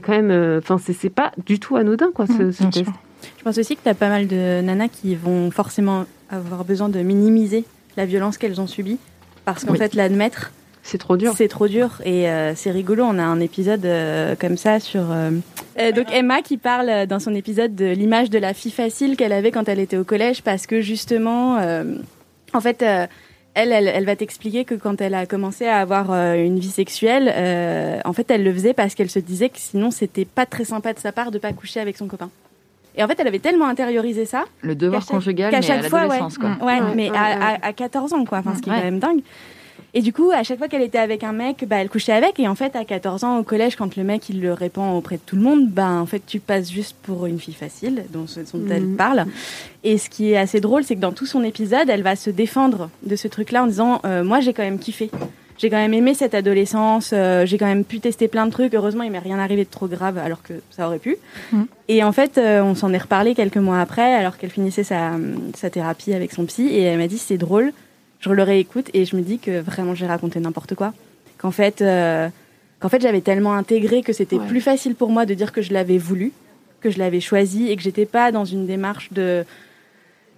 quand 0.00 0.12
même, 0.12 0.30
euh, 0.32 0.58
enfin, 0.58 0.76
c'est, 0.78 1.10
pas 1.10 1.30
du 1.46 1.60
tout 1.60 1.76
anodin, 1.76 2.10
quoi, 2.12 2.26
ce, 2.26 2.32
Mm, 2.32 2.52
test. 2.70 2.72
sûr. 2.84 2.92
Je 3.38 3.42
pense 3.44 3.58
aussi 3.58 3.76
que 3.76 3.82
tu 3.82 3.88
as 3.88 3.94
pas 3.94 4.08
mal 4.08 4.26
de 4.26 4.60
nanas 4.62 4.88
qui 4.88 5.14
vont 5.14 5.50
forcément 5.50 6.04
avoir 6.30 6.64
besoin 6.64 6.88
de 6.88 7.00
minimiser 7.00 7.64
la 7.96 8.06
violence 8.06 8.38
qu'elles 8.38 8.60
ont 8.60 8.66
subie. 8.66 8.98
Parce 9.44 9.64
qu'en 9.64 9.72
Oui. 9.72 9.78
fait, 9.78 9.94
l'admettre, 9.94 10.52
C'est 10.82 10.98
trop 10.98 11.16
dur. 11.16 11.34
c'est 11.36 11.48
trop 11.48 11.68
dur. 11.68 12.00
Et 12.04 12.28
euh, 12.28 12.54
c'est 12.54 12.70
rigolo, 12.70 13.04
on 13.04 13.18
a 13.18 13.22
un 13.24 13.40
épisode 13.40 13.84
euh, 13.84 14.34
comme 14.38 14.56
ça 14.56 14.80
sur... 14.80 15.02
euh, 15.10 15.30
donc 15.94 16.06
Emma 16.12 16.42
qui 16.42 16.56
parle 16.58 17.06
dans 17.06 17.18
son 17.18 17.34
épisode 17.34 17.74
de 17.74 17.86
l'image 17.86 18.30
de 18.30 18.38
la 18.38 18.54
fille 18.54 18.70
facile 18.72 19.16
qu'elle 19.16 19.32
avait 19.32 19.50
quand 19.50 19.68
elle 19.68 19.78
était 19.80 19.96
au 19.96 20.04
collège. 20.04 20.42
Parce 20.42 20.66
que 20.66 20.80
justement, 20.80 21.58
en 22.52 22.60
fait... 22.60 22.82
elle, 22.82 23.70
elle, 23.72 23.86
elle 23.88 24.06
va 24.06 24.16
t'expliquer 24.16 24.64
que 24.64 24.74
quand 24.74 25.00
elle 25.02 25.12
a 25.14 25.26
commencé 25.26 25.66
à 25.66 25.78
avoir 25.80 26.12
une 26.34 26.58
vie 26.58 26.70
sexuelle, 26.70 27.28
en 28.04 28.12
fait, 28.14 28.30
elle 28.30 28.44
le 28.44 28.52
faisait 28.54 28.72
parce 28.74 28.94
qu'elle 28.94 29.10
se 29.10 29.18
disait 29.18 29.48
que 29.50 29.58
sinon, 29.58 29.90
c'était 29.90 30.24
pas 30.24 30.46
très 30.46 30.64
sympa 30.64 30.92
de 30.94 30.98
sa 30.98 31.12
part 31.12 31.30
de 31.30 31.38
pas 31.38 31.52
coucher 31.52 31.80
avec 31.80 31.96
son 31.98 32.06
copain. 32.06 32.30
Et 32.96 33.02
en 33.02 33.08
fait, 33.08 33.18
elle 33.18 33.28
avait 33.28 33.38
tellement 33.38 33.66
intériorisé 33.68 34.26
ça 34.26 34.44
Le 34.62 34.74
devoir 34.74 35.00
Qu'à 35.02 35.06
chaque- 35.08 35.14
conjugal, 35.16 35.50
qu'à 35.50 35.60
mais 35.60 35.66
chaque 35.66 35.84
à 35.84 35.88
fois, 35.88 36.00
l'adolescence, 36.02 36.38
quoi. 36.38 36.50
Ouais, 36.60 36.80
Ouais, 36.80 36.94
mais 36.94 37.10
ouais, 37.10 37.16
à, 37.16 37.38
ouais. 37.38 37.58
à- 37.62 37.66
à 37.68 37.72
14 37.72 38.12
ans, 38.12 38.24
quoi. 38.24 38.38
Enfin, 38.38 38.54
ce 38.54 38.60
qui 38.62 38.68
est 38.68 38.72
Ouais. 38.72 38.78
quand 38.78 38.84
même 38.84 38.98
dingue. 38.98 39.20
Et 39.94 40.00
du 40.00 40.12
coup, 40.14 40.30
à 40.30 40.42
chaque 40.42 40.56
fois 40.56 40.68
qu'elle 40.68 40.80
était 40.82 40.96
avec 40.98 41.22
un 41.22 41.32
mec, 41.32 41.66
bah, 41.68 41.76
elle 41.76 41.90
couchait 41.90 42.12
avec. 42.12 42.40
Et 42.40 42.48
en 42.48 42.54
fait, 42.54 42.74
à 42.76 42.84
14 42.86 43.24
ans, 43.24 43.38
au 43.38 43.42
collège, 43.42 43.76
quand 43.76 43.94
le 43.96 44.04
mec, 44.04 44.26
il 44.30 44.40
le 44.40 44.54
répand 44.54 44.96
auprès 44.96 45.16
de 45.16 45.20
tout 45.24 45.36
le 45.36 45.42
monde, 45.42 45.68
bah, 45.68 45.88
en 45.90 46.06
fait, 46.06 46.22
tu 46.26 46.40
passes 46.40 46.70
juste 46.70 46.96
pour 47.02 47.26
une 47.26 47.38
fille 47.38 47.52
facile, 47.52 48.04
dont, 48.10 48.26
ce- 48.26 48.40
dont 48.40 48.64
elle 48.70 48.86
Mhm. 48.86 48.96
parle. 48.96 49.26
Et 49.84 49.98
ce 49.98 50.08
qui 50.08 50.30
est 50.32 50.36
assez 50.38 50.60
drôle, 50.60 50.82
c'est 50.84 50.94
que 50.94 51.00
dans 51.00 51.12
tout 51.12 51.26
son 51.26 51.42
épisode, 51.44 51.90
elle 51.90 52.02
va 52.02 52.16
se 52.16 52.30
défendre 52.30 52.88
de 53.04 53.16
ce 53.16 53.28
truc-là 53.28 53.64
en 53.64 53.66
disant, 53.66 54.00
euh, 54.06 54.24
moi, 54.24 54.40
j'ai 54.40 54.54
quand 54.54 54.62
même 54.62 54.78
kiffé. 54.78 55.10
J'ai 55.62 55.70
quand 55.70 55.76
même 55.76 55.94
aimé 55.94 56.12
cette 56.12 56.34
adolescence, 56.34 57.10
euh, 57.12 57.46
j'ai 57.46 57.56
quand 57.56 57.66
même 57.66 57.84
pu 57.84 58.00
tester 58.00 58.26
plein 58.26 58.46
de 58.46 58.50
trucs. 58.50 58.74
Heureusement, 58.74 59.04
il 59.04 59.12
m'est 59.12 59.20
rien 59.20 59.38
arrivé 59.38 59.62
de 59.64 59.70
trop 59.70 59.86
grave, 59.86 60.18
alors 60.18 60.42
que 60.42 60.54
ça 60.70 60.88
aurait 60.88 60.98
pu. 60.98 61.16
Mhm. 61.52 61.66
Et 61.86 62.02
en 62.02 62.10
fait, 62.10 62.36
euh, 62.36 62.64
on 62.64 62.74
s'en 62.74 62.92
est 62.92 62.98
reparlé 62.98 63.36
quelques 63.36 63.58
mois 63.58 63.80
après, 63.80 64.12
alors 64.12 64.38
qu'elle 64.38 64.50
finissait 64.50 64.82
sa, 64.82 65.12
sa 65.54 65.70
thérapie 65.70 66.14
avec 66.14 66.32
son 66.32 66.46
psy, 66.46 66.66
et 66.66 66.82
elle 66.82 66.98
m'a 66.98 67.06
dit 67.06 67.16
c'est 67.16 67.38
drôle. 67.38 67.72
Je 68.18 68.30
le 68.30 68.42
réécoute 68.42 68.90
et 68.92 69.04
je 69.04 69.14
me 69.14 69.22
dis 69.22 69.38
que 69.38 69.60
vraiment 69.60 69.94
j'ai 69.94 70.06
raconté 70.06 70.40
n'importe 70.40 70.74
quoi. 70.74 70.94
Qu'en 71.38 71.52
fait, 71.52 71.80
euh, 71.80 72.28
qu'en 72.80 72.88
fait 72.88 73.00
j'avais 73.00 73.20
tellement 73.20 73.54
intégré 73.54 74.02
que 74.02 74.12
c'était 74.12 74.36
Ouais. 74.38 74.46
plus 74.48 74.60
facile 74.60 74.96
pour 74.96 75.10
moi 75.10 75.26
de 75.26 75.34
dire 75.34 75.52
que 75.52 75.62
je 75.62 75.72
l'avais 75.72 75.98
voulu, 75.98 76.32
que 76.80 76.90
je 76.90 76.98
l'avais 76.98 77.20
choisi 77.20 77.70
et 77.70 77.76
que 77.76 77.82
j'étais 77.82 78.06
pas 78.06 78.32
dans 78.32 78.44
une 78.44 78.66
démarche 78.66 79.12
de 79.12 79.44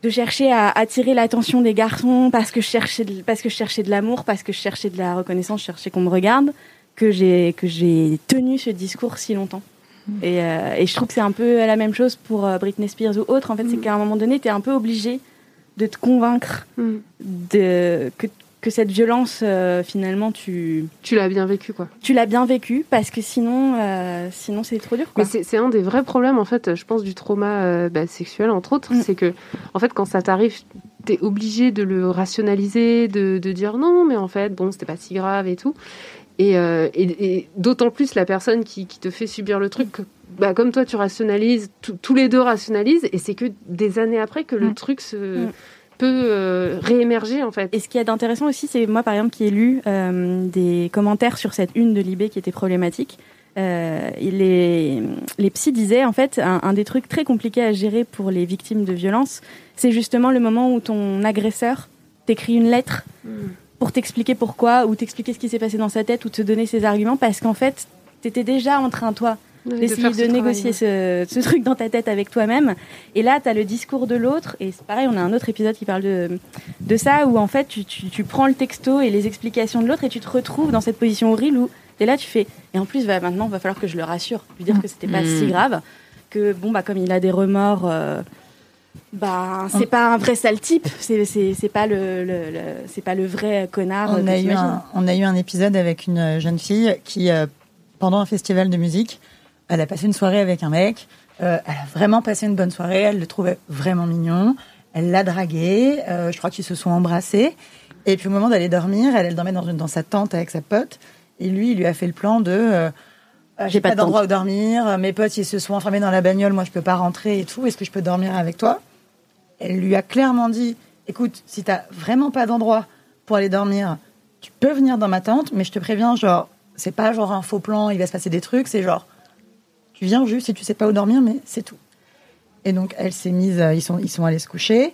de 0.05 0.11
chercher 0.11 0.53
à 0.53 0.69
attirer 0.69 1.15
l'attention 1.15 1.63
des 1.63 1.73
garçons 1.73 2.29
parce 2.31 2.51
que 2.51 2.61
je 2.61 2.67
cherchais 2.67 3.05
de, 3.05 3.23
parce 3.23 3.41
que 3.41 3.49
je 3.49 3.55
cherchais 3.55 3.83
de 3.83 3.91
l'amour, 3.91 4.25
parce 4.25 4.43
que 4.43 4.53
je 4.53 4.59
cherchais 4.59 4.91
de 4.91 4.99
la 4.99 5.15
reconnaissance, 5.15 5.61
je 5.61 5.67
cherchais 5.67 5.91
qu'on 5.91 6.03
me 6.03 6.11
regarde, 6.11 6.53
que 6.95 7.11
j'ai 7.11 7.55
que 7.57 7.67
j'ai 7.67 8.21
tenu 8.29 8.59
ce 8.59 8.71
discours 8.71 9.17
si 9.19 9.33
longtemps. 9.35 9.63
Et, 10.23 10.43
euh, 10.43 10.75
et 10.77 10.87
je 10.87 10.95
trouve 10.95 11.09
que 11.09 11.15
c'est 11.15 11.23
un 11.23 11.33
peu 11.33 11.57
la 11.57 11.77
même 11.77 11.95
chose 11.95 12.17
pour 12.17 12.45
euh, 12.45 12.59
Britney 12.59 12.89
Spears 12.91 13.17
ou 13.17 13.25
autre. 13.27 13.51
En 13.51 13.57
fait, 13.57 13.67
c'est 13.71 13.79
qu'à 13.79 13.95
un 13.95 13.99
moment 13.99 14.17
donné, 14.17 14.39
tu 14.39 14.49
es 14.49 14.51
un 14.51 14.61
peu 14.61 14.73
obligé 14.73 15.19
de 15.79 15.87
te 15.87 15.97
convaincre 15.97 16.67
Mm. 16.77 16.97
de, 17.21 18.11
que, 18.19 18.27
que 18.65 18.71
cette 18.71 18.91
violence, 18.91 19.41
euh, 19.43 19.83
finalement, 19.83 20.33
tu, 20.33 20.87
Tu 21.03 21.17
l'as 21.17 21.29
bien 21.29 21.45
vécu, 21.45 21.75
quoi. 21.75 21.87
tu 22.01 22.15
l'as 22.15 22.25
bien 22.25 22.47
vécue 22.47 22.87
parce 22.89 23.11
que 23.11 23.21
sinon, 23.21 23.75
euh, 23.79 24.29
sinon 24.33 24.63
c'est 24.63 24.79
trop 24.79 24.97
dur. 24.97 25.13
Quoi. 25.13 25.25
Mais 25.35 25.43
c'est 25.45 25.57
un 25.59 25.69
des 25.69 25.83
vrais 25.83 26.03
problèmes, 26.03 26.39
en 26.39 26.47
fait, 26.47 26.75
je 26.75 26.85
pense, 26.87 27.03
du 27.03 27.15
trauma 27.15 27.63
euh, 27.65 27.89
bah, 27.91 28.07
sexuel, 28.07 28.49
entre 28.51 28.73
autres. 28.73 28.95
Mm. 28.95 29.03
C'est 29.03 29.15
que, 29.15 29.35
en 29.75 29.79
fait, 29.79 29.93
quand 29.93 30.07
ça 30.07 30.23
t'arrive, 30.23 30.57
t'es 31.05 31.19
obligé 31.21 31.73
de 31.73 31.83
le 31.83 32.09
rationaliser, 32.09 33.07
de, 33.07 33.37
de 33.39 33.53
dire 33.53 33.77
non, 33.77 34.07
mais 34.07 34.17
en 34.17 34.29
fait, 34.29 34.55
bon, 34.55 34.73
c'était 34.73 34.87
pas 34.87 34.97
si 34.97 35.13
grave 35.13 35.47
et 35.47 35.57
tout. 35.57 35.75
Et, 36.39 36.57
euh, 36.57 36.89
et, 36.95 37.37
et 37.37 37.49
d'autant 37.59 37.91
plus 37.91 38.15
la 38.15 38.25
personne 38.25 38.65
qui, 38.65 38.87
qui 38.87 38.99
te 38.99 39.11
fait 39.11 39.27
subir 39.27 39.61
le 39.61 39.69
truc, 39.69 39.89
bah, 40.39 40.55
comme 40.55 40.73
toi, 40.73 40.87
tu 40.87 40.97
rationalises, 40.97 41.71
tous 42.03 42.15
les 42.15 42.29
deux 42.31 42.41
rationalisent, 42.41 43.07
et 43.13 43.19
c'est 43.19 43.35
que 43.35 43.45
des 43.67 43.99
années 43.99 44.19
après 44.19 44.45
que 44.45 44.57
le 44.57 44.71
Mm. 44.71 44.75
truc 44.75 45.01
se, 45.03 45.45
Mm. 45.45 45.53
Peut 46.05 46.25
euh, 46.27 46.79
réémerger, 46.83 47.43
en 47.43 47.51
fait. 47.51 47.69
Et 47.73 47.81
ce 47.81 47.89
qui 47.89 47.99
est 47.99 48.09
intéressant 48.09 48.47
aussi, 48.47 48.67
c'est 48.67 48.87
moi, 48.87 49.03
par 49.03 49.15
exemple, 49.15 49.31
qui 49.31 49.45
ai 49.45 49.51
lu 49.51 49.81
euh, 49.87 50.47
des 50.47 50.91
commentaires 50.93 51.39
sur 51.39 51.55
cette 51.55 51.71
une 51.75 51.95
de 51.95 52.01
Libé 52.01 52.29
qui 52.29 52.39
était 52.39 52.53
problématique. 52.53 53.19
Euh, 53.57 54.11
les, 54.21 55.03
les 55.39 55.51
psys 55.51 55.73
disaient, 55.73 56.05
en 56.05 56.13
fait, 56.13 56.39
un, 56.39 56.61
un 56.63 56.73
des 56.73 56.85
trucs 56.85 57.09
très 57.09 57.25
compliqués 57.25 57.63
à 57.63 57.73
gérer 57.73 58.05
pour 58.05 58.31
les 58.31 58.45
victimes 58.45 58.85
de 58.85 58.93
violences, 58.93 59.41
c'est 59.77 59.93
justement 59.93 60.31
le 60.31 60.41
moment 60.41 60.75
où 60.75 60.81
ton 60.81 61.25
agresseur 61.25 61.89
t'écrit 62.27 62.55
une 62.55 62.69
lettre 62.69 63.05
pour 63.79 63.93
t'expliquer 63.93 64.35
pourquoi, 64.35 64.87
ou 64.87 64.95
t'expliquer 64.97 65.33
ce 65.33 65.39
qui 65.39 65.49
s'est 65.49 65.59
passé 65.59 65.79
dans 65.79 65.89
sa 65.89 66.05
tête, 66.05 66.25
ou 66.25 66.31
te 66.31 66.43
donner 66.43 66.67
ses 66.67 66.85
arguments, 66.85 67.17
parce 67.17 67.41
qu'en 67.41 67.55
fait, 67.55 67.87
t'étais 68.23 68.45
déjà 68.45 68.81
en 68.81 68.91
train, 68.91 69.13
toi, 69.13 69.37
Ouais, 69.67 69.79
d'essayer 69.79 70.11
de, 70.11 70.25
négocier 70.33 70.73
ce, 70.75 71.25
ce 71.29 71.41
truc 71.41 71.63
dans 71.63 71.75
ta 71.75 71.89
tête 71.89 72.07
avec 72.09 72.31
toi-même. 72.31 72.75
Et 73.15 73.23
là, 73.23 73.41
tu 73.43 73.49
as 73.49 73.55
le 73.55 73.65
discours 73.65 74.07
de 74.07 74.15
l'autre. 74.15 74.57
Et 74.61 74.73
c'est 74.73 74.85
pareil, 74.87 75.09
on 75.11 75.17
a 75.17 75.21
un 75.21 75.33
autre 75.33 75.49
épisode 75.49 75.75
qui 75.75 75.85
parle 75.87 76.03
de, 76.03 76.39
de 76.81 76.97
ça, 76.97 77.27
où 77.27 77.39
en 77.39 77.47
fait, 77.47 77.67
tu, 77.67 77.85
tu, 77.85 78.11
tu 78.11 78.25
prends 78.25 78.47
le 78.47 78.53
texto 78.55 79.01
et 79.01 79.09
les 79.11 79.27
explications 79.27 79.81
de 79.83 79.87
l'autre 79.89 80.05
et 80.05 80.09
tu 80.11 80.21
te 80.21 80.29
retrouves 80.29 80.71
dans 80.71 80.83
cette 80.83 80.99
position 80.99 81.33
horrible 81.33 81.57
où 81.59 81.71
tu 81.97 82.03
es 82.03 82.07
là, 82.07 82.17
tu 82.19 82.27
fais. 82.27 82.47
Et 82.75 82.79
en 82.79 82.85
plus, 82.85 83.07
va, 83.07 83.21
maintenant, 83.21 83.47
il 83.47 83.51
va 83.53 83.59
falloir 83.59 83.81
que 83.81 83.87
je 83.87 83.97
le 83.97 84.05
rassure, 84.05 84.45
lui 84.59 84.65
dire 84.67 84.79
que 84.83 84.87
c'était 84.89 85.09
pas 85.09 85.23
Mm. 85.23 85.39
si 85.39 85.47
grave. 85.47 85.81
que 86.31 86.53
bon 86.53 86.71
bah 86.73 86.83
comme 86.83 86.99
il 86.99 87.11
a 87.13 87.21
des 87.21 87.31
remords, 87.31 87.83
euh, 87.89 88.21
bah 89.13 89.67
c'est 89.71 89.87
pas 89.87 90.13
un 90.15 90.19
vrai 90.19 90.35
sale 90.35 90.61
type. 90.61 90.89
C'est 90.99 91.69
pas 91.73 91.87
le, 91.87 92.25
le, 92.25 92.51
le- 92.51 92.61
c'est 92.89 93.03
pas 93.03 93.15
le 93.15 93.27
vrai 93.27 93.69
connard. 93.71 94.17
On 94.19 94.27
a, 94.27 94.39
eu 94.39 94.51
un, 94.51 94.83
on 94.95 95.07
a 95.07 95.15
eu 95.15 95.23
un 95.23 95.35
épisode 95.37 95.77
avec 95.77 96.07
une 96.07 96.41
jeune 96.41 96.59
fille 96.59 96.97
qui, 97.05 97.31
euh, 97.31 97.47
pendant 97.99 98.19
un 98.19 98.27
festival 98.27 98.69
de 98.71 98.77
musique, 98.77 99.21
elle 99.69 99.81
a 99.81 99.87
passé 99.87 100.07
une 100.07 100.13
soirée 100.13 100.41
avec 100.41 100.63
un 100.63 100.71
mec. 100.71 101.09
euh, 101.41 101.59
elle 101.67 101.75
a 101.75 101.87
vraiment 101.93 102.23
passé 102.23 102.47
une 102.47 102.55
bonne 102.55 102.71
soirée. 102.71 103.03
Elle 103.03 103.19
le 103.19 103.27
trouvait 103.27 103.59
vraiment 103.69 104.07
mignon. 104.07 104.57
Elle 104.93 105.11
l'a 105.11 105.25
dragué. 105.25 106.03
euh, 106.09 106.31
je 106.33 106.39
crois 106.39 106.51
qu'ils 106.51 106.65
se 106.65 106.75
sont 106.75 106.91
embrassés. 106.91 107.57
Et 108.07 108.17
puis 108.17 108.29
au 108.29 108.31
moment 108.31 108.49
d'aller 108.49 108.69
dormir, 108.69 109.17
elle, 109.17 109.27
elle 109.27 109.35
dormait 109.35 109.53
dans, 109.53 109.63
une, 109.67 109.77
dans 109.77 109.87
sa 109.87 110.03
tente 110.03 110.35
avec 110.35 110.51
sa 110.51 110.61
pote. 110.61 110.99
Et 111.41 111.49
lui, 111.49 111.73
il 111.73 111.79
lui 111.79 111.87
a 111.87 111.95
fait 111.95 112.07
le 112.07 112.13
plan 112.13 112.41
de 112.41 112.51
euh, 112.53 112.91
euh, 113.61 113.69
j'ai 113.69 113.81
pas 113.81 113.91
pas, 113.91 113.95
de 113.95 114.01
d'endroit 114.01 114.25
où 114.25 114.27
dormir. 114.27 114.99
Mes 114.99 115.13
potes, 115.13 115.37
ils 115.37 115.45
se 115.45 115.59
sont 115.59 115.75
enfermés 115.75 116.01
dans 116.01 116.11
la 116.11 116.21
bagnole. 116.21 116.53
Moi, 116.53 116.65
je 116.65 116.71
peux 116.71 116.83
pas 116.83 116.97
rentrer 116.97 117.41
et 117.41 117.45
tout. 117.45 117.67
Est-ce 117.67 117.77
que 117.77 117.85
je 117.85 117.91
peux 117.91 118.03
dormir 118.03 118.37
avec 118.37 118.57
toi? 118.57 118.81
Elle 119.59 119.79
lui 119.79 119.95
a 119.95 120.03
clairement 120.03 120.49
dit 120.49 120.77
écoute, 121.07 121.43
si 121.47 121.65
t'as 121.65 121.83
vraiment 121.91 122.31
pas 122.31 122.47
d'endroit 122.47 122.87
pour 123.27 123.37
aller 123.37 123.49
dormir, 123.49 123.99
tu 124.41 124.51
peux 124.61 124.73
venir 124.73 124.99
dans 124.99 125.09
ma 125.09 125.21
tente, 125.21 125.53
mais 125.53 125.65
je 125.65 125.73
te 125.73 125.79
préviens, 125.79 126.17
genre, 126.17 126.49
c'est 126.77 126.95
pas 126.95 127.13
genre 127.13 127.33
un 127.33 127.43
faux 127.43 127.59
plan, 127.59 127.91
il 127.91 127.99
va 127.99 128.07
se 128.07 128.13
passer 128.13 128.31
des 128.31 128.41
trucs, 128.41 128.69
c'est 128.69 128.83
genre, 128.83 129.07
tu 130.05 130.09
viens 130.09 130.27
juste 130.27 130.51
et 130.51 130.53
tu 130.53 130.65
sais 130.65 130.75
pas 130.75 130.87
où 130.87 130.93
dormir, 130.93 131.23
mais 131.23 131.37
c'est 131.47 131.63
tout. 131.63 131.79
Et 132.67 132.73
donc, 132.73 132.95
elle 132.99 133.15
s'est 133.15 133.31
mise, 133.31 133.59
euh, 133.59 133.73
ils 133.73 133.81
sont, 133.81 133.99
ils 133.99 134.11
sont 134.11 134.27
allés 134.27 134.39
se 134.39 134.49
coucher. 134.49 134.93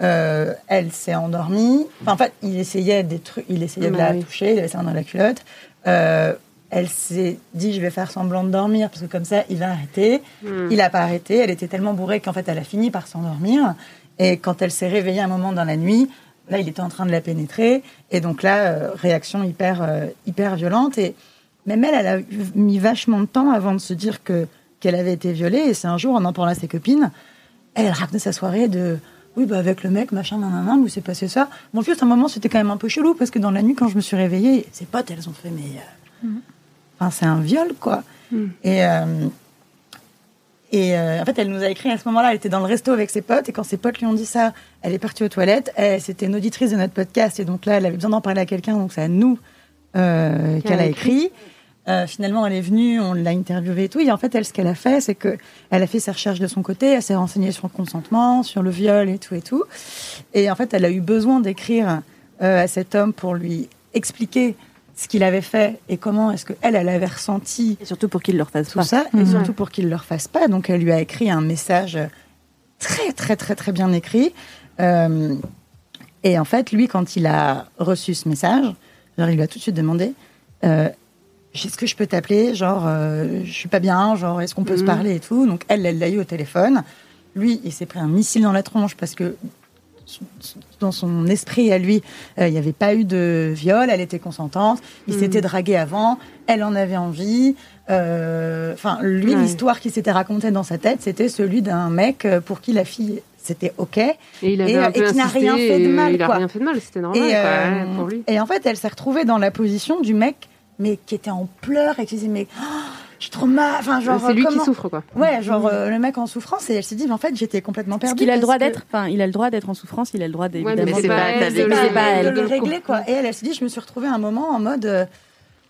Euh, 0.00 0.54
elle 0.66 0.92
s'est 0.92 1.14
endormie. 1.14 1.86
Enfin, 2.00 2.12
en 2.12 2.16
fait, 2.16 2.32
il 2.42 2.58
essayait 2.58 3.02
des 3.02 3.18
trucs, 3.18 3.44
il 3.50 3.62
essayait 3.62 3.90
de 3.90 3.96
la 3.96 4.12
oui. 4.12 4.24
toucher, 4.24 4.54
il 4.54 4.58
avait 4.58 4.68
ça 4.68 4.82
dans 4.82 4.92
la 4.92 5.02
culotte. 5.02 5.44
Euh, 5.86 6.32
elle 6.70 6.88
s'est 6.88 7.38
dit, 7.52 7.74
je 7.74 7.80
vais 7.82 7.90
faire 7.90 8.10
semblant 8.10 8.44
de 8.44 8.50
dormir 8.50 8.88
parce 8.88 9.02
que 9.02 9.06
comme 9.06 9.26
ça, 9.26 9.44
il 9.50 9.58
va 9.58 9.72
arrêter. 9.72 10.22
Hmm. 10.42 10.68
Il 10.70 10.80
a 10.80 10.88
pas 10.88 11.00
arrêté. 11.00 11.36
Elle 11.36 11.50
était 11.50 11.68
tellement 11.68 11.92
bourrée 11.92 12.20
qu'en 12.20 12.32
fait, 12.32 12.48
elle 12.48 12.58
a 12.58 12.64
fini 12.64 12.90
par 12.90 13.06
s'endormir. 13.06 13.74
Et 14.18 14.38
quand 14.38 14.62
elle 14.62 14.70
s'est 14.70 14.88
réveillée 14.88 15.20
un 15.20 15.28
moment 15.28 15.52
dans 15.52 15.64
la 15.64 15.76
nuit, 15.76 16.08
là, 16.48 16.58
il 16.58 16.68
était 16.68 16.80
en 16.80 16.88
train 16.88 17.04
de 17.04 17.12
la 17.12 17.20
pénétrer. 17.20 17.82
Et 18.10 18.20
donc 18.20 18.42
là, 18.42 18.68
euh, 18.68 18.90
réaction 18.94 19.44
hyper, 19.44 19.86
hyper 20.26 20.56
violente. 20.56 20.96
Et 20.96 21.14
même 21.66 21.84
elle, 21.84 21.94
elle 21.94 22.06
a 22.06 22.18
mis 22.54 22.78
vachement 22.78 23.20
de 23.20 23.26
temps 23.26 23.50
avant 23.50 23.72
de 23.72 23.78
se 23.78 23.92
dire 23.94 24.22
que 24.24 24.46
qu'elle 24.80 24.94
avait 24.94 25.12
été 25.14 25.32
violée. 25.32 25.58
Et 25.58 25.74
c'est 25.74 25.88
un 25.88 25.98
jour, 25.98 26.14
en 26.14 26.24
en 26.24 26.32
parlant 26.32 26.52
à 26.52 26.54
ses 26.54 26.68
copines, 26.68 27.10
elle, 27.74 27.86
elle 27.86 27.92
racontait 27.92 28.18
sa 28.18 28.32
soirée 28.32 28.68
de 28.68 28.98
oui, 29.36 29.44
bah 29.44 29.58
avec 29.58 29.82
le 29.82 29.90
mec, 29.90 30.12
machin, 30.12 30.38
nanana, 30.38 30.74
où 30.76 30.88
s'est 30.88 31.02
passé 31.02 31.28
ça. 31.28 31.50
Bon, 31.74 31.82
juste 31.82 32.02
un 32.02 32.06
moment, 32.06 32.26
c'était 32.28 32.48
quand 32.48 32.56
même 32.58 32.70
un 32.70 32.76
peu 32.78 32.88
chelou 32.88 33.14
parce 33.14 33.30
que 33.30 33.38
dans 33.38 33.50
la 33.50 33.62
nuit, 33.62 33.74
quand 33.74 33.88
je 33.88 33.96
me 33.96 34.00
suis 34.00 34.16
réveillée, 34.16 34.66
ses 34.72 34.86
potes, 34.86 35.10
elles 35.10 35.28
ont 35.28 35.32
fait 35.34 35.50
mais. 35.50 35.62
euh, 36.24 36.28
Enfin, 36.98 37.10
c'est 37.10 37.26
un 37.26 37.40
viol, 37.40 37.72
quoi. 37.78 38.02
Et. 38.64 38.84
euh, 38.84 39.26
et 40.72 40.96
euh, 40.98 41.20
en 41.22 41.24
fait, 41.24 41.38
elle 41.38 41.48
nous 41.50 41.62
a 41.62 41.68
écrit 41.68 41.90
à 41.90 41.96
ce 41.98 42.08
moment-là, 42.08 42.30
elle 42.30 42.36
était 42.36 42.48
dans 42.48 42.58
le 42.58 42.64
resto 42.64 42.90
avec 42.92 43.10
ses 43.10 43.22
potes, 43.22 43.48
et 43.48 43.52
quand 43.52 43.62
ses 43.62 43.76
potes 43.76 43.98
lui 44.00 44.06
ont 44.06 44.14
dit 44.14 44.26
ça, 44.26 44.52
elle 44.82 44.92
est 44.92 44.98
partie 44.98 45.22
aux 45.22 45.28
toilettes. 45.28 45.72
Elle- 45.76 46.00
C'était 46.00 46.26
une 46.26 46.34
auditrice 46.34 46.70
de 46.72 46.76
notre 46.76 46.92
podcast, 46.92 47.38
et 47.38 47.44
donc 47.44 47.66
là, 47.66 47.74
elle 47.74 47.86
avait 47.86 47.94
besoin 47.94 48.10
d'en 48.10 48.20
parler 48.20 48.40
à 48.40 48.46
quelqu'un, 48.46 48.72
donc 48.74 48.92
c'est 48.92 49.02
à 49.02 49.08
nous 49.08 49.38
qu'elle 50.62 50.80
a 50.80 50.86
écrit. 50.86 51.30
Euh, 51.88 52.06
finalement, 52.06 52.44
elle 52.46 52.52
est 52.52 52.60
venue, 52.60 53.00
on 53.00 53.14
l'a 53.14 53.30
interviewée 53.30 53.84
et 53.84 53.88
tout. 53.88 54.00
Et 54.00 54.10
en 54.10 54.16
fait, 54.16 54.34
elle, 54.34 54.44
ce 54.44 54.52
qu'elle 54.52 54.66
a 54.66 54.74
fait, 54.74 55.00
c'est 55.00 55.14
que 55.14 55.36
elle 55.70 55.82
a 55.82 55.86
fait 55.86 56.00
ses 56.00 56.10
recherches 56.10 56.40
de 56.40 56.48
son 56.48 56.62
côté, 56.62 56.86
elle 56.86 57.02
s'est 57.02 57.14
renseignée 57.14 57.52
sur 57.52 57.66
le 57.66 57.76
consentement, 57.76 58.42
sur 58.42 58.62
le 58.62 58.70
viol 58.70 59.08
et 59.08 59.18
tout 59.18 59.34
et 59.34 59.42
tout. 59.42 59.62
Et 60.34 60.50
en 60.50 60.56
fait, 60.56 60.74
elle 60.74 60.84
a 60.84 60.90
eu 60.90 61.00
besoin 61.00 61.40
d'écrire 61.40 62.02
euh, 62.42 62.64
à 62.64 62.66
cet 62.66 62.94
homme 62.94 63.12
pour 63.12 63.34
lui 63.34 63.68
expliquer 63.94 64.56
ce 64.96 65.08
qu'il 65.08 65.22
avait 65.22 65.42
fait 65.42 65.78
et 65.88 65.96
comment 65.96 66.32
est-ce 66.32 66.44
que 66.44 66.54
elle, 66.62 66.74
elle 66.74 66.88
avait 66.88 67.06
ressenti 67.06 67.76
Et 67.80 67.84
surtout 67.84 68.08
pour 68.08 68.22
qu'il 68.22 68.36
le 68.36 68.42
refasse 68.42 68.70
tout 68.70 68.78
pas. 68.78 68.84
ça, 68.84 69.04
et 69.16 69.26
surtout 69.26 69.52
pour 69.52 69.70
qu'il 69.70 69.84
ne 69.84 69.90
le 69.90 69.96
refasse 69.96 70.26
pas. 70.26 70.48
Donc, 70.48 70.70
elle 70.70 70.80
lui 70.80 70.90
a 70.90 71.00
écrit 71.00 71.30
un 71.30 71.42
message 71.42 71.98
très, 72.78 73.12
très, 73.12 73.36
très, 73.36 73.54
très 73.54 73.72
bien 73.72 73.92
écrit. 73.92 74.32
Euh, 74.80 75.36
et 76.24 76.38
en 76.38 76.44
fait, 76.44 76.72
lui, 76.72 76.88
quand 76.88 77.14
il 77.14 77.26
a 77.26 77.66
reçu 77.78 78.14
ce 78.14 78.28
message, 78.28 78.64
genre, 79.16 79.28
il 79.28 79.36
lui 79.36 79.42
a 79.42 79.46
tout 79.46 79.58
de 79.58 79.62
suite 79.62 79.76
demandé 79.76 80.12
euh, 80.64 80.88
Est-ce 81.64 81.78
que 81.78 81.86
je 81.86 81.96
peux 81.96 82.06
t'appeler 82.06 82.54
Genre, 82.54 82.84
euh, 82.86 83.40
je 83.44 83.52
suis 83.52 83.68
pas 83.68 83.80
bien, 83.80 84.14
genre, 84.16 84.40
est-ce 84.42 84.54
qu'on 84.54 84.64
peut 84.64 84.76
se 84.76 84.84
parler 84.84 85.14
et 85.16 85.20
tout? 85.20 85.46
Donc, 85.46 85.62
elle, 85.68 85.86
elle 85.86 85.98
l'a 85.98 86.08
eu 86.08 86.18
au 86.18 86.24
téléphone. 86.24 86.82
Lui, 87.34 87.60
il 87.64 87.72
s'est 87.72 87.86
pris 87.86 87.98
un 87.98 88.08
missile 88.08 88.42
dans 88.42 88.52
la 88.52 88.62
tronche 88.62 88.94
parce 88.96 89.14
que 89.14 89.36
dans 90.80 90.92
son 90.92 91.26
esprit 91.26 91.72
à 91.72 91.78
lui, 91.78 92.00
euh, 92.38 92.46
il 92.46 92.52
n'y 92.52 92.58
avait 92.58 92.72
pas 92.72 92.94
eu 92.94 93.04
de 93.04 93.50
viol, 93.54 93.88
elle 93.90 94.00
était 94.00 94.20
consentante, 94.20 94.80
il 95.08 95.14
s'était 95.14 95.40
dragué 95.40 95.74
avant, 95.76 96.18
elle 96.46 96.62
en 96.62 96.74
avait 96.76 96.96
envie. 96.96 97.56
euh, 97.90 98.72
Enfin, 98.72 98.98
lui, 99.02 99.34
Ouais. 99.34 99.40
l'histoire 99.42 99.80
qui 99.80 99.90
s'était 99.90 100.12
racontée 100.12 100.50
dans 100.52 100.62
sa 100.62 100.78
tête, 100.78 100.98
c'était 101.02 101.28
celui 101.28 101.60
d'un 101.62 101.90
mec 101.90 102.24
euh, 102.24 102.40
pour 102.40 102.60
qui 102.60 102.72
la 102.72 102.84
fille, 102.84 103.20
c'était 103.42 103.72
OK. 103.78 103.98
Et 103.98 104.14
il 104.42 104.60
Et, 104.60 104.74
et 104.94 105.02
qui 105.04 105.14
n'a 105.16 105.26
rien 105.26 105.56
fait 105.56 105.80
de 105.80 105.88
mal, 105.88 106.14
Il 106.14 106.22
a 106.22 106.26
quoi. 106.26 106.36
rien 106.36 106.48
fait 106.48 106.58
de 106.60 106.64
mal, 106.64 106.80
c'était 106.80 107.00
normal 107.00 107.22
Et, 107.22 107.30
quoi, 107.30 107.40
ouais, 107.40 107.96
pour 107.96 108.06
lui. 108.06 108.22
et 108.28 108.38
en 108.40 108.46
fait, 108.46 108.64
elle 108.64 108.76
s'est 108.76 108.88
retrouvée 108.88 109.24
dans 109.24 109.38
la 109.38 109.50
position 109.50 110.00
du 110.00 110.14
mec, 110.14 110.48
mais 110.78 110.98
qui 111.06 111.14
était 111.14 111.30
en 111.30 111.48
pleurs 111.60 111.98
et 111.98 112.06
qui 112.06 112.16
disait, 112.16 112.28
mais 112.28 112.46
oh, 112.60 112.64
je 113.18 113.24
suis 113.24 113.30
trop 113.30 113.46
mal. 113.46 113.74
Enfin, 113.78 114.00
genre, 114.00 114.20
C'est 114.26 114.34
lui 114.34 114.44
comment- 114.44 114.58
qui 114.58 114.64
souffre 114.64 114.88
quoi. 114.88 115.02
Ouais, 115.14 115.42
genre 115.42 115.66
euh, 115.66 115.88
le 115.90 115.98
mec 115.98 116.18
en 116.18 116.26
souffrance 116.26 116.68
et 116.70 116.74
elle 116.74 116.84
s'est 116.84 116.94
dit, 116.96 117.06
mais 117.06 117.12
en 117.12 117.18
fait, 117.18 117.34
j'étais 117.34 117.62
complètement 117.62 117.98
perdue. 117.98 118.16
qu'il 118.16 118.30
a 118.30 118.34
le 118.36 118.42
droit 118.42 118.58
parce 118.58 118.70
que- 118.70 118.74
d'être, 118.76 118.86
enfin, 118.92 119.08
il 119.08 119.20
a 119.22 119.26
le 119.26 119.32
droit 119.32 119.50
d'être 119.50 119.68
en 119.70 119.74
souffrance, 119.74 120.10
il 120.14 120.22
a 120.22 120.26
le 120.26 120.32
droit 120.32 120.46
Ouais, 120.46 120.50
d'évidemment. 120.50 120.82
mais 120.84 120.92
c'est 121.02 121.08
pas 121.08 121.14
de 121.38 121.44
le- 121.44 121.74
c'est 121.74 121.92
pas 121.94 122.22
de 122.22 122.26
elle. 122.28 122.34
le 122.34 122.40
le 122.42 122.46
régler 122.46 122.80
quoi. 122.80 123.00
Et 123.08 123.12
elle, 123.12 123.24
elle 123.26 123.34
s'est 123.34 123.46
dit, 123.46 123.54
je 123.54 123.64
me 123.64 123.68
suis 123.68 123.80
retrouvée 123.80 124.08
à 124.08 124.12
un 124.14 124.18
moment 124.18 124.50
en 124.50 124.58
mode, 124.60 124.84
euh, 124.86 125.04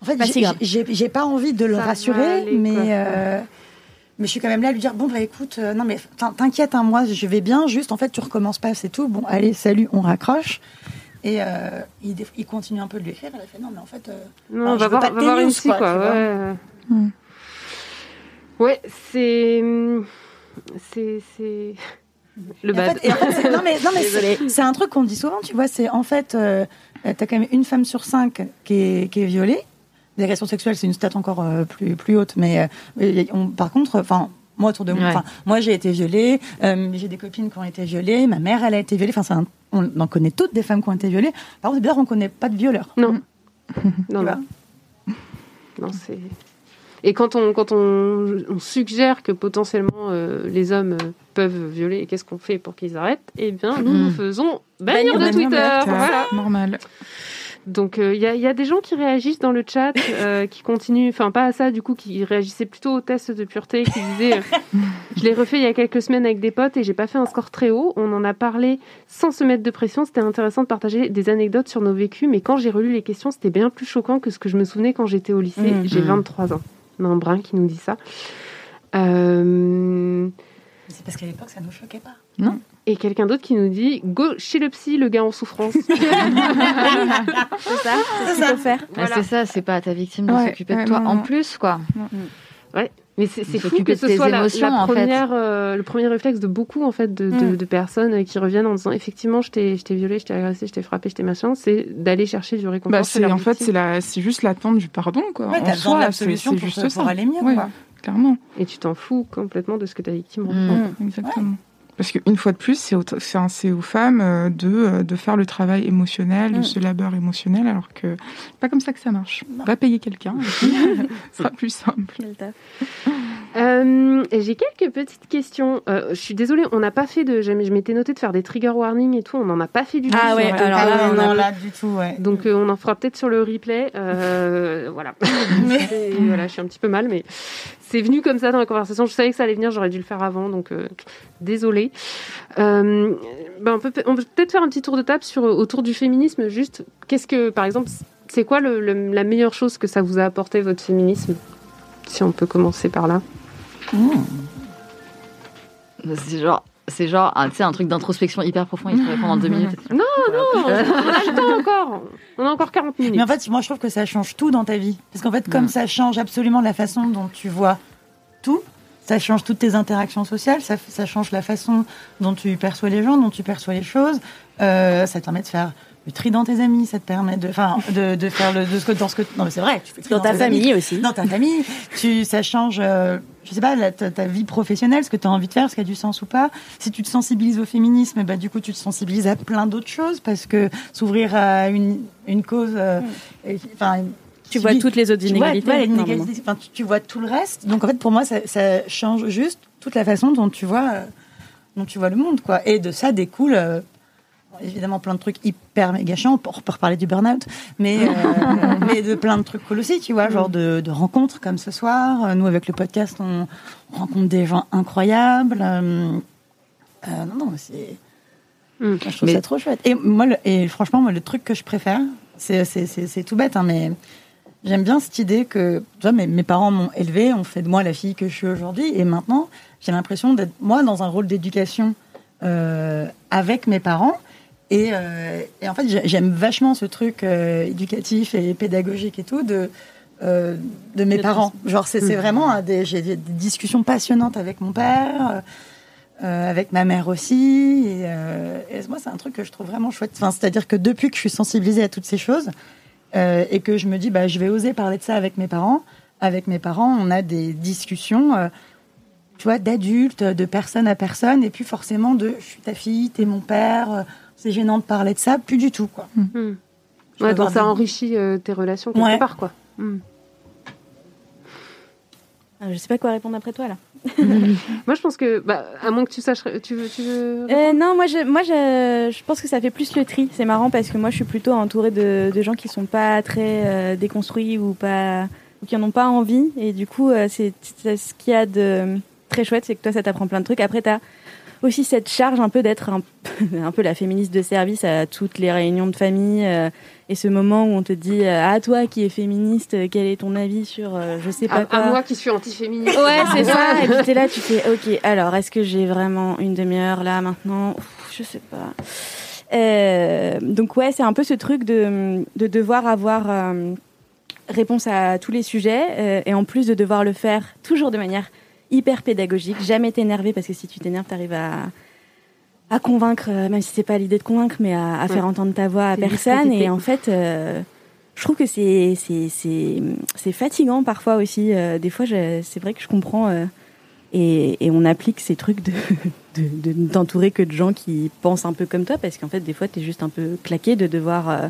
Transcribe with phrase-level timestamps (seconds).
[0.01, 0.55] en fait, Pas si j'ai- grave.
[0.61, 3.39] j'ai j'ai- j'ai pas envie de le Ça rassurer, aller, mais euh,
[4.19, 5.97] mais je suis quand même là à lui dire, bon bah écoute, euh, non mais
[6.17, 9.07] t'in- t'inquiète, hein, moi je vais bien, juste en fait tu recommences pas, c'est tout.
[9.07, 10.59] Bon, allez, salut, on raccroche.
[11.23, 13.31] Et euh, il, continue un peu de lui écrire.
[13.33, 15.01] Elle a fait non mais en fait, euh, Non, Alors, on je va veux voir,
[15.01, 16.11] pas va tes voir news, une psy, quoi, vois.
[16.11, 16.55] ouais.
[18.59, 18.81] Ouais,
[19.11, 19.63] c'est.
[20.93, 21.21] C'est.
[21.37, 21.75] C'est.
[22.63, 22.97] Le en bad.
[22.99, 25.15] fait- et en fait, c'est- non mais, non, mais c'est- c'est un truc qu'on dit
[25.15, 26.65] souvent, tu vois, c'est en fait, euh,
[27.03, 29.59] t'as quand même une femme sur cinq qui est, qui est violée.
[30.19, 32.69] L'agression sexuelle, c'est une stat encore euh, plus, plus haute, mais
[32.99, 35.15] euh, on- par contre, enfin, moi autour de moi, Ouais.
[35.45, 38.73] moi j'ai été violée, euh, j'ai des copines qui ont été violées, ma mère elle
[38.73, 41.31] a été violée, enfin, on en connaît toutes des femmes qui ont été violées.
[41.61, 42.89] Par contre, c'est bizarre, on connaît pas de violeurs.
[42.97, 43.21] Non.
[44.09, 44.43] non, Tu non.
[45.79, 46.17] Non, c'est.
[47.03, 52.07] Et quand on, quand on, on suggère que potentiellement euh, les hommes euh, peuvent violer,
[52.07, 53.31] qu'est-ce qu'on fait pour qu'ils arrêtent?
[53.37, 55.69] Eh bien, nous, nous faisons bannir de bannir de Twitter.
[55.83, 55.91] Twitter.
[55.97, 56.25] Voilà.
[56.33, 56.79] Normal.
[57.67, 60.63] Donc, il y, a, y a des gens qui réagissent dans le chat, euh, qui
[60.63, 63.99] continuent, enfin, pas à ça, du coup, qui réagissaient plutôt au test de pureté, qui
[64.13, 64.79] disaient euh,
[65.17, 67.17] Je l'ai refait il y a quelques semaines avec des potes et j'ai pas fait
[67.17, 67.91] un score très haut.
[67.97, 70.05] On en a parlé sans se mettre de pression.
[70.05, 73.31] C'était intéressant de partager des anecdotes sur nos vécus, mais quand j'ai relu les questions,
[73.31, 75.71] c'était bien plus choquant que ce que je me souvenais quand j'étais au lycée.
[75.71, 75.87] Mmh.
[75.87, 76.61] J'ai 23 ans.
[76.99, 77.97] Non, Brun qui nous dit ça.
[78.95, 80.29] Euh,
[80.89, 82.15] C'est parce qu'à l'époque, ça nous choquait pas.
[82.85, 85.73] Et quelqu'un d'autre qui nous dit Go chez le psy, le gars en souffrance.
[85.87, 85.97] C'est
[87.83, 87.93] ça,
[88.25, 88.79] c'est ce qu'il faut faire.
[89.13, 90.99] C'est ça, c'est pas à ta victime de Ouais, s'occuper de ouais, toi.
[90.99, 91.21] non, En non.
[91.23, 91.79] plus, quoi.
[93.19, 94.93] Mais c'est fou que ce tes soit la, émotions, la en fait.
[94.93, 97.57] première, euh, le premier réflexe de beaucoup en fait de, de- Mm.
[97.57, 100.71] de personnes euh, qui reviennent en disant effectivement je t'ai violé, je t'ai agressé, je
[100.73, 102.91] t'ai frappé, je t'ai machin, c'est d'aller chercher du réconfort.
[102.91, 103.65] Bah, c'est en fait victime.
[103.65, 105.47] c'est la c'est juste l'attente du pardon quoi.
[105.47, 106.99] Ouais, en soi, l'absolution c'est pour, juste te- ça.
[106.99, 107.69] pour aller mieux, Ouais, quoi.
[108.11, 108.37] Clairement.
[108.59, 110.73] et tu t'en fous complètement de ce que ta victime ressent.
[110.73, 111.55] Ouais, exactement.
[111.97, 115.47] Parce qu'une fois de plus, c'est aux, aux femmes euh, de, euh, de faire le
[115.47, 116.63] travail émotionnel, de Mm.
[116.63, 118.15] ce labeur émotionnel, alors que
[118.51, 119.43] c'est pas comme ça que ça marche.
[119.65, 120.67] Va payer quelqu'un, ce
[121.33, 122.15] sera plus simple.
[123.57, 125.81] Euh, J'ai quelques petites questions.
[125.89, 127.41] Euh, je suis désolée, on n'a pas fait de.
[127.41, 129.37] Je m'étais noté de faire des trigger warnings et tout.
[129.37, 130.17] On n'en a pas fait du tout.
[130.21, 132.15] Ah ouais, alors ouais, on a non, pas- là, du tout, ouais.
[132.19, 133.91] Donc euh, on en fera peut-être sur le replay.
[133.95, 135.15] Euh, voilà.
[135.91, 137.23] Et voilà, je suis un petit peu mal, mais
[137.81, 139.05] c'est venu comme ça dans la conversation.
[139.05, 140.87] Je savais que ça allait venir, j'aurais dû le faire avant, donc euh,
[141.41, 141.91] désolée.
[142.59, 143.13] Euh,
[143.61, 145.93] ben on peut, on peut peut-être faire un petit tour de table sur autour du
[145.93, 146.47] féminisme.
[146.47, 147.89] Juste, qu'est-ce que, par exemple,
[148.27, 151.35] c'est quoi le- le- la meilleure chose que ça vous a apporté votre féminisme?
[152.07, 153.21] Si on peut commencer par là.
[156.15, 158.89] C'est genre, c'est genre, tu sais, un truc d'introspection hyper profond.
[158.89, 159.77] Il se répond en deux minutes.
[159.91, 162.01] Non, non, on a le temps encore.
[162.37, 163.15] On a encore 40 minutes.
[163.15, 164.97] Mais en fait, moi, je trouve que ça change tout dans ta vie.
[165.11, 165.69] Parce qu'en fait, comme Mm.
[165.69, 167.77] ça change absolument la façon dont tu vois
[168.41, 168.61] tout,
[169.05, 171.85] ça change toutes tes interactions sociales, ça, ça change la façon
[172.21, 174.19] dont tu perçois les gens, dont tu perçois les choses.
[174.61, 175.71] Euh, ça te permet de faire
[176.07, 178.79] le tri dans tes amis, ça te permet de, enfin, de, de faire le, de
[178.79, 180.39] ce que, dans ce que, non, mais c'est vrai, tu fais Dans ta amis.
[180.39, 180.97] famille aussi.
[180.99, 181.63] Dans ta famille,
[181.99, 185.27] tu, ça change, euh, je sais pas, la- ta, ta vie professionnelle, ce que tu
[185.27, 186.49] as envie de faire, ce qui a du sens ou pas.
[186.79, 189.89] Si tu te sensibilises au féminisme, bah, du coup, tu te sensibilises à plein d'autres
[189.89, 193.01] choses parce que s'ouvrir à une, une cause, euh,
[193.73, 193.97] enfin,
[194.49, 195.59] Tu vois toutes les autres inégalités.
[195.59, 196.13] tu vois les normalement.
[196.13, 197.67] inégalités, enfin, tu, tu vois tout le reste.
[197.67, 200.89] Donc en fait, pour moi, ça, ça change juste toute la façon dont tu vois,
[200.93, 201.05] euh,
[201.75, 202.65] dont tu vois le monde, quoi.
[202.65, 203.81] Et de ça découle euh,
[204.61, 206.33] évidemment plein de trucs hyper méga chiants.
[206.33, 207.45] On peut, reparler du burn-out,
[207.79, 208.11] mais euh,
[208.87, 211.71] mais de plein de trucs cool aussi, tu vois, genre de, de rencontres comme ce
[211.71, 212.23] soir.
[212.25, 213.47] Euh, Nous, avec le podcast, on
[213.91, 215.59] rencontre des gens incroyables.
[215.61, 216.17] Euh,
[217.07, 217.95] euh, non, non, c'est
[218.79, 218.85] Mm.
[218.89, 219.79] moi, je trouve Mais- ça trop chouette.
[219.85, 221.99] Et moi, le- et franchement, moi, le truc que je préfère,
[222.37, 223.91] c'est c'est- c'est- c'est tout bête, hein, mais
[224.63, 227.69] j'aime bien cette idée que, tu vois, mes, mes parents m'ont élevée, ont fait de
[227.69, 229.49] moi la fille que je suis aujourd'hui, et maintenant,
[229.81, 231.95] j'ai l'impression d'être moi dans un rôle d'éducation
[233.31, 234.17] avec mes parents.
[234.69, 239.23] Et, euh, et en fait, j'ai- j'aime vachement ce truc euh, éducatif et pédagogique et
[239.23, 239.69] tout de
[240.23, 240.55] euh,
[240.95, 241.53] de mes parents.
[241.65, 245.41] Genre, c'est c'est vraiment des, j'ai des discussions passionnantes avec mon père.
[246.23, 247.83] euh, avec ma mère aussi.
[247.85, 250.13] Et, euh, et moi, c'est un truc que je trouve vraiment chouette.
[250.15, 252.49] Enfin, C'est-à-dire que depuis que je suis sensibilisée à toutes ces choses
[253.15, 255.47] euh, et que je me dis, bah, je vais oser parler de ça avec mes
[255.47, 255.83] parents,
[256.19, 258.47] avec mes parents, on a des discussions, euh,
[259.37, 263.11] tu vois, d'adultes, de personne à personne, et puis forcément de, je suis ta fille,
[263.11, 264.03] t'es mon père,
[264.37, 266.07] c'est gênant de parler de ça, plus du tout, quoi.
[266.15, 266.51] Mm.
[267.19, 269.17] Je Ouais, donc ça des- enrichit euh, tes relations quelque Ouais.
[269.17, 269.51] part, quoi.
[269.77, 269.97] Mm.
[272.59, 273.77] Ah, Je sais pas quoi répondre après toi là.
[274.87, 277.47] Moi, je pense que, bah, à moins que tu saches, tu veux, tu veux.
[277.51, 280.29] Euh, non, moi, je, moi je, je pense que ça fait plus le tri.
[280.31, 283.21] C'est marrant parce que moi, je suis plutôt entourée de, de gens qui sont pas
[283.21, 285.27] très euh, déconstruits ou pas
[285.61, 286.51] ou qui en ont pas envie.
[286.57, 288.97] Et du coup, euh, c'est c'est ce qu'il y a de
[289.29, 290.59] très chouette, c'est que toi, ça t'apprend plein de trucs.
[290.61, 290.99] Après, t'as
[291.63, 295.05] aussi cette charge un peu d'être un, peu- un peu la féministe de service à
[295.05, 296.69] toutes les réunions de famille euh,
[297.09, 300.05] et ce moment où on te dit euh, ah toi qui es féministe, euh, quel
[300.05, 301.79] est ton avis sur euh, je sais pas à, quoi?
[301.79, 302.97] à moi qui suis anti-féministe.
[302.97, 303.83] Ouais, c'est ça.
[303.83, 307.21] Et puis t'es là, tu fais, ok, alors est-ce que j'ai vraiment une demi-heure là
[307.21, 307.71] maintenant?
[307.77, 308.73] Ouf, Je sais pas.
[309.53, 313.53] Euh, donc ouais, c'est un peu ce truc de, de devoir avoir
[314.49, 318.29] réponse à tous les sujets et en plus de devoir le faire toujours de manière
[318.71, 321.69] hyper pédagogique, jamais t'énerver parce que si tu t'énerves, t'arrives à
[322.69, 325.53] à convaincre, euh, même si c'est pas l'idée de convaincre, mais à, à faire entendre
[325.53, 326.51] ta voix à personne.
[326.51, 327.61] Et en fait, euh,
[328.15, 329.81] je trouve que c'est c'est c'est
[330.15, 331.53] c'est fatigant parfois aussi.
[331.53, 333.29] Euh, des fois, c'est vrai que je comprends.
[333.29, 333.45] euh,
[334.13, 335.71] et, et on applique ces trucs de
[336.35, 339.27] de, de ne t'entourer que de gens qui pensent un peu comme toi, parce qu'en
[339.29, 341.47] fait, des fois, t'es juste un peu claqué de devoir euh,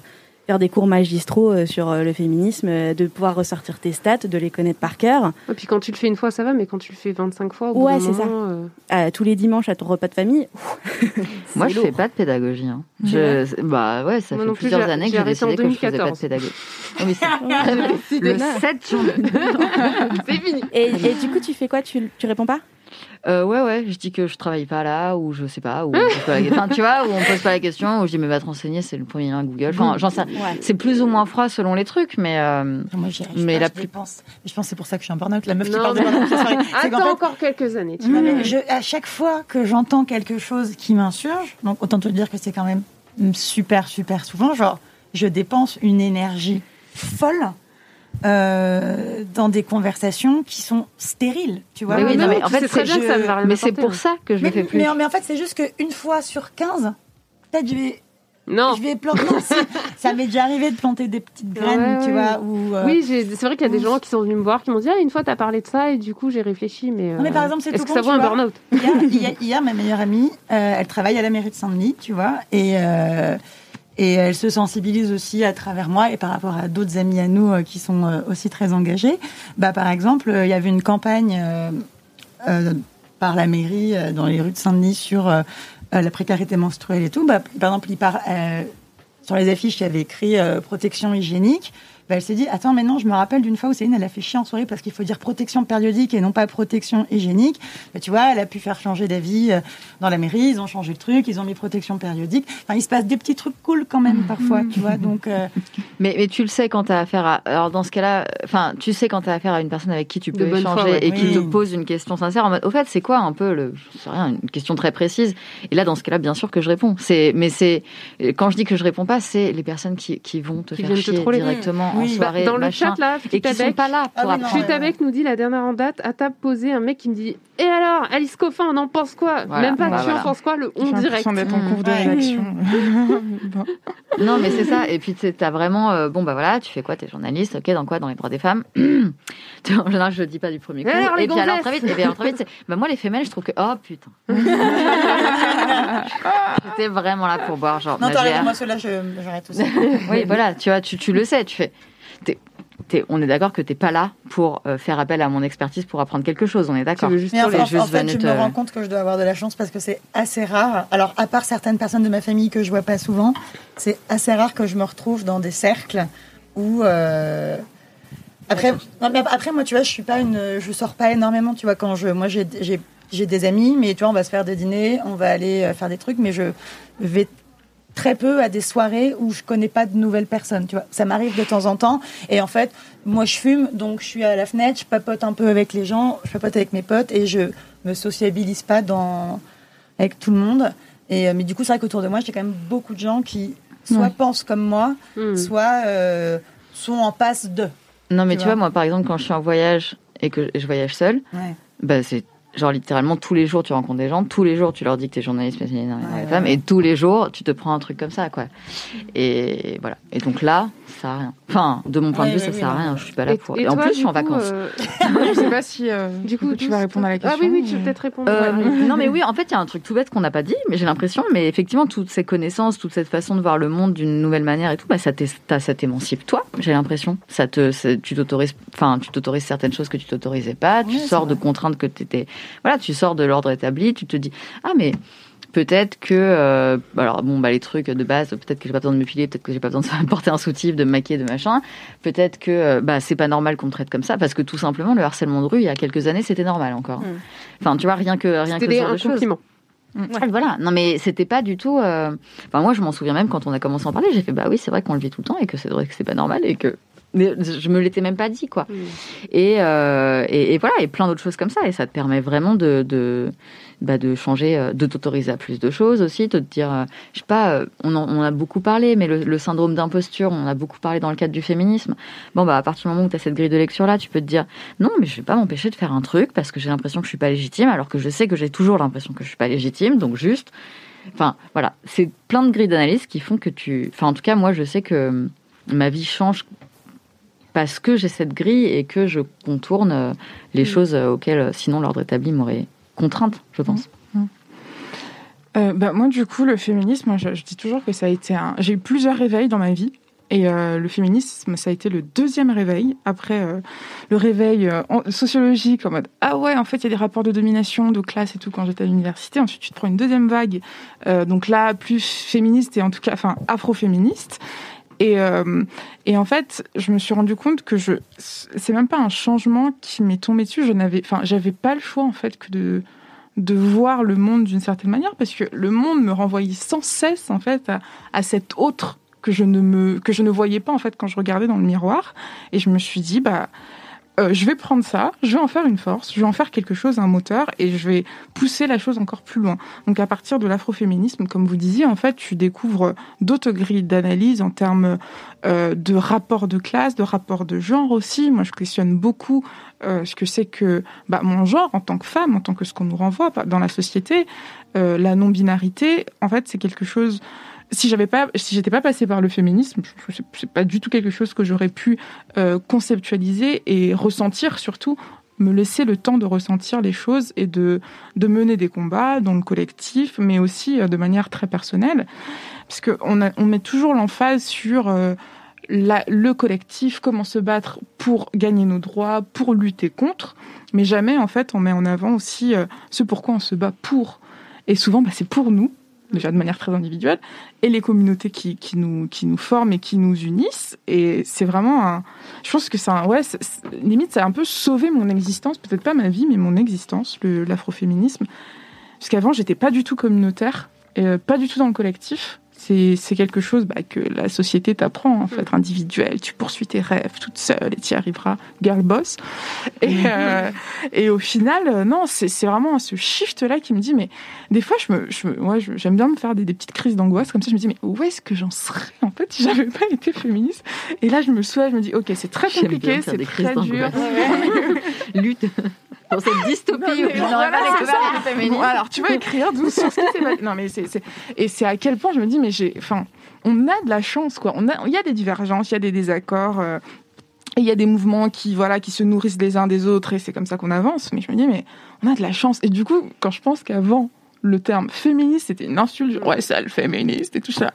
[0.47, 4.17] faire des cours magistraux euh, sur euh, le féminisme, euh, de pouvoir ressortir tes stats,
[4.17, 5.33] de les connaître par cœur.
[5.51, 7.11] Et puis quand tu le fais une fois, ça va, mais quand tu le fais
[7.11, 8.23] 25 fois, au Ouais, c'est ça.
[8.25, 10.47] euh, Euh, tous les dimanches à ton repas de famille.
[11.55, 11.97] Moi, c'est je fais lourd.
[11.97, 12.67] pas de pédagogie.
[12.67, 12.83] Hein.
[13.03, 15.79] Je, bah ouais, ça Moi fait plus, plusieurs années que j'ai décidé que je faisais
[15.79, 16.19] pas de 2014.
[16.19, 16.51] pédagogie.
[16.99, 17.13] Oh, mais
[18.09, 19.13] c'est- le 7 janvier.
[20.25, 20.61] c'est fini.
[20.73, 21.81] Et, et du coup, tu fais quoi?
[21.81, 22.59] Tu, tu réponds pas?
[23.25, 25.89] Euh, ouais, ouais, je dis que je travaille pas là, ou je sais pas, ou
[25.89, 26.49] on pose pas la...
[26.51, 28.45] enfin, tu vois, ou on pose pas la question, ou je dis mais va te
[28.45, 29.69] renseigner, c'est le premier lien Google.
[29.73, 30.21] Enfin, j'en sais.
[30.21, 30.57] Ouais.
[30.61, 33.59] C'est plus ou moins froid selon les trucs, mais euh, Moi, j'y arrive Mais pas,
[33.61, 33.89] la je plus-.
[33.93, 34.03] Mais
[34.45, 35.45] je pense que c'est pour ça que je suis en burn-out.
[35.45, 36.29] La meuf qui Non, parle de mais- burn-out.
[36.81, 37.97] C'est qu'en Attends fait, encore quelques années.
[37.97, 42.07] Tu mais je, à chaque fois que j'entends quelque chose qui m'insurge, donc autant te
[42.09, 42.81] dire que c'est quand même
[43.33, 44.79] super, super souvent, genre,
[45.13, 46.61] je dépense une énergie
[46.93, 47.51] folle
[48.25, 51.97] euh, dans des conversations qui sont stériles, tu vois.
[51.97, 53.55] Mais oui, non, non, mais en fait, c'est- bien que ça ne va rien mais
[53.55, 54.77] c'est pour ça que je mais, le fais plus.
[54.77, 56.93] mais, mais en fait, c'est juste qu'une fois sur 15,
[57.51, 58.01] peut-être je vais,
[58.47, 58.73] Non.
[58.75, 59.21] je vais planter.
[59.97, 62.13] ça m'est déjà arrivé de planter des petites graines, Ouais, tu ouais.
[62.13, 62.39] vois.
[62.41, 64.63] Ou, euh, Oui, c'est vrai qu'il y a des gens qui sont venus me voir,
[64.63, 66.89] qui m'ont dit ah une fois t'as parlé de ça et du coup j'ai réfléchi,
[66.91, 67.13] mais.
[67.13, 69.31] Non, mais euh, par exemple, c'est Est-ce tout que ça vaut un burn-out Hier, hier,
[69.41, 72.73] hier, ma meilleure amie, euh, elle travaille à la mairie de Saint-Denis, tu vois, et,
[72.77, 73.37] euh,
[73.97, 77.27] et elle se sensibilise aussi à travers moi et par rapport à d'autres amis à
[77.27, 79.19] nous euh, qui sont euh, aussi très engagés.
[79.57, 81.43] Bah, par exemple, euh, il y avait une campagne
[83.19, 85.27] par la mairie dans les rues de Saint-Denis sur
[85.91, 87.97] la précarité menstruelle et tout, bah, par exemple, il
[89.23, 91.73] sur les affiches, il y avait écrit protection hygiénique.
[92.09, 94.03] Bah, elle s'est dit, attends, mais non, je me rappelle d'une fois où Céline, elle
[94.03, 97.05] a fait chier en soirée parce qu'il faut dire protection périodique et non pas protection
[97.11, 97.59] hygiénique.
[97.93, 99.59] Bah, tu vois, elle a pu faire changer d'avis euh,
[99.99, 102.45] dans la mairie, ils ont changé le truc, ils ont mis protection périodique.
[102.63, 104.97] Enfin, il se passe des petits trucs cool quand même parfois, tu vois.
[104.97, 105.47] Donc, euh,
[105.99, 107.35] Mais, mais tu le sais quand tu as affaire à.
[107.45, 110.07] Alors, dans ce cas-là, enfin, tu sais quand tu as affaire à une personne avec
[110.07, 111.05] qui tu peux échanger ouais.
[111.07, 111.33] et qui Oui.
[111.33, 113.73] te pose une question sincère en mode, au fait, c'est quoi un peu le.
[113.93, 115.33] Je sais rien, une question très précise.
[115.71, 116.95] Et là, dans ce cas-là, bien sûr que je réponds.
[116.99, 117.83] C'est, mais c'est.
[118.37, 120.83] Quand je dis que je réponds pas, c'est les personnes qui, qui vont te Qui
[120.83, 121.39] faire te chier troller.
[121.39, 122.15] directement Oui.
[122.15, 124.37] en Bah, soirée, Dans le chat, là, et qui sont Futabec, pas là pour Ah
[124.37, 127.15] non, Futabec nous dit la dernière en date, à table posée, un mec qui me
[127.15, 130.19] dit Et alors, Alice Coffin, on en pense quoi Voilà, Même pas bah tu voilà.
[130.19, 131.03] en penses quoi Le on direct.
[131.03, 131.69] l'impression d'être en Mm.
[131.73, 132.43] cours de rédaction.
[133.47, 133.63] Bon.
[134.19, 134.87] Non, mais c'est ça.
[134.87, 137.69] Et puis, tu as vraiment, euh, bon, bah voilà, tu fais quoi T'es journaliste, ok,
[137.73, 138.63] dans quoi Dans les droits des femmes?
[139.63, 140.89] Tu en général, je le dis pas du premier coup.
[140.89, 142.75] Et alors, les et puis, alors, très vite, et puis, alors, très vite, c'est, bah,
[142.77, 144.11] moi, les femelles, je trouve que, oh putain.
[146.65, 149.63] J'étais vraiment là pour boire, genre, non, raison, moi, ceux-là, je- j'arrête aussi.
[150.09, 151.71] Oui, voilà, tu vois, tu, tu le sais, tu fais.
[152.23, 152.37] t'es-
[153.09, 155.99] on est d'accord que t'es pas là pour euh, faire appel à mon expertise pour
[156.01, 157.09] apprendre quelque chose, on est Tu d'accord.
[157.09, 158.87] veux juste Mais en, juste en fait, venu je te- me rends compte que je
[158.87, 160.87] dois avoir de la chance parce que c'est assez rare.
[160.91, 163.33] Alors, à part certaines personnes de ma famille que je vois pas souvent,
[163.77, 166.05] c'est assez rare que je me retrouve dans des cercles
[166.55, 166.83] où.
[166.83, 167.57] euh,
[168.49, 171.53] Après, non, mais après, moi, tu vois, je suis pas une, je sors pas énormément,
[171.53, 172.79] tu vois, quand je, moi, j'ai, j'ai,
[173.11, 175.63] j'ai des amis, mais tu vois, on va se faire des dîners, on va aller
[175.63, 176.53] euh, faire des trucs, mais je
[177.01, 177.27] vais
[177.97, 180.85] très peu à des soirées où je connais pas de nouvelles personnes, tu vois.
[180.91, 181.99] Ça m'arrive de temps en temps,
[182.29, 182.69] et en fait,
[183.05, 185.83] moi, je fume, donc je suis à la fenêtre, je papote un peu avec les
[185.83, 187.49] gens, je papote avec mes potes, et je
[187.85, 189.39] me sociabilise pas dans
[189.99, 190.71] avec tout le monde.
[191.09, 192.99] Et euh, mais du coup, c'est vrai qu'autour de moi, j'ai quand même beaucoup de
[192.99, 194.09] gens qui soit Ouais.
[194.15, 195.35] pensent comme moi, Hmm.
[195.35, 196.37] soit euh,
[196.73, 197.67] sont en passe de.
[198.11, 198.53] Non, mais tu tu, vois.
[198.53, 201.55] vois, moi, par exemple, quand je suis en voyage et que je voyage seule, Ouais.
[201.81, 202.23] bah, c'est
[202.57, 205.07] genre littéralement tous les jours tu rencontres des gens, tous les jours tu leur dis
[205.09, 207.73] que t'es journaliste spécialisé dans les Ouais, femmes, et tous les jours tu te prends
[207.73, 208.45] un truc comme ça, quoi.
[209.15, 209.97] Et voilà.
[210.11, 211.33] Et donc là, ça sert à rien.
[211.49, 212.97] Enfin, de mon point Ouais, de vue, ouais, ça sert à rien.
[212.97, 213.57] Je suis pas là Et- pour.
[213.57, 214.49] et Et, en toi, plus, je suis en coup, vacances.
[214.51, 214.69] euh,
[215.29, 217.39] je sais pas si euh, Du coup, tu vas répondre à la question.
[217.41, 218.29] Ah oui, oui, tu veux peut-être répondre.
[218.31, 218.87] Euh, ouais.
[218.87, 220.43] non mais oui, en fait, il y a un truc tout bête qu'on n'a pas
[220.43, 223.69] dit, mais j'ai l'impression, mais effectivement, toutes ces connaissances, toute cette façon de voir le
[223.69, 226.45] monde d'une nouvelle manière et tout, bah, ça t'é- t'as- ça t'émancipe toi.
[226.59, 230.83] J'ai l'impression, ça te, tu t'autorises, enfin, tu t'autorises certaines choses que tu t'autorisais pas,
[230.83, 232.27] tu sors de contraintes que t'étais,
[232.63, 234.31] voilà, tu sors de l'ordre établi, tu te dis,
[234.63, 234.91] ah mais
[235.53, 238.93] peut-être que, euh, alors bon bah les trucs de base, peut-être que j'ai pas besoin
[238.93, 241.17] de me piler, peut-être que j'ai pas besoin de porter un soutif, de me maquiller,
[241.23, 241.61] de machin,
[242.03, 244.57] peut-être que euh, bah c'est pas normal qu'on me traite comme ça, parce que tout
[244.57, 246.99] simplement le harcèlement de rue il y a quelques années c'était normal encore.
[246.99, 247.19] Mm.
[247.61, 249.11] Enfin tu vois rien que rien que ce genre un de choses.
[249.13, 249.39] compliment.
[249.97, 251.79] Ah, Voilà, non mais c'était pas du tout.
[251.79, 252.11] euh,
[252.47, 254.33] Enfin moi je m'en souviens même quand on a commencé à en parler, j'ai fait
[254.33, 255.93] bah oui c'est vrai qu'on le vit tout le temps et que c'est vrai que
[255.95, 256.75] c'est pas normal et que
[257.13, 258.67] mais je me l'étais même pas dit quoi.
[259.31, 262.21] Et, euh, et, et voilà et plein d'autres choses comme ça et ça te permet
[262.21, 263.31] vraiment de de
[263.79, 266.85] bah, de changer, euh, de t'autoriser à plus de choses aussi, de te dire, euh,
[267.13, 270.45] je sais pas, on en, on a beaucoup parlé, mais le, le syndrome d'imposture, on
[270.45, 271.93] en a beaucoup parlé dans le cadre du féminisme.
[272.33, 274.09] Bon bah à partir du moment où tu as cette grille de lecture là, tu
[274.09, 274.45] peux te dire,
[274.79, 277.05] non mais je vais pas m'empêcher de faire un truc parce que j'ai l'impression que
[277.05, 279.37] je suis pas légitime, alors que je sais que j'ai toujours l'impression que je suis
[279.37, 280.51] pas légitime, donc juste
[281.13, 283.89] Enfin, voilà, c'est plein de grilles d'analyse qui font que tu.
[283.93, 285.29] Enfin, en tout cas, moi, je sais que
[285.71, 286.45] ma vie change
[287.57, 290.13] parce que j'ai cette grille et que je contourne euh,
[290.53, 293.89] les choses euh, auxquelles, euh, sinon, l'ordre établi m'aurait contrainte, je pense.
[295.57, 298.35] Euh, bah, moi, du coup, le féminisme, je, je dis toujours que ça a été
[298.35, 298.53] un.
[298.59, 299.91] J'ai eu plusieurs réveils dans ma vie.
[300.29, 302.95] Et euh, le féminisme, ça a été le deuxième réveil.
[303.05, 303.61] Après euh,
[304.11, 307.23] le réveil euh, sociologique, en mode Ah ouais, en fait, il y a des rapports
[307.23, 309.39] de domination, de classe et tout quand j'étais à l'université.
[309.39, 310.61] Ensuite, tu te prends une deuxième vague.
[311.25, 314.39] donc là, plus féministe et en tout cas, enfin, afro-féministe.
[314.99, 315.63] Et, euh,
[316.05, 319.71] et en fait, je me suis rendu compte que je, c'est même pas un changement
[319.81, 320.65] qui m'est tombé dessus.
[320.65, 322.83] Je n'avais, enfin, j'avais pas le choix en fait que de
[323.37, 327.29] de voir le monde d'une certaine manière parce que le monde me renvoyait sans cesse
[327.29, 330.73] en fait à, à cet autre que je ne me que je ne voyais pas
[330.73, 332.15] en fait quand je regardais dans le miroir
[332.51, 333.49] et je me suis dit bah
[334.19, 336.49] euh, je vais prendre ça, je vais en faire une force, je vais en faire
[336.49, 338.03] quelque chose, un moteur, et je vais
[338.33, 339.57] pousser la chose encore plus loin.
[339.85, 344.41] Donc à partir de l'afroféminisme, comme vous disiez, en fait, tu découvres d'autres grilles d'analyse
[344.41, 344.97] en termes
[345.45, 348.31] euh, de rapport de classe, de rapport de genre aussi.
[348.31, 349.45] Moi, je questionne beaucoup
[349.83, 352.65] euh, ce que c'est que bah, mon genre en tant que femme, en tant que
[352.65, 354.25] ce qu'on nous renvoie dans la société.
[354.75, 357.19] La non-binarité, en fait, c'est quelque chose
[357.71, 359.81] si j'avais pas, si j'étais pas passée par le féminisme,
[360.33, 361.97] c'est pas du tout quelque chose que j'aurais pu
[362.37, 364.97] euh, conceptualiser et ressentir surtout
[365.39, 367.79] me laisser le temps de ressentir les choses et de
[368.15, 372.07] de mener des combats dans le collectif, mais aussi euh, de manière très personnelle,
[372.67, 375.13] parce que on a, on met toujours l'emphase sur euh,
[375.69, 380.35] la- le collectif, comment se battre pour gagner nos droits, pour lutter contre,
[380.73, 383.73] mais jamais en fait on met en avant aussi euh, ce pourquoi on se bat
[383.83, 384.19] pour.
[384.65, 385.71] Et souvent, bah, c'est pour nous,
[386.11, 387.19] déjà de manière très individuelle,
[387.61, 390.77] et les communautés qui, qui, nous, qui nous forment et qui nous unissent.
[390.87, 392.03] Et c'est vraiment un.
[392.43, 393.05] Je pense que c'est un.
[393.05, 393.21] Ouais,
[393.81, 397.19] limite, ça a un peu sauvé mon existence, peut-être pas ma vie, mais mon existence,
[397.23, 398.25] l'afroféminisme.
[398.99, 402.39] Parce qu'avant, j'étais pas du tout communautaire, euh, pas du tout dans le collectif.
[402.59, 406.19] C'est c'est quelque chose bah, que la société t'apprend, en fait, individuel.
[406.19, 409.15] Tu poursuis tes rêves toute seule et tu y arriveras, girl boss.
[409.81, 410.49] Et, euh,
[410.91, 414.09] et au final, euh, non, c'est c'est vraiment ce shift-là qui me dit, mais
[414.51, 415.27] des fois, je me, je
[415.59, 417.49] je- j'aime bien me faire des, des petites crises d'angoisse comme ça.
[417.51, 420.11] Je me dis, mais où est-ce que j'en serais en fait si j'avais pas été
[420.11, 420.63] féministe?
[421.01, 423.89] Et là, je me soulage, je me dis, ok, c'est très compliqué, c'est très dur.
[425.13, 425.45] Lutte
[426.11, 428.13] dans cette dystopie Non, où il n'aurait voilà, pas c'est découvert ça.
[428.15, 428.55] le féminisme.
[428.55, 430.41] Bon, alors, tu vas écrire d'où sur ce qui s'est passé.
[430.41, 431.03] Non, mais c'est, c'est-
[431.35, 433.05] et c'est à quel point je me dis, mais j'ai, enfin,
[433.45, 434.53] on a de la chance, quoi.
[434.55, 436.59] On a, il y a des divergences, il y a des désaccords.
[436.59, 436.79] euh,
[437.55, 440.13] et il y a des mouvements qui, voilà, qui se nourrissent les uns des autres
[440.13, 441.11] et c'est comme ça qu'on avance.
[441.11, 441.65] Mais je me dis, mais
[442.03, 442.59] on a de la chance.
[442.61, 444.11] Et du coup, quand je pense qu'avant,
[444.43, 447.71] le terme féministe, c'était une insulte, ouais, c'est le féministe et tout ça.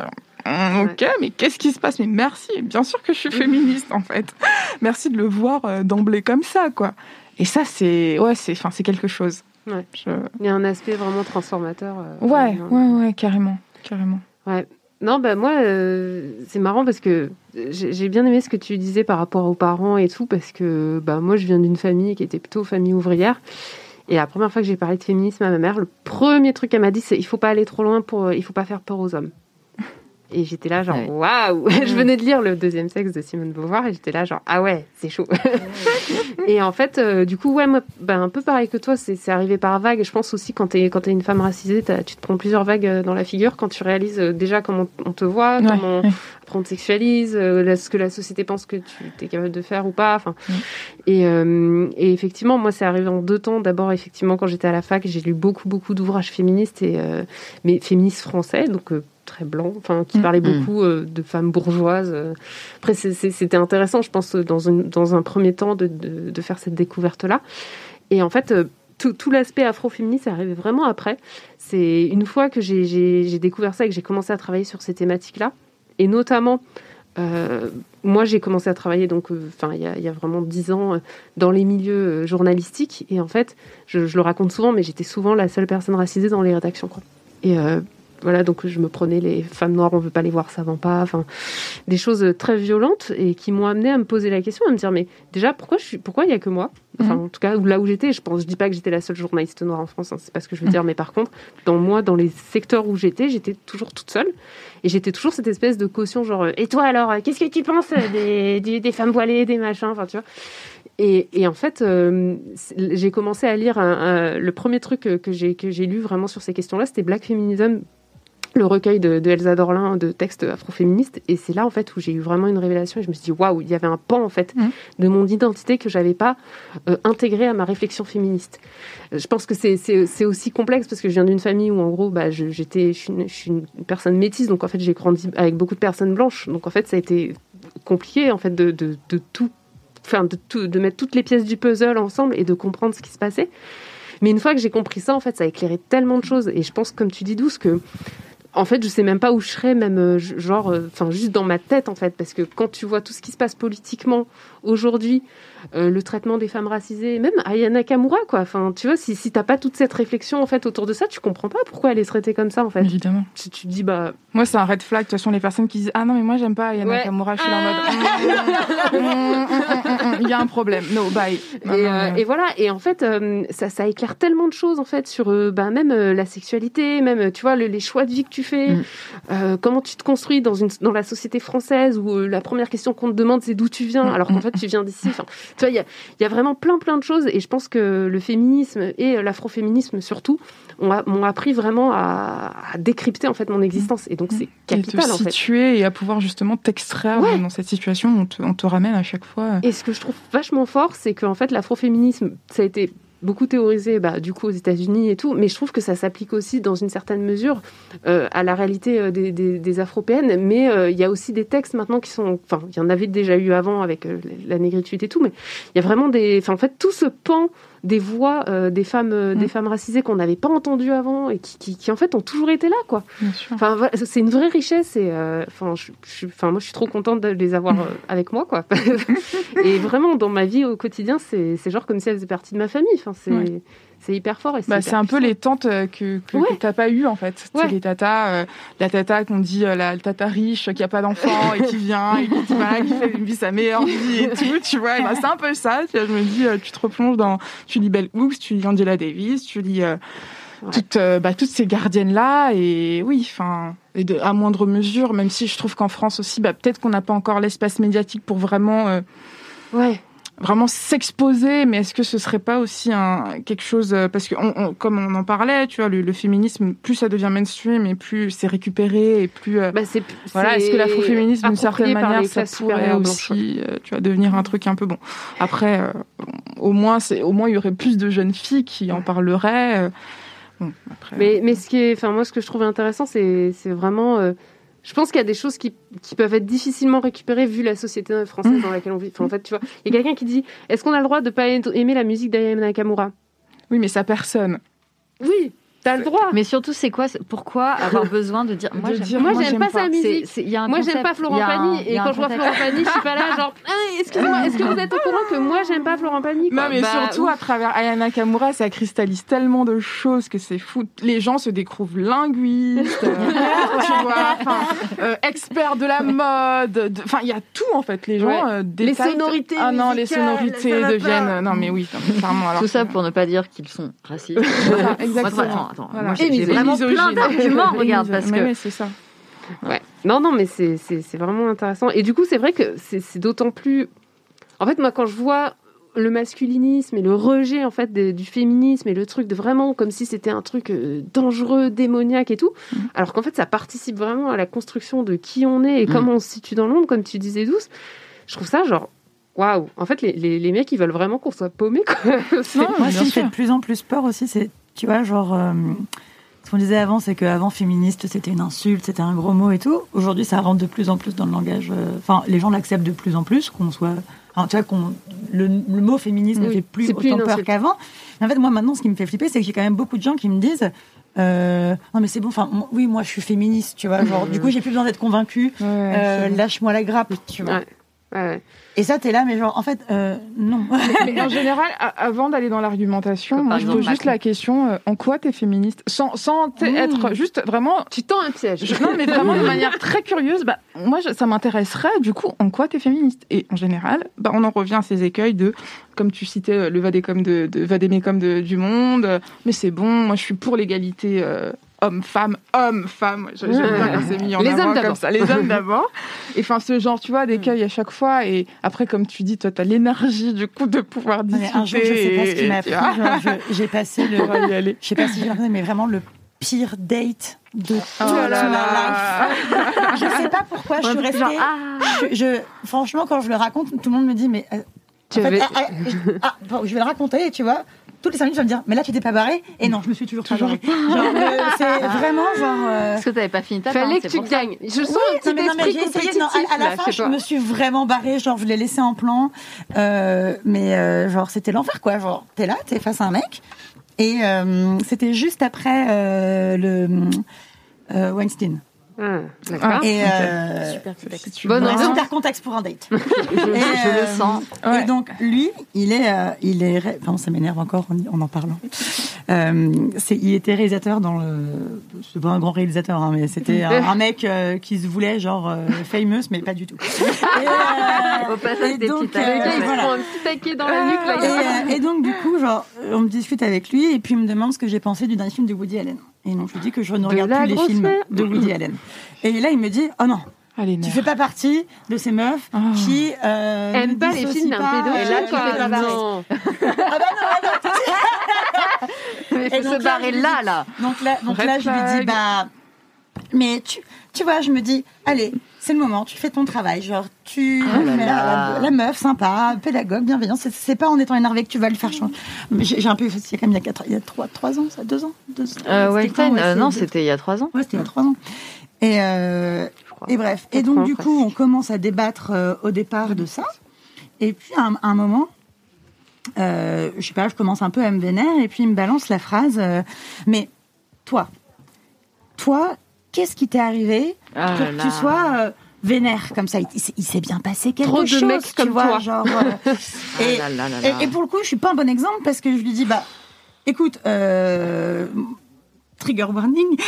[0.47, 1.99] Hum, Ok, mais qu'est-ce qui se passe?
[1.99, 4.33] Mais merci, bien sûr que je suis féministe en fait.
[4.81, 6.93] Merci de le voir euh, d'emblée comme ça, quoi.
[7.39, 9.43] Et ça, c'est, ouais, c'est, enfin, c'est quelque chose.
[9.67, 9.85] Ouais.
[9.95, 10.11] Je-
[10.41, 11.97] Il y a un aspect vraiment transformateur.
[11.99, 14.21] euh, Ouais, ouais, ouais, carrément, carrément.
[14.47, 14.67] Ouais.
[15.01, 18.79] Non, bah moi, euh, c'est marrant parce que j'ai j'ai bien aimé ce que tu
[18.79, 22.15] disais par rapport aux parents et tout, parce que bah, moi, je viens d'une famille
[22.15, 23.41] qui était plutôt famille ouvrière.
[24.09, 26.71] Et la première fois que j'ai parlé de féminisme à ma mère, le premier truc
[26.71, 28.65] qu'elle m'a dit, c'est il faut pas aller trop loin pour, euh, il faut pas
[28.65, 29.31] faire peur aux hommes.
[30.33, 31.09] Et j'étais là, genre, Ouais.
[31.09, 34.25] waouh Je venais de lire Le deuxième sexe de Simone de Beauvoir et j'étais là,
[34.25, 35.27] genre, ah ouais, c'est chaud.
[36.47, 39.17] et en fait, euh, du coup, ouais, moi, bah, un peu pareil que toi, c'est
[39.29, 40.01] arrivé par vagues.
[40.01, 42.65] Et je pense aussi, quand t'es quand t'es une femme racisée, tu te prends plusieurs
[42.65, 45.67] vagues euh, dans la figure quand tu réalises euh, déjà comment on te voit, Ouais,
[45.67, 46.09] comment ouais.
[46.43, 49.63] après on te sexualise, euh, ce que la société pense que tu es capable de
[49.63, 50.15] faire ou pas.
[50.17, 50.53] Enfin, Mm.
[51.07, 53.61] et, euh, et effectivement, moi, c'est arrivé en deux temps.
[53.61, 56.99] D'abord, effectivement, quand j'étais à la fac, j'ai lu beaucoup, beaucoup d'ouvrages féministes et
[57.65, 58.93] mais féministes français, donc
[59.33, 60.23] très blancs, enfin, qui Mm.
[60.23, 60.53] parlaient Mm.
[60.61, 62.15] beaucoup euh, de femmes bourgeoises.
[62.79, 66.59] Après, c'était intéressant, je pense, dans, une, dans un premier temps, de, de, de faire
[66.59, 67.41] cette découverte-là.
[68.11, 68.53] Et en fait.
[68.53, 68.65] euh,
[68.99, 71.17] tout, tout l'aspect afroféministe est arrivé vraiment après.
[71.59, 74.95] C'est une fois que j'ai- découvert ça et que j'ai commencé à travailler sur ces
[74.95, 75.51] thématiques-là,
[75.99, 76.61] et notamment
[77.19, 77.69] euh,
[78.05, 80.41] moi, j'ai commencé à travailler donc, euh, enfin, il y, a- il y a vraiment
[80.41, 80.99] dix ans euh,
[81.37, 83.05] dans les milieux journalistiques.
[83.11, 83.57] Et en fait,
[83.87, 86.87] je, je le raconte souvent, mais j'étais souvent la seule personne racisée dans les rédactions.
[86.89, 87.03] Quoi.
[87.43, 87.59] Et
[88.23, 90.77] voilà, donc je me prenais les femmes noires, on veut pas les voir, ça vend
[90.77, 91.03] pas.
[91.03, 91.25] Enfin,
[91.89, 94.77] des choses très violentes et qui m'ont amené à me poser la question, à me
[94.77, 96.71] dire, mais déjà, pourquoi je suis, pourquoi il y a que moi?
[97.01, 99.01] Enfin, en tout cas, là où j'étais, je pense, je dis pas que j'étais la
[99.01, 101.13] seule journaliste noire en France, hein, c'est pas ce que je veux dire, mais par
[101.13, 101.31] contre,
[101.65, 104.29] dans moi, dans les secteurs où j'étais, j'étais toujours toute seule.
[104.85, 107.49] Et j'étais toujours cette espèce de caution, genre, euh, et toi alors, euh, qu'est-ce que
[107.49, 110.25] tu penses euh, des, des, des femmes voilées, des machins, enfin, tu vois.
[110.99, 112.37] Et, et en fait, euh,
[112.77, 113.93] j'ai commencé à lire un-
[114.35, 117.81] un- le premier truc que j'ai lu vraiment sur ces questions-là, c'était Black Feminism,
[118.55, 121.23] le recueil de, de Elsa Dorlin de textes afroféministes.
[121.29, 123.25] Et c'est là, en fait, où j'ai eu vraiment une révélation et je me suis
[123.25, 124.71] dit, waouh, il y avait un pan, en fait, Mhm.
[124.99, 126.37] de mon identité que j'avais pas
[126.89, 128.61] euh, intégré à ma réflexion féministe.
[129.13, 131.71] Euh, Je pense que c'est- c'est c'est aussi complexe parce que je viens d'une famille
[131.71, 134.65] où, en gros, bah, je, j'étais, je, suis une, je suis une personne métisse, donc
[134.65, 136.49] en fait, j'ai grandi avec beaucoup de personnes blanches.
[136.49, 137.35] Donc en fait, ça a été
[137.85, 139.51] compliqué, en fait, de, de, de tout,
[140.05, 143.01] enfin, de, tout, de mettre toutes les pièces du puzzle ensemble et de comprendre ce
[143.03, 143.49] qui se passait.
[144.21, 146.49] Mais une fois que j'ai compris ça, en fait, ça a éclairé tellement de choses.
[146.55, 147.81] Et je pense, comme tu dis, Douce, que
[148.55, 151.31] en fait, je sais même pas où je serais, même euh, genre, euh, enfin, juste
[151.31, 153.55] dans ma tête, en fait, parce que quand tu vois tout ce qui se passe
[153.55, 154.27] politiquement
[154.63, 155.23] aujourd'hui,
[155.75, 158.41] euh, le traitement des femmes racisées, même Aya Nakamura, quoi.
[158.41, 161.07] Enfin, tu vois, si, si t'as pas toute cette réflexion en fait autour de ça,
[161.09, 162.81] tu comprends pas pourquoi elle est traitée comme ça, en fait.
[162.81, 163.25] Évidemment.
[163.35, 165.03] Tu, tu te dis, bah, Moi, c'est un red flag.
[165.03, 166.97] De toute façon, les personnes qui disent Ah non, mais moi, j'aime pas Yana Ouais.
[166.99, 170.85] Nakamura, je suis là en mode hum, hum, hum, hum, Il y a un problème.
[170.93, 171.35] No, bye.
[171.35, 172.47] Et, euh, voilà.
[172.59, 175.89] Et en fait, euh, ça, ça éclaire tellement de choses en fait sur bah, même
[175.93, 178.83] la sexualité, même tu vois le- les choix de vie que tu fais, Mm.
[179.31, 182.69] euh, comment tu te construis dans une dans la société française où euh, la première
[182.71, 185.09] question qu'on te demande c'est d'où tu viens, Mm, alors qu'en fait tu viens d'ici.
[185.09, 185.25] Enfin,
[185.57, 185.85] tu vois, il y a,
[186.19, 187.27] il y a vraiment plein plein de choses.
[187.27, 190.39] Et je pense que le féminisme et euh, l'afroféminisme surtout
[190.81, 194.07] m'ont appris vraiment à, à décrypter en fait mon existence.
[194.11, 195.31] Et donc c'est Et te capital en fait.
[195.31, 197.39] situer et à pouvoir justement t'extraire Ouais.
[197.39, 198.09] dans cette situation.
[198.19, 199.61] On te, on te ramène à chaque fois.
[199.63, 202.93] Et ce que je trouve vachement fort, c'est qu'en fait, l'afroféminisme, ça a été
[203.23, 206.33] beaucoup théorisé, bah, du coup, aux États-Unis et tout, mais je trouve que ça s'applique
[206.33, 207.63] aussi, dans une certaine mesure,
[208.07, 210.41] euh, à la réalité euh, des, des, des afropéennes.
[210.41, 212.39] Mais euh, il y a aussi des textes maintenant qui sont.
[212.45, 215.33] Enfin, il y en avait déjà eu avant avec euh, la négritude et tout, mais
[215.75, 216.39] il y a vraiment des.
[216.39, 217.49] Enfin, en fait, tout ce pan
[217.85, 219.49] des voix euh, des femmes, euh, des Mm.
[219.49, 222.51] femmes racisées qu'on n'avait pas entendues avant et qui, qui, qui, en fait ont toujours
[222.51, 223.03] été là, quoi.
[223.51, 225.91] Enfin, voilà, c'est une vraie richesse et euh, enfin, je,
[226.27, 228.65] enfin, moi, je suis trop contente de les avoir euh, avec moi, quoi.
[229.65, 232.55] et vraiment, dans ma vie au quotidien, c'est c'est genre comme si elles faisaient partie
[232.55, 232.89] de ma famille.
[232.95, 233.63] Enfin, c'est Ouais.
[234.05, 234.59] C'est hyper fort.
[234.59, 236.49] et Bah, c'est un peu les tantes euh, que, que, Ouais.
[236.51, 237.51] que t'as pas eu en fait.
[237.55, 237.69] Ouais.
[237.69, 238.45] les tatas, euh,
[238.81, 242.17] la tata qu'on dit euh, la, tata riche qui a pas d'enfant et qui vient
[242.19, 245.01] et qui, voilà, qui fait vit sa meilleure vie et tout, tu vois.
[245.01, 245.83] Bah, c'est un peu ça.
[245.95, 248.97] Je me dis, euh, tu te replonges dans, tu lis Bell Hooks, tu lis Angela
[248.97, 249.83] Davis, tu lis
[250.63, 250.71] Ouais.
[250.73, 255.29] toutes, bah, toutes ces gardiennes là et oui, enfin, et de, à moindre mesure, même
[255.29, 258.39] si je trouve qu'en France aussi, bah, peut-être qu'on n'a pas encore l'espace médiatique pour
[258.39, 259.01] vraiment
[259.73, 260.01] Ouais.
[260.41, 264.35] Vraiment s'exposer, mais est-ce que ce serait pas aussi un quelque chose euh, parce que
[264.37, 267.87] on, on- comme on en parlait, tu vois, le, le féminisme, plus ça devient mainstream
[267.87, 270.03] et plus c'est récupéré et plus euh, Bah, c'est
[270.33, 274.43] voilà, est-ce que l'afroféminisme d'une certaine manière ça pourrait aussi, euh, tu vois, devenir un
[274.43, 274.99] truc un peu bon.
[275.39, 275.93] Après, euh,
[276.59, 279.91] au moins c'est au moins il y aurait plus de jeunes filles qui en parleraient.
[280.61, 283.53] bon, après, Mais, mais ce qui est, enfin moi, ce que je trouve intéressant, c'est,
[283.53, 284.19] c'est vraiment.
[284.83, 287.77] Je pense qu'il y a des choses qui, qui peuvent être difficilement récupérées vu la
[287.77, 288.61] société française Mmh.
[288.63, 289.09] dans laquelle on vit.
[289.15, 291.05] Enfin, en fait, tu vois, il y a quelqu'un qui dit Est-ce qu'on a le
[291.05, 293.13] droit de pas aimer la musique d'Aya Nakamura?
[293.71, 294.59] Oui, mais ça personne.
[295.21, 295.53] Oui,
[295.85, 296.29] t'as le droit.
[296.33, 298.91] Mais surtout, c'est quoi Pourquoi avoir besoin de dire Moi,
[299.41, 299.71] j'aime pas, pas.
[299.73, 300.27] sa musique.
[300.69, 301.83] Moi, j'aime pas Florent Pagny.
[301.89, 302.29] Et quand je vois.
[302.29, 305.25] Florent Pagny, je suis pas là, genre, Ah, excusez-moi, est-ce que vous êtes au courant
[305.31, 308.69] que moi, j'aime pas Florent Pagny Non, mais Bah, surtout à travers Ayana Nakamura, ça
[308.71, 310.85] cristallise tellement de choses que c'est fou.
[311.03, 313.15] Les gens se découvrent linguistes, euh,
[313.85, 314.57] tu vois, enfin,
[315.01, 316.73] euh, experts de la mode.
[316.73, 318.07] de- Enfin, il y a tout en fait.
[318.07, 318.41] Les gens Ouais.
[318.53, 321.41] euh, Les sonorités Ah non, les sonorités deviennent.
[321.41, 321.87] Non, mais oui,
[322.19, 322.47] clairement.
[322.59, 324.41] Tout ça pour ne pas dire qu'ils sont racistes.
[325.01, 325.69] Exactement.
[325.73, 325.89] Attends, attends.
[325.93, 326.09] Voilà.
[326.09, 326.95] Moi, Et j'ai j'ai vraiment misogyne.
[326.97, 328.89] plein d'arguments, regarde, parce que oui, c'est ça.
[329.65, 329.81] Ouais.
[330.05, 331.91] Non, non, mais c'est c'est- c'est vraiment intéressant.
[331.91, 333.89] Et du coup, c'est vrai que c'est c'est d'autant plus.
[334.61, 335.55] En fait, moi, quand je vois
[335.95, 339.91] le masculinisme et le rejet en fait du féminisme et le truc de vraiment comme
[339.91, 342.53] si c'était un truc euh, dangereux, démoniaque et tout,
[342.95, 345.93] alors qu'en fait, ça participe vraiment à la construction de qui on est et Mm.
[345.93, 347.69] comment on se situe dans le monde, comme tu disais, douce.
[348.27, 348.89] Je trouve ça genre.
[349.37, 349.69] Waouh!
[349.79, 351.51] En fait, les, les, les mecs, ils veulent vraiment qu'on soit.
[352.43, 354.87] C'est- Non, Moi, ce qui me fait de plus en plus peur aussi, c'est, tu
[354.87, 355.53] vois, genre, euh,
[356.45, 359.59] ce qu'on disait avant, c'est qu'avant, féministe, c'était une insulte, c'était un gros mot et
[359.59, 359.83] tout.
[359.93, 361.71] Aujourd'hui, ça rentre de plus en plus dans le langage.
[361.71, 363.95] euh, Enfin, les gens l'acceptent de plus en plus, qu'on soit.
[364.35, 364.93] enfin, tu vois, qu'on,
[365.33, 367.75] le, le mot féminisme ne Oui, fait plus autant peur qu'avant.
[368.21, 369.97] En fait, moi, maintenant, ce qui me fait flipper, c'est que j'ai quand même beaucoup
[369.99, 370.71] de gens qui me disent.
[371.19, 374.41] euh, non mais c'est bon, enfin oui moi je suis féministe, tu vois, genre du
[374.41, 377.57] coup j'ai plus besoin d'être convaincue, Ouais, euh, lâche-moi la grappe, tu vois.
[377.57, 377.67] Ouais.
[378.15, 378.43] Ouais.
[378.77, 380.65] Et ça t'es là mais genre en fait euh, non.
[381.07, 384.79] Mais en général, a- avant d'aller dans l'argumentation, moi je pose juste la question euh,
[384.87, 385.83] en quoi t'es féministe?
[385.87, 386.77] Sans, sans Mmh.
[386.77, 387.85] être juste vraiment.
[387.91, 388.65] Tu tends un piège.
[388.65, 392.33] je- non, mais vraiment de manière très curieuse, bah, moi je- ça m'intéresserait du coup
[392.39, 393.25] en quoi t'es féministe?
[393.31, 395.55] Et en général, bah, on en revient à ces écueils de,
[395.97, 399.89] comme tu citais, euh, le vadécom de, de vadémécom de, du monde, mais c'est bon,
[399.89, 401.21] moi je suis pour l'égalité.
[401.23, 401.53] euh,
[401.83, 404.97] homme-femme, homme-femme, j'aime bien quand c'est mis en Les avant hommes comme d'abord.
[404.97, 405.91] ça, les hommes d'abord.
[406.37, 408.25] Et enfin, ce genre, tu vois, d'écueil à chaque fois.
[408.25, 411.59] Et après, comme tu dis, toi, t'as l'énergie du coup de pouvoir Non, mais discuter.
[411.59, 414.19] un jour je sais pas ce qui m'a pris, j'ai passé le
[414.81, 416.01] je sais pas si j'ai mais vraiment le
[416.41, 419.29] pire date de toute Oh là ma là.
[419.29, 419.95] life.
[420.01, 421.19] Je sais pas pourquoi je suis restée.
[421.19, 421.57] Genre, ah,
[422.11, 424.47] je, je- franchement, quand je le raconte, tout le monde me dit, mais.
[425.13, 427.65] Tu en fait, ah, ah, je, ah, bon, je vais le raconter, tu vois.
[428.01, 429.69] Toutes les cinq minutes, je vais me dire, mais là, tu t'es pas barré Et
[429.69, 430.59] non, je me suis toujours, pas barrée.
[430.65, 432.67] Genre, euh, c'est vraiment genre.
[432.67, 434.57] euh, parce que t'avais pas fini ta Fallait que tu gagnes.
[434.61, 436.19] Je sens Oui, un non, mais, non, mais esprit j'ai essayé.
[436.21, 437.09] Non, à, à la là, fin, je pas.
[437.09, 438.19] me suis vraiment barrée.
[438.19, 439.31] Genre, je l'ai laissé en plan.
[439.77, 442.01] Euh, mais euh, genre, c'était l'enfer, quoi.
[442.01, 443.41] Genre, t'es là, t'es face à un mec.
[443.99, 446.89] Et euh, c'était juste après euh, le
[447.95, 448.59] euh, Weinstein.
[449.05, 449.19] Ah,
[449.51, 449.85] d'accord.
[449.85, 450.73] Et euh,
[451.45, 451.53] veux.
[451.57, 451.87] un ambiance.
[451.87, 452.89] super contexte pour un date.
[452.91, 453.01] Je, Et,
[453.41, 454.45] je le euh, sens.
[454.65, 454.83] Ouais.
[454.83, 458.21] Et donc lui, il est, euh, il est, ré- enfin ça m'énerve encore en, en
[458.21, 458.59] en parlant.
[459.31, 461.27] Euh, c'est, il était réalisateur dans le,
[462.13, 465.19] c'est pas un grand réalisateur, hein, mais c'était un, un mec euh, qui se voulait
[465.19, 466.77] genre euh, famous, mais pas du tout.
[466.81, 469.93] Et, Au passage, des donc, euh, il se voilà.
[469.93, 471.07] un petit taquet dans la nuque.
[471.07, 474.15] Là, Et, euh, et donc du coup, genre, on me discute avec lui et puis
[474.15, 475.97] il me demande ce que j'ai pensé du dernier film de Woody Allen.
[476.25, 478.53] Et donc je lui dis que je ne De regarde plus les films de Woody
[478.55, 478.77] Allen.
[479.25, 480.21] Et là, il me dit, oh non,
[480.59, 482.59] Allez, tu fais pas partie de ces meufs Oh.
[482.77, 484.95] qui euh, Aime ne pas les films d'un pédo.
[484.95, 485.69] euh, Et là, tu fais pas.
[485.69, 486.25] Non.
[486.33, 488.89] Ah bah non, non,
[489.39, 490.67] Mais Et faut donc se là, barrer je lui là, dis- là.
[490.81, 492.49] Donc là, donc Red là je lui dis, bah,
[493.33, 493.81] mais tu,
[494.13, 495.33] tu vois, je me dis, allez,
[495.65, 498.53] c'est le moment, tu fais ton travail, genre, tu, Oh là la, là.
[498.55, 501.77] la- la meuf, sympa, pédagogue, bienveillante, c'est- pas en étant énervé que tu vas le
[501.77, 502.13] faire changer.
[502.51, 504.27] Mais J'ai un peu, c'est quand même il y a quatre, il y a trois,
[504.27, 507.17] trois ans, ça, deux ans, deux, Euh, quand, ouais, euh, non, c'était il y a
[507.17, 507.51] trois ans.
[507.55, 508.17] Ouais, c'était il y a trois ans.
[508.81, 509.69] Et, euh,
[510.09, 510.49] et bref.
[510.51, 513.45] Et donc, du coup, on commence à débattre euh, au départ de ça.
[514.19, 515.29] Et puis, à un, à un moment,
[516.39, 518.75] euh, je sais pas, je commence un peu à me vénérer et puis il me
[518.75, 519.59] balance la phrase.
[519.61, 519.83] euh,
[520.27, 520.49] mais
[521.05, 521.29] toi,
[522.37, 522.77] toi,
[523.13, 525.51] qu'est-ce qui t'est arrivé Ah pour là que tu sois euh,
[525.85, 526.61] vénère comme ça?
[526.61, 526.67] Il,
[526.97, 528.99] il s'est- bien passé quelque Trop de chose, mecs tu comme vois, toi.
[528.99, 529.27] genre.
[529.67, 529.73] euh,
[530.21, 532.21] et, Ah là là là et- pour le coup, je suis pas un bon exemple
[532.25, 533.05] parce que je lui dis bah,
[533.67, 533.99] écoute.
[534.07, 535.07] Euh,
[535.99, 536.77] Trigger warning.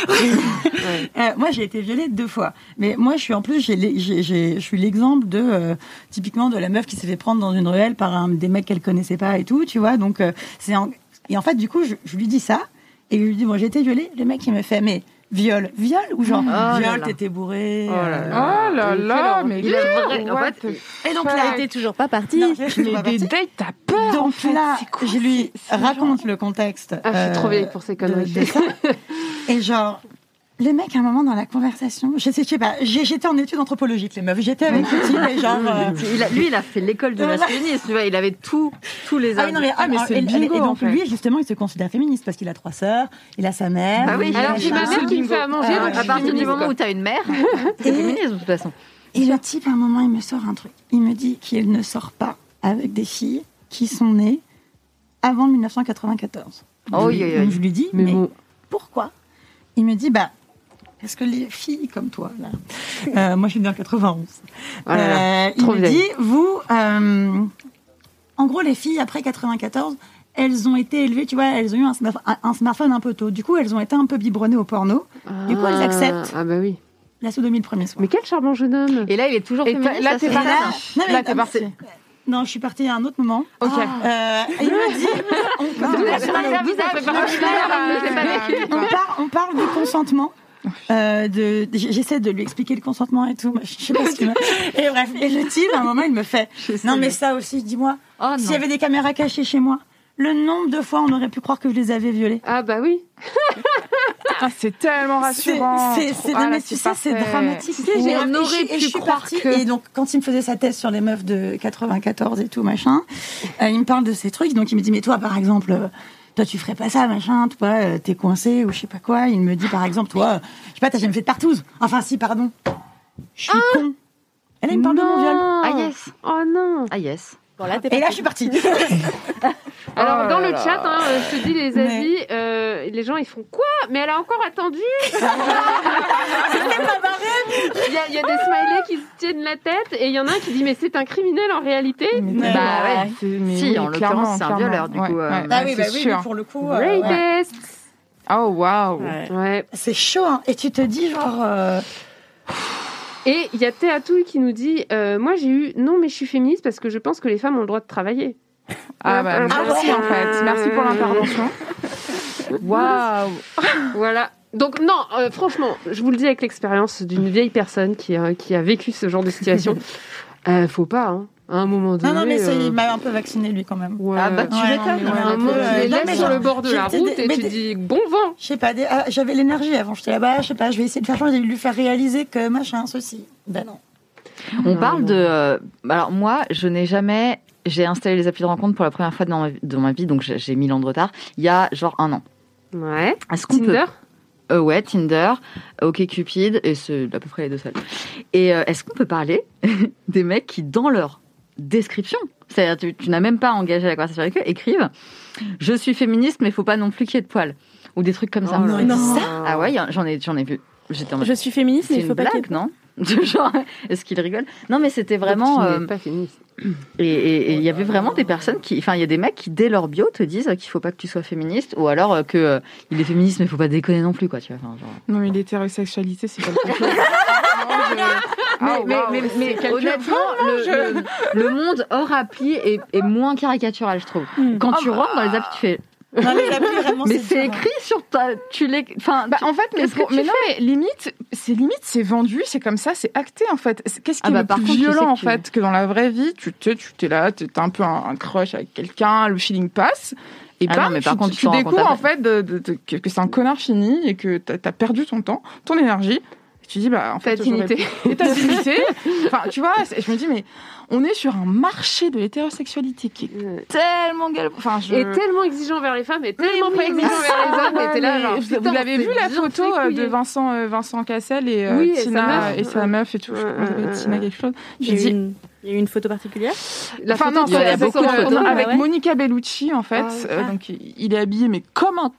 [1.17, 2.53] Euh, moi, j'ai été violée deux fois.
[2.77, 5.75] Mais moi, je suis en plus, je suis l'exemple de euh,
[6.11, 8.65] typiquement de la meuf qui s'est fait prendre dans une ruelle par un, des mecs
[8.65, 9.95] qu'elle connaissait pas et tout, tu vois.
[9.97, 10.91] Donc, euh, c'est en-
[11.29, 12.59] et en fait, du coup, je, je lui dis ça
[13.09, 14.11] et je lui dis bon, j'ai été violée.
[14.17, 15.01] Le mec, il me fait mais
[15.35, 17.05] viol, viol ou genre Oh là viol, là.
[17.05, 17.87] t'étais bourré.
[17.89, 21.35] Oh là euh, Oh là là, mais Il vrai- en fait, the Et donc là,
[21.53, 22.37] Elle était toujours pas partie.
[22.39, 24.53] non, Mais pas des dates, t'as peur en Donc fait.
[24.53, 26.95] là, quoi je lui raconte le contexte.
[27.03, 28.33] Ah, je suis trop euh, vieille pour ces conneries.
[29.49, 30.01] Et genre,
[30.57, 33.37] le mec, à un moment dans la conversation, je sais, je sais pas, j'étais en
[33.37, 34.39] études anthropologiques, les meufs.
[34.39, 35.59] J'étais avec le type et genre.
[35.67, 38.71] euh, Il a- lui, il a fait l'école masculinisme, tu vois, il avait tout,
[39.09, 40.89] tous les Ah non, mais, Ah, mais alors, c'est et- bingo, et en donc fait.
[40.89, 43.07] lui, justement, il se considère féministe parce qu'il a trois sœurs,
[43.37, 44.05] il a sa mère.
[44.05, 44.27] Bah oui.
[44.29, 46.15] il a Alors j'ai ma mère qui me fait à manger, Ah, donc à partir
[46.15, 46.67] du féministe, moment quoi.
[46.69, 47.23] où t'as une mère,
[47.79, 48.71] c'est féminisme de toute façon.
[49.13, 50.71] Et le type, à un moment, il me sort un truc.
[50.91, 54.39] Il me dit qu'il ne sort pas avec des filles qui sont nées
[55.21, 56.63] avant 1994.
[56.93, 57.43] Oh, Je lui- oui, oui, oui.
[57.45, 58.29] donc je lui dis, Mais mais, bon.
[58.69, 59.11] pourquoi?
[59.77, 60.31] Il me dit, bah,
[61.05, 62.47] parce que les filles comme toi, là,
[63.15, 64.17] euh, moi je suis née en 91,
[64.87, 65.93] Oh là là, euh, il trop me vieille.
[65.97, 67.43] dit, vous, euh,
[68.37, 69.95] en gros, les filles après 94,
[70.33, 72.99] elles ont été élevées, tu vois, elles ont eu un, smart- un- un smartphone un
[72.99, 73.29] peu tôt.
[73.29, 75.05] Du coup, elles ont été un peu biberonnées au porno.
[75.47, 76.33] Du coup, elles Ah, acceptent.
[76.35, 76.75] Ah bah oui.
[77.21, 78.01] La sodomie le premier soir.
[78.01, 79.05] Mais quel charmant jeune homme.
[79.07, 80.01] Et là, il est toujours Et féministe.
[80.03, 80.47] là, t'es parti.
[80.47, 80.59] là,
[80.97, 81.59] non, mais Là, t'es parti.
[82.27, 83.45] Non, je suis partie à un autre moment.
[83.61, 83.69] Ok.
[83.77, 85.07] Euh, il me dit,
[85.59, 88.63] on, Vous avez pas fait partie de l'air, je l'ai pas vécu.
[88.71, 90.31] on par- on parle du consentement.
[90.91, 93.53] Euh, de, j'essaie de lui expliquer le consentement et tout.
[93.53, 94.27] mais Je sais pas ce qu'il.
[94.77, 96.49] Et bref, et le type, à un moment, il me fait.
[96.83, 97.97] Non, mais ça aussi, dis-moi.
[98.21, 99.79] Oh S'il y avait des caméras cachées chez moi,
[100.17, 102.41] le nombre de fois on aurait pu croire que je les avais violées.
[102.45, 102.99] Ah bah oui.
[104.41, 105.95] Ah, c'est tellement rassurant.
[105.95, 107.75] C'est, c'est, Ah, tu sais, c'est dramatique.
[107.87, 110.17] Et on je- aurait et pu je suis croire partie, que- Et donc, quand il
[110.17, 113.01] me faisait sa thèse sur les meufs de 94 et tout, machin,
[113.61, 114.53] euh, il me parle de ces trucs.
[114.53, 115.87] Donc, il me dit, mais toi, par exemple, euh,
[116.35, 119.27] toi, tu ferais pas ça, machin, toi, euh, t'es coincé ou je sais pas quoi.
[119.27, 120.39] Il me dit, par exemple, toi, euh,
[120.69, 121.63] je sais pas, t'as jamais fait de partouze.
[121.79, 122.51] Enfin, si, pardon.
[123.35, 123.93] Je suis con.
[124.61, 125.37] Et là, il me parle de mon viol.
[125.37, 126.09] Ah yes.
[126.23, 126.85] Oh non.
[126.91, 127.37] Ah yes.
[127.57, 128.49] Bon, là, t'es Et là, je suis partie.
[129.97, 130.61] Alors Oh dans là le là.
[130.61, 133.63] chat, hein, euh, je te dis les Mais- avis, euh, les gens ils font quoi?
[133.89, 134.77] Mais elle a encore attendu.
[137.87, 140.11] Il y, a, il y a des smileys qui se tiennent la tête et il
[140.13, 142.09] y en a un qui dit mais c'est un criminel en réalité.
[142.21, 143.03] Mais Bah tellement.
[143.03, 143.11] ouais.
[143.19, 145.59] C'est- mais Si, oui, en l'occurrence, c'est un violeur, du Ouais, coup, euh, ouais, Ah
[145.59, 146.69] ouais, oui, bah oui, mais pour le coup.
[146.71, 147.43] euh, ouais.
[148.31, 148.99] Oh, waouh.
[149.01, 149.31] Ouais.
[149.31, 149.65] Ouais.
[149.73, 150.41] C'est chaud, hein.
[150.47, 151.45] Et tu te dis, genre.
[153.27, 156.09] Euh, Et il y a Théatouille qui nous dit euh, moi j'ai eu non mais
[156.09, 158.35] je suis féministe parce que je pense que les femmes ont le droit de travailler.
[159.03, 160.43] Ah, bah, Ah, merci, en fait.
[160.43, 161.49] Merci pour l'intervention.
[162.63, 163.31] Waouh.
[163.95, 164.31] Voilà.
[164.53, 168.33] Donc non, euh, franchement, je vous le dis avec l'expérience d'une vieille personne qui a,
[168.33, 169.77] qui a vécu ce genre de situation.
[170.47, 171.27] euh, faut pas, hein.
[171.47, 172.11] À un moment donné.
[172.11, 173.97] Non, non, mais ça, euh, il m'a un peu vacciné, lui, quand même.
[173.99, 174.17] ouais.
[174.19, 176.61] Ah bah tu Ouais, mais À un moment, peu, tu non, mais sur le bord
[176.63, 178.33] de la route des- et tu des- dis bon vent.
[178.39, 179.93] Je sais pas, des- ah, j'avais l'énergie avant.
[179.93, 182.25] J'étais là-bas, je sais pas, je vais essayer de faire changer, de lui faire réaliser
[182.25, 183.25] que machin, ceci.
[183.47, 183.77] Ben non.
[184.65, 185.13] On parle de.
[185.13, 187.39] euh, alors moi, je n'ai jamais.
[187.67, 190.05] J'ai installé les applis de rencontre pour la première fois dans ma, dans ma vie,
[190.07, 191.11] donc j'ai mille ans de retard.
[191.37, 192.21] Il y a genre un an.
[192.73, 193.15] Ouais.
[193.31, 193.85] Est-ce qu'on peut Tinder.
[194.51, 195.33] Euh, ouais, Tinder,
[195.81, 197.73] OkCupid, et c'est à peu près les deux seuls.
[198.33, 199.43] Et euh, est-ce qu'on peut parler
[200.07, 201.19] des mecs qui, dans leur
[201.57, 204.89] description, c'est-à-dire tu, tu n'as même pas engagé la conversation avec eux, écrivent
[205.59, 207.55] «Je suis féministe, mais faut pas non plus qu'il y ait de poils».
[207.95, 208.61] Ou des trucs comme ça.
[208.61, 210.59] Oh Non, ça Ah ouais, j'en ai, j'en ai vu.
[210.89, 212.41] J'étais en mode, Je suis féministe, mais c'est il une faut pas qu'il y ait
[212.41, 212.69] blague, non?
[213.23, 213.51] Genre,
[213.89, 214.45] est-ce qu'il rigole?
[214.69, 215.61] Non, mais c'était vraiment...
[215.63, 216.39] Euh, pas féministe.
[216.99, 219.49] et il y avait vraiment des personnes qui, enfin, il y a des mecs qui
[219.49, 222.23] dès leur bio te disent qu'il faut pas que tu sois féministe, ou alors euh,
[222.23, 222.59] que euh,
[222.91, 224.39] il est féministe mais faut pas déconner non plus, quoi.
[224.39, 224.61] Tu vois.
[224.61, 224.89] Genre...
[225.09, 226.87] Non, mais l'hétérosexualité, c'est quelque chose.
[228.61, 230.15] Ah, mais, waouh, mais, honnêtement,
[230.45, 231.03] le, le-
[231.43, 234.23] le monde hors appli est, est moins caricatural, je trouve.
[234.59, 235.79] Quand tu rentres dans les applis, tu fais.
[236.23, 237.43] Non, les applis, vraiment, Mais c'est hein.
[237.43, 238.29] écrit sur ta.
[238.51, 238.85] Tu les.
[238.97, 242.59] Enfin, Bah, tu- en fait, mais, que non, mais limite, c'est limite, c'est vendu, c'est
[242.59, 243.81] comme ça, c'est acté en fait.
[243.85, 245.59] C'est- Qu'est-ce qui Ah est bah, le plus contre, violent que en tu- fait que
[245.59, 248.53] dans la vraie vie, tu t'es, tu t'es là, t'as un peu un, un crush
[248.53, 250.13] avec quelqu'un, le feeling passe.
[250.61, 252.59] Et Ah bam, non, mais par tu, contre, tu tu découvres en fait de, de-
[252.59, 255.77] de- que, que c'est un connard fini et que t'as as perdu ton temps, ton
[255.77, 256.21] énergie.
[256.65, 257.85] Et tu dis bah en fait dignité.
[258.09, 258.75] et ta dignité.
[259.27, 260.43] Enfin tu vois, je me dis mais
[260.89, 263.65] on est sur un marché de l'hétérosexualité qui est Ouais.
[263.67, 264.51] tellement galère.
[264.57, 264.95] Enfin je.
[264.95, 267.97] Et tellement exigeant vers les femmes et tellement pas exigeant vers les hommes.
[267.97, 270.03] Et là, genre, putain, vous l'avez vu la photo euh, de.
[270.05, 272.57] Vincent euh, Vincent Cassel et euh, Oui, et sa Tina meuf.
[272.57, 273.33] et sa meuf et tout.
[273.35, 274.53] Je Tina quelque chose.
[274.79, 275.33] Je J'ai eu dis une,
[275.63, 276.53] Il y a eu une photo particulière?
[277.03, 278.75] La Enfin, photo, non, il y a c'est- beaucoup Ah avec ouais.
[278.75, 280.03] Monica Bellucci en fait.
[280.07, 280.51] Ah, Euh, ah.
[280.51, 282.11] donc il est habillé mais comme un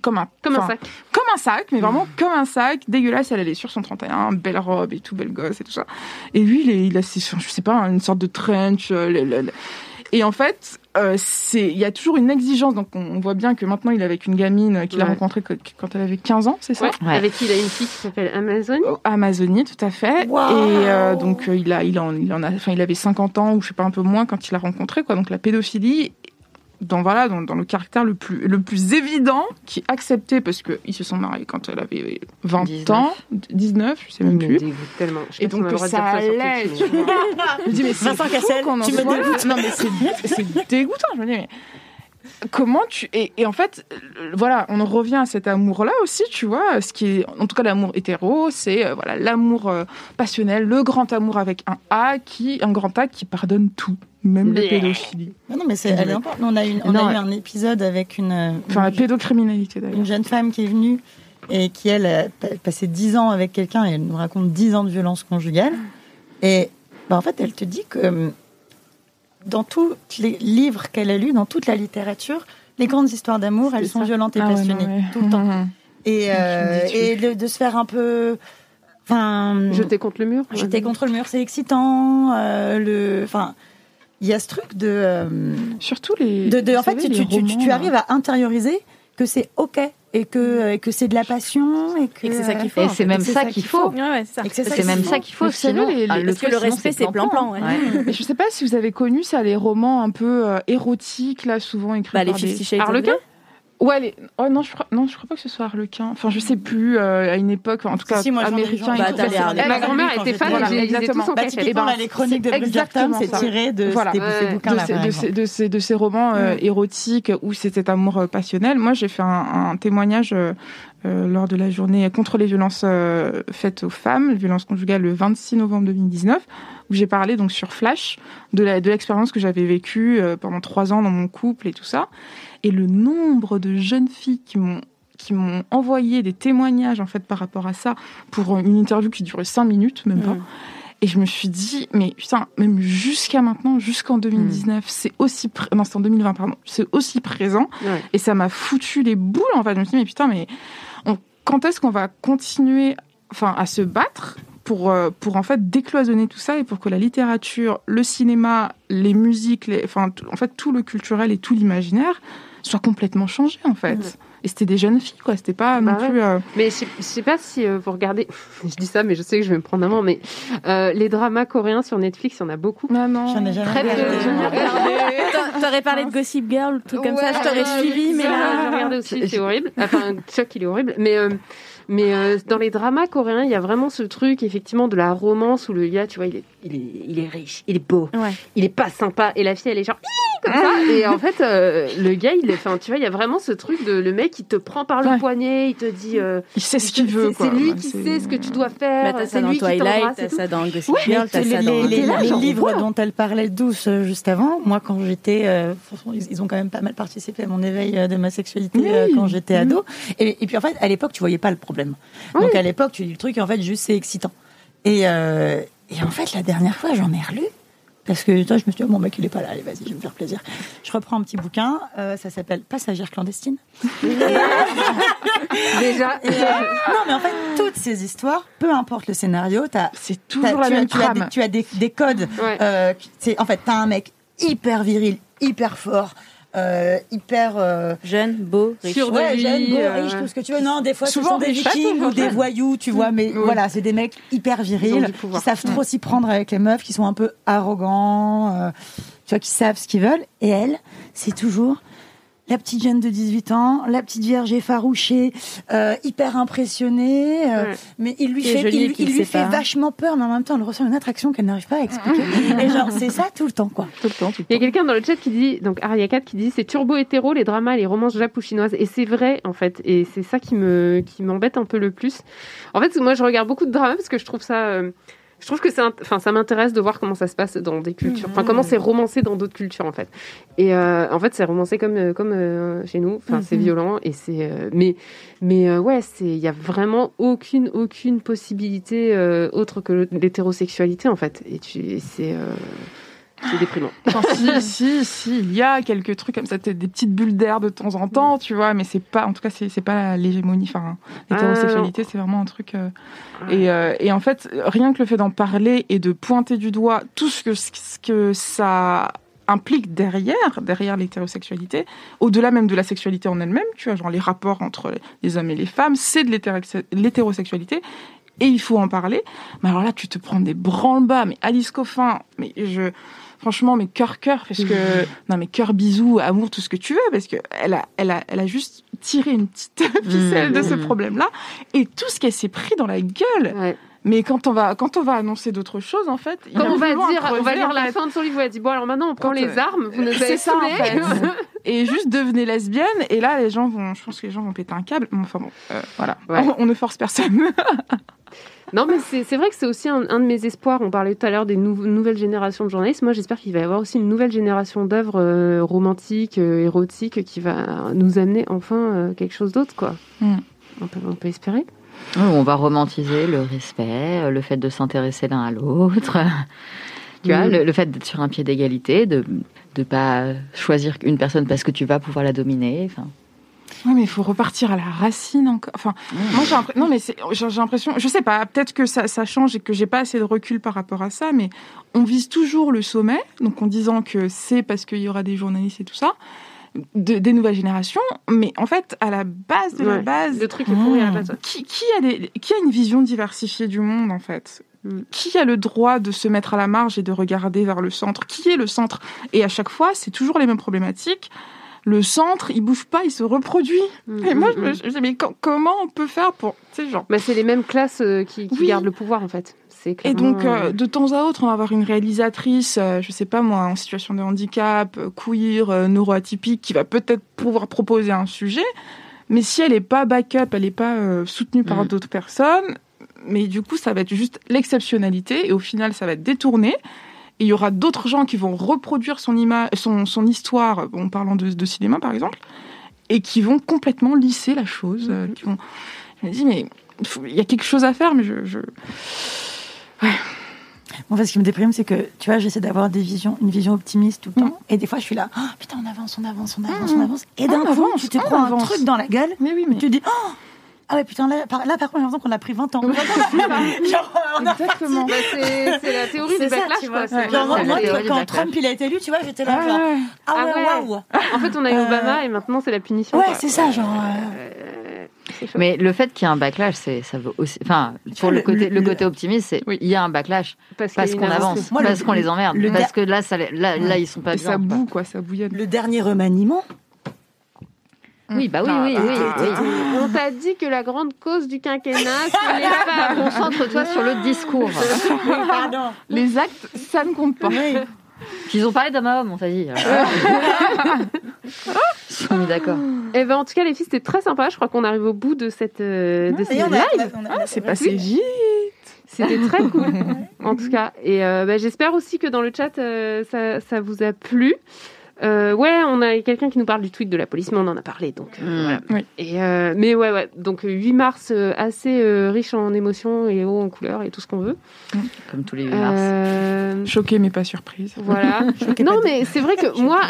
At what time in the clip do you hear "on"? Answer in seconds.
12.94-13.00, 13.00-13.20, 44.68-44.80, 56.40-56.54, 56.84-56.92, 151.04-151.18, 334.48-334.52, 334.96-335.02, 336.70-336.76, 337.38-337.42, 339.10-339.14, 346.58-346.62, 346.62-346.66, 350.82-350.90, 360.80-360.86, 361.06-361.14, 362.22-362.42, 381.94-382.04, 405.82-405.88, 411.42-411.46, 445.84-445.90, 446.20-446.24, 446.60-446.64, 446.96-447.00, 454.40-454.46, 461.56-461.64, 480.02-480.08, 489.32-489.36, 497.16-497.24, 497.38-497.40, 505.86-506.02, 507.58-507.68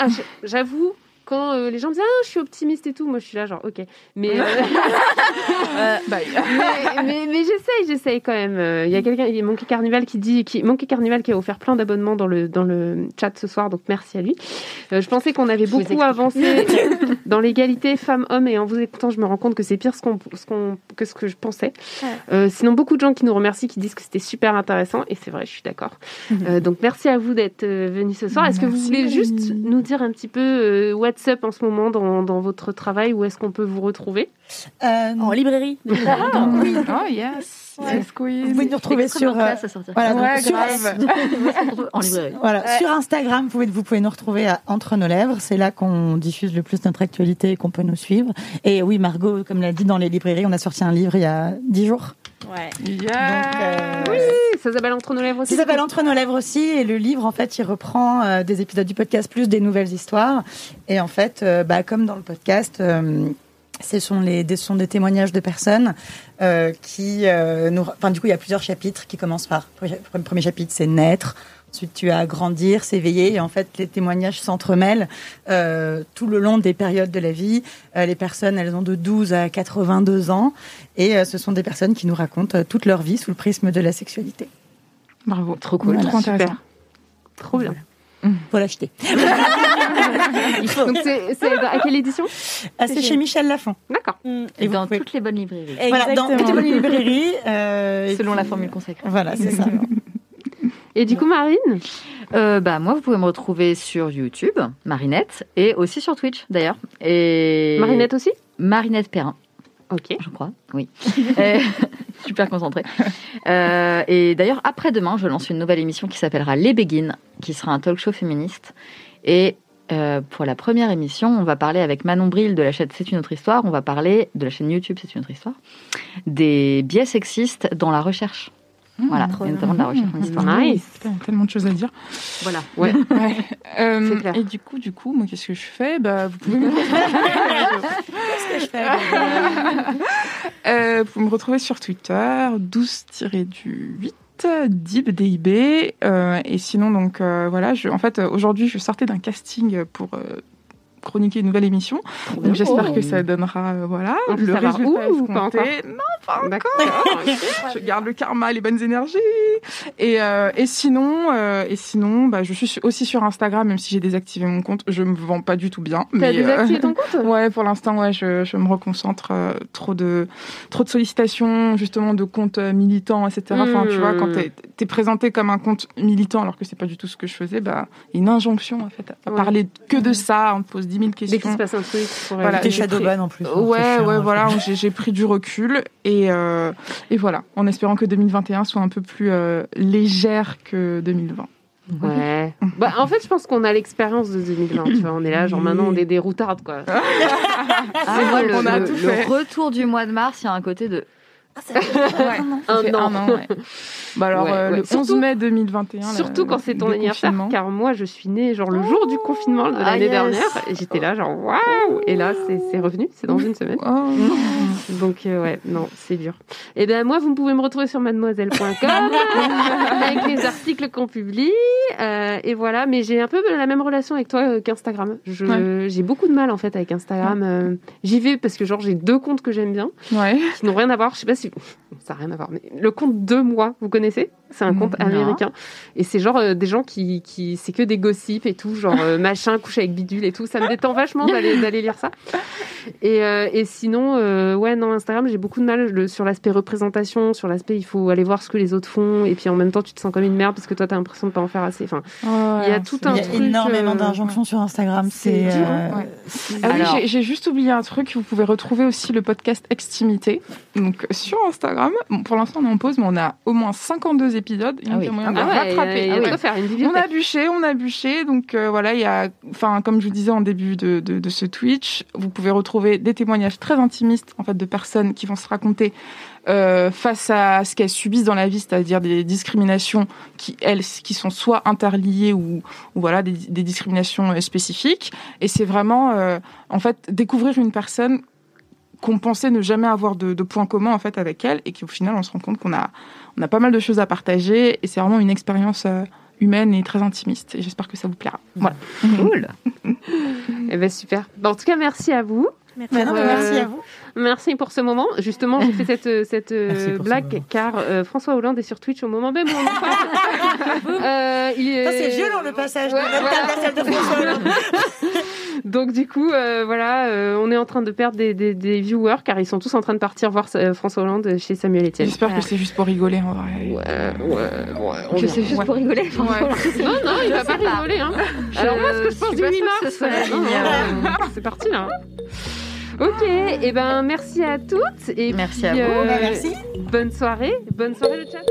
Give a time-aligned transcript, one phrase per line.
[0.43, 0.93] j'avoue.
[1.33, 3.47] Quand euh, les gens disent ah je suis optimiste et tout, moi je suis là
[3.47, 3.87] genre ok,
[4.17, 4.45] mais euh,
[6.09, 6.27] Bye.
[6.35, 8.59] mais, mais, mais j'essaye, j'essaye quand même.
[8.59, 11.23] Euh, Il y a quelqu'un, il y a Monkey Carnival qui dit, qui, Monkey Carnival
[11.23, 14.21] qui a offert plein d'abonnements dans le, dans le chat ce soir, donc merci à
[14.21, 14.37] lui.
[14.93, 16.67] Euh, je pensais qu'on avait beaucoup avancé
[17.27, 20.03] dans l'égalité femmes-hommes et en vous écoutant, je me rends compte que c'est pire ce
[20.03, 21.73] qu'on, ce qu'on, que ce que je pensais.
[22.31, 25.15] Euh, sinon, beaucoup de gens qui nous remercient, qui disent que c'était super intéressant et
[25.15, 25.93] c'est vrai, je suis d'accord.
[26.47, 28.47] Euh, donc merci à vous d'être euh, venus ce soir.
[28.47, 31.65] Est-ce que vous voulez juste nous dire un petit peu euh, what's up en ce
[31.65, 34.31] moment dans, dans votre travail Où est-ce qu'on peut vous retrouver?
[34.83, 35.79] Euh, En librairie.
[35.85, 35.99] donc,
[36.63, 36.77] oui.
[36.89, 37.62] Oh yes.
[37.79, 39.55] Vous pouvez nous retrouver sur, euh,
[39.95, 40.99] voilà, donc sur- grave.
[41.93, 42.35] en librairie.
[42.41, 45.37] Voilà, sur Instagram, vous pouvez, vous pouvez nous retrouver à Entre nos lèvres.
[45.41, 48.33] C'est là qu'on diffuse le plus notre actualité et qu'on peut nous suivre.
[48.65, 51.23] Et oui, Margot, comme l'a dit dans les librairies, on a sorti un livre il
[51.23, 52.15] y a dix jours.
[52.53, 52.71] Ouais.
[52.81, 54.19] Donc, euh, Oui,
[54.63, 55.55] ça s'appelle Entre nos lèvres aussi.
[55.55, 56.61] Ça s'appelle Entre nos lèvres aussi.
[56.61, 59.93] Et le livre, en fait, il reprend euh, des épisodes du podcast plus des nouvelles
[59.93, 60.43] histoires.
[60.89, 63.29] Et en fait, euh, bah, comme dans le podcast, euh,
[63.83, 65.95] ce sont, les, des, ce sont des témoignages de personnes
[66.41, 67.83] euh, qui euh, nous.
[67.83, 69.69] Enfin, du coup, il y a plusieurs chapitres qui commencent par.
[69.83, 71.37] Le premier chapitre, c'est naître.
[71.73, 73.35] Ensuite, tu as grandir, s'éveiller.
[73.35, 75.09] Et en fait, les témoignages s'entremêlent
[75.49, 77.63] euh, tout le long des périodes de la vie.
[77.97, 80.53] Les personnes, elles ont de 12 à 82 ans.
[80.99, 83.81] Et ce sont des personnes qui nous racontent toute leur vie sous le prisme de
[83.81, 84.49] la sexualité.
[85.27, 85.57] Bravo.
[85.57, 85.95] Trop cool.
[85.95, 86.45] Voilà, Trop intéressant.
[86.45, 86.63] Super.
[87.37, 87.75] Trop bien.
[88.51, 88.91] Faut l'acheter.
[90.77, 92.25] Donc c'est à quelle édition
[92.79, 93.75] Ah, c'est chez Michel Lafon.
[93.91, 94.19] D'accord.
[94.25, 95.77] Et vous dans pouvez- toutes les bonnes librairies.
[95.89, 97.33] Voilà, dans toutes les bonnes librairies.
[97.47, 99.09] euh, et Selon la formule consacrée.
[99.09, 99.65] Voilà, c'est ça.
[100.95, 101.57] Et du coup, Marine
[102.35, 106.77] Euh, bah, moi, vous pouvez me retrouver sur YouTube, Marinette, et aussi sur Twitch, d'ailleurs.
[107.01, 107.79] Et...
[107.81, 108.31] Marinette aussi?
[108.59, 109.35] Marinette Perrin,
[109.91, 110.15] Ok.
[110.21, 110.89] je crois, oui.
[112.25, 112.85] Super concentrée.
[113.49, 117.73] Euh, et d'ailleurs, après-demain, je lance une nouvelle émission qui s'appellera Les Béguines, qui sera
[117.73, 118.75] un talk show féministe.
[119.25, 119.57] Et
[119.91, 123.11] euh, pour la première émission, on va parler avec Manon Bril de la chaîne C'est
[123.11, 123.65] une autre histoire.
[123.65, 125.55] On va parler de la chaîne YouTube C'est une autre histoire.
[126.27, 128.53] Des biais sexistes dans la recherche.
[128.99, 130.45] Voilà, et notamment de la recherche en histoire.
[130.61, 130.83] Nice.
[130.95, 131.91] Putain, il y a tellement de choses à dire.
[132.43, 132.61] Voilà.
[132.77, 132.93] Ouais.
[133.11, 133.37] Ouais.
[133.81, 134.37] Euh, C'est clair.
[134.37, 135.99] et du coup, du coup, moi, qu'est-ce que je fais?
[135.99, 138.85] Bah, vous pouvez me Qu'est-ce que je fais
[140.67, 144.13] Euh, vous pouvez me retrouver sur Twitter, 12-du-8.
[144.69, 149.19] Dib, DIB, euh, et sinon donc euh, voilà, je, en fait aujourd'hui je sortais d'un
[149.21, 150.41] casting pour euh,
[151.03, 152.01] chroniquer une nouvelle émission,
[152.43, 152.95] donc j'espère Oh.
[152.95, 155.59] que ça donnera euh, voilà On le résultat où ou pas escompté.
[155.59, 155.97] encore Non,
[156.27, 156.49] pas encore.
[156.49, 157.21] D'accord.
[157.75, 159.19] je garde le karma, les bonnes énergies.
[159.99, 163.79] Et, euh, et sinon, euh, et sinon, bah, je suis su- aussi sur Instagram, même
[163.79, 164.83] si j'ai désactivé mon compte.
[164.89, 166.07] Je me vends pas du tout bien.
[166.13, 169.29] T'as mais, euh, désactivé ton compte Ouais, pour l'instant, ouais, je, je me reconcentre.
[169.31, 170.27] euh, trop de,
[170.71, 173.61] trop de sollicitations, justement, de comptes militants, etc.
[173.63, 174.33] Enfin, tu vois, quand Hmm.
[174.35, 177.27] t'es es présenté comme un compte militant, alors que c'est pas du tout ce que
[177.29, 179.37] je faisais, bah, il y a une injonction, en fait, à Ouais.
[179.37, 180.55] parler que de ça.
[180.57, 181.53] On te pose 10 000 Dès qu'il questions.
[181.53, 182.03] se passe un truc.
[182.29, 183.45] pour, Voilà, T'es j'ai pris- shadowban en plus.
[183.47, 186.73] hein, Ouais, ouais, voilà, j'ai pris du recul et, euh,
[187.11, 191.47] et voilà, en espérant que 2021 soit un peu plus euh, légère que 2020.
[192.01, 192.55] Ouais.
[192.79, 194.85] Bah, en fait, je pense qu'on a l'expérience de 2020.
[194.85, 196.85] Tu vois, on est là, genre maintenant, on est des routardes, quoi.
[198.07, 199.25] Ah, moi, le, on a le- tout le fait.
[199.25, 201.05] retour du mois de mars, il y a un côté de.
[201.61, 201.75] Ça
[202.69, 203.29] Un an.
[203.29, 203.47] ouais.
[204.17, 204.77] Bah alors, Ouais, euh, ouais.
[204.79, 206.01] le Surtout- 11 mai 2021.
[206.01, 207.49] là, Surtout quand c'est ton anniversaire, confinement.
[207.51, 210.11] car moi je suis née genre le jour du confinement de Ah, l'année yes.
[210.11, 212.33] dernière, et j'étais là genre waouh, et là
[212.71, 213.77] c'est revenu, c'est dans une semaine.
[213.85, 214.09] Oh.
[215.01, 216.35] Donc euh, ouais, non, c'est dur.
[216.77, 218.91] Et ben moi vous pouvez me retrouver sur mademoiselle.com
[220.03, 221.53] avec les articles qu'on publie,
[222.01, 222.87] euh, et voilà.
[222.87, 225.19] Mais j'ai un peu la même relation avec toi euh, qu'Instagram.
[225.27, 227.77] J'ai beaucoup de mal en fait avec Instagram.
[228.05, 230.39] J'y vais parce que genre j'ai deux comptes que j'aime bien, Ouais.
[230.59, 231.15] qui n'ont rien à voir.
[231.15, 231.42] Je sais pas si
[232.01, 234.31] ça n'a rien à voir, mais le compte de moi, vous connaissez?
[234.53, 235.07] C'est un compte Non.
[235.07, 235.51] américain.
[235.97, 238.97] Et c'est genre euh, des gens qui, qui c'est que des gossips et tout, genre
[239.01, 240.47] euh, machin, couche avec bidule et tout.
[240.47, 242.11] Ça me détend vachement d'aller d'aller lire ça.
[243.03, 246.51] Et, euh, et sinon, euh, ouais, non, Instagram, j'ai beaucoup de mal le- sur l'aspect
[246.51, 249.25] représentation, sur l'aspect il faut aller voir ce que les autres font.
[249.25, 250.97] Et puis en même temps, tu te sens comme une merde parce que toi, t'as
[250.97, 251.85] l'impression de pas en faire assez.
[251.85, 255.09] Enfin, il y a tout un Il y a truc, énormément euh, d'injonctions sur Instagram.
[255.13, 256.09] c'est C'est dur, ouais.
[256.27, 258.13] c'est- Ah oui, Alors- j'ai- j'ai juste oublié un truc.
[258.15, 260.43] Vous pouvez retrouver aussi le podcast Extimité.
[260.77, 261.93] Donc sur Instagram.
[262.11, 264.42] Bon, pour l'instant, on est en pause, mais on a au moins 52 épisodes.
[264.51, 265.09] Il y a Ah oui.
[265.11, 266.01] moyen de ouais, il y a- rattraper.
[266.03, 266.29] il y a de oui.
[266.29, 268.25] quoi faire une On a bûché, on a bûché.
[268.25, 271.19] Donc euh, voilà, il y a, enfin, comme je vous disais en début de, de,
[271.19, 275.27] de ce Twitch, vous pouvez retrouver des témoignages très intimistes en fait de personnes qui
[275.27, 275.93] vont se raconter
[276.49, 281.15] euh, face à ce qu'elles subissent dans la vie, c'est-à-dire des discriminations qui elles qui
[281.15, 282.63] sont soit interliées ou,
[282.97, 285.13] ou voilà des, des discriminations euh, spécifiques.
[285.41, 288.23] Et c'est vraiment euh, en fait découvrir une personne
[289.03, 291.87] qu'on pensait ne jamais avoir de, de points communs en fait avec elle et qu'au
[291.87, 292.89] final on se rend compte qu'on a
[293.37, 296.05] on a pas mal de choses à partager et c'est vraiment une expérience euh,
[296.41, 298.41] humaine et très intimiste et j'espère que ça vous plaira.
[298.57, 298.77] Voilà.
[299.19, 299.49] Cool.
[300.71, 301.29] Eh ben super.
[301.37, 302.49] Bon, en tout cas, merci à vous.
[302.77, 303.83] Mais Euh, merci à vous.
[304.17, 305.07] Merci pour ce moment.
[305.19, 308.63] Justement, j'ai fait cette, cette euh, Merci pour ce blague car euh, François Hollande est
[308.63, 309.93] sur Twitch au moment même où on en parle.
[311.03, 313.37] Euh, il est- Ça, c'est violent le passage Ouais, de notre voilà.
[313.37, 314.43] table à celle de François Hollande.
[315.65, 318.81] Donc du coup, euh, voilà, euh, on est en train de perdre des, des, des
[318.81, 321.87] viewers car ils sont tous en train de partir voir euh, François Hollande chez Samuel
[321.87, 322.09] Etienne.
[322.09, 323.53] J'espère que c'est juste pour rigoler en vrai.
[323.71, 325.21] Ouais, ouais, ouais.
[325.21, 325.65] Que c'est juste Ouais.
[325.65, 326.03] pour rigoler.
[326.03, 326.83] Ouais.
[326.85, 328.01] Non, non, il va pas rigoler.
[328.01, 328.13] Hein.
[328.57, 331.69] Alors moi, ce que je pense du pas 8 sûre mars, ce euh, c'est parti
[331.71, 331.89] là.
[333.03, 333.23] Ok,
[333.63, 335.81] et ben merci à toutes et Merci puis, à vous.
[335.81, 336.53] euh, Bah, merci.
[336.79, 338.43] Bonne soirée, bonne soirée le chat.